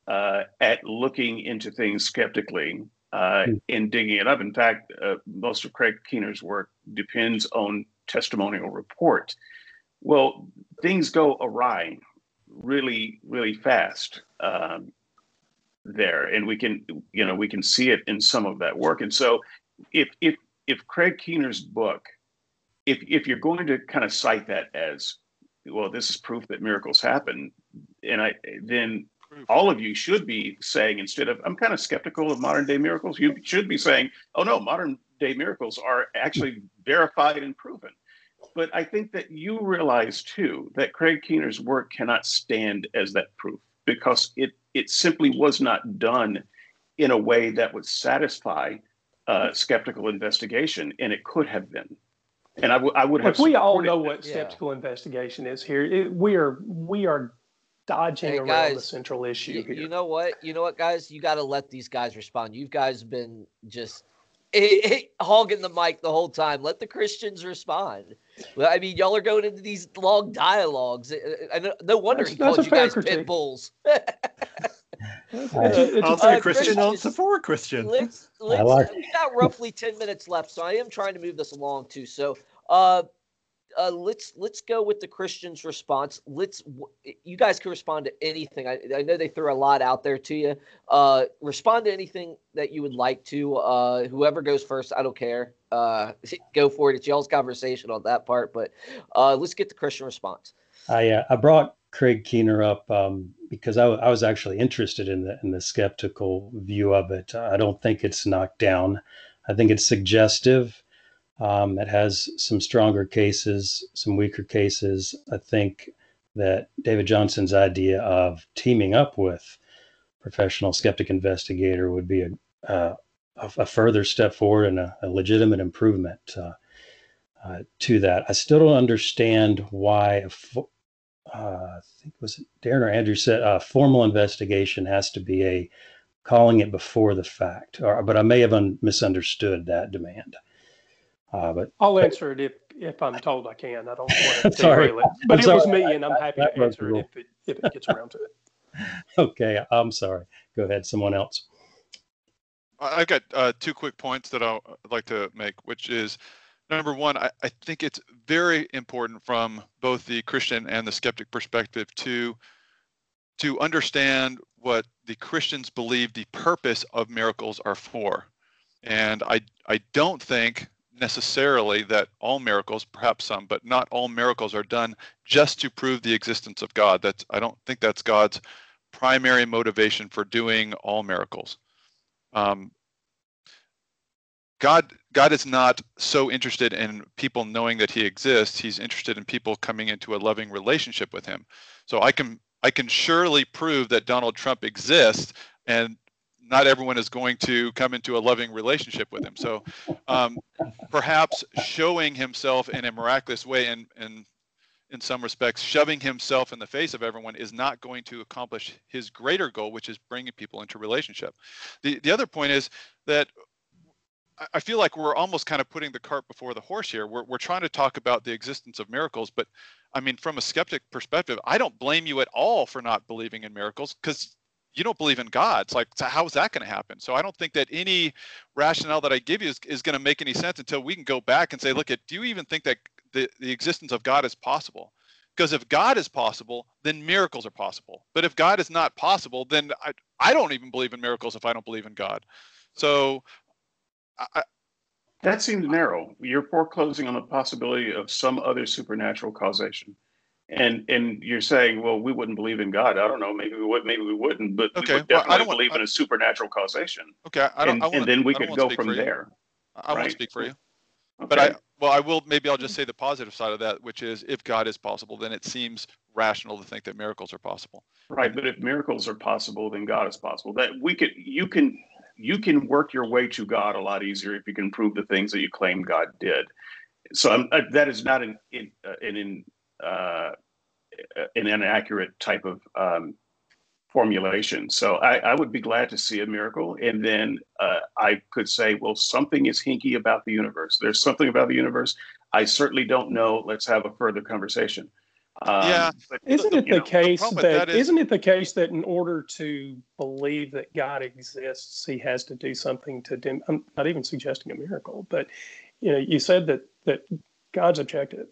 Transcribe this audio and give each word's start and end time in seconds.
uh, 0.08 0.44
at 0.60 0.84
looking 0.84 1.40
into 1.40 1.72
things 1.72 2.04
skeptically 2.04 2.84
uh, 3.14 3.46
hmm. 3.46 3.54
and 3.70 3.92
digging 3.92 4.18
it 4.18 4.28
up. 4.28 4.42
In 4.42 4.54
fact, 4.54 4.92
uh, 5.02 5.16
most 5.26 5.64
of 5.64 5.74
Craig 5.74 5.96
Keener's 6.10 6.44
work 6.44 6.70
depends 6.94 7.46
on 7.48 7.86
testimonial 8.12 8.70
report. 8.70 9.36
Well, 10.02 10.48
things 10.82 11.10
go 11.10 11.38
awry 11.40 12.00
really, 12.48 13.20
really 13.24 13.54
fast. 13.54 14.22
Um, 14.40 14.92
there 15.86 16.26
and 16.26 16.46
we 16.46 16.58
can 16.58 16.86
you 17.12 17.26
know 17.26 17.36
we 17.36 17.48
can 17.48 17.64
see 17.64 17.90
it 17.90 18.02
in 18.08 18.22
some 18.22 18.46
of 18.46 18.60
that 18.60 18.78
work 18.78 19.02
and 19.02 19.14
so 19.14 19.40
if 19.92 20.10
if 20.22 20.36
if 20.68 20.86
craig 20.88 21.18
keener's 21.18 21.60
book 21.60 22.06
if 22.86 23.00
if 23.08 23.28
you're 23.28 23.40
going 23.40 23.66
to 23.66 23.80
kind 23.80 24.06
of 24.06 24.14
cite 24.14 24.48
that 24.48 24.66
as 24.76 25.16
well 25.66 25.90
this 25.90 26.10
is 26.10 26.18
proof 26.18 26.48
that 26.48 26.62
miracles 26.62 27.02
happen 27.02 27.52
and 28.04 28.22
i 28.22 28.32
then 28.64 29.06
all 29.50 29.72
of 29.72 29.80
you 29.80 29.96
should 29.96 30.28
be 30.28 30.58
saying 30.62 31.00
instead 31.00 31.28
of 31.28 31.42
i'm 31.46 31.56
kind 31.56 31.74
of 31.74 31.80
skeptical 31.80 32.32
of 32.32 32.40
modern 32.40 32.66
day 32.66 32.78
miracles 32.78 33.18
you 33.18 33.36
should 33.44 33.68
be 33.68 33.78
saying 33.78 34.10
oh 34.36 34.44
no 34.44 34.60
modern 34.60 34.98
day 35.20 35.34
miracles 35.34 35.80
are 35.80 36.08
actually 36.16 36.62
verified 36.86 37.38
and 37.38 37.58
proven 37.58 37.90
but 38.56 38.70
i 38.74 38.84
think 38.84 39.12
that 39.12 39.32
you 39.32 39.60
realize 39.62 40.24
too 40.24 40.72
that 40.76 40.94
craig 40.94 41.22
keener's 41.22 41.60
work 41.60 41.92
cannot 41.92 42.26
stand 42.26 42.88
as 42.94 43.14
that 43.14 43.36
proof 43.38 43.60
because 43.86 44.32
it 44.36 44.52
it 44.74 44.90
simply 44.90 45.30
was 45.30 45.60
not 45.62 46.00
done 46.00 46.44
in 46.98 47.12
a 47.12 47.18
way 47.18 47.52
that 47.52 47.74
would 47.74 47.86
satisfy 47.86 48.76
uh, 49.28 49.54
skeptical 49.54 50.10
investigation, 50.10 50.94
and 51.00 51.14
it 51.14 51.24
could 51.24 51.48
have 51.48 51.72
been. 51.72 51.96
And 52.58 52.72
I, 52.72 52.76
w- 52.76 52.94
I 52.96 53.06
would 53.06 53.22
have. 53.22 53.34
If 53.34 53.40
we 53.40 53.56
all 53.56 53.82
know 53.82 53.98
what 53.98 54.26
skeptical 54.26 54.70
yeah. 54.70 54.76
investigation 54.76 55.48
is 55.48 55.64
here. 55.64 55.84
It, 55.84 56.14
we 56.14 56.36
are 56.36 56.60
we 56.66 57.06
are 57.06 57.34
dodging 57.88 58.34
hey, 58.34 58.38
around 58.40 58.48
guys, 58.48 58.76
the 58.76 58.82
central 58.82 59.26
issue 59.26 59.54
you, 59.54 59.64
here. 59.64 59.74
You 59.74 59.88
know 59.88 60.06
what? 60.06 60.34
You 60.44 60.54
know 60.54 60.62
what, 60.62 60.78
guys? 60.78 61.10
You 61.10 61.22
got 61.22 61.36
to 61.36 61.44
let 61.44 61.70
these 61.70 61.88
guys 61.88 62.16
respond. 62.16 62.56
You 62.56 62.68
guys 62.68 63.02
have 63.02 63.10
been 63.10 63.48
just 63.68 64.04
it, 64.54 64.92
it, 64.92 65.12
hogging 65.22 65.62
the 65.62 65.70
mic 65.70 66.02
the 66.02 66.12
whole 66.12 66.30
time. 66.30 66.62
Let 66.62 66.80
the 66.80 66.88
Christians 66.88 67.46
respond. 67.46 68.16
Well, 68.56 68.70
I 68.72 68.80
mean, 68.80 68.98
y'all 68.98 69.16
are 69.16 69.22
going 69.22 69.46
into 69.46 69.62
these 69.62 69.88
long 69.98 70.32
dialogues. 70.32 71.14
I, 71.14 71.58
I, 71.58 71.72
no 71.84 71.98
wonder 71.98 72.24
that's, 72.24 72.32
he 72.32 72.38
called 72.38 72.66
you 72.66 72.72
guys 72.72 72.94
critique. 72.94 73.18
pit 73.18 73.26
bulls. 73.26 73.72
answer 75.34 76.02
uh, 76.04 76.40
Christian, 76.42 76.80
answer 76.80 77.12
for 77.12 77.38
a 77.38 77.40
Christian. 77.40 77.88
Let's, 77.88 78.30
let's, 78.40 78.64
like 78.64 78.92
we 78.92 79.08
got 79.14 79.32
roughly 79.36 79.72
10 79.72 79.98
minutes 79.98 80.28
left, 80.28 80.52
so 80.52 80.64
I 80.64 80.74
am 80.74 80.90
trying 80.90 81.14
to 81.14 81.20
move 81.20 81.38
this 81.38 81.52
along 81.52 81.88
too. 81.90 82.06
So, 82.06 82.38
uh, 82.70 83.04
uh, 83.78 83.92
let's 83.92 84.34
let's 84.36 84.62
go 84.62 84.82
with 84.82 85.00
the 85.00 85.08
Christian's 85.08 85.64
response. 85.64 86.22
Let's 86.26 86.64
you 87.24 87.38
guys 87.38 87.60
can 87.60 87.70
respond 87.72 88.06
to 88.06 88.14
anything. 88.22 88.68
I, 88.68 88.80
I 88.96 89.02
know 89.02 89.18
they 89.18 89.28
threw 89.28 89.52
a 89.52 89.56
lot 89.56 89.82
out 89.82 90.04
there 90.04 90.18
to 90.18 90.36
you. 90.36 90.56
Uh, 90.88 91.26
respond 91.42 91.86
to 91.86 91.94
anything 91.94 92.38
that 92.54 92.72
you 92.72 92.82
would 92.82 92.94
like 92.94 93.24
to. 93.26 93.56
Uh, 93.56 94.08
whoever 94.08 94.42
goes 94.42 94.64
first, 94.64 94.94
I 94.96 95.04
don't 95.04 95.18
care. 95.18 95.54
Uh, 95.72 96.14
go 96.56 96.70
for 96.70 96.92
it. 96.92 96.96
It's 96.96 97.08
y'all's 97.08 97.28
conversation 97.28 97.92
on 97.92 98.04
that 98.04 98.26
part. 98.26 98.54
But 98.54 98.72
uh, 99.16 99.36
let's 99.36 99.54
get 99.54 99.70
the 99.70 99.76
Christian 99.76 100.06
response. 100.06 100.54
I 100.90 101.10
uh, 101.10 101.24
I 101.30 101.36
brought 101.36 101.76
Craig 101.92 102.24
Keener 102.24 102.64
up 102.64 102.90
um, 102.90 103.34
because 103.50 103.78
I, 103.78 103.86
I 103.86 104.10
was 104.10 104.24
actually 104.24 104.60
interested 104.60 105.08
in 105.08 105.24
the 105.24 105.40
in 105.44 105.52
the 105.52 105.62
skeptical 105.62 106.52
view 106.56 106.94
of 106.94 107.12
it. 107.12 107.36
I 107.36 107.58
don't 107.58 107.82
think 107.82 108.04
it's 108.04 108.26
knocked 108.26 108.60
down. 108.60 109.02
I 109.48 109.54
think 109.54 109.72
it's 109.72 109.86
suggestive 109.86 110.84
um, 111.42 111.80
it 111.80 111.88
has 111.88 112.30
some 112.38 112.62
stronger 112.62 113.04
cases, 113.04 113.84
some 113.96 114.16
weaker 114.16 114.44
cases. 114.44 115.16
I 115.34 115.38
think 115.38 115.90
that 116.36 116.70
David 116.84 117.08
Johnson's 117.08 117.52
idea 117.52 118.00
of 118.02 118.46
teaming 118.54 118.94
up 118.94 119.18
with 119.18 119.58
professional 120.22 120.72
skeptic 120.72 121.10
investigator 121.10 121.90
would 121.90 122.08
be 122.08 122.22
a, 122.22 122.72
uh, 122.72 122.96
a, 123.38 123.66
further 123.66 124.04
step 124.04 124.36
forward 124.36 124.68
and 124.68 124.80
a, 124.80 124.96
a 125.02 125.10
legitimate 125.10 125.60
improvement 125.60 126.20
uh, 126.38 126.52
uh, 127.44 127.60
to 127.80 128.00
that. 128.00 128.24
I 128.30 128.34
still 128.34 128.60
don't 128.60 128.78
understand 128.78 129.66
why, 129.72 130.28
uh, 131.34 131.40
I 131.40 131.80
think 132.00 132.14
it 132.14 132.22
was 132.22 132.40
Darren 132.62 132.82
or 132.82 132.90
Andrew 132.90 133.16
said, 133.16 133.42
a 133.42 133.60
formal 133.60 134.04
investigation 134.04 134.86
has 134.86 135.10
to 135.12 135.20
be 135.20 135.44
a 135.44 135.70
calling 136.24 136.60
it 136.60 136.70
before 136.70 137.16
the 137.16 137.24
fact, 137.24 137.82
or, 137.82 138.04
but 138.04 138.16
I 138.16 138.22
may 138.22 138.42
have 138.42 138.54
un- 138.54 138.78
misunderstood 138.84 139.66
that 139.66 139.90
demand. 139.90 140.36
Uh, 141.34 141.54
but 141.54 141.72
I'll 141.80 141.98
answer 142.00 142.32
it 142.32 142.42
if, 142.42 142.54
if 142.78 143.02
I'm 143.02 143.18
told 143.20 143.48
I 143.48 143.54
can. 143.54 143.88
I 143.88 143.96
don't 143.96 144.00
want 144.00 144.42
to 144.42 144.50
derail 144.50 145.00
it, 145.00 145.06
but 145.28 145.36
I'm 145.36 145.40
it 145.40 145.44
sorry. 145.44 145.56
was 145.56 145.68
me, 145.68 145.84
and 145.84 146.04
I'm 146.04 146.20
happy 146.20 146.42
to 146.42 146.60
answer 146.60 146.96
it 146.96 147.00
if 147.00 147.18
it 147.18 147.26
if 147.48 147.60
it 147.64 147.74
gets 147.74 147.88
around 147.88 148.12
to 148.12 148.18
it. 148.18 148.32
Okay, 149.18 149.60
I'm 149.70 149.92
sorry. 149.92 150.24
Go 150.56 150.64
ahead, 150.64 150.86
someone 150.86 151.14
else. 151.14 151.46
I've 152.80 153.08
got 153.08 153.22
uh, 153.34 153.52
two 153.60 153.74
quick 153.74 153.98
points 153.98 154.30
that 154.30 154.42
I'd 154.42 154.62
like 154.90 155.04
to 155.06 155.30
make, 155.36 155.56
which 155.68 155.90
is 155.90 156.18
number 156.70 156.94
one, 156.94 157.18
I, 157.18 157.30
I 157.44 157.50
think 157.66 157.84
it's 157.84 158.00
very 158.26 158.68
important 158.74 159.24
from 159.24 159.62
both 159.82 160.06
the 160.06 160.22
Christian 160.24 160.68
and 160.68 160.88
the 160.88 160.92
skeptic 160.92 161.30
perspective 161.32 161.94
to 161.96 162.36
to 163.40 163.60
understand 163.60 164.40
what 164.60 164.86
the 165.06 165.16
Christians 165.16 165.70
believe 165.70 166.14
the 166.14 166.26
purpose 166.32 166.86
of 166.94 167.10
miracles 167.10 167.60
are 167.66 167.76
for. 167.76 168.26
And 168.84 169.22
I 169.24 169.42
I 169.68 169.82
don't 169.94 170.22
think 170.22 170.68
necessarily 171.02 171.84
that 171.84 172.08
all 172.20 172.40
miracles, 172.40 172.86
perhaps 172.86 173.26
some, 173.26 173.46
but 173.48 173.66
not 173.66 173.88
all 173.92 174.08
miracles 174.08 174.56
are 174.56 174.64
done 174.64 174.96
just 175.26 175.60
to 175.62 175.70
prove 175.70 176.02
the 176.02 176.14
existence 176.14 176.62
of 176.62 176.74
God. 176.74 177.02
That's 177.02 177.26
I 177.30 177.40
don't 177.40 177.58
think 177.66 177.80
that's 177.80 178.02
God's 178.02 178.40
primary 178.94 179.46
motivation 179.46 180.08
for 180.08 180.24
doing 180.24 180.74
all 180.76 181.04
miracles. 181.04 181.58
Um, 182.34 182.72
God 184.60 184.94
God 185.12 185.34
is 185.34 185.46
not 185.46 185.82
so 185.98 186.32
interested 186.32 186.72
in 186.72 187.04
people 187.18 187.44
knowing 187.44 187.78
that 187.80 187.92
he 187.92 188.06
exists. 188.06 188.60
He's 188.60 188.80
interested 188.80 189.18
in 189.18 189.26
people 189.26 189.56
coming 189.58 189.90
into 189.90 190.16
a 190.16 190.18
loving 190.18 190.52
relationship 190.52 191.12
with 191.12 191.26
him. 191.26 191.46
So 191.86 192.02
I 192.02 192.12
can 192.12 192.40
I 192.64 192.70
can 192.72 192.88
surely 192.88 193.44
prove 193.44 193.90
that 193.90 194.06
Donald 194.06 194.36
Trump 194.36 194.64
exists 194.64 195.34
and 195.66 195.98
not 196.52 196.68
everyone 196.68 196.98
is 196.98 197.10
going 197.10 197.38
to 197.38 197.72
come 197.72 197.94
into 197.94 198.18
a 198.18 198.20
loving 198.20 198.52
relationship 198.52 199.08
with 199.12 199.24
him. 199.26 199.36
So 199.36 199.64
um, 200.08 200.38
perhaps 200.92 201.44
showing 201.64 202.14
himself 202.14 202.68
in 202.70 202.86
a 202.86 202.92
miraculous 202.92 203.46
way 203.46 203.68
and, 203.68 203.88
and 203.96 204.26
in 204.92 205.00
some 205.00 205.24
respects, 205.24 205.62
shoving 205.62 206.02
himself 206.02 206.52
in 206.52 206.60
the 206.60 206.68
face 206.68 206.94
of 206.94 207.02
everyone 207.02 207.38
is 207.38 207.54
not 207.54 207.80
going 207.80 208.04
to 208.04 208.20
accomplish 208.20 208.74
his 208.88 209.10
greater 209.10 209.50
goal, 209.50 209.72
which 209.72 209.88
is 209.88 209.98
bringing 209.98 210.34
people 210.34 210.62
into 210.62 210.78
relationship. 210.78 211.34
The, 211.82 212.00
the 212.00 212.12
other 212.12 212.28
point 212.28 212.52
is 212.52 212.70
that 213.08 213.30
I 214.54 214.60
feel 214.60 214.78
like 214.78 214.98
we're 214.98 215.16
almost 215.16 215.46
kind 215.46 215.62
of 215.62 215.70
putting 215.70 215.92
the 215.92 216.00
cart 216.00 216.28
before 216.28 216.54
the 216.54 216.62
horse 216.62 216.92
here. 216.92 217.08
We're, 217.08 217.24
we're 217.24 217.38
trying 217.38 217.62
to 217.62 217.70
talk 217.70 217.98
about 217.98 218.24
the 218.26 218.32
existence 218.34 218.80
of 218.80 218.90
miracles, 218.90 219.30
but 219.30 219.48
I 219.94 220.00
mean, 220.02 220.18
from 220.18 220.38
a 220.38 220.42
skeptic 220.42 220.82
perspective, 220.92 221.40
I 221.46 221.58
don't 221.58 221.78
blame 221.80 222.06
you 222.06 222.20
at 222.22 222.28
all 222.34 222.66
for 222.66 222.82
not 222.82 223.08
believing 223.08 223.44
in 223.44 223.54
miracles 223.54 223.96
because 224.02 224.36
you 224.74 224.84
don't 224.84 224.98
believe 224.98 225.20
in 225.20 225.28
God. 225.28 225.64
It's 225.64 225.74
like, 225.74 225.88
so 225.96 226.06
how 226.06 226.26
is 226.26 226.34
that 226.34 226.52
going 226.52 226.66
to 226.66 226.74
happen? 226.74 227.00
So 227.00 227.14
I 227.14 227.22
don't 227.22 227.36
think 227.36 227.54
that 227.54 227.68
any 227.72 228.14
rationale 228.56 229.02
that 229.02 229.12
I 229.12 229.20
give 229.20 229.42
you 229.42 229.50
is, 229.50 229.60
is 229.68 229.82
going 229.82 229.98
to 229.98 230.00
make 230.00 230.22
any 230.22 230.34
sense 230.34 230.60
until 230.60 230.82
we 230.82 230.96
can 230.96 231.04
go 231.04 231.20
back 231.22 231.54
and 231.54 231.62
say, 231.62 231.74
look 231.74 231.92
at, 231.92 232.00
do 232.08 232.16
you 232.16 232.24
even 232.24 232.46
think 232.46 232.64
that 232.64 232.78
the, 233.14 233.30
the 233.40 233.52
existence 233.52 233.92
of 233.92 234.04
God 234.04 234.24
is 234.26 234.36
possible? 234.36 234.94
Because 235.36 235.54
if 235.54 235.68
God 235.70 235.98
is 235.98 236.08
possible, 236.08 236.68
then 236.84 237.06
miracles 237.06 237.46
are 237.46 237.52
possible. 237.52 238.06
But 238.14 238.26
if 238.26 238.36
God 238.36 238.60
is 238.60 238.70
not 238.70 238.96
possible, 238.96 239.46
then 239.46 239.72
I, 239.84 239.92
I 240.20 240.34
don't 240.34 240.54
even 240.54 240.72
believe 240.72 240.94
in 240.94 241.02
miracles 241.02 241.36
if 241.36 241.46
I 241.46 241.54
don't 241.54 241.66
believe 241.66 241.86
in 241.86 241.94
God. 241.94 242.26
So 242.76 243.24
I, 244.18 244.44
that 245.24 245.42
seems 245.42 245.68
narrow. 245.68 246.16
You're 246.20 246.48
foreclosing 246.48 247.08
on 247.08 247.14
the 247.14 247.22
possibility 247.22 247.94
of 247.94 248.10
some 248.10 248.40
other 248.40 248.66
supernatural 248.66 249.32
causation. 249.32 249.96
And 250.54 250.84
and 250.90 251.24
you're 251.24 251.40
saying, 251.40 251.82
well, 251.82 252.00
we 252.00 252.12
wouldn't 252.12 252.36
believe 252.36 252.60
in 252.60 252.72
God. 252.72 252.98
I 252.98 253.08
don't 253.08 253.22
know. 253.22 253.34
Maybe 253.34 253.56
we 253.56 253.66
would. 253.66 253.86
Maybe 253.86 254.02
we 254.02 254.14
wouldn't. 254.14 254.58
But 254.58 254.76
okay. 254.76 254.94
we 254.94 255.00
would 255.00 255.08
definitely 255.08 255.48
well, 255.48 255.56
believe 255.56 255.72
want, 255.72 255.82
in 255.82 255.86
a 255.86 255.88
supernatural 255.88 256.50
causation. 256.50 257.06
Okay. 257.28 257.48
I 257.56 257.64
don't, 257.64 257.76
and, 257.76 257.84
I 257.84 257.88
wanna, 257.88 258.00
and 258.00 258.08
then 258.08 258.24
we 258.24 258.34
could 258.34 258.54
go 258.56 258.70
from 258.70 258.94
there. 258.94 259.30
I 259.78 259.94
right? 259.94 260.02
won't 260.02 260.12
speak 260.12 260.32
for 260.32 260.44
you. 260.44 260.50
Okay. 261.22 261.28
But 261.30 261.40
I 261.40 261.56
well, 261.80 261.92
I 261.92 262.02
will. 262.02 262.22
Maybe 262.26 262.50
I'll 262.50 262.58
just 262.58 262.76
say 262.76 262.84
the 262.84 262.94
positive 262.94 263.34
side 263.34 263.54
of 263.54 263.60
that, 263.60 263.82
which 263.82 264.04
is 264.04 264.26
if 264.28 264.44
God 264.44 264.68
is 264.68 264.78
possible, 264.78 265.18
then 265.18 265.32
it 265.32 265.46
seems 265.46 265.88
rational 266.14 266.58
to 266.58 266.66
think 266.66 266.84
that 266.84 266.98
miracles 266.98 267.32
are 267.32 267.40
possible. 267.40 267.84
Right. 268.10 268.36
But 268.36 268.46
if 268.46 268.60
miracles 268.60 269.08
are 269.08 269.16
possible, 269.16 269.70
then 269.70 269.86
God 269.86 270.08
is 270.08 270.18
possible. 270.18 270.54
That 270.54 270.72
we 270.82 270.96
could. 270.96 271.12
You 271.16 271.48
can. 271.48 271.78
You 272.18 272.38
can 272.38 272.68
work 272.68 272.94
your 272.94 273.08
way 273.08 273.28
to 273.30 273.46
God 273.46 273.76
a 273.76 273.82
lot 273.82 274.04
easier 274.04 274.36
if 274.36 274.46
you 274.46 274.54
can 274.54 274.70
prove 274.70 274.94
the 274.94 275.04
things 275.04 275.32
that 275.32 275.40
you 275.40 275.50
claim 275.50 275.82
God 275.82 276.08
did. 276.20 276.46
So 277.14 277.32
I'm, 277.32 277.48
uh, 277.52 277.62
that 277.72 277.88
is 277.88 278.04
not 278.04 278.22
an 278.22 278.38
in, 278.52 278.72
uh, 278.88 278.94
an 279.02 279.16
in 279.16 279.44
uh, 279.84 280.32
an 281.36 281.48
inaccurate 281.48 282.12
type 282.20 282.46
of 282.46 282.62
um, 282.76 283.16
formulation. 283.92 284.70
So 284.70 284.96
I, 284.96 285.18
I, 285.18 285.36
would 285.36 285.52
be 285.52 285.60
glad 285.60 285.90
to 285.90 285.98
see 285.98 286.22
a 286.22 286.26
miracle. 286.26 286.78
And 286.82 287.04
then 287.04 287.40
uh, 287.60 287.80
I 287.98 288.22
could 288.32 288.48
say, 288.48 288.76
well, 288.76 288.96
something 288.96 289.48
is 289.48 289.62
hinky 289.62 289.96
about 289.96 290.24
the 290.26 290.32
universe. 290.32 290.78
There's 290.82 291.02
something 291.02 291.28
about 291.28 291.50
the 291.50 291.56
universe. 291.56 291.96
I 292.34 292.46
certainly 292.46 292.86
don't 292.86 293.12
know. 293.12 293.44
Let's 293.46 293.68
have 293.68 293.86
a 293.86 293.92
further 293.92 294.22
conversation. 294.22 294.90
Um, 295.42 295.68
yeah. 295.68 295.92
But, 296.10 296.20
isn't 296.26 296.54
it 296.54 296.66
the 296.66 296.78
know, 296.78 296.84
case 296.84 297.22
the 297.22 297.36
that, 297.36 297.42
that 297.42 297.70
is, 297.70 297.76
isn't 297.78 297.98
it 297.98 298.10
the 298.10 298.20
case 298.20 298.54
that 298.54 298.70
in 298.70 298.84
order 298.84 299.24
to 299.24 299.78
believe 299.98 300.52
that 300.52 300.74
God 300.74 301.02
exists, 301.02 301.86
he 301.86 301.98
has 302.00 302.24
to 302.26 302.36
do 302.36 302.54
something 302.54 303.02
to 303.04 303.18
dim, 303.18 303.42
I'm 303.48 303.66
not 303.76 303.88
even 303.88 304.04
suggesting 304.04 304.52
a 304.52 304.56
miracle, 304.56 305.06
but 305.10 305.28
you 305.80 305.92
know, 305.92 305.98
you 305.98 306.20
said 306.20 306.46
that 306.48 306.62
that 306.86 307.02
God's 307.54 307.80
objective 307.80 308.28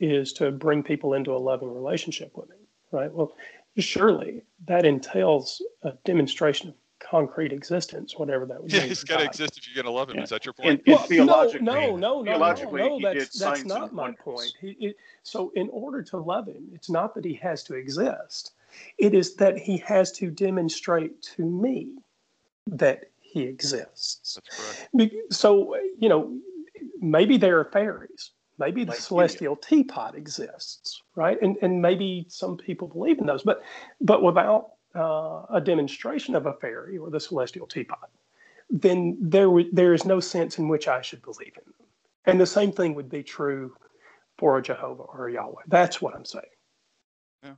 is 0.00 0.32
to 0.34 0.50
bring 0.50 0.82
people 0.82 1.14
into 1.14 1.32
a 1.32 1.38
loving 1.38 1.72
relationship 1.72 2.36
with 2.36 2.50
him, 2.50 2.58
right? 2.92 3.12
Well, 3.12 3.32
surely 3.76 4.42
that 4.66 4.84
entails 4.84 5.62
a 5.82 5.92
demonstration 6.04 6.68
of 6.68 6.74
concrete 6.98 7.52
existence, 7.52 8.16
whatever 8.16 8.44
that 8.46 8.62
would 8.62 8.72
yeah, 8.72 8.80
be. 8.80 8.84
Yeah, 8.84 8.88
he's 8.88 9.04
got 9.04 9.18
to 9.18 9.24
exist 9.24 9.58
if 9.58 9.66
you're 9.66 9.82
going 9.82 9.92
to 9.92 9.96
love 9.96 10.10
him. 10.10 10.16
Yeah. 10.16 10.24
Is 10.24 10.30
that 10.30 10.44
your 10.44 10.52
point? 10.52 10.82
well, 10.86 10.98
theologically, 10.98 11.64
no, 11.64 11.96
no, 11.96 12.22
no, 12.22 12.36
no, 12.36 12.54
no, 12.70 13.00
that's, 13.00 13.38
that's 13.38 13.64
not 13.64 13.92
my 13.92 14.12
point. 14.12 14.52
He, 14.60 14.70
it, 14.80 14.96
so, 15.22 15.52
in 15.54 15.68
order 15.70 16.02
to 16.02 16.16
love 16.16 16.48
him, 16.48 16.68
it's 16.72 16.90
not 16.90 17.14
that 17.14 17.24
he 17.24 17.34
has 17.34 17.62
to 17.64 17.74
exist, 17.74 18.52
it 18.98 19.14
is 19.14 19.34
that 19.36 19.58
he 19.58 19.78
has 19.78 20.12
to 20.12 20.30
demonstrate 20.30 21.22
to 21.36 21.44
me 21.44 21.92
that 22.66 23.10
he 23.20 23.42
exists. 23.42 24.34
That's 24.34 24.88
correct. 24.94 25.32
So, 25.32 25.76
you 25.98 26.08
know, 26.08 26.36
maybe 27.00 27.36
there 27.36 27.58
are 27.58 27.64
fairies 27.66 28.32
maybe 28.58 28.84
the 28.84 28.90
like 28.90 29.00
celestial 29.00 29.56
teapot 29.56 30.14
exists 30.14 31.02
right? 31.14 31.40
And 31.42 31.56
and 31.62 31.80
maybe 31.82 32.26
some 32.28 32.56
people 32.56 32.88
believe 32.88 33.18
in 33.18 33.26
those 33.26 33.42
but 33.42 33.62
but 34.00 34.22
without 34.22 34.70
uh, 34.94 35.42
a 35.50 35.60
demonstration 35.62 36.34
of 36.34 36.46
a 36.46 36.54
fairy 36.54 36.98
or 36.98 37.10
the 37.10 37.20
celestial 37.20 37.66
teapot 37.66 38.10
then 38.70 39.16
there 39.20 39.48
there 39.72 39.94
is 39.94 40.04
no 40.04 40.20
sense 40.20 40.58
in 40.58 40.68
which 40.68 40.88
i 40.88 41.00
should 41.00 41.22
believe 41.22 41.52
in 41.56 41.64
them. 41.64 41.86
And 42.26 42.40
the 42.40 42.46
same 42.46 42.72
thing 42.72 42.94
would 42.94 43.08
be 43.08 43.22
true 43.22 43.74
for 44.36 44.58
a 44.58 44.62
jehovah 44.62 45.04
or 45.04 45.28
a 45.28 45.32
yahweh. 45.32 45.62
That's 45.68 46.02
what 46.02 46.14
i'm 46.14 46.24
saying. 46.24 46.44
Yeah. 47.42 47.54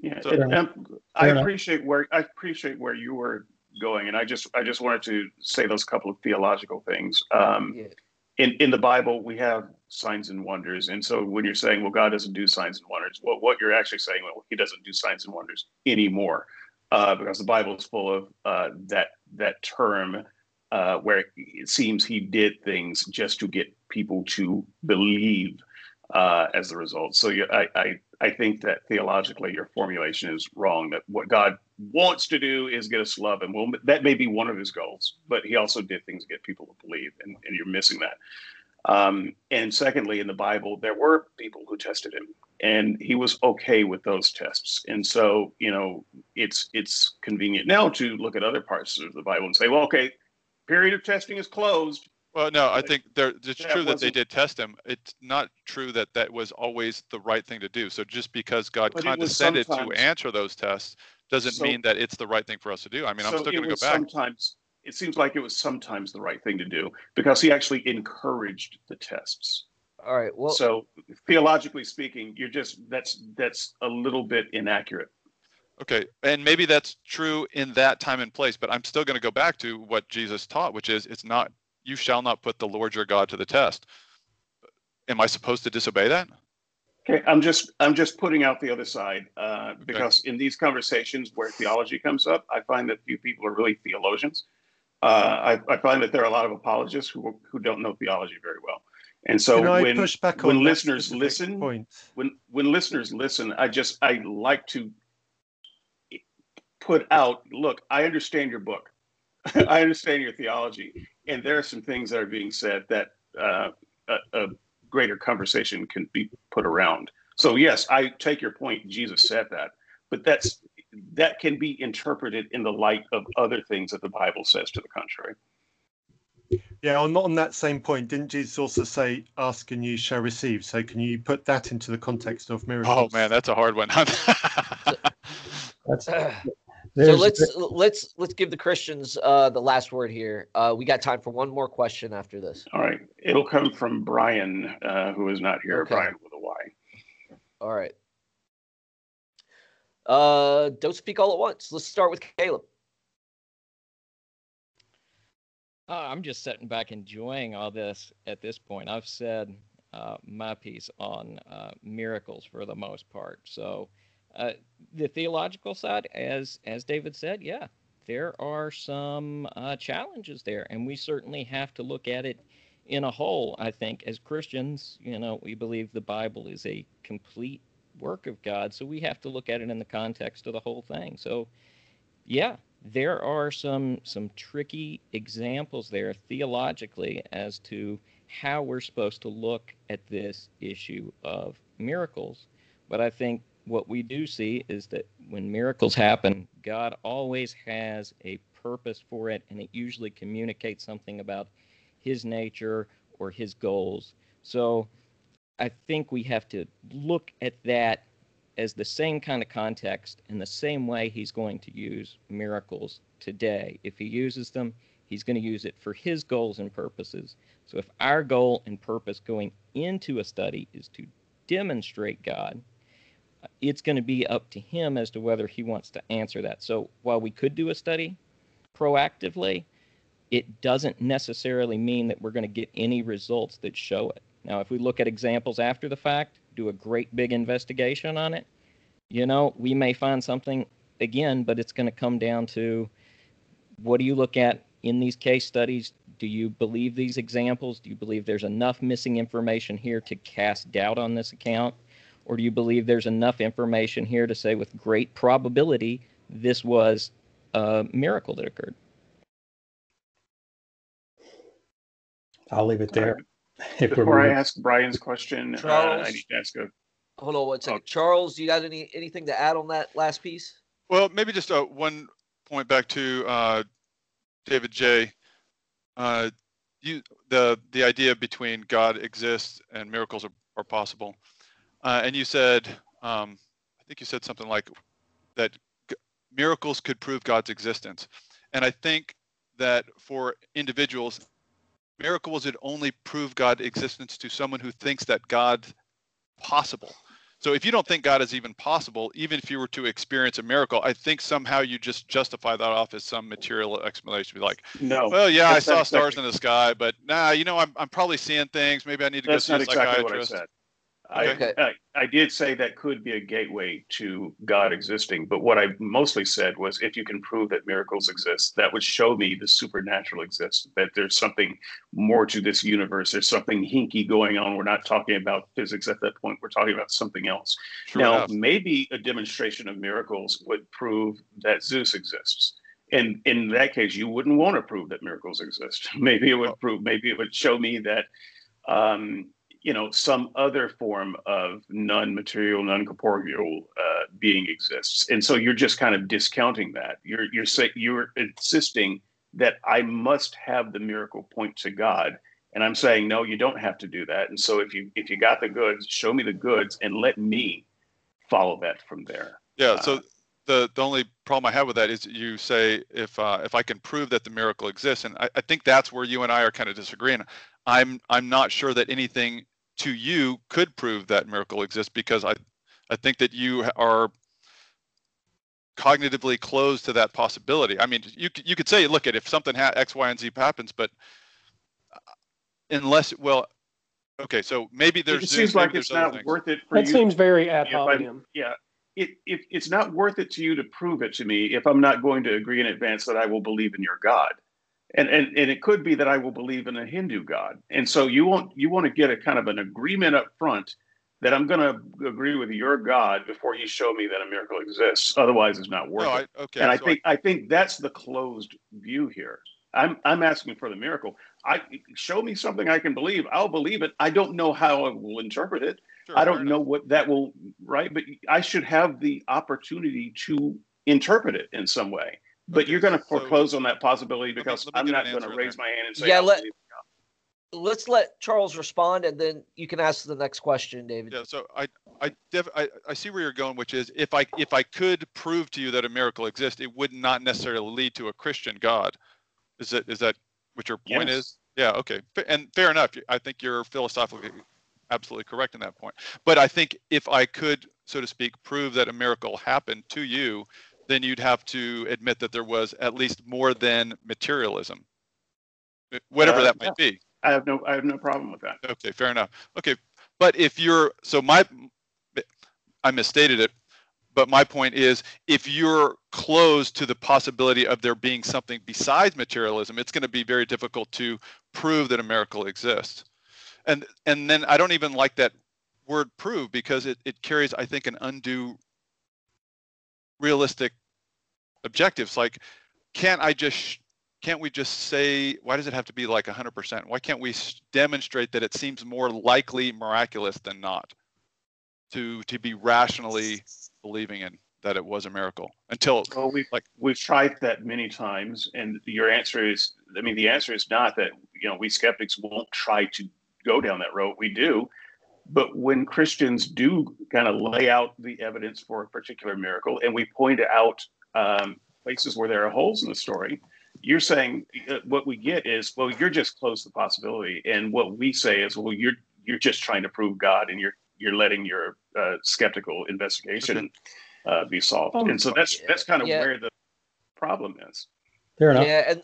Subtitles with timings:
[0.00, 3.46] Yeah so, um, i appreciate where i appreciate where you were
[3.80, 7.22] going and i just i just wanted to say those couple of theological things.
[7.32, 7.84] Um, yeah
[8.38, 10.88] in, in the Bible, we have signs and wonders.
[10.88, 13.98] And so when you're saying, well, God doesn't do signs and wonders, what you're actually
[13.98, 16.46] saying, well, he doesn't do signs and wonders anymore.
[16.90, 20.24] Uh, because the Bible is full of uh, that that term
[20.72, 25.58] uh, where it seems he did things just to get people to believe
[26.14, 27.14] uh, as the result.
[27.14, 27.84] So I, I
[28.20, 30.90] I think that theologically your formulation is wrong.
[30.90, 31.56] That what God
[31.92, 33.52] wants to do is get us love Him.
[33.52, 36.42] Well, that may be one of His goals, but He also did things to get
[36.42, 38.18] people to believe, and, and you're missing that.
[38.84, 42.28] Um, and secondly, in the Bible, there were people who tested Him,
[42.60, 44.84] and He was okay with those tests.
[44.88, 46.04] And so, you know,
[46.34, 49.82] it's it's convenient now to look at other parts of the Bible and say, well,
[49.82, 50.12] okay,
[50.66, 52.08] period of testing is closed.
[52.38, 54.76] Well, no, I think there, it's true that they did test him.
[54.84, 57.90] It's not true that that was always the right thing to do.
[57.90, 60.94] So just because God condescended to answer those tests
[61.32, 63.06] doesn't so, mean that it's the right thing for us to do.
[63.06, 63.94] I mean, so I'm still going to go back.
[63.94, 64.54] Sometimes
[64.84, 68.78] it seems like it was sometimes the right thing to do because he actually encouraged
[68.86, 69.64] the tests.
[70.06, 70.30] All right.
[70.32, 70.86] Well, so
[71.26, 75.08] theologically speaking, you're just that's that's a little bit inaccurate.
[75.82, 79.20] Okay, and maybe that's true in that time and place, but I'm still going to
[79.20, 81.50] go back to what Jesus taught, which is it's not
[81.88, 83.86] you shall not put the Lord your God to the test.
[85.08, 86.28] Am I supposed to disobey that?
[87.08, 90.28] Okay, I'm just I'm just putting out the other side uh, because okay.
[90.28, 94.44] in these conversations where theology comes up, I find that few people are really theologians.
[95.02, 97.94] Uh, I, I, find that there are a lot of apologists who who don't know
[97.94, 98.82] theology very well,
[99.26, 99.96] and so when
[100.42, 101.88] when listeners listen, point?
[102.14, 104.90] when when listeners listen, I just I like to
[106.80, 107.44] put out.
[107.52, 108.90] Look, I understand your book.
[109.54, 110.92] I understand your theology,
[111.28, 113.68] and there are some things that are being said that uh,
[114.08, 114.46] a, a,
[114.90, 117.10] greater conversation can be put around.
[117.36, 118.88] So yes, I take your point.
[118.88, 119.72] Jesus said that,
[120.10, 120.60] but that's
[121.12, 124.80] that can be interpreted in the light of other things that the Bible says to
[124.80, 125.34] the contrary.
[126.82, 130.64] Yeah, on on that same point, didn't Jesus also say, "Ask and you shall receive"?
[130.64, 132.96] So can you put that into the context of miracles?
[132.96, 133.88] Oh man, that's a hard one.
[135.86, 136.08] that's
[136.96, 140.48] so let's let's let's give the Christians uh, the last word here.
[140.54, 142.64] Uh, we got time for one more question after this.
[142.72, 145.82] All right, it'll come from Brian, uh, who is not here.
[145.82, 145.94] Okay.
[145.94, 146.54] Brian with a Y.
[147.60, 147.92] All right.
[150.06, 151.70] Uh, don't speak all at once.
[151.70, 152.62] Let's start with Caleb.
[155.88, 158.88] Uh, I'm just sitting back enjoying all this at this point.
[158.88, 159.54] I've said
[159.92, 163.40] uh, my piece on uh, miracles for the most part.
[163.44, 163.88] So
[164.38, 164.54] uh,
[164.94, 167.68] the theological side, as as David said, yeah,
[168.06, 172.40] there are some uh, challenges there, and we certainly have to look at it
[172.86, 173.56] in a whole.
[173.58, 177.62] I think as Christians, you know, we believe the Bible is a complete
[178.00, 180.60] work of God, so we have to look at it in the context of the
[180.60, 181.16] whole thing.
[181.18, 181.48] So,
[182.26, 189.28] yeah, there are some some tricky examples there theologically as to how we're supposed to
[189.28, 192.48] look at this issue of miracles
[192.88, 198.14] But I think what we do see is that when miracles happen, God always has
[198.24, 201.48] a purpose for it, and it usually communicates something about
[202.00, 202.88] his nature
[203.18, 204.14] or his goals.
[204.42, 204.88] So
[205.58, 208.04] I think we have to look at that
[208.56, 213.00] as the same kind of context and the same way he's going to use miracles
[213.20, 213.78] today.
[213.84, 214.74] If he uses them,
[215.06, 217.36] he's going to use it for his goals and purposes.
[217.66, 221.06] So if our goal and purpose going into a study is to
[221.46, 222.60] demonstrate God,
[223.60, 226.62] it's going to be up to him as to whether he wants to answer that.
[226.62, 228.16] So while we could do a study
[228.76, 229.64] proactively,
[230.30, 234.22] it doesn't necessarily mean that we're going to get any results that show it.
[234.44, 238.34] Now, if we look at examples after the fact, do a great big investigation on
[238.34, 238.46] it,
[239.10, 240.66] you know, we may find something
[241.00, 242.88] again, but it's going to come down to
[243.82, 245.92] what do you look at in these case studies?
[246.18, 247.80] Do you believe these examples?
[247.80, 251.74] Do you believe there's enough missing information here to cast doubt on this account?
[252.28, 257.10] Or do you believe there's enough information here to say with great probability this was
[257.54, 258.74] a miracle that occurred?
[262.52, 263.16] I'll leave it there.
[263.80, 263.90] Right.
[263.90, 266.66] Before I ask Brian's question, Charles, uh, I need to ask a.
[267.18, 267.80] Hold on one second.
[267.82, 267.84] Oh.
[267.84, 270.60] Charles, you got any anything to add on that last piece?
[270.88, 272.06] Well, maybe just uh, one
[272.48, 273.62] point back to uh,
[274.46, 275.12] David J.
[275.96, 276.30] Uh,
[276.82, 281.16] you, the the idea between God exists and miracles are, are possible.
[281.82, 282.66] Uh, and you said,
[283.02, 283.38] um,
[283.80, 284.70] I think you said something like
[285.36, 285.52] that
[285.88, 285.96] g-
[286.36, 288.08] miracles could prove God's existence.
[288.52, 289.14] And I think
[289.58, 291.20] that for individuals,
[291.98, 295.74] miracles would only prove God's existence to someone who thinks that God's
[296.40, 296.94] possible.
[297.40, 300.38] So if you don't think God is even possible, even if you were to experience
[300.38, 304.38] a miracle, I think somehow you just justify that off as some material explanation.
[304.38, 307.58] Be like, no, well, yeah, I saw stars in the sky, but nah, you know,
[307.58, 308.84] I'm I'm probably seeing things.
[308.86, 310.32] Maybe I need to that's go see a exactly psychiatrist.
[311.10, 311.54] Okay.
[311.56, 315.58] I, I, I did say that could be a gateway to God existing, but what
[315.58, 319.34] I mostly said was if you can prove that miracles exist, that would show me
[319.34, 321.56] the supernatural exists, that there's something
[321.94, 323.10] more to this universe.
[323.10, 324.56] There's something hinky going on.
[324.56, 326.38] We're not talking about physics at that point.
[326.42, 327.56] We're talking about something else.
[327.86, 328.30] True now, enough.
[328.30, 332.54] maybe a demonstration of miracles would prove that Zeus exists.
[332.92, 335.88] And in that case, you wouldn't want to prove that miracles exist.
[335.98, 338.06] Maybe it would prove, maybe it would show me that
[338.66, 339.30] um,
[339.68, 345.10] you know some other form of non-material non-corporeal uh, being exists.
[345.10, 347.00] And so you're just kind of discounting that.
[347.04, 349.02] You're you're saying you're insisting
[349.34, 352.18] that i must have the miracle point to god.
[352.54, 354.30] And i'm saying no you don't have to do that.
[354.30, 357.18] And so if you if you got the goods show me the goods and let
[357.18, 357.66] me
[358.30, 359.38] follow that from there.
[359.58, 360.00] Yeah so uh,
[360.46, 363.62] the the only problem I have with that is you say if uh, if I
[363.62, 366.42] can prove that the miracle exists, and I, I think that's where you and I
[366.42, 367.22] are kind of disagreeing.
[367.66, 369.44] I'm I'm not sure that anything
[369.78, 372.34] to you could prove that miracle exists because I
[372.90, 374.10] I think that you are
[375.76, 377.78] cognitively closed to that possibility.
[377.80, 380.32] I mean, you you could say, look at if something ha- X, Y, and Z
[380.36, 380.90] happens, but
[381.92, 381.98] uh,
[382.70, 383.46] unless well,
[384.20, 385.24] okay, so maybe there's.
[385.24, 386.92] It seems like it's not worth it for that you.
[386.92, 388.24] That seems very ad hominem.
[388.34, 388.52] Yeah,
[388.96, 391.80] it, it, it's not worth it to you to prove it to me if I'm
[391.80, 394.32] not going to agree in advance that I will believe in your God
[394.94, 397.58] and, and and it could be that I will believe in a Hindu god.
[397.70, 400.74] And so you want you want to get a kind of an agreement up front
[401.20, 404.60] that I'm going to agree with your God before you show me that a miracle
[404.60, 405.14] exists.
[405.16, 406.30] Otherwise, it's not worth no, it.
[406.38, 409.40] I, okay, and I think I, I think that's the closed view here.
[409.74, 411.16] I'm I'm asking for the miracle.
[411.44, 411.60] I
[411.94, 413.26] show me something I can believe.
[413.30, 413.92] I'll believe it.
[414.00, 415.80] I don't know how I will interpret it.
[416.06, 416.66] Sure, I don't know enough.
[416.66, 417.32] what that will
[417.64, 422.18] right, but I should have the opportunity to interpret it in some way.
[422.48, 425.10] But okay, you're going to foreclose so, on that possibility because let me, let me
[425.10, 425.66] I'm not going to raise there.
[425.66, 426.42] my hand and say, yeah, let,
[427.52, 431.12] let's let Charles respond, and then you can ask the next question, David.
[431.12, 431.24] Yeah.
[431.24, 431.68] So I,
[432.00, 435.06] I, def, I, I see where you're going, which is if I, if I could
[435.14, 438.56] prove to you that a miracle exists, it would not necessarily lead to a Christian
[438.60, 438.96] God.
[439.58, 440.16] Is that, is that
[440.54, 441.18] what your point yes.
[441.18, 441.38] is?
[441.56, 441.72] Yeah.
[441.72, 442.00] Okay.
[442.28, 442.92] And fair enough.
[443.08, 444.30] I think you're philosophically
[444.90, 445.94] absolutely correct in that point.
[446.24, 450.02] But I think if I could, so to speak, prove that a miracle happened to
[450.02, 450.44] you,
[450.88, 454.84] then you'd have to admit that there was at least more than materialism,
[456.08, 456.90] whatever uh, that might yeah.
[456.90, 457.00] be.
[457.22, 458.56] I have no, I have no problem with that.
[458.68, 459.30] Okay, fair enough.
[459.56, 459.76] Okay,
[460.18, 461.44] but if you're, so my,
[462.84, 463.50] I misstated it,
[464.14, 469.14] but my point is, if you're closed to the possibility of there being something besides
[469.14, 471.18] materialism, it's going to be very difficult to
[471.52, 473.04] prove that a miracle exists.
[473.66, 475.32] And and then I don't even like that
[475.86, 478.58] word prove because it, it carries, I think, an undue
[480.20, 480.72] realistic
[481.64, 482.16] objectives.
[482.16, 482.38] Like
[482.94, 483.78] can't i just
[484.22, 487.34] can't we just say why does it have to be like 100% why can't we
[487.72, 490.92] demonstrate that it seems more likely miraculous than not
[491.92, 493.42] to to be rationally
[493.82, 497.88] believing in that it was a miracle until well we've like we've tried that many
[497.88, 501.68] times and your answer is i mean the answer is not that you know we
[501.68, 503.08] skeptics won't try to
[503.44, 504.14] go down that road.
[504.18, 504.68] We do
[505.28, 509.94] but when christians do kind of lay out the evidence for a particular miracle and
[509.94, 510.84] we point out
[511.14, 513.40] um, places where there are holes in the story
[513.80, 517.72] you're saying uh, what we get is well you're just close to the possibility and
[517.72, 518.92] what we say is well you're
[519.24, 523.70] you're just trying to prove god and you're you're letting your uh, skeptical investigation
[524.26, 524.94] uh, be solved.
[524.96, 526.20] Oh, and so that's that's kind of yeah.
[526.20, 526.50] where the
[527.16, 527.86] problem is.
[528.38, 528.66] Fair enough.
[528.66, 529.02] Yeah, and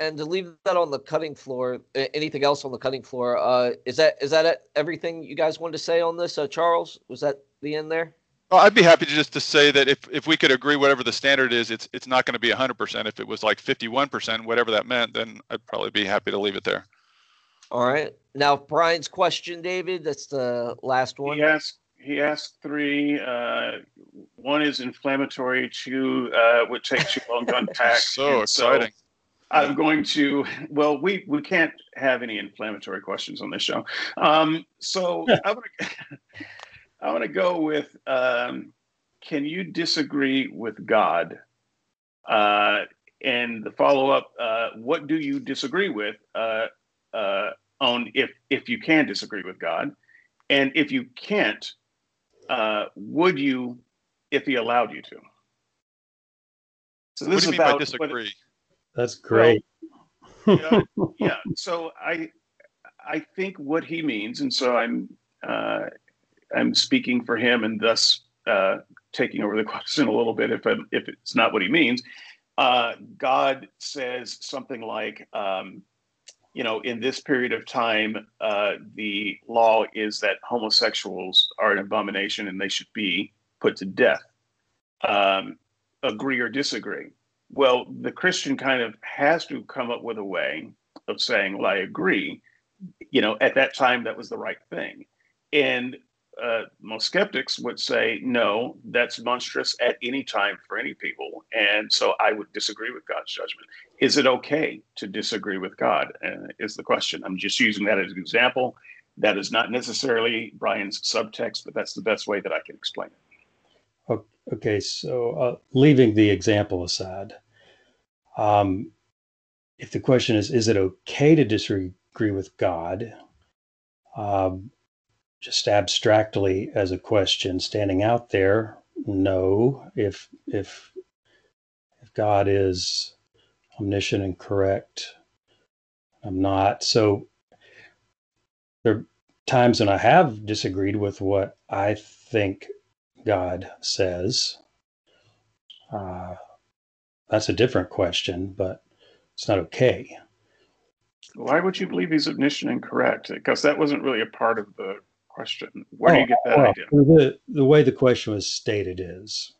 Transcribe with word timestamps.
and 0.00 0.16
to 0.18 0.24
leave 0.24 0.52
that 0.64 0.76
on 0.76 0.90
the 0.90 0.98
cutting 0.98 1.34
floor, 1.34 1.80
anything 1.94 2.44
else 2.44 2.64
on 2.64 2.72
the 2.72 2.78
cutting 2.78 3.02
floor? 3.02 3.38
Uh, 3.38 3.72
is 3.84 3.96
that 3.96 4.16
is 4.20 4.30
that 4.30 4.62
everything 4.76 5.22
you 5.22 5.34
guys 5.34 5.58
wanted 5.58 5.72
to 5.72 5.78
say 5.78 6.00
on 6.00 6.16
this? 6.16 6.38
Uh, 6.38 6.46
Charles, 6.46 6.98
was 7.08 7.20
that 7.20 7.40
the 7.62 7.74
end 7.74 7.90
there? 7.90 8.14
Well, 8.50 8.60
I'd 8.60 8.74
be 8.74 8.82
happy 8.82 9.06
to 9.06 9.10
just 9.10 9.32
to 9.32 9.40
say 9.40 9.70
that 9.70 9.88
if, 9.88 9.98
if 10.12 10.26
we 10.26 10.36
could 10.36 10.50
agree 10.50 10.76
whatever 10.76 11.02
the 11.02 11.12
standard 11.12 11.52
is, 11.52 11.70
it's 11.70 11.88
it's 11.92 12.06
not 12.06 12.24
going 12.24 12.34
to 12.34 12.38
be 12.38 12.50
100%. 12.50 13.06
If 13.06 13.18
it 13.18 13.26
was 13.26 13.42
like 13.42 13.60
51%, 13.60 14.44
whatever 14.44 14.70
that 14.70 14.86
meant, 14.86 15.14
then 15.14 15.40
I'd 15.50 15.64
probably 15.66 15.90
be 15.90 16.04
happy 16.04 16.30
to 16.30 16.38
leave 16.38 16.56
it 16.56 16.64
there. 16.64 16.86
All 17.70 17.86
right. 17.86 18.14
Now 18.34 18.56
Brian's 18.56 19.08
question, 19.08 19.62
David. 19.62 20.04
That's 20.04 20.26
the 20.26 20.76
last 20.82 21.18
one. 21.18 21.38
He 21.38 21.42
asked. 21.42 21.78
He 21.96 22.20
asked 22.20 22.58
three. 22.62 23.18
Uh, 23.18 23.78
one 24.36 24.60
is 24.60 24.80
inflammatory. 24.80 25.70
Two 25.70 26.30
uh, 26.36 26.66
would 26.68 26.84
take 26.84 27.08
too 27.08 27.22
long 27.30 27.46
to 27.46 27.56
unpack. 27.56 27.96
so 27.98 28.42
exciting. 28.42 28.88
So 28.88 29.03
I'm 29.54 29.74
going 29.74 30.02
to. 30.04 30.44
Well, 30.68 31.00
we 31.00 31.24
we 31.28 31.40
can't 31.40 31.72
have 31.94 32.22
any 32.22 32.38
inflammatory 32.38 33.00
questions 33.00 33.40
on 33.40 33.50
this 33.50 33.62
show. 33.62 33.84
Um, 34.16 34.66
so 34.80 35.24
I'm 35.44 35.54
gonna. 35.54 36.20
I'm 37.00 37.12
gonna 37.12 37.28
go 37.28 37.60
with. 37.60 37.96
Um, 38.06 38.72
can 39.20 39.44
you 39.44 39.64
disagree 39.64 40.48
with 40.48 40.84
God? 40.84 41.38
Uh, 42.28 42.82
and 43.22 43.64
the 43.64 43.70
follow 43.70 44.10
up. 44.10 44.32
Uh, 44.38 44.70
what 44.76 45.06
do 45.06 45.16
you 45.16 45.38
disagree 45.38 45.88
with? 45.88 46.16
Uh, 46.34 46.66
uh, 47.12 47.50
on 47.80 48.10
if 48.14 48.30
if 48.50 48.68
you 48.68 48.80
can 48.80 49.06
disagree 49.06 49.42
with 49.42 49.58
God, 49.58 49.94
and 50.50 50.72
if 50.74 50.90
you 50.90 51.06
can't, 51.16 51.64
uh, 52.48 52.86
would 52.96 53.38
you 53.38 53.78
if 54.30 54.44
He 54.46 54.56
allowed 54.56 54.92
you 54.92 55.02
to? 55.02 55.16
So 57.16 57.26
this 57.26 57.46
is 57.46 57.54
about 57.54 57.78
disagree. 57.78 58.32
That's 58.94 59.16
great. 59.16 59.64
Well, 60.46 60.58
yeah, 60.60 60.80
yeah. 61.18 61.36
So 61.56 61.90
I 62.00 62.30
I 63.06 63.20
think 63.34 63.58
what 63.58 63.84
he 63.84 64.02
means, 64.02 64.40
and 64.40 64.52
so 64.52 64.76
I'm 64.76 65.08
uh, 65.46 65.86
I'm 66.54 66.74
speaking 66.74 67.24
for 67.24 67.36
him, 67.36 67.64
and 67.64 67.80
thus 67.80 68.20
uh, 68.46 68.78
taking 69.12 69.42
over 69.42 69.56
the 69.56 69.64
question 69.64 70.08
a 70.08 70.12
little 70.12 70.34
bit 70.34 70.50
if 70.50 70.66
I'm, 70.66 70.86
if 70.92 71.08
it's 71.08 71.34
not 71.34 71.52
what 71.52 71.62
he 71.62 71.68
means. 71.68 72.02
Uh, 72.56 72.92
God 73.18 73.68
says 73.78 74.38
something 74.40 74.80
like, 74.80 75.26
um, 75.32 75.82
you 76.52 76.62
know, 76.62 76.80
in 76.80 77.00
this 77.00 77.20
period 77.20 77.52
of 77.52 77.66
time, 77.66 78.28
uh, 78.40 78.74
the 78.94 79.36
law 79.48 79.84
is 79.92 80.20
that 80.20 80.36
homosexuals 80.44 81.52
are 81.58 81.72
an 81.72 81.78
abomination 81.78 82.46
and 82.46 82.60
they 82.60 82.68
should 82.68 82.86
be 82.94 83.32
put 83.60 83.76
to 83.76 83.84
death. 83.84 84.22
Um, 85.02 85.58
agree 86.04 86.38
or 86.38 86.48
disagree? 86.48 87.10
Well, 87.54 87.86
the 88.00 88.10
Christian 88.10 88.56
kind 88.56 88.82
of 88.82 88.96
has 89.02 89.46
to 89.46 89.62
come 89.62 89.90
up 89.90 90.02
with 90.02 90.18
a 90.18 90.24
way 90.24 90.70
of 91.06 91.20
saying, 91.20 91.56
well, 91.56 91.66
I 91.66 91.76
agree. 91.76 92.42
You 93.10 93.20
know, 93.20 93.36
at 93.40 93.54
that 93.54 93.74
time, 93.74 94.04
that 94.04 94.16
was 94.16 94.28
the 94.28 94.36
right 94.36 94.58
thing. 94.70 95.04
And 95.52 95.96
uh, 96.42 96.62
most 96.80 97.06
skeptics 97.06 97.60
would 97.60 97.78
say, 97.78 98.18
no, 98.24 98.76
that's 98.86 99.20
monstrous 99.20 99.76
at 99.80 99.96
any 100.02 100.24
time 100.24 100.58
for 100.66 100.78
any 100.78 100.94
people. 100.94 101.44
And 101.52 101.92
so 101.92 102.14
I 102.18 102.32
would 102.32 102.52
disagree 102.52 102.90
with 102.90 103.06
God's 103.06 103.30
judgment. 103.30 103.68
Is 104.00 104.16
it 104.16 104.26
okay 104.26 104.80
to 104.96 105.06
disagree 105.06 105.58
with 105.58 105.76
God? 105.76 106.12
Uh, 106.26 106.48
is 106.58 106.74
the 106.74 106.82
question. 106.82 107.22
I'm 107.24 107.38
just 107.38 107.60
using 107.60 107.84
that 107.84 108.00
as 108.00 108.10
an 108.10 108.18
example. 108.18 108.76
That 109.16 109.38
is 109.38 109.52
not 109.52 109.70
necessarily 109.70 110.52
Brian's 110.56 111.00
subtext, 111.02 111.64
but 111.64 111.72
that's 111.72 111.94
the 111.94 112.02
best 112.02 112.26
way 112.26 112.40
that 112.40 112.52
I 112.52 112.58
can 112.66 112.74
explain 112.74 113.10
it. 113.10 114.20
Okay, 114.52 114.78
so 114.78 115.30
uh, 115.32 115.56
leaving 115.72 116.14
the 116.14 116.28
example 116.28 116.84
aside, 116.84 117.32
um, 118.36 118.90
if 119.78 119.90
the 119.90 120.00
question 120.00 120.36
is, 120.36 120.50
is 120.50 120.68
it 120.68 120.76
okay 120.76 121.34
to 121.34 121.44
disagree 121.44 122.30
with 122.30 122.56
God? 122.56 123.12
Um, 124.16 124.70
just 125.44 125.68
abstractly 125.68 126.70
as 126.74 126.90
a 126.90 126.96
question 126.98 127.60
standing 127.60 128.02
out 128.02 128.30
there 128.30 128.78
no. 129.06 129.90
If 129.94 130.28
if 130.46 130.90
if 132.00 132.14
god 132.14 132.48
is 132.48 133.14
omniscient 133.78 134.24
and 134.24 134.38
correct 134.38 135.14
i'm 136.22 136.40
not. 136.40 136.82
So 136.82 137.28
there 138.82 138.94
are 138.94 139.06
times 139.46 139.80
when 139.80 139.90
i 139.90 139.98
have 139.98 140.46
disagreed 140.46 140.96
with 140.96 141.20
what 141.20 141.58
i 141.68 141.94
think 141.94 142.66
god 143.26 143.70
says. 143.82 144.56
Uh, 145.92 146.36
that's 147.28 147.48
a 147.48 147.52
different 147.52 147.90
question 147.90 148.54
but 148.56 148.82
it's 149.34 149.48
not 149.48 149.58
okay 149.58 150.16
why 151.36 151.58
would 151.60 151.78
you 151.78 151.86
believe 151.86 152.10
he's 152.10 152.28
omniscient 152.28 152.70
and 152.70 152.82
correct 152.82 153.28
because 153.28 153.62
that 153.62 153.78
wasn't 153.78 154.02
really 154.02 154.20
a 154.20 154.26
part 154.26 154.58
of 154.58 154.66
the 154.76 154.96
question. 155.34 155.84
Where 155.90 156.14
do 156.14 156.20
you 156.20 156.26
get 156.26 156.38
that 156.44 156.56
well, 156.56 156.66
idea? 156.68 156.84
The, 156.90 157.38
the 157.48 157.64
way 157.64 157.82
the 157.82 157.92
question 157.92 158.32
was 158.32 158.48
stated 158.48 159.00
is 159.02 159.54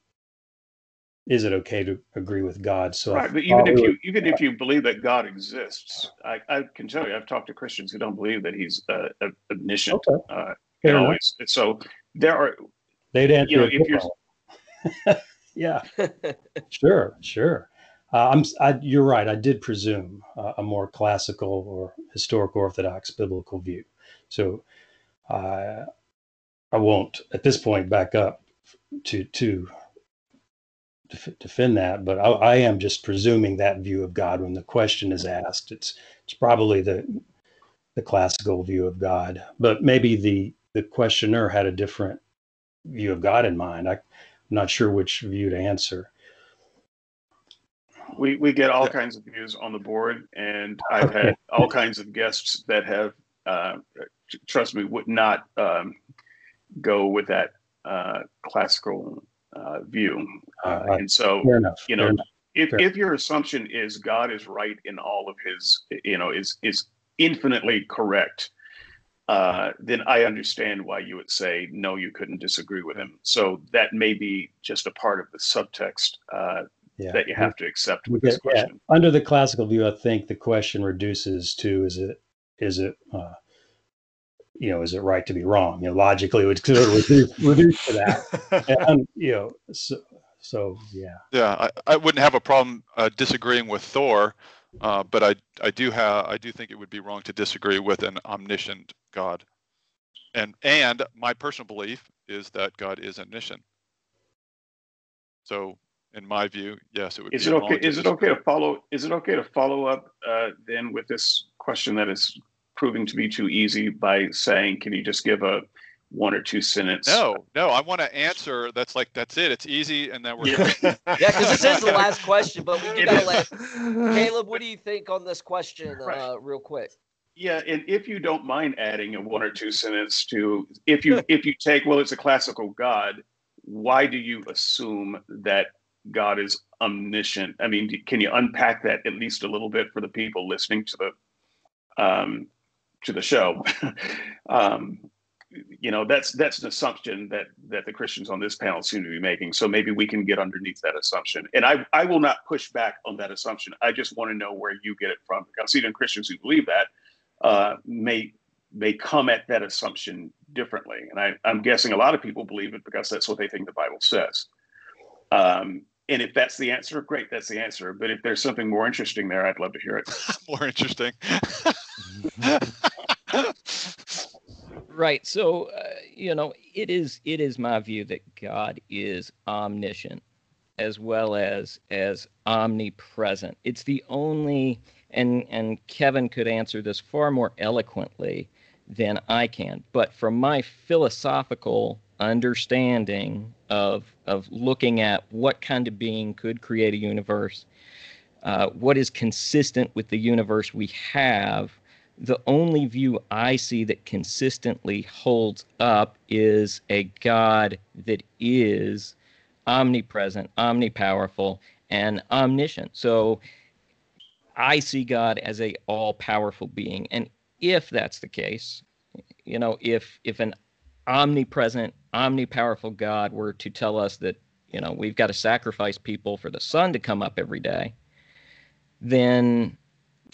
is 1.27 1.45
it 1.45 1.55
okay 1.55 1.83
to 1.83 1.99
agree 2.17 2.43
with 2.43 2.61
God? 2.61 2.95
So 2.95 3.15
right, 3.15 3.33
but 3.33 3.43
even 3.43 3.67
if 3.67 3.79
you 3.79 3.97
even 4.05 4.27
if 4.27 4.41
you 4.41 4.57
believe 4.57 4.83
that 4.85 5.03
God 5.03 5.27
exists, 5.27 6.11
I, 6.25 6.39
I 6.49 6.65
can 6.75 6.87
tell 6.87 7.07
you, 7.07 7.17
I've 7.17 7.27
talked 7.27 7.47
to 7.49 7.55
Christians 7.55 7.93
who 7.93 7.99
don't 7.99 8.15
believe 8.15 8.43
that 8.43 8.55
He's 8.55 8.83
uh, 8.89 9.09
omniscient. 9.51 10.01
Okay. 10.07 10.25
Uh, 10.31 11.17
so 11.47 11.79
there 12.15 12.37
are. 12.37 12.57
They'd 13.13 13.31
answer. 13.31 13.51
You 13.51 13.57
know, 13.59 13.69
if 13.71 13.89
you're. 13.89 15.17
yeah, 15.55 15.83
sure, 16.71 17.17
sure. 17.21 17.69
Uh, 18.13 18.29
I'm. 18.31 18.45
I, 18.61 18.79
you're 18.81 19.05
right. 19.05 19.29
I 19.29 19.35
did 19.35 19.61
presume 19.61 20.23
uh, 20.37 20.53
a 20.59 20.63
more 20.63 20.87
classical 20.87 21.65
or 21.67 21.95
historic 22.13 22.55
Orthodox 22.55 23.11
biblical 23.11 23.59
view. 23.59 23.85
So 24.29 24.63
I 25.29 25.85
I 26.73 26.77
won't 26.77 27.21
at 27.33 27.43
this 27.43 27.59
point 27.59 27.89
back 27.89 28.15
up 28.15 28.43
to 29.05 29.25
to 29.25 29.69
defend 31.39 31.77
that, 31.77 32.05
but 32.05 32.19
I, 32.19 32.31
I, 32.31 32.57
am 32.57 32.79
just 32.79 33.05
presuming 33.05 33.57
that 33.57 33.81
view 33.81 34.03
of 34.03 34.15
God 34.15 34.41
when 34.41 34.55
the 34.55 34.63
question 34.63 35.13
is 35.13 35.25
asked. 35.25 35.71
It's 35.71 35.95
it's 36.25 36.35
probably 36.35 36.81
the 36.81 37.07
the 37.95 38.03
classical 38.03 38.65
view 38.65 38.87
of 38.87 38.99
God, 38.99 39.43
but 39.61 39.83
maybe 39.83 40.17
the 40.17 40.55
the 40.73 40.83
questioner 40.83 41.49
had 41.49 41.67
a 41.67 41.73
different 41.73 42.21
view 42.85 43.13
of 43.13 43.21
God 43.21 43.47
in 43.47 43.57
mind. 43.57 43.89
I, 43.89 43.99
am 44.51 44.55
not 44.55 44.71
sure 44.71 44.91
which 44.91 45.21
view 45.21 45.51
to 45.51 45.59
answer. 45.59 46.11
We 48.19 48.37
we 48.37 48.53
get 48.53 48.71
all 48.71 48.87
kinds 48.87 49.17
of 49.17 49.25
views 49.25 49.55
on 49.55 49.73
the 49.73 49.79
board, 49.79 50.29
and 50.35 50.79
I've 50.91 51.11
okay. 51.11 51.23
had 51.27 51.37
all 51.51 51.69
kinds 51.69 51.99
of 51.99 52.13
guests 52.13 52.63
that 52.69 52.85
have 52.85 53.15
uh, 53.47 53.77
trust 54.47 54.75
me, 54.75 54.85
would 54.85 55.09
not 55.09 55.45
um, 55.57 55.95
go 56.81 57.07
with 57.07 57.27
that 57.29 57.51
uh, 57.85 58.21
classical 58.47 59.23
uh, 59.55 59.81
view. 59.83 60.27
Uh, 60.65 60.85
and 60.91 61.11
so, 61.11 61.43
you 61.89 61.97
know, 61.97 62.11
if, 62.55 62.71
if 62.75 62.97
your 62.97 63.15
assumption 63.15 63.69
is 63.71 63.99
God 63.99 64.33
is 64.33 64.47
right 64.47 64.77
in 64.85 64.99
all 64.99 65.29
of 65.29 65.37
his, 65.45 65.83
you 66.05 66.19
know, 66.19 66.31
is 66.31 66.57
is 66.63 66.87
infinitely 67.19 67.87
correct, 67.89 68.51
uh, 69.29 69.71
then 69.79 70.03
I 70.07 70.25
understand 70.25 70.85
why 70.85 70.99
you 71.01 71.17
would 71.17 71.31
say 71.31 71.69
no, 71.73 71.97
you 71.97 72.11
couldn't 72.11 72.41
disagree 72.41 72.83
with 72.83 72.97
him. 72.97 73.19
So 73.23 73.63
that 73.73 73.93
may 73.93 74.15
be 74.15 74.51
just 74.63 74.87
a 74.87 74.91
part 74.93 75.21
of 75.21 75.27
the 75.33 75.39
subtext 75.39 76.19
uh, 76.33 76.63
yeah. 76.99 77.13
that 77.13 77.27
you 77.27 77.35
have 77.35 77.57
to 77.57 77.67
accept 77.67 78.09
with 78.09 78.23
this 78.23 78.39
question. 78.39 78.81
Yeah. 78.89 78.95
Under 78.95 79.11
the 79.11 79.21
classical 79.21 79.67
view, 79.67 79.87
I 79.87 79.93
think 79.93 80.27
the 80.27 80.35
question 80.35 80.85
reduces 80.85 81.55
to 81.57 81.85
is 81.85 81.97
it 81.97 82.21
is 82.59 82.79
it 82.79 82.97
uh, 83.13 83.33
you 84.59 84.71
know, 84.71 84.83
is 84.83 84.95
it 84.95 85.01
right 85.01 85.27
to 85.27 85.35
be 85.35 85.45
wrong? 85.45 85.83
You 85.83 85.89
know, 85.89 85.97
logically, 85.97 86.45
it 86.45 86.47
would 86.47 86.69
reduce, 86.69 87.39
reduce 87.41 87.87
to 87.87 87.93
that. 87.95 88.87
And, 88.89 89.07
you 89.15 89.33
know, 89.33 89.51
so, 89.73 89.97
so 90.39 90.79
yeah. 90.93 91.17
Yeah, 91.33 91.55
I, 91.59 91.71
I 91.87 91.97
wouldn't 91.97 92.23
have 92.23 92.35
a 92.35 92.41
problem 92.41 92.85
uh, 92.97 93.11
disagreeing 93.17 93.67
with 93.67 93.83
Thor, 93.83 94.35
uh, 94.81 95.03
but 95.03 95.23
I 95.23 95.35
I 95.63 95.71
do 95.71 95.91
have 95.91 96.27
I 96.27 96.37
do 96.37 96.53
think 96.53 96.71
it 96.71 96.79
would 96.79 96.91
be 96.91 97.01
wrong 97.01 97.23
to 97.23 97.33
disagree 97.33 97.79
with 97.79 98.03
an 98.03 98.19
omniscient 98.25 98.93
God. 99.13 99.45
And 100.35 100.55
and 100.63 101.03
my 101.15 101.33
personal 101.33 101.67
belief, 101.67 102.11
is 102.29 102.51
that 102.51 102.77
God 102.77 102.99
is 102.99 103.19
omniscient. 103.19 103.63
So, 105.45 105.79
in 106.15 106.27
my 106.27 106.49
view, 106.49 106.77
yes, 106.93 107.19
it 107.19 107.25
would. 107.25 107.35
Is 107.35 107.47
it 107.47 107.53
okay? 107.53 107.77
Is 107.77 107.99
it 107.99 108.07
okay 108.07 108.29
to 108.29 108.37
follow? 108.43 108.85
Is 108.91 109.05
it 109.05 109.13
okay 109.13 109.35
to 109.35 109.45
follow 109.45 109.87
up 109.87 110.13
uh, 110.29 110.51
then 110.67 110.93
with 110.93 111.07
this 111.07 111.47
question 111.59 111.95
that 111.97 112.09
is 112.09 112.39
proving 112.77 113.07
to 113.07 113.15
be 113.15 113.29
too 113.29 113.49
easy 113.49 113.89
by 113.89 114.29
saying, 114.31 114.81
"Can 114.81 114.93
you 114.93 115.03
just 115.03 115.25
give 115.25 115.43
a 115.43 115.61
one 116.15 116.33
or 116.33 116.41
two 116.41 116.63
sentence. 116.63 117.09
No, 117.09 117.45
no, 117.55 117.69
I 117.69 117.81
want 117.81 118.01
to 118.01 118.15
answer. 118.15 118.71
That's 118.73 118.95
like 118.95 119.13
that's 119.15 119.37
it. 119.37 119.51
It's 119.51 119.67
easy, 119.67 120.11
and 120.11 120.25
then 120.25 120.39
we're 120.39 120.49
yeah, 120.49 120.57
because 121.05 121.05
this 121.61 121.65
is 121.65 121.81
the 121.81 121.93
last 121.93 122.23
question. 122.23 122.63
But 122.63 122.81
we 122.83 123.05
gotta 123.05 123.27
let 123.27 123.51
Caleb. 124.15 124.47
What 124.47 124.61
do 124.61 124.67
you 124.67 124.77
think 124.77 125.11
on 125.11 125.25
this 125.25 125.43
question, 125.43 125.99
right. 125.99 126.17
uh, 126.17 126.41
real 126.41 126.61
quick? 126.61 126.93
Yeah, 127.35 127.61
and 127.67 127.83
if 127.89 128.07
you 128.07 128.21
don't 128.21 128.45
mind 128.45 128.77
adding 128.79 129.17
a 129.17 129.21
one 129.21 129.43
or 129.43 129.51
two 129.51 129.73
sentence 129.73 130.25
to, 130.27 130.69
if 130.87 131.05
you 131.05 131.21
if 131.29 131.45
you 131.45 131.55
take, 131.59 131.85
well, 131.85 131.99
it's 131.99 132.13
a 132.13 132.17
classical 132.17 132.71
God. 132.71 133.23
Why 133.63 134.07
do 134.07 134.19
you 134.19 134.45
assume 134.49 135.21
that 135.29 135.69
God 136.11 136.39
is 136.39 136.61
omniscient? 136.81 137.57
I 137.59 137.67
mean, 137.67 137.91
can 138.07 138.21
you 138.21 138.31
unpack 138.33 138.85
that 138.85 139.01
at 139.05 139.15
least 139.15 139.43
a 139.43 139.49
little 139.49 139.71
bit 139.71 139.89
for 139.93 140.01
the 140.01 140.09
people 140.09 140.47
listening 140.47 140.85
to 140.85 140.97
the 141.97 142.05
um, 142.05 142.47
to 143.05 143.13
the 143.13 143.23
show? 143.23 143.65
um, 144.49 144.99
you 145.81 145.91
know 145.91 146.05
that's 146.05 146.33
that's 146.33 146.61
an 146.61 146.69
assumption 146.69 147.29
that 147.29 147.47
that 147.69 147.85
the 147.87 147.93
christians 147.93 148.31
on 148.31 148.41
this 148.41 148.57
panel 148.57 148.83
seem 148.83 149.03
to 149.05 149.11
be 149.11 149.21
making. 149.21 149.53
So 149.53 149.69
maybe 149.69 149.91
we 149.91 150.07
can 150.07 150.25
get 150.25 150.39
underneath 150.39 150.81
that 150.83 150.97
assumption. 150.99 151.47
And 151.55 151.65
i 151.65 151.85
i 151.93 152.05
will 152.05 152.21
not 152.21 152.39
push 152.47 152.71
back 152.71 152.97
on 153.07 153.17
that 153.19 153.31
assumption. 153.31 153.73
I 153.83 153.93
just 153.93 154.17
want 154.17 154.31
to 154.31 154.35
know 154.35 154.53
where 154.53 154.73
you 154.83 154.97
get 155.01 155.11
it 155.11 155.19
from 155.27 155.45
because 155.55 155.75
even 155.77 155.93
christians 155.93 156.29
who 156.29 156.39
believe 156.39 156.67
that 156.67 156.89
uh, 157.47 157.77
may 157.85 158.33
may 158.73 158.93
come 158.93 159.29
at 159.29 159.47
that 159.49 159.63
assumption 159.63 160.33
differently. 160.53 160.99
And 161.11 161.21
I, 161.21 161.33
i'm 161.45 161.63
guessing 161.63 161.93
a 161.93 161.97
lot 161.97 162.15
of 162.15 162.23
people 162.23 162.45
believe 162.45 162.75
it 162.75 162.85
because 162.85 163.09
that's 163.09 163.29
what 163.29 163.39
they 163.39 163.49
think 163.49 163.67
the 163.67 163.73
bible 163.73 163.99
says. 164.01 164.47
Um, 165.33 165.83
and 166.09 166.21
if 166.21 166.35
that's 166.35 166.59
the 166.59 166.71
answer 166.71 167.01
great 167.03 167.31
that's 167.31 167.49
the 167.49 167.61
answer. 167.61 167.93
But 167.93 168.11
if 168.11 168.21
there's 168.23 168.43
something 168.43 168.69
more 168.69 168.87
interesting 168.87 169.29
there 169.29 169.47
i'd 169.47 169.61
love 169.61 169.73
to 169.75 169.81
hear 169.81 169.97
it. 169.97 170.09
More 170.49 170.67
interesting 170.67 171.13
Right. 174.95 175.27
So, 175.27 175.65
uh, 175.71 175.95
you 176.15 176.35
know, 176.35 176.53
it 176.75 176.89
is 176.89 177.21
it 177.25 177.41
is 177.41 177.59
my 177.59 177.81
view 177.81 178.05
that 178.05 178.23
God 178.37 178.81
is 178.89 179.33
omniscient 179.49 180.23
as 180.79 181.01
well 181.01 181.35
as 181.35 181.81
as 181.91 182.29
omnipresent. 182.47 183.57
It's 183.65 183.83
the 183.83 184.05
only 184.09 184.79
and 185.11 185.47
and 185.51 185.85
Kevin 185.89 186.29
could 186.29 186.47
answer 186.47 186.81
this 186.81 187.01
far 187.01 187.33
more 187.33 187.53
eloquently 187.59 188.49
than 188.87 189.19
I 189.29 189.49
can. 189.49 189.83
But 189.93 190.13
from 190.13 190.39
my 190.39 190.63
philosophical 190.63 191.99
understanding 192.21 193.53
of 193.71 194.05
of 194.27 194.47
looking 194.53 195.01
at 195.01 195.25
what 195.31 195.61
kind 195.61 195.89
of 195.89 195.99
being 195.99 196.35
could 196.35 196.61
create 196.61 196.95
a 196.95 196.99
universe, 196.99 197.67
uh, 198.45 198.69
what 198.69 198.97
is 198.97 199.11
consistent 199.11 199.91
with 199.95 200.09
the 200.09 200.19
universe 200.19 200.73
we 200.73 200.87
have, 201.13 201.73
the 202.19 202.41
only 202.47 202.87
view 202.87 203.21
I 203.31 203.57
see 203.57 203.85
that 203.85 204.05
consistently 204.07 205.03
holds 205.03 205.65
up 205.81 206.17
is 206.29 206.81
a 206.89 207.05
God 207.21 207.79
that 208.07 208.23
is 208.39 209.17
omnipresent, 209.67 210.51
omnipowerful, 210.57 211.59
and 211.91 212.23
omniscient. 212.31 212.91
So 212.93 213.41
I 214.57 214.79
see 214.79 215.05
God 215.05 215.39
as 215.41 215.61
a 215.61 215.75
all-powerful 215.87 216.69
being. 216.69 217.09
And 217.11 217.29
if 217.61 217.91
that's 217.91 218.21
the 218.21 218.29
case, 218.29 218.83
you 219.45 219.59
know, 219.59 219.77
if 219.81 220.19
if 220.25 220.41
an 220.41 220.55
omnipresent, 221.07 221.95
omnipowerful 222.15 222.97
God 222.97 223.33
were 223.33 223.53
to 223.55 223.71
tell 223.71 223.99
us 223.99 224.17
that, 224.19 224.37
you 224.69 224.81
know, 224.81 224.93
we've 224.93 225.17
got 225.17 225.27
to 225.27 225.33
sacrifice 225.35 225.99
people 225.99 226.37
for 226.37 226.51
the 226.51 226.61
sun 226.61 226.93
to 226.93 226.99
come 226.99 227.23
up 227.23 227.39
every 227.39 227.61
day, 227.61 227.95
then 229.01 229.77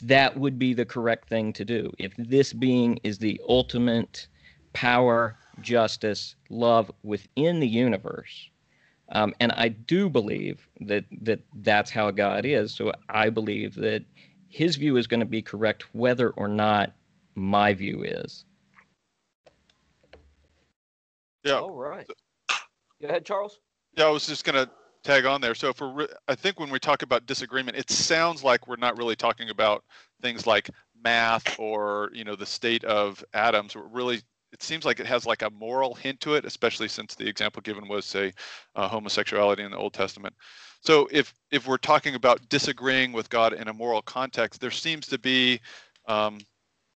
that 0.01 0.37
would 0.37 0.59
be 0.59 0.75
the 0.75 0.85
correct 0.85 1.29
thing 1.29 1.53
to 1.55 1.65
do. 1.65 1.93
If 1.99 2.15
this 2.17 2.53
being 2.53 2.99
is 3.03 3.19
the 3.19 3.41
ultimate 3.49 4.29
power, 4.73 5.37
justice, 5.61 6.37
love 6.49 6.91
within 7.03 7.61
the 7.61 7.69
universe, 7.69 8.49
um, 9.13 9.35
and 9.41 9.53
I 9.53 9.69
do 9.69 10.09
believe 10.09 10.69
that 10.83 11.05
that 11.23 11.41
that's 11.63 11.91
how 11.91 12.11
God 12.11 12.45
is. 12.45 12.73
So 12.73 12.93
I 13.09 13.31
believe 13.31 13.75
that 13.77 14.05
His 14.49 14.77
view 14.77 14.97
is 14.97 15.07
going 15.07 15.21
to 15.21 15.27
be 15.27 15.43
correct, 15.43 15.95
whether 15.95 16.31
or 16.31 16.49
not 16.49 16.93
my 17.35 17.75
view 17.75 18.03
is. 18.05 18.45
Yeah. 21.45 21.61
All 21.61 21.71
right. 21.71 22.07
Go 23.01 23.09
ahead, 23.09 23.25
Charles. 23.25 23.59
Yeah, 23.97 24.07
I 24.07 24.11
was 24.11 24.27
just 24.27 24.45
going 24.45 24.55
to 24.55 24.71
tag 25.03 25.25
on 25.25 25.41
there. 25.41 25.55
So 25.55 25.69
if 25.69 25.81
we're, 25.81 26.09
I 26.29 26.35
think 26.35 26.61
when 26.61 26.71
we 26.71 26.79
talk 26.79 27.03
about 27.03 27.27
disagreement, 27.27 27.77
it 27.77 27.91
sounds 27.91 28.45
like 28.45 28.67
we're 28.67 28.77
not 28.77 28.97
really 28.99 29.17
talking 29.17 29.51
about 29.51 29.85
things 30.23 30.47
like 30.47 30.71
math 31.03 31.59
or 31.59 32.11
you 32.13 32.25
know 32.25 32.37
the 32.37 32.47
state 32.47 32.85
of 32.85 33.25
atoms. 33.35 33.75
We're 33.75 33.87
really 33.87 34.23
it 34.53 34.63
seems 34.63 34.85
like 34.85 35.01
it 35.01 35.07
has 35.07 35.27
like 35.27 35.43
a 35.43 35.51
moral 35.51 35.95
hint 35.95 36.21
to 36.21 36.35
it, 36.35 36.45
especially 36.45 36.89
since 36.89 37.15
the 37.15 37.27
example 37.27 37.63
given 37.63 37.89
was 37.89 38.05
say 38.05 38.33
uh, 38.75 38.89
homosexuality 38.89 39.63
in 39.63 39.71
the 39.71 39.77
Old 39.77 39.95
Testament. 39.95 40.35
So 40.83 41.09
if 41.11 41.35
if 41.51 41.67
we're 41.67 41.77
talking 41.79 42.15
about 42.15 42.49
disagreeing 42.49 43.13
with 43.13 43.31
God 43.31 43.53
in 43.53 43.69
a 43.69 43.73
moral 43.73 44.03
context, 44.03 44.61
there 44.61 44.71
seems 44.71 45.07
to 45.09 45.19
be 45.19 45.61
um, 46.07 46.39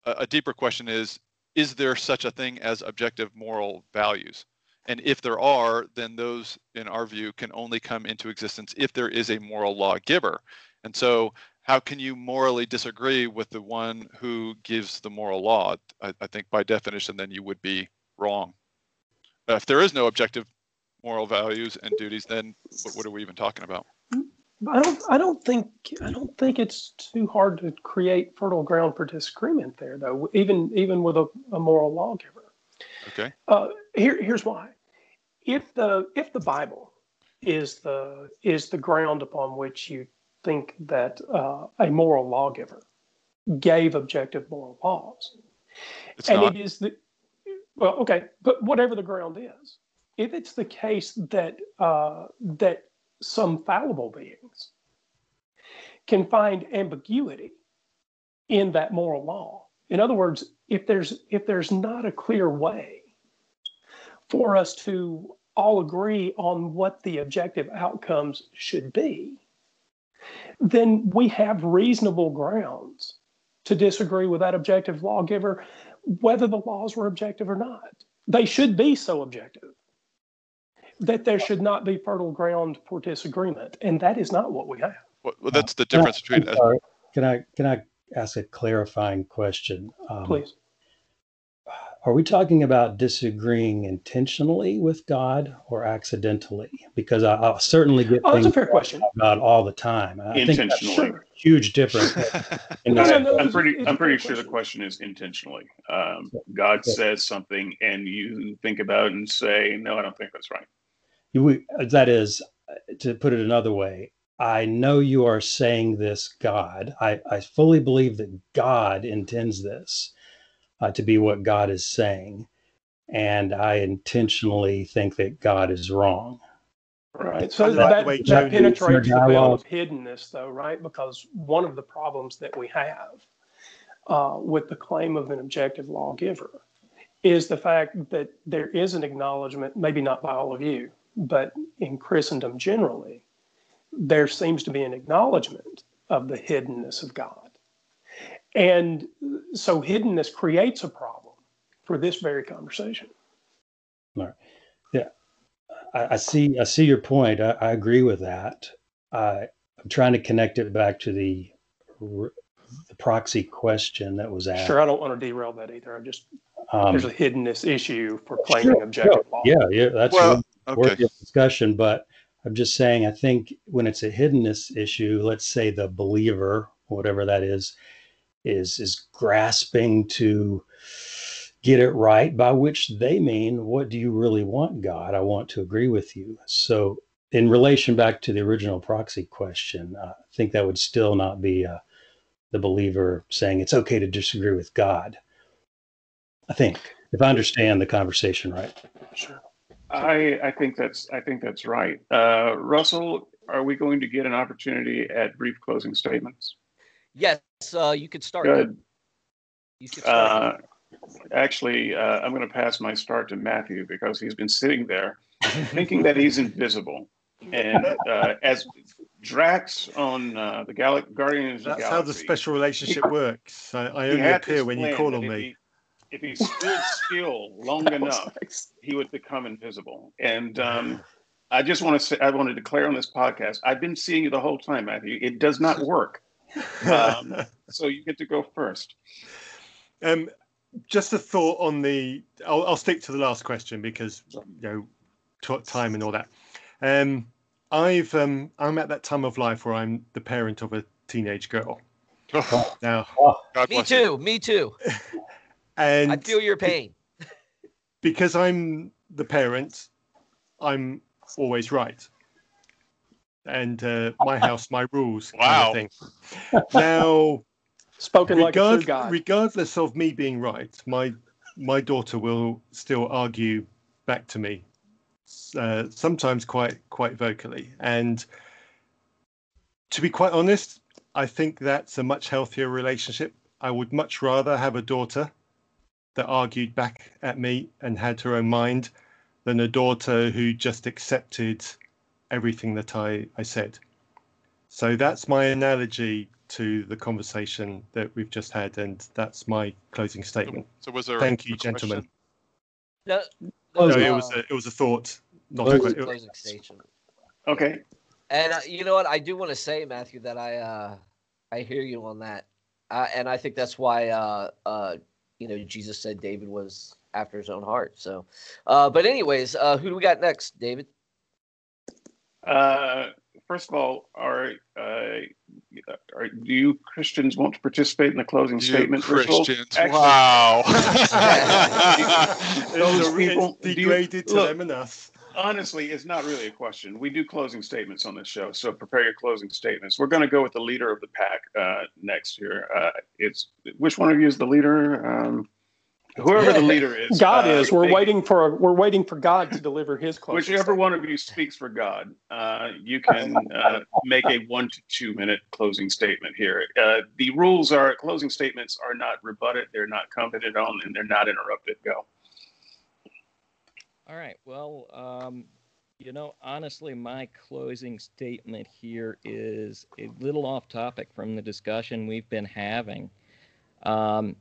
a, 0.05 0.13
a 0.19 0.27
deeper 0.27 0.53
question: 0.53 0.89
is 0.89 1.19
is 1.55 1.75
there 1.75 1.97
such 1.97 2.25
a 2.25 2.31
thing 2.31 2.59
as 2.61 2.83
objective 2.83 3.31
moral 3.35 3.85
values? 3.93 4.47
And 4.87 5.01
if 5.05 5.21
there 5.21 5.39
are, 5.39 5.87
then 5.95 6.17
those, 6.17 6.59
in 6.75 6.89
our 6.89 7.07
view, 7.07 7.33
can 7.33 7.51
only 7.55 7.79
come 7.79 8.07
into 8.07 8.29
existence 8.29 8.75
if 8.77 8.93
there 8.93 9.09
is 9.09 9.31
a 9.31 9.39
moral 9.39 9.77
lawgiver. 9.77 10.41
And 10.85 10.95
so, 10.95 11.33
how 11.63 11.79
can 11.79 12.01
you 12.01 12.17
morally 12.17 12.67
disagree 12.67 13.29
with 13.29 13.49
the 13.51 13.63
one 13.63 14.09
who 14.19 14.55
gives 14.65 15.01
the 15.01 15.11
moral 15.11 15.43
law? 15.43 15.77
I, 16.03 16.13
I 16.21 16.27
think 16.27 16.51
by 16.51 16.65
definition, 16.65 17.17
then 17.17 17.31
you 17.31 17.43
would 17.45 17.63
be 17.63 17.89
wrong. 18.19 18.55
If 19.47 19.67
there 19.67 19.81
is 19.81 19.95
no 19.95 20.09
objective 20.09 20.47
moral 21.05 21.27
values 21.27 21.77
and 21.83 21.93
duties, 21.97 22.25
then 22.25 22.55
what, 22.83 22.97
what 22.97 23.07
are 23.07 23.11
we 23.11 23.23
even 23.23 23.37
talking 23.37 23.65
about? 23.65 23.87
I 24.69 24.81
don't. 24.81 25.03
I 25.09 25.19
don't 25.19 25.43
think. 25.45 25.67
I 26.01 26.13
don't 26.13 26.37
think 26.39 26.59
it's 26.59 26.93
too 27.13 27.27
hard 27.27 27.59
to 27.59 27.73
create 27.83 28.37
fertile 28.37 28.63
ground 28.63 28.95
for 28.97 29.05
disagreement 29.05 29.77
there, 29.77 29.99
though. 29.99 30.29
Even 30.35 30.71
even 30.77 31.03
with 31.03 31.17
a, 31.17 31.27
a 31.53 31.59
moral 31.59 31.93
lawgiver. 31.93 32.52
Okay. 33.09 33.33
Uh, 33.49 33.69
here, 33.95 34.23
here's 34.23 34.45
why. 34.45 34.71
If 35.45 35.75
the 35.75 36.09
if 36.15 36.33
the 36.33 36.41
Bible 36.41 36.93
is 37.43 37.81
the 37.81 38.29
is 38.43 38.69
the 38.69 38.79
ground 38.79 39.23
upon 39.23 39.57
which 39.57 39.91
you 39.91 40.07
think 40.45 40.75
that 40.81 41.21
uh, 41.33 41.67
a 41.79 41.91
moral 41.91 42.29
lawgiver 42.29 42.83
gave 43.59 43.95
objective 43.95 44.49
moral 44.51 44.79
laws, 44.85 45.37
it's 46.17 46.29
and 46.29 46.43
not. 46.43 46.57
it 46.57 46.61
is 46.61 46.79
the 46.79 46.97
well, 47.77 47.95
okay, 47.95 48.25
but 48.43 48.63
whatever 48.63 48.95
the 48.95 49.03
ground 49.03 49.39
is, 49.39 49.79
if 50.17 50.33
it's 50.33 50.53
the 50.53 50.65
case 50.65 51.13
that 51.31 51.57
uh, 51.79 52.27
that 52.41 52.85
some 53.21 53.65
fallible 53.65 54.11
beings 54.11 54.71
can 56.07 56.27
find 56.27 56.67
ambiguity 56.73 57.53
in 58.49 58.73
that 58.73 58.93
moral 58.93 59.25
law. 59.25 59.67
In 59.89 60.01
other 60.01 60.15
words, 60.15 60.45
if 60.69 60.87
there's 60.87 61.25
if 61.31 61.47
there's 61.47 61.71
not 61.71 62.07
a 62.07 62.13
clear 62.13 62.49
way 62.49 63.03
for 64.29 64.57
us 64.57 64.75
to 64.75 65.37
all 65.55 65.81
agree 65.81 66.33
on 66.39 66.73
what 66.73 67.03
the 67.03 67.19
objective 67.19 67.69
outcomes 67.75 68.45
should 68.55 68.93
be, 68.93 69.37
then 70.61 71.11
we 71.11 71.29
have 71.29 71.63
reasonable 71.63 72.31
grounds 72.31 73.17
to 73.65 73.75
disagree 73.75 74.27
with 74.27 74.41
that 74.41 74.55
objective 74.55 75.03
lawgiver, 75.03 75.65
whether 76.05 76.47
the 76.47 76.59
laws 76.59 76.97
were 76.97 77.07
objective 77.07 77.49
or 77.49 77.57
not. 77.57 77.93
They 78.27 78.45
should 78.45 78.77
be 78.77 78.95
so 78.95 79.23
objective 79.23 79.75
that 81.01 81.25
there 81.25 81.39
should 81.39 81.61
not 81.61 81.85
be 81.85 81.99
fertile 81.99 82.31
ground 82.31 82.79
for 82.87 83.01
disagreement, 83.01 83.77
and 83.83 84.01
that 84.01 84.19
is 84.19 84.33
not 84.33 84.53
what 84.53 84.69
we 84.69 84.81
have. 84.81 84.95
Well, 85.23 85.35
well 85.41 85.51
that's 85.51 85.75
the 85.75 85.85
difference 85.85 86.19
uh, 86.19 86.39
between. 86.39 86.79
Can 87.15 87.25
I 87.25 87.45
can 87.57 87.67
I 87.67 87.83
ask 88.17 88.37
a 88.37 88.43
clarifying 88.43 89.25
question? 89.25 89.91
Um, 90.09 90.25
Please 90.25 90.55
are 92.05 92.13
we 92.13 92.25
talking 92.25 92.65
about 92.65 92.97
disagreeing 92.97 93.85
intentionally 93.85 94.79
with 94.79 95.07
God 95.07 95.55
or 95.69 95.85
accidentally? 95.85 96.71
Because 96.97 97.23
I, 97.23 97.39
will 97.39 97.61
certainly 97.61 98.05
get 98.05 98.23
oh, 98.25 98.35
that's 98.35 98.47
a 98.47 98.53
fair 98.53 98.67
question. 98.67 99.01
God 99.19 99.39
all 99.39 99.63
the 99.63 99.73
time. 99.73 100.21
I 100.21 100.35
intentionally, 100.35 100.97
think 100.97 101.17
huge 101.37 101.73
difference. 101.73 102.17
no, 102.87 103.05
no, 103.05 103.19
no, 103.19 103.39
I'm 103.39 103.53
pretty. 103.53 103.87
I'm 103.87 103.97
pretty 103.97 104.19
sure 104.19 104.35
the 104.35 104.43
question 104.43 104.83
is 104.83 105.01
intentionally. 105.01 105.65
Um, 105.89 106.33
God 106.55 106.81
yeah. 106.85 106.95
says 106.95 107.25
something, 107.25 107.73
and 107.81 108.09
you 108.09 108.59
think 108.63 108.81
about 108.81 109.07
it 109.07 109.13
and 109.13 109.29
say, 109.29 109.79
"No, 109.81 109.97
I 109.97 110.03
don't 110.03 110.17
think 110.17 110.31
that's 110.33 110.51
right." 110.51 110.67
You, 111.33 111.63
that 111.89 112.09
is, 112.09 112.43
to 113.01 113.15
put 113.15 113.33
it 113.33 113.41
another 113.41 113.73
way, 113.73 114.11
I 114.39 114.65
know 114.67 115.01
you 115.01 115.27
are 115.27 115.41
saying 115.41 115.97
this, 115.99 116.29
God. 116.41 116.95
I, 117.01 117.21
I 117.31 117.41
fully 117.41 117.81
believe 117.81 118.17
that 118.19 118.41
God 118.55 119.05
intends 119.05 119.63
this 119.63 120.13
uh, 120.81 120.91
to 120.93 121.03
be 121.03 121.19
what 121.19 121.43
God 121.45 121.71
is 121.71 121.87
saying. 121.87 122.49
and 123.09 123.55
I 123.55 123.77
intentionally 123.77 124.85
think 124.85 125.17
that 125.17 125.41
God 125.41 125.71
is 125.71 125.91
wrong. 125.91 126.41
Right. 127.15 127.53
So 127.53 127.71
that, 127.75 128.07
that, 128.07 128.27
that 128.27 128.51
penetrates 128.51 129.09
the 129.09 129.25
veil 129.29 129.53
of 129.53 129.65
hiddenness, 129.65 130.31
though, 130.31 130.49
right? 130.49 130.83
Because 130.83 131.27
one 131.35 131.65
of 131.65 131.77
the 131.77 131.83
problems 131.83 132.39
that 132.39 132.57
we 132.57 132.69
have 132.69 133.21
uh, 134.09 134.39
with 134.41 134.69
the 134.69 134.77
claim 134.77 135.17
of 135.17 135.31
an 135.31 135.39
objective 135.39 135.89
lawgiver 135.89 136.63
is 137.23 137.49
the 137.49 137.57
fact 137.57 138.11
that 138.11 138.31
there 138.47 138.69
is 138.69 138.95
an 138.95 139.05
acknowledgement, 139.05 139.77
maybe 139.77 140.01
not 140.01 140.23
by 140.23 140.33
all 140.33 140.55
of 140.55 140.63
you, 140.63 140.91
but 141.17 141.53
in 141.81 141.99
Christendom 141.99 142.59
generally, 142.59 143.22
there 143.93 144.29
seems 144.29 144.63
to 144.65 144.71
be 144.71 144.83
an 144.83 144.95
acknowledgement 144.95 145.85
of 146.09 146.29
the 146.29 146.39
hiddenness 146.39 147.03
of 147.03 147.15
God. 147.15 147.51
And 148.55 149.07
so 149.55 149.81
hiddenness 149.81 150.33
creates 150.33 150.85
a 150.85 150.89
problem 150.89 151.35
for 151.85 151.99
this 151.99 152.17
very 152.21 152.45
conversation. 152.45 153.09
Right. 154.15 154.35
Yeah. 154.93 155.09
I, 155.95 156.15
I 156.15 156.17
see 156.17 156.59
I 156.61 156.65
see 156.65 156.85
your 156.85 156.99
point. 156.99 157.41
I, 157.41 157.53
I 157.53 157.73
agree 157.73 158.03
with 158.03 158.21
that. 158.21 158.69
I, 159.11 159.47
I'm 159.83 159.89
trying 159.89 160.13
to 160.13 160.21
connect 160.21 160.59
it 160.59 160.73
back 160.73 161.01
to 161.01 161.13
the 161.13 161.51
the 162.01 162.95
proxy 162.99 163.43
question 163.43 164.17
that 164.17 164.31
was 164.31 164.49
asked. 164.49 164.67
Sure, 164.67 164.81
I 164.81 164.87
don't 164.87 165.01
want 165.01 165.19
to 165.19 165.27
derail 165.27 165.53
that 165.55 165.71
either. 165.71 165.95
I'm 165.97 166.05
just 166.05 166.27
um, 166.73 166.93
there's 166.93 167.05
a 167.05 167.13
hiddenness 167.13 167.67
issue 167.67 168.19
for 168.27 168.39
claiming 168.47 168.75
sure, 168.77 168.83
objective 168.83 169.27
law. 169.31 169.43
Yeah, 169.45 169.57
yeah, 169.71 169.89
that's 169.89 170.15
well, 170.15 170.43
okay. 170.69 170.81
worth 170.81 170.97
discussion. 170.97 171.77
But 171.77 172.07
I'm 172.45 172.55
just 172.55 172.75
saying, 172.75 173.07
I 173.07 173.13
think 173.13 173.55
when 173.67 173.87
it's 173.87 174.03
a 174.03 174.11
hiddenness 174.11 174.77
issue, 174.77 175.21
let's 175.23 175.47
say 175.47 175.71
the 175.71 175.89
believer, 175.89 176.69
whatever 176.89 177.25
that 177.25 177.43
is, 177.43 177.77
is 178.45 178.81
is 178.81 179.07
grasping 179.13 180.09
to 180.09 180.65
get 181.63 181.79
it 181.79 181.91
right, 181.91 182.37
by 182.37 182.51
which 182.51 182.91
they 182.99 183.21
mean, 183.21 183.65
what 183.65 183.89
do 183.89 183.99
you 183.99 184.11
really 184.11 184.43
want, 184.43 184.81
God? 184.81 185.15
I 185.15 185.21
want 185.21 185.49
to 185.51 185.61
agree 185.61 185.89
with 185.89 186.17
you. 186.17 186.39
So, 186.47 186.99
in 187.31 187.49
relation 187.49 187.95
back 187.97 188.21
to 188.23 188.33
the 188.33 188.41
original 188.41 188.81
proxy 188.81 189.25
question, 189.25 189.97
I 190.03 190.13
think 190.35 190.53
that 190.53 190.67
would 190.67 190.79
still 190.79 191.15
not 191.15 191.41
be 191.41 191.65
uh, 191.65 191.79
the 192.51 192.59
believer 192.59 193.25
saying 193.31 193.61
it's 193.61 193.73
okay 193.75 193.99
to 194.01 194.07
disagree 194.07 194.53
with 194.53 194.75
God. 194.75 195.17
I 196.49 196.55
think, 196.55 196.79
if 197.13 197.23
I 197.23 197.31
understand 197.31 197.81
the 197.81 197.87
conversation 197.87 198.53
right. 198.53 198.75
Sure. 199.15 199.41
I, 199.93 200.41
I 200.43 200.51
think 200.51 200.77
that's 200.77 201.09
I 201.13 201.21
think 201.21 201.43
that's 201.43 201.67
right. 201.67 202.01
Uh, 202.11 202.57
Russell, 202.59 203.29
are 203.49 203.63
we 203.63 203.77
going 203.77 204.01
to 204.01 204.07
get 204.07 204.27
an 204.27 204.33
opportunity 204.33 205.09
at 205.09 205.37
brief 205.37 205.61
closing 205.61 205.95
statements? 205.95 206.57
Yes, 207.15 207.41
uh, 207.75 207.95
you 207.97 208.09
could 208.09 208.25
start. 208.25 208.47
Good. 208.47 208.77
You 209.79 209.89
could 209.89 210.03
start. 210.03 210.65
Uh, 210.93 210.97
actually, 211.33 211.95
uh, 211.95 212.21
I'm 212.21 212.31
going 212.35 212.47
to 212.47 212.53
pass 212.53 212.81
my 212.81 212.95
start 212.95 213.29
to 213.31 213.37
Matthew 213.37 213.87
because 213.87 214.19
he's 214.21 214.35
been 214.35 214.49
sitting 214.49 214.87
there 214.87 215.19
thinking 215.43 216.03
that 216.05 216.17
he's 216.17 216.39
invisible. 216.39 217.09
And 217.53 217.85
uh, 218.09 218.35
as 218.43 218.67
Drax 219.21 219.89
on 219.97 220.37
uh, 220.37 220.65
the 220.65 220.75
Gal- 220.75 221.03
Guardians 221.03 221.65
That's 221.65 221.83
of 221.83 221.91
the 221.91 221.91
how 221.91 222.03
the 222.03 222.15
special 222.15 222.53
relationship 222.53 223.11
works. 223.11 223.75
I, 223.75 223.87
I 223.87 224.09
only 224.11 224.29
appear 224.29 224.65
when 224.65 224.79
you 224.79 224.95
call 224.95 225.15
on 225.15 225.27
me. 225.27 225.57
He, 226.13 226.17
if 226.17 226.39
he 226.39 226.45
stood 226.45 226.79
still 227.07 227.53
long 227.57 227.87
enough, 227.93 228.33
nice. 228.43 228.73
he 228.83 228.95
would 228.95 229.11
become 229.11 229.47
invisible. 229.47 230.13
And 230.19 230.59
um, 230.59 231.03
I 231.51 231.63
just 231.63 231.83
want 231.83 232.01
to 232.01 232.07
say, 232.07 232.19
I 232.21 232.31
want 232.31 232.49
to 232.49 232.55
declare 232.55 232.87
on 232.87 232.95
this 232.95 233.11
podcast, 233.11 233.61
I've 233.65 233.81
been 233.81 233.97
seeing 233.97 234.25
you 234.25 234.31
the 234.31 234.41
whole 234.41 234.59
time, 234.59 234.87
Matthew. 234.87 235.19
It 235.21 235.39
does 235.39 235.61
not 235.61 235.81
work. 235.81 236.23
Um, 236.85 237.35
so 237.71 237.87
you 237.87 238.05
get 238.05 238.19
to 238.19 238.27
go 238.27 238.43
first. 238.43 238.97
Um, 240.03 240.29
just 240.87 241.13
a 241.13 241.19
thought 241.19 241.59
on 241.61 241.81
the. 241.81 242.23
I'll, 242.47 242.65
I'll, 242.67 242.77
stick 242.77 243.01
to 243.03 243.13
the 243.13 243.19
last 243.19 243.45
question 243.45 243.81
because 243.81 244.23
you 244.33 244.43
know 244.61 244.87
t- 245.43 245.63
time 245.65 245.95
and 245.95 246.03
all 246.03 246.13
that. 246.13 246.29
Um, 246.83 247.29
I've 247.71 248.15
um, 248.15 248.51
I'm 248.59 248.77
at 248.77 248.89
that 248.89 249.03
time 249.03 249.25
of 249.25 249.39
life 249.39 249.65
where 249.65 249.75
I'm 249.75 250.05
the 250.13 250.21
parent 250.21 250.61
of 250.61 250.75
a 250.75 250.85
teenage 251.09 251.49
girl. 251.49 251.81
now, 252.83 253.07
oh, 253.19 253.37
me 253.71 253.83
too. 253.83 253.97
You. 253.97 254.19
Me 254.19 254.39
too. 254.39 254.75
And 255.83 256.13
I 256.13 256.17
feel 256.17 256.41
your 256.41 256.57
pain. 256.57 256.95
because 258.01 258.35
I'm 258.35 258.93
the 259.11 259.25
parent, 259.25 259.89
I'm 260.61 261.03
always 261.37 261.73
right. 261.73 262.07
And 263.45 263.83
uh, 263.83 264.13
my 264.21 264.39
house, 264.39 264.71
my 264.71 264.87
rules. 264.93 265.33
Wow. 265.37 265.73
Kind 265.73 265.91
of 266.53 266.63
now 266.75 267.45
Spoken 268.03 268.39
Regard, 268.39 268.57
like 268.57 268.57
a 268.57 268.77
true 268.77 268.87
God. 268.87 269.13
Regardless 269.13 269.79
of 269.79 269.95
me 269.95 270.13
being 270.13 270.41
right, 270.41 270.77
my 270.87 271.15
my 271.57 271.81
daughter 271.81 272.19
will 272.19 272.61
still 272.73 273.07
argue 273.07 273.65
back 274.07 274.27
to 274.29 274.41
me, 274.41 274.65
uh, 275.57 275.85
sometimes 275.89 276.45
quite 276.45 276.79
quite 276.91 277.15
vocally. 277.15 277.73
And 277.79 278.25
to 279.91 280.01
be 280.01 280.11
quite 280.11 280.33
honest, 280.33 280.81
I 281.15 281.27
think 281.27 281.61
that's 281.61 281.99
a 281.99 282.03
much 282.03 282.29
healthier 282.29 282.69
relationship. 282.69 283.35
I 283.61 283.71
would 283.71 283.93
much 283.93 284.21
rather 284.21 284.57
have 284.57 284.75
a 284.75 284.83
daughter 284.83 285.31
that 286.15 286.27
argued 286.27 286.75
back 286.75 287.13
at 287.23 287.39
me 287.39 287.69
and 287.81 287.99
had 287.99 288.21
her 288.21 288.37
own 288.37 288.49
mind 288.49 288.91
than 289.45 289.61
a 289.61 289.69
daughter 289.69 290.31
who 290.31 290.53
just 290.53 290.87
accepted 290.87 291.65
everything 292.31 292.75
that 292.75 292.95
I, 292.97 293.27
I 293.37 293.43
said. 293.43 293.79
So 294.69 294.97
that's 294.97 295.29
my 295.29 295.47
analogy 295.47 296.29
to 296.49 296.85
the 296.85 296.97
conversation 296.97 297.83
that 297.93 298.15
we've 298.15 298.31
just 298.31 298.53
had, 298.53 298.79
and 298.79 299.07
that's 299.15 299.49
my 299.49 299.75
closing 299.91 300.23
statement. 300.23 300.67
So, 300.81 300.93
was 300.93 301.07
there? 301.07 301.19
Thank 301.19 301.47
you, 301.47 301.57
gentlemen. 301.57 302.07
No, 303.07 303.23
no, 303.75 303.89
it 303.89 304.11
was 304.11 304.31
a, 304.33 304.41
it 304.41 304.53
was 304.53 304.67
a 304.67 304.71
thought, 304.71 305.19
not 305.51 305.69
a 305.69 305.79
closing, 305.79 306.03
closing 306.03 306.31
statement. 306.35 306.83
Okay. 307.49 307.81
And 308.31 308.53
uh, 308.53 308.61
you 308.67 308.85
know 308.85 308.95
what? 308.95 309.07
I 309.07 309.19
do 309.19 309.37
want 309.37 309.51
to 309.51 309.55
say, 309.55 309.85
Matthew, 309.85 310.21
that 310.21 310.39
I 310.39 310.59
uh, 310.59 310.97
I 311.51 311.61
hear 311.61 311.83
you 311.83 312.05
on 312.07 312.19
that, 312.21 312.47
uh, 312.91 313.07
and 313.15 313.29
I 313.29 313.37
think 313.37 313.55
that's 313.55 313.79
why 313.79 314.09
uh, 314.09 314.51
uh, 314.65 314.97
you 315.43 315.49
know 315.49 315.59
Jesus 315.65 316.01
said 316.01 316.21
David 316.21 316.49
was 316.49 316.95
after 317.15 317.39
his 317.39 317.51
own 317.51 317.63
heart. 317.63 317.99
So, 317.99 318.25
uh, 318.67 318.91
but 318.91 319.05
anyways, 319.05 319.57
uh, 319.57 319.77
who 319.77 319.91
do 319.91 319.95
we 319.95 320.03
got 320.03 320.21
next, 320.21 320.59
David? 320.59 320.87
Uh, 322.47 323.09
first 323.47 323.69
of 323.69 323.75
all, 323.75 324.09
are, 324.15 324.53
uh, 324.77 325.21
are 326.17 326.29
do 326.29 326.53
you 326.53 326.79
Christians 326.85 327.37
want 327.37 327.55
to 327.55 327.61
participate 327.61 328.11
in 328.11 328.17
the 328.17 328.25
closing 328.25 328.59
you 328.59 328.65
statement? 328.65 329.05
Christians, 329.05 329.77
Actually, 329.77 329.93
wow! 329.93 330.63
Those 332.73 333.15
people 333.15 333.59
degraded 333.63 334.27
to 334.29 334.35
look, 334.35 334.49
them 334.49 334.61
enough. 334.61 335.12
Honestly, 335.37 335.91
it's 335.91 336.05
not 336.05 336.25
really 336.25 336.47
a 336.47 336.51
question. 336.51 336.99
We 336.99 337.11
do 337.11 337.25
closing 337.25 337.63
statements 337.63 338.07
on 338.07 338.15
this 338.15 338.29
show, 338.29 338.53
so 338.53 338.73
prepare 338.73 339.05
your 339.05 339.15
closing 339.15 339.51
statements. 339.51 339.99
We're 339.99 340.07
going 340.07 340.23
to 340.23 340.29
go 340.29 340.43
with 340.43 340.53
the 340.53 340.61
leader 340.61 340.91
of 340.91 341.01
the 341.01 341.09
pack 341.09 341.43
uh, 341.59 341.85
next 342.03 342.41
year. 342.41 342.69
Uh, 342.75 342.91
it's 343.19 343.49
which 343.79 343.99
one 343.99 344.11
of 344.11 344.21
you 344.21 344.27
is 344.27 344.39
the 344.39 344.47
leader? 344.47 345.07
Um, 345.07 345.49
whoever 346.17 346.53
the 346.53 346.61
leader 346.61 346.95
is. 347.11 347.19
God 347.19 347.47
uh, 347.47 347.53
is. 347.53 347.73
We're 347.73 347.91
waiting 347.91 348.23
for 348.23 348.55
we're 348.57 348.73
waiting 348.73 349.05
for 349.05 349.17
God 349.17 349.51
to 349.53 349.61
deliver 349.61 349.97
His 349.97 350.19
closing. 350.19 350.37
Whichever 350.37 350.59
statement. 350.59 350.79
one 350.79 350.93
of 350.93 351.05
you 351.05 351.17
speaks 351.17 351.57
for 351.57 351.69
God, 351.69 352.15
uh, 352.31 352.71
you 352.83 353.01
can 353.01 353.37
uh, 353.55 353.81
make 354.05 354.25
a 354.27 354.39
one 354.47 354.69
to 354.69 354.83
two 354.89 355.15
minute 355.15 355.41
closing 355.51 355.89
statement 355.91 356.35
here. 356.37 356.65
Uh, 356.81 356.99
the 357.17 357.31
rules 357.31 357.73
are 357.73 357.95
closing 357.95 358.31
statements 358.31 358.79
are 358.85 358.95
not 358.95 359.19
rebutted, 359.23 359.69
they're 359.73 359.87
not 359.87 360.11
commented 360.11 360.57
on, 360.57 360.81
and 360.85 360.95
they're 360.95 361.05
not 361.05 361.29
interrupted. 361.29 361.77
Go. 361.85 362.07
All 364.09 364.17
right. 364.17 364.37
Well, 364.45 364.87
um, 364.93 365.45
you 365.99 366.13
know, 366.13 366.35
honestly, 366.43 366.95
my 366.95 367.29
closing 367.49 367.99
statement 368.01 368.67
here 368.67 369.19
is 369.25 369.87
a 369.99 370.11
little 370.19 370.45
off 370.45 370.69
topic 370.69 371.09
from 371.15 371.37
the 371.37 371.43
discussion 371.43 372.09
we've 372.09 372.29
been 372.29 372.45
having. 372.45 373.09
Um, 373.85 374.35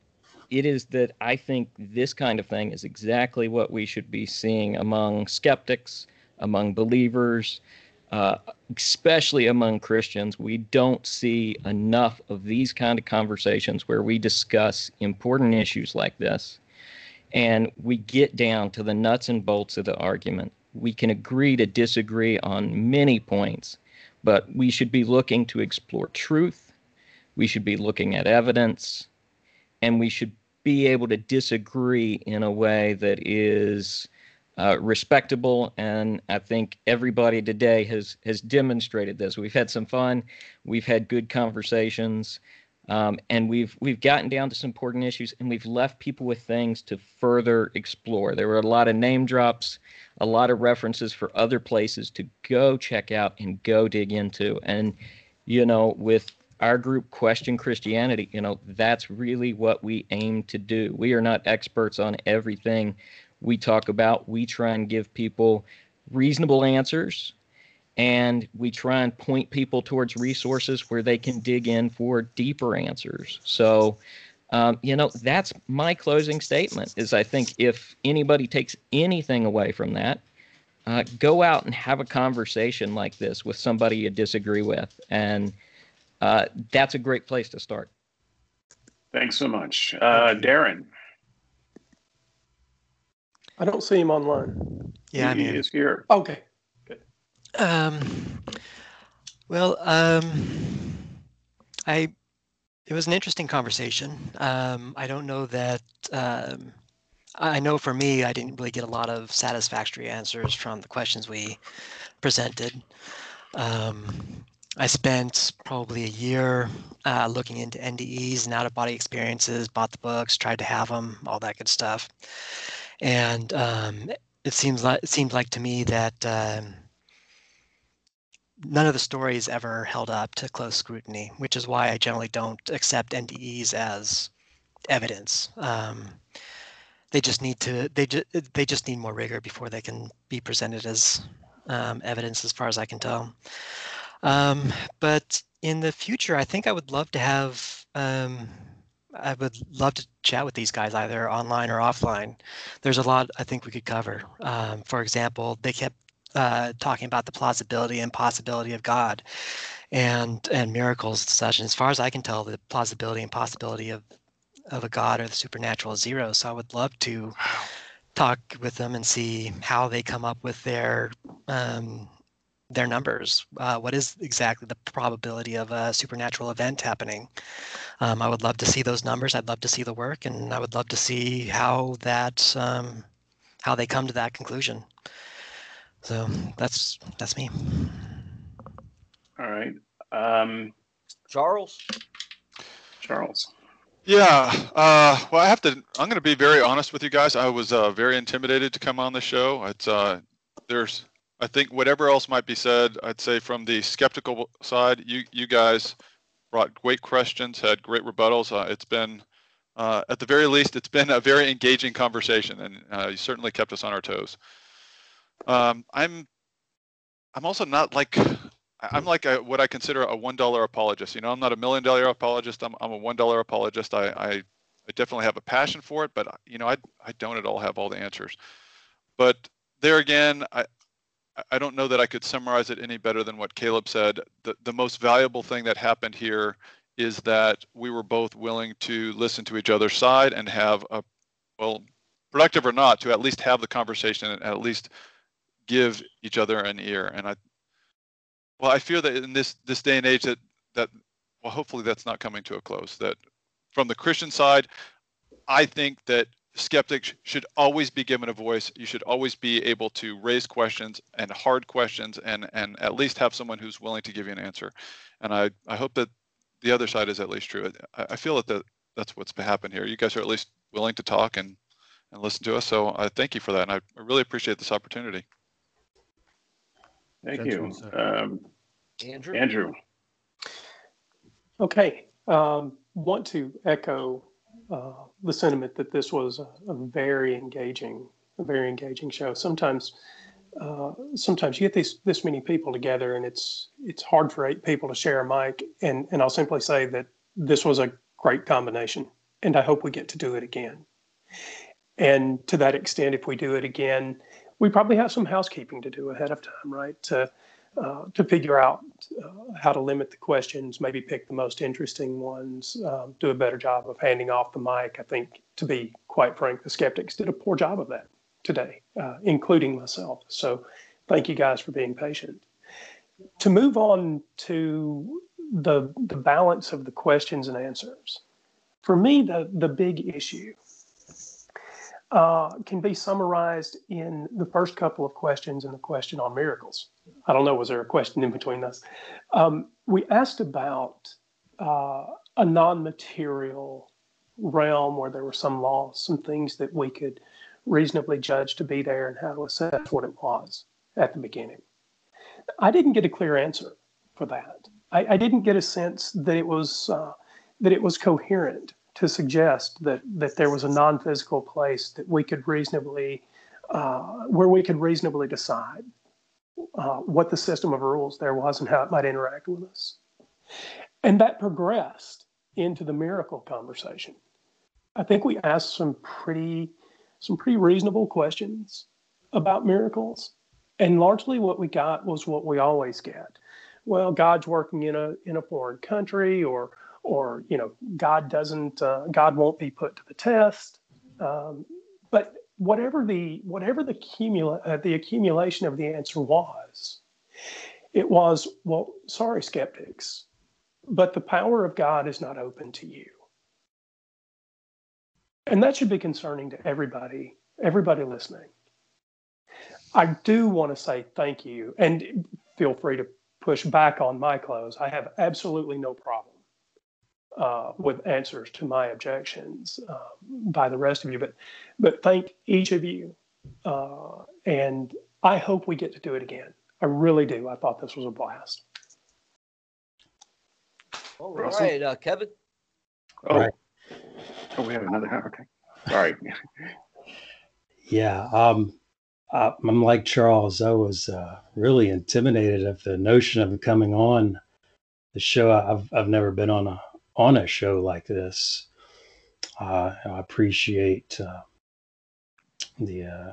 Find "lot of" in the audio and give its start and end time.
48.68-48.98, 50.26-50.60, 108.88-109.32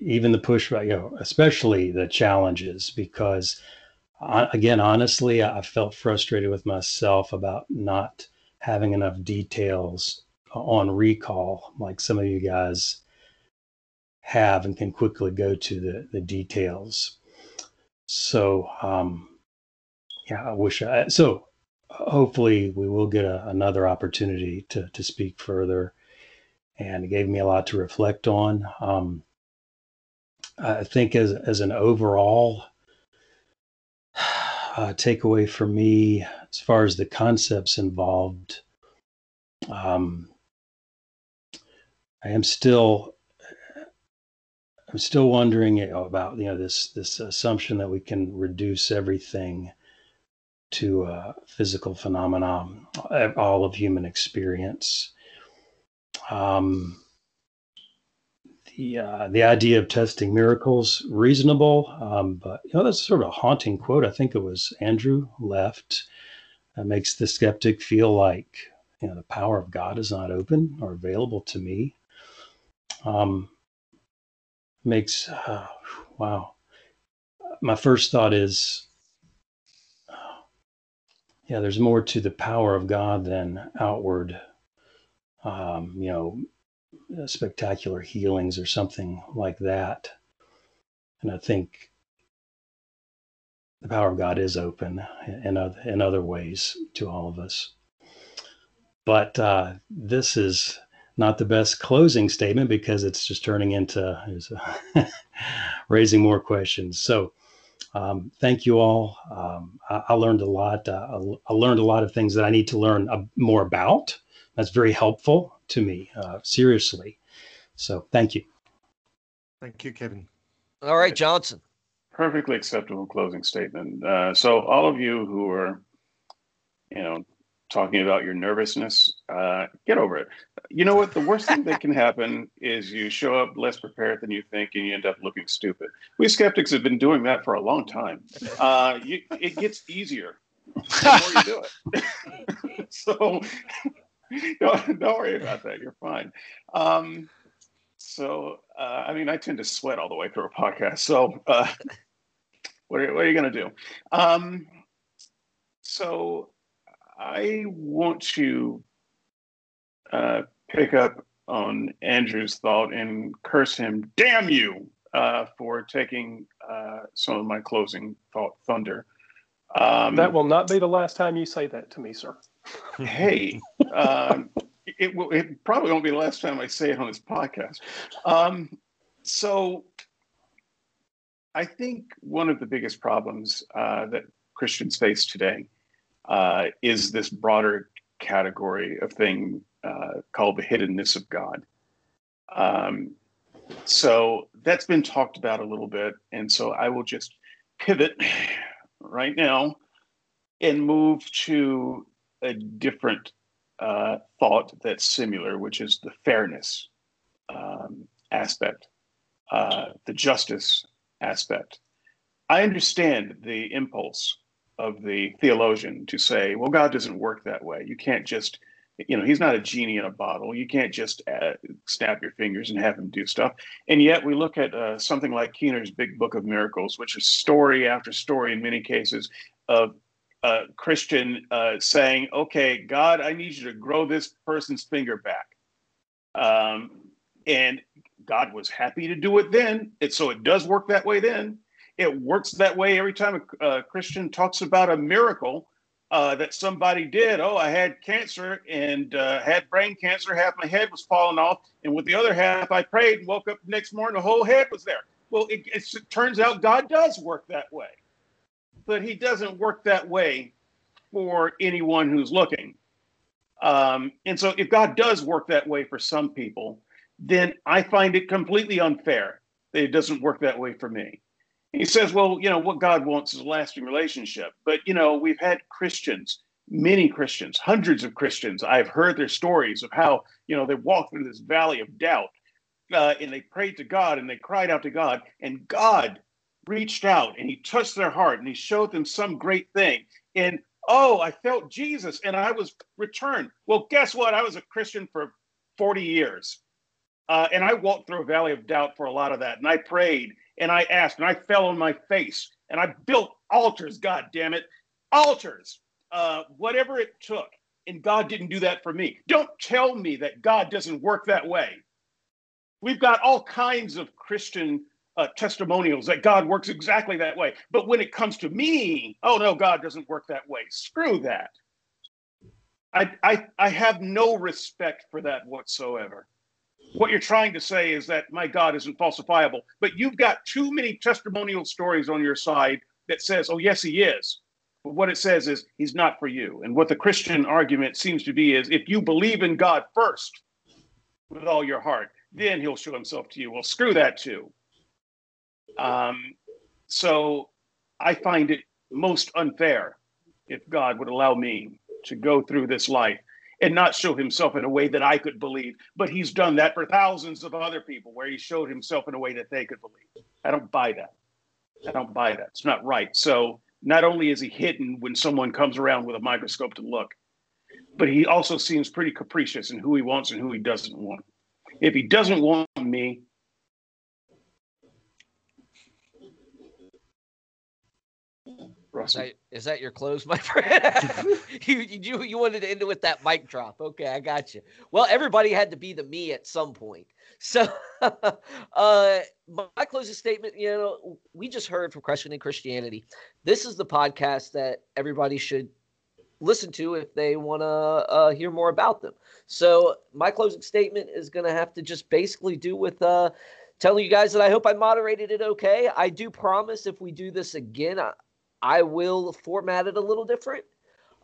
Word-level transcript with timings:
even 0.00 0.32
the 0.32 0.38
push, 0.38 0.70
you 0.70 0.84
know, 0.86 1.16
especially 1.20 1.90
the 1.90 2.06
challenges 2.06 2.90
because 2.90 3.60
again, 4.20 4.80
honestly, 4.80 5.42
I 5.42 5.62
felt 5.62 5.94
frustrated 5.94 6.50
with 6.50 6.66
myself 6.66 7.32
about 7.32 7.66
not 7.68 8.26
having 8.58 8.92
enough 8.92 9.22
details 9.22 10.22
on 10.52 10.90
recall, 10.90 11.72
like 11.78 12.00
some 12.00 12.18
of 12.18 12.26
you 12.26 12.40
guys 12.40 13.02
have 14.20 14.64
and 14.64 14.76
can 14.76 14.92
quickly 14.92 15.30
go 15.30 15.54
to 15.54 15.80
the, 15.80 16.08
the 16.12 16.20
details. 16.20 17.18
So, 18.06 18.68
um, 18.82 19.28
yeah, 20.30 20.50
I 20.50 20.52
wish 20.52 20.82
I, 20.82 21.08
so 21.08 21.47
hopefully 21.90 22.70
we 22.70 22.88
will 22.88 23.06
get 23.06 23.24
a, 23.24 23.48
another 23.48 23.88
opportunity 23.88 24.66
to, 24.68 24.88
to 24.92 25.02
speak 25.02 25.40
further 25.40 25.94
and 26.78 27.04
it 27.04 27.08
gave 27.08 27.28
me 27.28 27.40
a 27.40 27.46
lot 27.46 27.66
to 27.66 27.76
reflect 27.76 28.28
on. 28.28 28.64
Um, 28.80 29.22
I 30.58 30.84
think 30.84 31.14
as, 31.16 31.32
as 31.32 31.60
an 31.60 31.72
overall 31.72 32.64
uh, 34.16 34.92
takeaway 34.94 35.48
for 35.48 35.66
me 35.66 36.22
as 36.22 36.60
far 36.60 36.84
as 36.84 36.96
the 36.96 37.06
concepts 37.06 37.78
involved. 37.78 38.60
Um, 39.68 40.30
I 42.24 42.28
am 42.28 42.44
still 42.44 43.14
I'm 44.90 44.98
still 44.98 45.28
wondering 45.28 45.80
about 45.82 46.38
you 46.38 46.44
know 46.44 46.56
this 46.56 46.88
this 46.92 47.20
assumption 47.20 47.78
that 47.78 47.90
we 47.90 48.00
can 48.00 48.36
reduce 48.36 48.90
everything 48.90 49.72
to 50.70 51.04
a 51.04 51.34
physical 51.46 51.94
phenomena, 51.94 52.68
all 53.36 53.64
of 53.64 53.74
human 53.74 54.04
experience. 54.04 55.12
Um, 56.30 57.00
the 58.76 58.98
uh, 58.98 59.28
the 59.28 59.42
idea 59.42 59.78
of 59.78 59.88
testing 59.88 60.34
miracles 60.34 61.04
reasonable, 61.10 61.94
um, 62.00 62.34
but 62.36 62.60
you 62.64 62.70
know 62.74 62.84
that's 62.84 63.02
sort 63.02 63.22
of 63.22 63.28
a 63.28 63.32
haunting 63.32 63.78
quote. 63.78 64.04
I 64.04 64.10
think 64.10 64.34
it 64.34 64.42
was 64.42 64.72
Andrew 64.80 65.28
left. 65.40 66.04
That 66.76 66.86
makes 66.86 67.16
the 67.16 67.26
skeptic 67.26 67.82
feel 67.82 68.14
like 68.14 68.56
you 69.02 69.08
know 69.08 69.14
the 69.14 69.22
power 69.24 69.58
of 69.58 69.70
God 69.70 69.98
is 69.98 70.12
not 70.12 70.30
open 70.30 70.78
or 70.80 70.92
available 70.92 71.40
to 71.42 71.58
me. 71.58 71.94
Um, 73.04 73.48
makes 74.84 75.28
uh, 75.28 75.66
wow. 76.18 76.54
My 77.60 77.74
first 77.74 78.12
thought 78.12 78.34
is, 78.34 78.87
yeah, 81.48 81.60
there's 81.60 81.78
more 81.78 82.02
to 82.02 82.20
the 82.20 82.30
power 82.30 82.74
of 82.74 82.86
God 82.86 83.24
than 83.24 83.70
outward, 83.80 84.38
um, 85.44 85.94
you 85.96 86.12
know, 86.12 87.26
spectacular 87.26 88.00
healings 88.00 88.58
or 88.58 88.66
something 88.66 89.22
like 89.34 89.58
that. 89.58 90.10
And 91.22 91.30
I 91.30 91.38
think 91.38 91.90
the 93.80 93.88
power 93.88 94.10
of 94.10 94.18
God 94.18 94.38
is 94.38 94.56
open 94.56 95.02
in 95.44 95.56
other, 95.56 95.80
in 95.86 96.02
other 96.02 96.22
ways 96.22 96.76
to 96.94 97.08
all 97.08 97.28
of 97.28 97.38
us. 97.38 97.72
But 99.06 99.38
uh, 99.38 99.74
this 99.88 100.36
is 100.36 100.78
not 101.16 101.38
the 101.38 101.46
best 101.46 101.80
closing 101.80 102.28
statement 102.28 102.68
because 102.68 103.04
it's 103.04 103.26
just 103.26 103.44
turning 103.44 103.72
into 103.72 104.22
raising 105.88 106.20
more 106.20 106.40
questions. 106.40 106.98
So, 107.00 107.32
um, 107.94 108.30
thank 108.40 108.66
you 108.66 108.78
all. 108.78 109.16
Um, 109.30 109.78
I, 109.88 110.02
I, 110.10 110.14
learned 110.14 110.40
a 110.40 110.46
lot. 110.46 110.88
Uh, 110.88 111.06
I, 111.48 111.52
I, 111.52 111.54
learned 111.54 111.80
a 111.80 111.84
lot 111.84 112.02
of 112.02 112.12
things 112.12 112.34
that 112.34 112.44
I 112.44 112.50
need 112.50 112.68
to 112.68 112.78
learn 112.78 113.08
uh, 113.08 113.24
more 113.36 113.62
about. 113.62 114.18
That's 114.54 114.70
very 114.70 114.92
helpful 114.92 115.58
to 115.68 115.82
me, 115.82 116.10
uh, 116.16 116.38
seriously. 116.42 117.18
So 117.76 118.06
thank 118.10 118.34
you. 118.34 118.44
Thank 119.60 119.84
you, 119.84 119.92
Kevin. 119.92 120.26
All 120.82 120.96
right, 120.96 121.14
Johnson. 121.14 121.60
Perfectly 122.12 122.56
acceptable 122.56 123.06
closing 123.06 123.42
statement. 123.42 124.04
Uh, 124.04 124.34
so 124.34 124.60
all 124.60 124.88
of 124.88 125.00
you 125.00 125.24
who 125.26 125.50
are, 125.50 125.80
you 126.90 127.02
know, 127.02 127.24
talking 127.70 128.02
about 128.02 128.24
your 128.24 128.34
nervousness, 128.34 129.14
uh, 129.28 129.66
get 129.86 129.98
over 129.98 130.16
it. 130.16 130.28
You 130.70 130.84
know 130.84 130.94
what? 130.94 131.12
The 131.12 131.20
worst 131.20 131.48
thing 131.48 131.64
that 131.64 131.80
can 131.80 131.92
happen 131.92 132.50
is 132.60 132.90
you 132.92 133.10
show 133.10 133.34
up 133.38 133.56
less 133.56 133.78
prepared 133.78 134.20
than 134.20 134.30
you 134.30 134.42
think, 134.50 134.70
and 134.74 134.86
you 134.86 134.94
end 134.94 135.06
up 135.06 135.16
looking 135.22 135.46
stupid. 135.46 135.88
We 136.18 136.28
skeptics 136.28 136.70
have 136.70 136.82
been 136.82 136.98
doing 136.98 137.22
that 137.24 137.44
for 137.44 137.54
a 137.54 137.60
long 137.60 137.86
time. 137.86 138.24
Uh, 138.58 138.98
you, 139.04 139.20
it 139.40 139.56
gets 139.56 139.88
easier 139.88 140.38
the 140.74 141.20
more 141.20 141.42
you 141.42 141.44
do 141.44 141.62
it. 141.92 142.86
so 142.90 143.40
don't, 144.60 145.00
don't 145.00 145.18
worry 145.18 145.36
about 145.36 145.62
that. 145.64 145.80
You're 145.80 145.96
fine. 146.00 146.32
Um, 146.74 147.28
so, 147.98 148.60
uh, 148.78 149.04
I 149.06 149.14
mean, 149.14 149.28
I 149.28 149.36
tend 149.36 149.58
to 149.58 149.64
sweat 149.64 149.98
all 149.98 150.08
the 150.08 150.14
way 150.14 150.28
through 150.28 150.46
a 150.46 150.50
podcast. 150.50 150.98
So, 151.00 151.42
uh, 151.46 151.66
what, 152.88 153.00
are, 153.00 153.14
what 153.14 153.24
are 153.24 153.28
you 153.28 153.38
going 153.38 153.52
to 153.52 153.62
do? 153.62 153.70
Um, 154.12 154.66
so, 155.82 156.50
I 157.18 157.64
want 157.66 158.22
to 158.34 158.82
uh, 160.12 160.42
pick 160.70 160.94
up 160.94 161.24
on 161.46 161.94
Andrew's 162.02 162.56
thought 162.56 162.92
and 162.92 163.34
curse 163.42 163.76
him, 163.76 164.12
damn 164.16 164.48
you, 164.48 164.88
uh, 165.14 165.46
for 165.56 165.82
taking 165.82 166.46
uh, 166.68 167.00
some 167.14 167.36
of 167.36 167.46
my 167.46 167.60
closing 167.60 168.14
thought 168.32 168.56
thunder. 168.66 169.06
Um, 169.78 170.16
that 170.16 170.32
will 170.32 170.44
not 170.44 170.68
be 170.68 170.78
the 170.78 170.88
last 170.88 171.16
time 171.16 171.36
you 171.36 171.44
say 171.44 171.66
that 171.66 171.90
to 171.92 172.00
me, 172.00 172.12
sir 172.12 172.36
hey, 172.98 173.60
um, 173.94 174.50
it, 174.86 175.12
it, 175.16 175.64
probably 175.64 175.92
won't 175.92 176.04
be 176.04 176.10
the 176.10 176.16
last 176.16 176.40
time 176.40 176.60
I 176.60 176.66
say 176.66 176.90
it 176.90 176.98
on 176.98 177.06
this 177.06 177.20
podcast. 177.20 177.80
Um, 178.24 178.70
so, 179.22 179.84
I 181.54 181.64
think 181.64 182.12
one 182.20 182.48
of 182.48 182.60
the 182.60 182.66
biggest 182.66 183.00
problems 183.00 183.62
uh, 183.74 184.06
that 184.06 184.24
Christians 184.54 184.96
face 184.96 185.26
today 185.26 185.66
uh, 186.28 186.66
is 186.82 187.10
this 187.10 187.30
broader 187.30 187.88
category 188.20 188.98
of 189.00 189.12
thing 189.12 189.62
uh, 189.82 190.20
called 190.32 190.56
the 190.56 190.62
hiddenness 190.62 191.16
of 191.16 191.28
God. 191.28 191.64
Um, 192.54 193.12
so 193.84 194.48
that's 194.62 194.86
been 194.86 195.02
talked 195.02 195.36
about 195.36 195.60
a 195.60 195.64
little 195.64 195.86
bit. 195.86 196.14
And 196.32 196.50
so 196.50 196.70
I 196.70 196.88
will 196.88 197.04
just 197.04 197.34
pivot 197.78 198.20
right 199.00 199.34
now 199.36 199.76
and 200.60 200.82
move 200.82 201.30
to 201.44 202.06
a 202.42 202.52
different 202.54 203.32
uh, 203.78 204.18
thought 204.40 204.72
that's 204.82 205.04
similar, 205.04 205.58
which 205.58 205.80
is 205.80 206.00
the 206.02 206.10
fairness 206.24 206.88
um, 207.48 208.08
aspect, 208.30 208.88
uh, 209.50 209.86
the 210.06 210.12
justice 210.12 210.84
aspect. 211.20 211.78
I 212.48 212.62
understand 212.62 213.36
the 213.42 213.72
impulse 213.72 214.36
of 214.78 215.02
the 215.02 215.34
theologian 215.40 216.06
to 216.06 216.18
say, 216.18 216.54
well, 216.54 216.70
God 216.70 216.92
doesn't 216.92 217.18
work 217.18 217.44
that 217.44 217.64
way. 217.64 217.84
You 217.86 217.96
can't 217.96 218.26
just 218.26 218.58
you 219.06 219.16
know 219.16 219.24
he's 219.24 219.40
not 219.40 219.54
a 219.54 219.60
genie 219.60 219.96
in 219.96 220.04
a 220.04 220.10
bottle. 220.10 220.54
You 220.54 220.66
can't 220.66 220.92
just 220.92 221.22
uh, 221.28 221.52
snap 221.86 222.20
your 222.20 222.32
fingers 222.32 222.70
and 222.70 222.78
have 222.80 222.98
him 222.98 223.08
do 223.08 223.26
stuff. 223.26 223.52
And 223.86 224.02
yet 224.02 224.24
we 224.24 224.34
look 224.34 224.58
at 224.58 224.74
uh, 224.74 224.98
something 224.98 225.30
like 225.30 225.52
keener's 225.52 225.90
big 225.90 226.18
book 226.18 226.34
of 226.34 226.44
miracles 226.44 226.98
which 226.98 227.16
is 227.16 227.28
story 227.28 227.86
after 227.86 228.12
story 228.12 228.52
in 228.52 228.62
many 228.62 228.80
cases 228.80 229.30
of 229.68 229.94
a 230.42 230.62
christian 230.76 231.46
uh, 231.50 231.74
saying 231.80 232.28
okay 232.32 232.78
god 232.78 233.20
i 233.20 233.32
need 233.32 233.52
you 233.54 233.64
to 233.64 233.72
grow 233.72 234.06
this 234.06 234.34
person's 234.46 234.84
finger 234.84 235.16
back. 235.16 235.46
Um, 236.34 236.90
and 237.46 237.80
god 238.24 238.52
was 238.52 238.68
happy 238.68 239.08
to 239.08 239.14
do 239.14 239.38
it 239.38 239.50
then 239.50 239.92
it, 240.00 240.12
so 240.12 240.30
it 240.30 240.42
does 240.42 240.66
work 240.66 240.88
that 240.88 241.06
way 241.06 241.20
then 241.20 241.58
it 241.98 242.20
works 242.20 242.52
that 242.52 242.76
way 242.76 242.98
every 242.98 243.12
time 243.12 243.42
a, 243.60 243.66
a 243.66 243.82
christian 243.82 244.30
talks 244.30 244.62
about 244.62 244.90
a 244.90 244.96
miracle 244.96 245.68
uh, 246.10 246.34
that 246.36 246.54
somebody 246.54 247.04
did. 247.04 247.40
Oh, 247.40 247.56
I 247.56 247.68
had 247.68 248.00
cancer 248.00 248.62
and 248.68 249.14
uh, 249.14 249.40
had 249.40 249.68
brain 249.68 249.94
cancer. 249.94 250.34
Half 250.34 250.54
my 250.58 250.66
head 250.66 250.90
was 250.90 251.02
falling 251.02 251.38
off, 251.38 251.60
and 251.84 251.94
with 251.94 252.06
the 252.06 252.14
other 252.14 252.32
half, 252.32 252.72
I 252.72 252.82
prayed 252.82 253.20
and 253.20 253.28
woke 253.28 253.48
up 253.48 253.58
next 253.66 253.92
morning. 253.92 254.14
The 254.14 254.26
whole 254.26 254.44
head 254.44 254.68
was 254.72 254.84
there. 254.84 255.00
Well, 255.30 255.46
it, 255.50 255.66
it 255.66 255.84
turns 256.08 256.40
out 256.40 256.62
God 256.62 256.88
does 256.88 257.18
work 257.18 257.46
that 257.48 257.70
way, 257.72 257.88
but 258.86 259.02
He 259.02 259.14
doesn't 259.14 259.58
work 259.58 259.84
that 259.84 260.08
way 260.08 260.54
for 261.12 261.52
anyone 261.60 262.10
who's 262.10 262.32
looking. 262.32 262.74
Um, 263.62 264.12
and 264.24 264.38
so, 264.38 264.54
if 264.56 264.70
God 264.70 264.96
does 264.96 265.22
work 265.22 265.48
that 265.48 265.66
way 265.66 265.84
for 265.84 265.98
some 265.98 266.30
people, 266.30 266.78
then 267.18 267.52
I 267.66 267.82
find 267.82 268.14
it 268.14 268.28
completely 268.28 268.80
unfair 268.80 269.40
that 269.72 269.82
it 269.82 269.88
doesn't 269.88 270.22
work 270.22 270.40
that 270.40 270.58
way 270.58 270.72
for 270.72 270.88
me 270.88 271.20
he 271.72 271.84
says, 271.84 272.12
well, 272.12 272.38
you 272.40 272.48
know, 272.48 272.58
what 272.58 272.80
God 272.80 273.04
wants 273.04 273.34
is 273.34 273.40
a 273.40 273.44
lasting 273.44 273.84
relationship. 273.84 274.52
But, 274.64 274.80
you 274.86 274.94
know, 274.94 275.16
we've 275.16 275.38
had 275.38 275.60
Christians, 275.68 276.40
many 276.68 277.08
Christians, 277.08 277.58
hundreds 277.58 278.04
of 278.04 278.14
Christians. 278.14 278.62
I've 278.62 278.88
heard 278.88 279.16
their 279.16 279.28
stories 279.28 279.82
of 279.82 279.90
how, 279.92 280.22
you 280.46 280.56
know, 280.56 280.66
they 280.66 280.74
walked 280.74 281.10
through 281.10 281.24
this 281.24 281.40
valley 281.40 281.80
of 281.80 281.98
doubt 281.98 282.28
uh, 282.92 283.14
and 283.20 283.32
they 283.32 283.42
prayed 283.42 283.76
to 283.76 283.84
God 283.84 284.18
and 284.18 284.28
they 284.28 284.36
cried 284.36 284.70
out 284.70 284.82
to 284.84 284.90
God. 284.90 285.22
And 285.40 285.68
God 285.68 286.20
reached 286.66 287.04
out 287.04 287.38
and 287.38 287.48
he 287.48 287.56
touched 287.56 287.94
their 287.94 288.10
heart 288.10 288.38
and 288.38 288.48
he 288.48 288.54
showed 288.54 288.90
them 288.90 289.04
some 289.04 289.36
great 289.36 289.68
thing. 289.74 290.04
And, 290.34 290.60
oh, 290.88 291.20
I 291.20 291.32
felt 291.32 291.70
Jesus 291.70 292.20
and 292.24 292.34
I 292.34 292.52
was 292.52 292.74
returned. 292.96 293.50
Well, 293.66 293.86
guess 293.90 294.14
what? 294.14 294.32
I 294.32 294.42
was 294.42 294.56
a 294.56 294.62
Christian 294.62 295.06
for 295.12 295.34
40 295.76 296.02
years. 296.02 296.60
Uh, 297.28 297.46
and 297.52 297.62
I 297.62 297.74
walked 297.74 298.06
through 298.06 298.22
a 298.22 298.26
valley 298.26 298.52
of 298.52 298.66
doubt 298.66 298.96
for 298.96 299.04
a 299.04 299.12
lot 299.12 299.32
of 299.32 299.40
that. 299.40 299.58
And 299.58 299.68
I 299.68 299.76
prayed 299.76 300.32
and 300.60 300.70
I 300.70 300.82
asked 300.84 301.18
and 301.18 301.26
I 301.26 301.34
fell 301.34 301.66
on 301.66 301.78
my 301.78 301.92
face 302.08 302.50
and 302.70 302.80
I 302.80 302.94
built 303.06 303.30
altars, 303.50 303.98
God 303.98 304.26
damn 304.32 304.54
it, 304.54 304.64
altars, 305.12 305.80
uh, 306.12 306.42
whatever 306.56 306.98
it 306.98 307.20
took. 307.20 307.48
And 307.86 308.02
God 308.02 308.28
didn't 308.28 308.50
do 308.50 308.60
that 308.60 308.82
for 308.82 308.92
me. 308.92 309.18
Don't 309.28 309.48
tell 309.60 309.94
me 309.94 310.16
that 310.16 310.42
God 310.42 310.70
doesn't 310.70 311.02
work 311.02 311.24
that 311.26 311.46
way. 311.46 311.70
We've 312.82 313.00
got 313.00 313.20
all 313.22 313.42
kinds 313.42 313.96
of 313.96 314.14
Christian 314.14 314.84
uh, 315.16 315.28
testimonials 315.36 316.06
that 316.06 316.22
God 316.22 316.46
works 316.46 316.68
exactly 316.68 317.16
that 317.16 317.36
way. 317.36 317.54
But 317.70 317.88
when 317.88 318.00
it 318.00 318.12
comes 318.12 318.36
to 318.38 318.50
me, 318.50 319.18
oh 319.22 319.38
no, 319.38 319.54
God 319.54 319.82
doesn't 319.82 320.08
work 320.08 320.26
that 320.28 320.48
way. 320.48 320.60
Screw 320.70 321.18
that. 321.20 321.50
I, 322.92 323.10
I, 323.22 323.46
I 323.58 323.68
have 323.70 324.00
no 324.00 324.36
respect 324.36 325.06
for 325.10 325.20
that 325.22 325.46
whatsoever 325.46 326.26
what 326.94 327.10
you're 327.10 327.20
trying 327.20 327.52
to 327.52 327.60
say 327.60 327.92
is 327.92 328.06
that 328.06 328.32
my 328.32 328.46
God 328.46 328.74
isn't 328.74 328.98
falsifiable. 328.98 329.60
But 329.80 329.96
you've 329.96 330.16
got 330.16 330.44
too 330.44 330.72
many 330.72 330.94
testimonial 330.94 331.64
stories 331.64 332.08
on 332.08 332.22
your 332.22 332.36
side 332.36 332.80
that 333.08 333.22
says, 333.22 333.50
oh, 333.50 333.58
yes, 333.58 333.82
he 333.82 334.02
is. 334.02 334.40
But 334.84 334.94
what 334.94 335.08
it 335.08 335.18
says 335.18 335.48
is 335.48 335.66
he's 335.76 335.94
not 335.94 336.18
for 336.18 336.28
you. 336.28 336.62
And 336.64 336.74
what 336.74 336.88
the 336.88 336.96
Christian 336.96 337.44
argument 337.44 337.96
seems 337.96 338.22
to 338.24 338.32
be 338.32 338.54
is 338.54 338.70
if 338.70 338.88
you 338.88 339.02
believe 339.02 339.42
in 339.42 339.56
God 339.56 339.84
first 339.94 340.40
with 341.30 341.44
all 341.44 341.64
your 341.64 341.80
heart, 341.80 342.10
then 342.32 342.60
he'll 342.60 342.76
show 342.76 342.92
himself 342.92 343.28
to 343.30 343.40
you. 343.40 343.50
Well, 343.50 343.62
screw 343.62 343.92
that 343.94 344.18
too. 344.18 344.52
Um, 345.78 346.34
so 346.86 347.50
I 348.00 348.14
find 348.14 348.50
it 348.50 348.60
most 348.90 349.30
unfair 349.34 349.96
if 350.46 350.68
God 350.68 350.98
would 350.98 351.08
allow 351.08 351.34
me 351.34 351.78
to 352.04 352.16
go 352.16 352.42
through 352.42 352.66
this 352.66 352.88
life 352.88 353.18
and 353.60 353.74
not 353.74 353.94
show 353.94 354.14
himself 354.14 354.56
in 354.56 354.64
a 354.64 354.68
way 354.68 354.88
that 354.88 355.02
I 355.02 355.18
could 355.18 355.38
believe. 355.38 355.74
But 355.96 356.10
he's 356.10 356.32
done 356.32 356.56
that 356.56 356.74
for 356.74 356.86
thousands 356.86 357.44
of 357.44 357.54
other 357.54 357.80
people 357.80 358.12
where 358.14 358.30
he 358.30 358.38
showed 358.38 358.68
himself 358.68 359.08
in 359.08 359.14
a 359.14 359.18
way 359.18 359.34
that 359.34 359.50
they 359.50 359.64
could 359.64 359.80
believe. 359.80 360.26
I 360.44 360.50
don't 360.50 360.70
buy 360.70 360.92
that. 360.92 361.14
I 361.86 361.92
don't 361.92 362.14
buy 362.14 362.30
that. 362.32 362.48
It's 362.48 362.64
not 362.64 362.84
right. 362.84 363.14
So 363.16 363.60
not 363.82 364.04
only 364.04 364.30
is 364.30 364.40
he 364.40 364.48
hidden 364.48 364.96
when 365.00 365.14
someone 365.14 365.52
comes 365.52 365.78
around 365.78 366.06
with 366.06 366.16
a 366.16 366.20
microscope 366.20 366.74
to 366.74 366.82
look, 366.82 367.12
but 367.96 368.08
he 368.08 368.26
also 368.26 368.56
seems 368.56 368.88
pretty 368.88 369.12
capricious 369.12 369.70
in 369.70 369.78
who 369.78 369.94
he 369.94 370.02
wants 370.02 370.30
and 370.30 370.40
who 370.40 370.52
he 370.52 370.58
doesn't 370.58 370.96
want. 370.96 371.24
If 371.80 371.94
he 371.94 372.02
doesn't 372.02 372.40
want 372.40 372.68
me, 372.80 373.22
that, 379.14 379.37
is 379.50 379.64
that 379.64 379.80
your 379.80 379.90
close, 379.90 380.26
my 380.26 380.36
friend? 380.38 381.40
you, 381.64 381.78
you 381.78 382.22
you 382.22 382.38
wanted 382.38 382.62
to 382.62 382.70
end 382.70 382.82
it 382.82 382.86
with 382.86 383.00
that 383.02 383.24
mic 383.24 383.48
drop. 383.48 383.80
Okay, 383.80 384.08
I 384.08 384.20
got 384.20 384.54
you. 384.54 384.60
Well, 384.90 385.06
everybody 385.08 385.50
had 385.50 385.70
to 385.70 385.76
be 385.76 385.92
the 385.92 386.04
me 386.04 386.32
at 386.32 386.46
some 386.46 386.72
point. 386.72 387.06
So, 387.38 387.68
uh, 388.02 389.20
my 389.48 389.84
closing 389.88 390.14
statement, 390.14 390.54
you 390.56 390.68
know, 390.68 391.18
we 391.32 391.48
just 391.48 391.68
heard 391.68 391.92
from 391.92 392.02
Questioning 392.02 392.38
Christianity. 392.38 393.04
This 393.44 393.64
is 393.64 393.76
the 393.76 393.86
podcast 393.86 394.52
that 394.52 394.82
everybody 394.96 395.38
should 395.38 395.68
listen 396.40 396.70
to 396.72 396.94
if 396.94 397.14
they 397.14 397.36
want 397.36 397.62
to 397.62 397.66
uh, 397.66 398.30
hear 398.30 398.50
more 398.50 398.68
about 398.68 399.00
them. 399.00 399.14
So, 399.46 399.96
my 400.12 400.30
closing 400.30 400.62
statement 400.62 401.08
is 401.14 401.30
going 401.30 401.46
to 401.46 401.52
have 401.52 401.72
to 401.74 401.82
just 401.82 402.10
basically 402.10 402.56
do 402.56 402.76
with 402.76 403.00
uh, 403.00 403.30
telling 403.78 404.04
you 404.04 404.10
guys 404.10 404.32
that 404.32 404.42
I 404.42 404.50
hope 404.50 404.66
I 404.66 404.72
moderated 404.74 405.30
it 405.30 405.40
okay. 405.40 405.88
I 405.96 406.08
do 406.10 406.30
promise 406.30 406.86
if 406.86 407.00
we 407.00 407.12
do 407.12 407.30
this 407.30 407.54
again, 407.54 407.98
I, 407.98 408.12
I 408.62 408.82
will 408.82 409.32
format 409.32 409.86
it 409.86 409.96
a 409.96 410.00
little 410.00 410.24
different. 410.24 410.64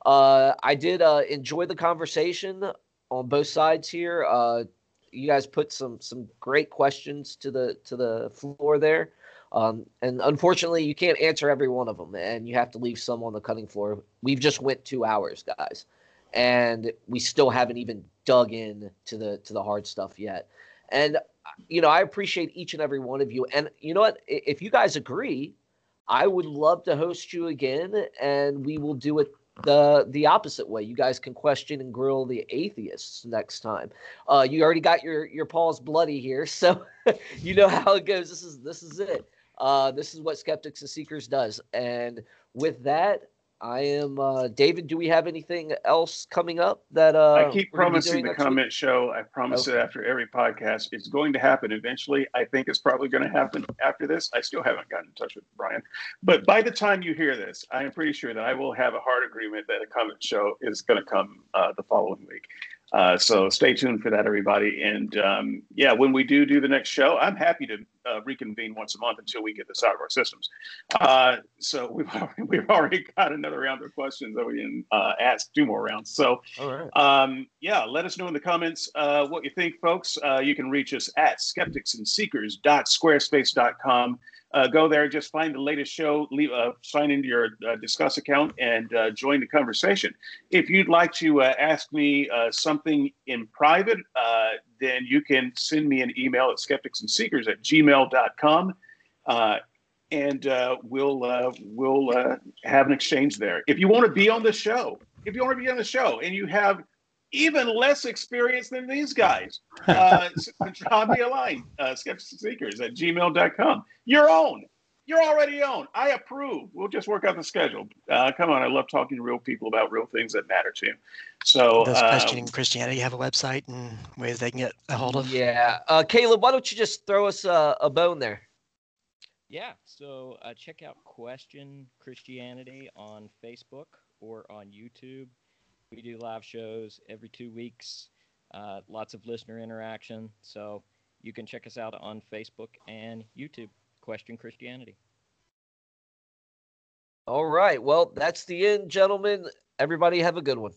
Uh, 0.04 0.54
I 0.62 0.74
did 0.74 1.02
uh, 1.02 1.22
enjoy 1.28 1.66
the 1.66 1.74
conversation 1.74 2.64
on 3.10 3.28
both 3.28 3.46
sides 3.46 3.88
here. 3.88 4.24
Uh, 4.28 4.64
you 5.12 5.28
guys 5.28 5.46
put 5.46 5.72
some 5.72 6.00
some 6.00 6.28
great 6.40 6.70
questions 6.70 7.36
to 7.36 7.50
the 7.50 7.76
to 7.84 7.96
the 7.96 8.30
floor 8.34 8.78
there, 8.78 9.10
um, 9.52 9.86
and 10.02 10.20
unfortunately, 10.20 10.84
you 10.84 10.94
can't 10.94 11.18
answer 11.20 11.48
every 11.48 11.68
one 11.68 11.88
of 11.88 11.96
them, 11.96 12.14
and 12.16 12.48
you 12.48 12.54
have 12.54 12.70
to 12.72 12.78
leave 12.78 12.98
some 12.98 13.22
on 13.22 13.32
the 13.32 13.40
cutting 13.40 13.66
floor. 13.66 14.02
We've 14.22 14.40
just 14.40 14.60
went 14.60 14.84
two 14.84 15.04
hours, 15.04 15.44
guys, 15.58 15.86
and 16.32 16.92
we 17.06 17.20
still 17.20 17.50
haven't 17.50 17.78
even 17.78 18.04
dug 18.24 18.52
in 18.52 18.90
to 19.06 19.16
the 19.16 19.38
to 19.38 19.52
the 19.52 19.62
hard 19.62 19.86
stuff 19.86 20.18
yet. 20.18 20.48
And 20.90 21.18
you 21.68 21.80
know, 21.80 21.88
I 21.88 22.00
appreciate 22.00 22.50
each 22.54 22.74
and 22.74 22.82
every 22.82 22.98
one 22.98 23.20
of 23.20 23.30
you. 23.30 23.46
And 23.46 23.70
you 23.78 23.94
know 23.94 24.00
what? 24.00 24.18
If 24.26 24.60
you 24.60 24.70
guys 24.70 24.96
agree, 24.96 25.54
I 26.08 26.26
would 26.26 26.46
love 26.46 26.84
to 26.84 26.96
host 26.96 27.32
you 27.32 27.48
again, 27.48 27.94
and 28.20 28.64
we 28.64 28.78
will 28.78 28.94
do 28.94 29.18
it 29.18 29.28
the 29.64 30.06
the 30.08 30.26
opposite 30.26 30.68
way. 30.68 30.82
You 30.82 30.94
guys 30.94 31.18
can 31.18 31.34
question 31.34 31.80
and 31.80 31.92
grill 31.92 32.24
the 32.26 32.44
atheists 32.50 33.24
next 33.24 33.60
time. 33.60 33.90
Uh, 34.28 34.46
you 34.48 34.62
already 34.62 34.80
got 34.80 35.02
your 35.02 35.26
your 35.26 35.46
paws 35.46 35.80
bloody 35.80 36.20
here, 36.20 36.46
so 36.46 36.84
you 37.38 37.54
know 37.54 37.68
how 37.68 37.94
it 37.94 38.06
goes. 38.06 38.28
This 38.30 38.42
is 38.42 38.60
this 38.60 38.82
is 38.82 39.00
it. 39.00 39.28
Uh, 39.58 39.90
this 39.92 40.14
is 40.14 40.20
what 40.20 40.38
Skeptics 40.38 40.80
and 40.80 40.90
Seekers 40.90 41.28
does. 41.28 41.60
And 41.72 42.22
with 42.54 42.82
that, 42.82 43.30
I 43.60 43.80
am 43.80 44.18
uh, 44.18 44.48
David. 44.48 44.86
Do 44.86 44.96
we 44.96 45.08
have 45.08 45.26
anything 45.26 45.72
else 45.84 46.26
coming 46.30 46.60
up 46.60 46.84
that 46.90 47.16
uh, 47.16 47.34
I 47.34 47.50
keep 47.50 47.72
promising 47.72 48.24
the 48.24 48.34
comment 48.34 48.66
week? 48.66 48.72
show? 48.72 49.12
I 49.14 49.22
promise 49.22 49.68
okay. 49.68 49.78
it 49.78 49.80
after 49.80 50.04
every 50.04 50.26
podcast. 50.26 50.88
It's 50.92 51.08
going 51.08 51.32
to 51.32 51.38
happen 51.38 51.72
eventually. 51.72 52.26
I 52.34 52.44
think 52.44 52.68
it's 52.68 52.78
probably 52.78 53.08
going 53.08 53.24
to 53.24 53.30
happen 53.30 53.64
after 53.82 54.06
this. 54.06 54.30
I 54.34 54.40
still 54.40 54.62
haven't 54.62 54.88
gotten 54.88 55.06
in 55.08 55.14
touch 55.14 55.34
with 55.36 55.44
Brian, 55.56 55.82
but 56.22 56.44
by 56.44 56.62
the 56.62 56.70
time 56.70 57.02
you 57.02 57.14
hear 57.14 57.36
this, 57.36 57.64
I 57.70 57.84
am 57.84 57.92
pretty 57.92 58.12
sure 58.12 58.34
that 58.34 58.44
I 58.44 58.54
will 58.54 58.72
have 58.72 58.94
a 58.94 59.00
hard 59.00 59.24
agreement 59.24 59.66
that 59.68 59.80
a 59.82 59.86
comment 59.86 60.22
show 60.22 60.54
is 60.60 60.82
going 60.82 61.02
to 61.02 61.06
come 61.08 61.44
uh, 61.54 61.72
the 61.76 61.84
following 61.84 62.26
week. 62.28 62.46
Uh, 62.94 63.18
so 63.18 63.48
stay 63.48 63.74
tuned 63.74 64.00
for 64.00 64.10
that, 64.10 64.24
everybody. 64.24 64.80
And 64.82 65.18
um, 65.18 65.64
yeah, 65.74 65.92
when 65.92 66.12
we 66.12 66.22
do 66.22 66.46
do 66.46 66.60
the 66.60 66.68
next 66.68 66.90
show, 66.90 67.18
I'm 67.18 67.34
happy 67.34 67.66
to 67.66 67.78
uh, 68.06 68.20
reconvene 68.24 68.72
once 68.76 68.94
a 68.94 68.98
month 68.98 69.18
until 69.18 69.42
we 69.42 69.52
get 69.52 69.66
this 69.66 69.82
out 69.82 69.96
of 69.96 70.00
our 70.00 70.08
systems. 70.08 70.48
Uh, 71.00 71.38
so 71.58 71.90
we've 71.90 72.06
already, 72.14 72.42
we've 72.46 72.70
already 72.70 73.04
got 73.16 73.32
another 73.32 73.58
round 73.58 73.84
of 73.84 73.92
questions 73.96 74.36
that 74.36 74.46
we 74.46 74.58
can 74.58 74.84
uh, 74.92 75.14
ask 75.20 75.52
two 75.54 75.66
more 75.66 75.82
rounds. 75.82 76.14
So 76.14 76.40
um, 76.94 77.48
yeah, 77.60 77.84
let 77.84 78.04
us 78.04 78.16
know 78.16 78.28
in 78.28 78.34
the 78.34 78.38
comments 78.38 78.88
uh, 78.94 79.26
what 79.26 79.42
you 79.42 79.50
think, 79.50 79.80
folks. 79.80 80.16
Uh, 80.24 80.38
you 80.38 80.54
can 80.54 80.70
reach 80.70 80.94
us 80.94 81.10
at 81.16 81.38
skepticsandseekers.squarespace.com 81.38 84.18
uh, 84.54 84.68
go 84.68 84.88
there, 84.88 85.08
just 85.08 85.32
find 85.32 85.54
the 85.54 85.60
latest 85.60 85.92
show, 85.92 86.28
leave, 86.30 86.52
uh, 86.52 86.70
sign 86.82 87.10
into 87.10 87.26
your 87.26 87.46
uh, 87.66 87.76
Disqus 87.82 88.18
account, 88.18 88.54
and 88.58 88.94
uh, 88.94 89.10
join 89.10 89.40
the 89.40 89.46
conversation. 89.48 90.14
If 90.50 90.70
you'd 90.70 90.88
like 90.88 91.12
to 91.14 91.42
uh, 91.42 91.54
ask 91.58 91.92
me 91.92 92.30
uh, 92.30 92.52
something 92.52 93.10
in 93.26 93.48
private, 93.48 93.98
then 94.80 95.06
you 95.06 95.22
can 95.22 95.52
send 95.56 95.88
me 95.88 96.02
an 96.02 96.12
email 96.18 96.50
at 96.50 96.58
skepticsandseekers 96.58 97.48
at 97.48 97.62
gmail.com. 97.62 98.74
and 100.10 100.46
we'll 100.84 101.52
we'll 101.60 102.38
have 102.62 102.86
an 102.86 102.92
exchange 102.92 103.38
there. 103.38 103.62
If 103.66 103.78
you 103.78 103.88
want 103.88 104.06
to 104.06 104.12
be 104.12 104.28
on 104.30 104.42
the 104.44 104.52
show, 104.52 105.00
if 105.24 105.34
you 105.34 105.42
want 105.42 105.58
to 105.58 105.64
be 105.64 105.70
on 105.70 105.76
the 105.76 105.84
show, 105.84 106.20
and 106.20 106.34
you 106.34 106.46
have 106.46 106.84
even 107.34 107.74
less 107.74 108.04
experienced 108.04 108.70
than 108.70 108.86
these 108.86 109.12
guys. 109.12 109.60
Uh, 109.86 110.28
drop 110.72 111.10
me 111.10 111.20
a 111.20 111.28
line, 111.28 111.62
uh, 111.78 111.88
skepticsseekers 111.88 112.80
at 112.80 112.94
gmail.com. 112.94 113.84
Your 114.06 114.30
own. 114.30 114.64
You're 115.06 115.22
already 115.22 115.62
on. 115.62 115.86
I 115.94 116.10
approve. 116.10 116.70
We'll 116.72 116.88
just 116.88 117.06
work 117.06 117.24
out 117.24 117.36
the 117.36 117.44
schedule. 117.44 117.86
Uh, 118.10 118.32
come 118.34 118.48
on. 118.48 118.62
I 118.62 118.66
love 118.66 118.86
talking 118.90 119.18
to 119.18 119.22
real 119.22 119.38
people 119.38 119.68
about 119.68 119.92
real 119.92 120.06
things 120.06 120.32
that 120.32 120.48
matter 120.48 120.72
to 120.76 120.86
you. 120.86 120.94
So, 121.44 121.84
does 121.84 121.98
questioning 121.98 122.44
um, 122.44 122.48
Christianity 122.48 122.98
have 123.00 123.12
a 123.12 123.18
website 123.18 123.64
and 123.68 123.98
ways 124.16 124.38
they 124.38 124.50
can 124.50 124.60
get 124.60 124.72
a 124.88 124.96
hold 124.96 125.16
of? 125.16 125.28
Yeah. 125.28 125.80
Uh, 125.88 126.02
Caleb, 126.02 126.42
why 126.42 126.50
don't 126.50 126.70
you 126.70 126.78
just 126.78 127.06
throw 127.06 127.26
us 127.26 127.44
a, 127.44 127.76
a 127.82 127.90
bone 127.90 128.18
there? 128.18 128.40
Yeah. 129.48 129.72
So 129.84 130.36
uh, 130.42 130.54
check 130.54 130.82
out 130.82 130.96
Question 131.04 131.86
Christianity 132.00 132.88
on 132.96 133.28
Facebook 133.44 133.86
or 134.20 134.50
on 134.50 134.66
YouTube. 134.66 135.28
We 135.94 136.02
do 136.02 136.18
live 136.18 136.44
shows 136.44 136.98
every 137.08 137.28
two 137.28 137.52
weeks, 137.52 138.08
uh, 138.52 138.80
lots 138.88 139.14
of 139.14 139.24
listener 139.26 139.60
interaction. 139.60 140.28
So 140.42 140.82
you 141.22 141.32
can 141.32 141.46
check 141.46 141.66
us 141.66 141.78
out 141.78 141.94
on 142.00 142.20
Facebook 142.32 142.70
and 142.88 143.22
YouTube. 143.38 143.68
Question 144.00 144.36
Christianity. 144.36 144.96
All 147.26 147.46
right. 147.46 147.80
Well, 147.82 148.12
that's 148.14 148.44
the 148.44 148.66
end, 148.66 148.90
gentlemen. 148.90 149.46
Everybody 149.78 150.20
have 150.20 150.36
a 150.36 150.42
good 150.42 150.58
one. 150.58 150.72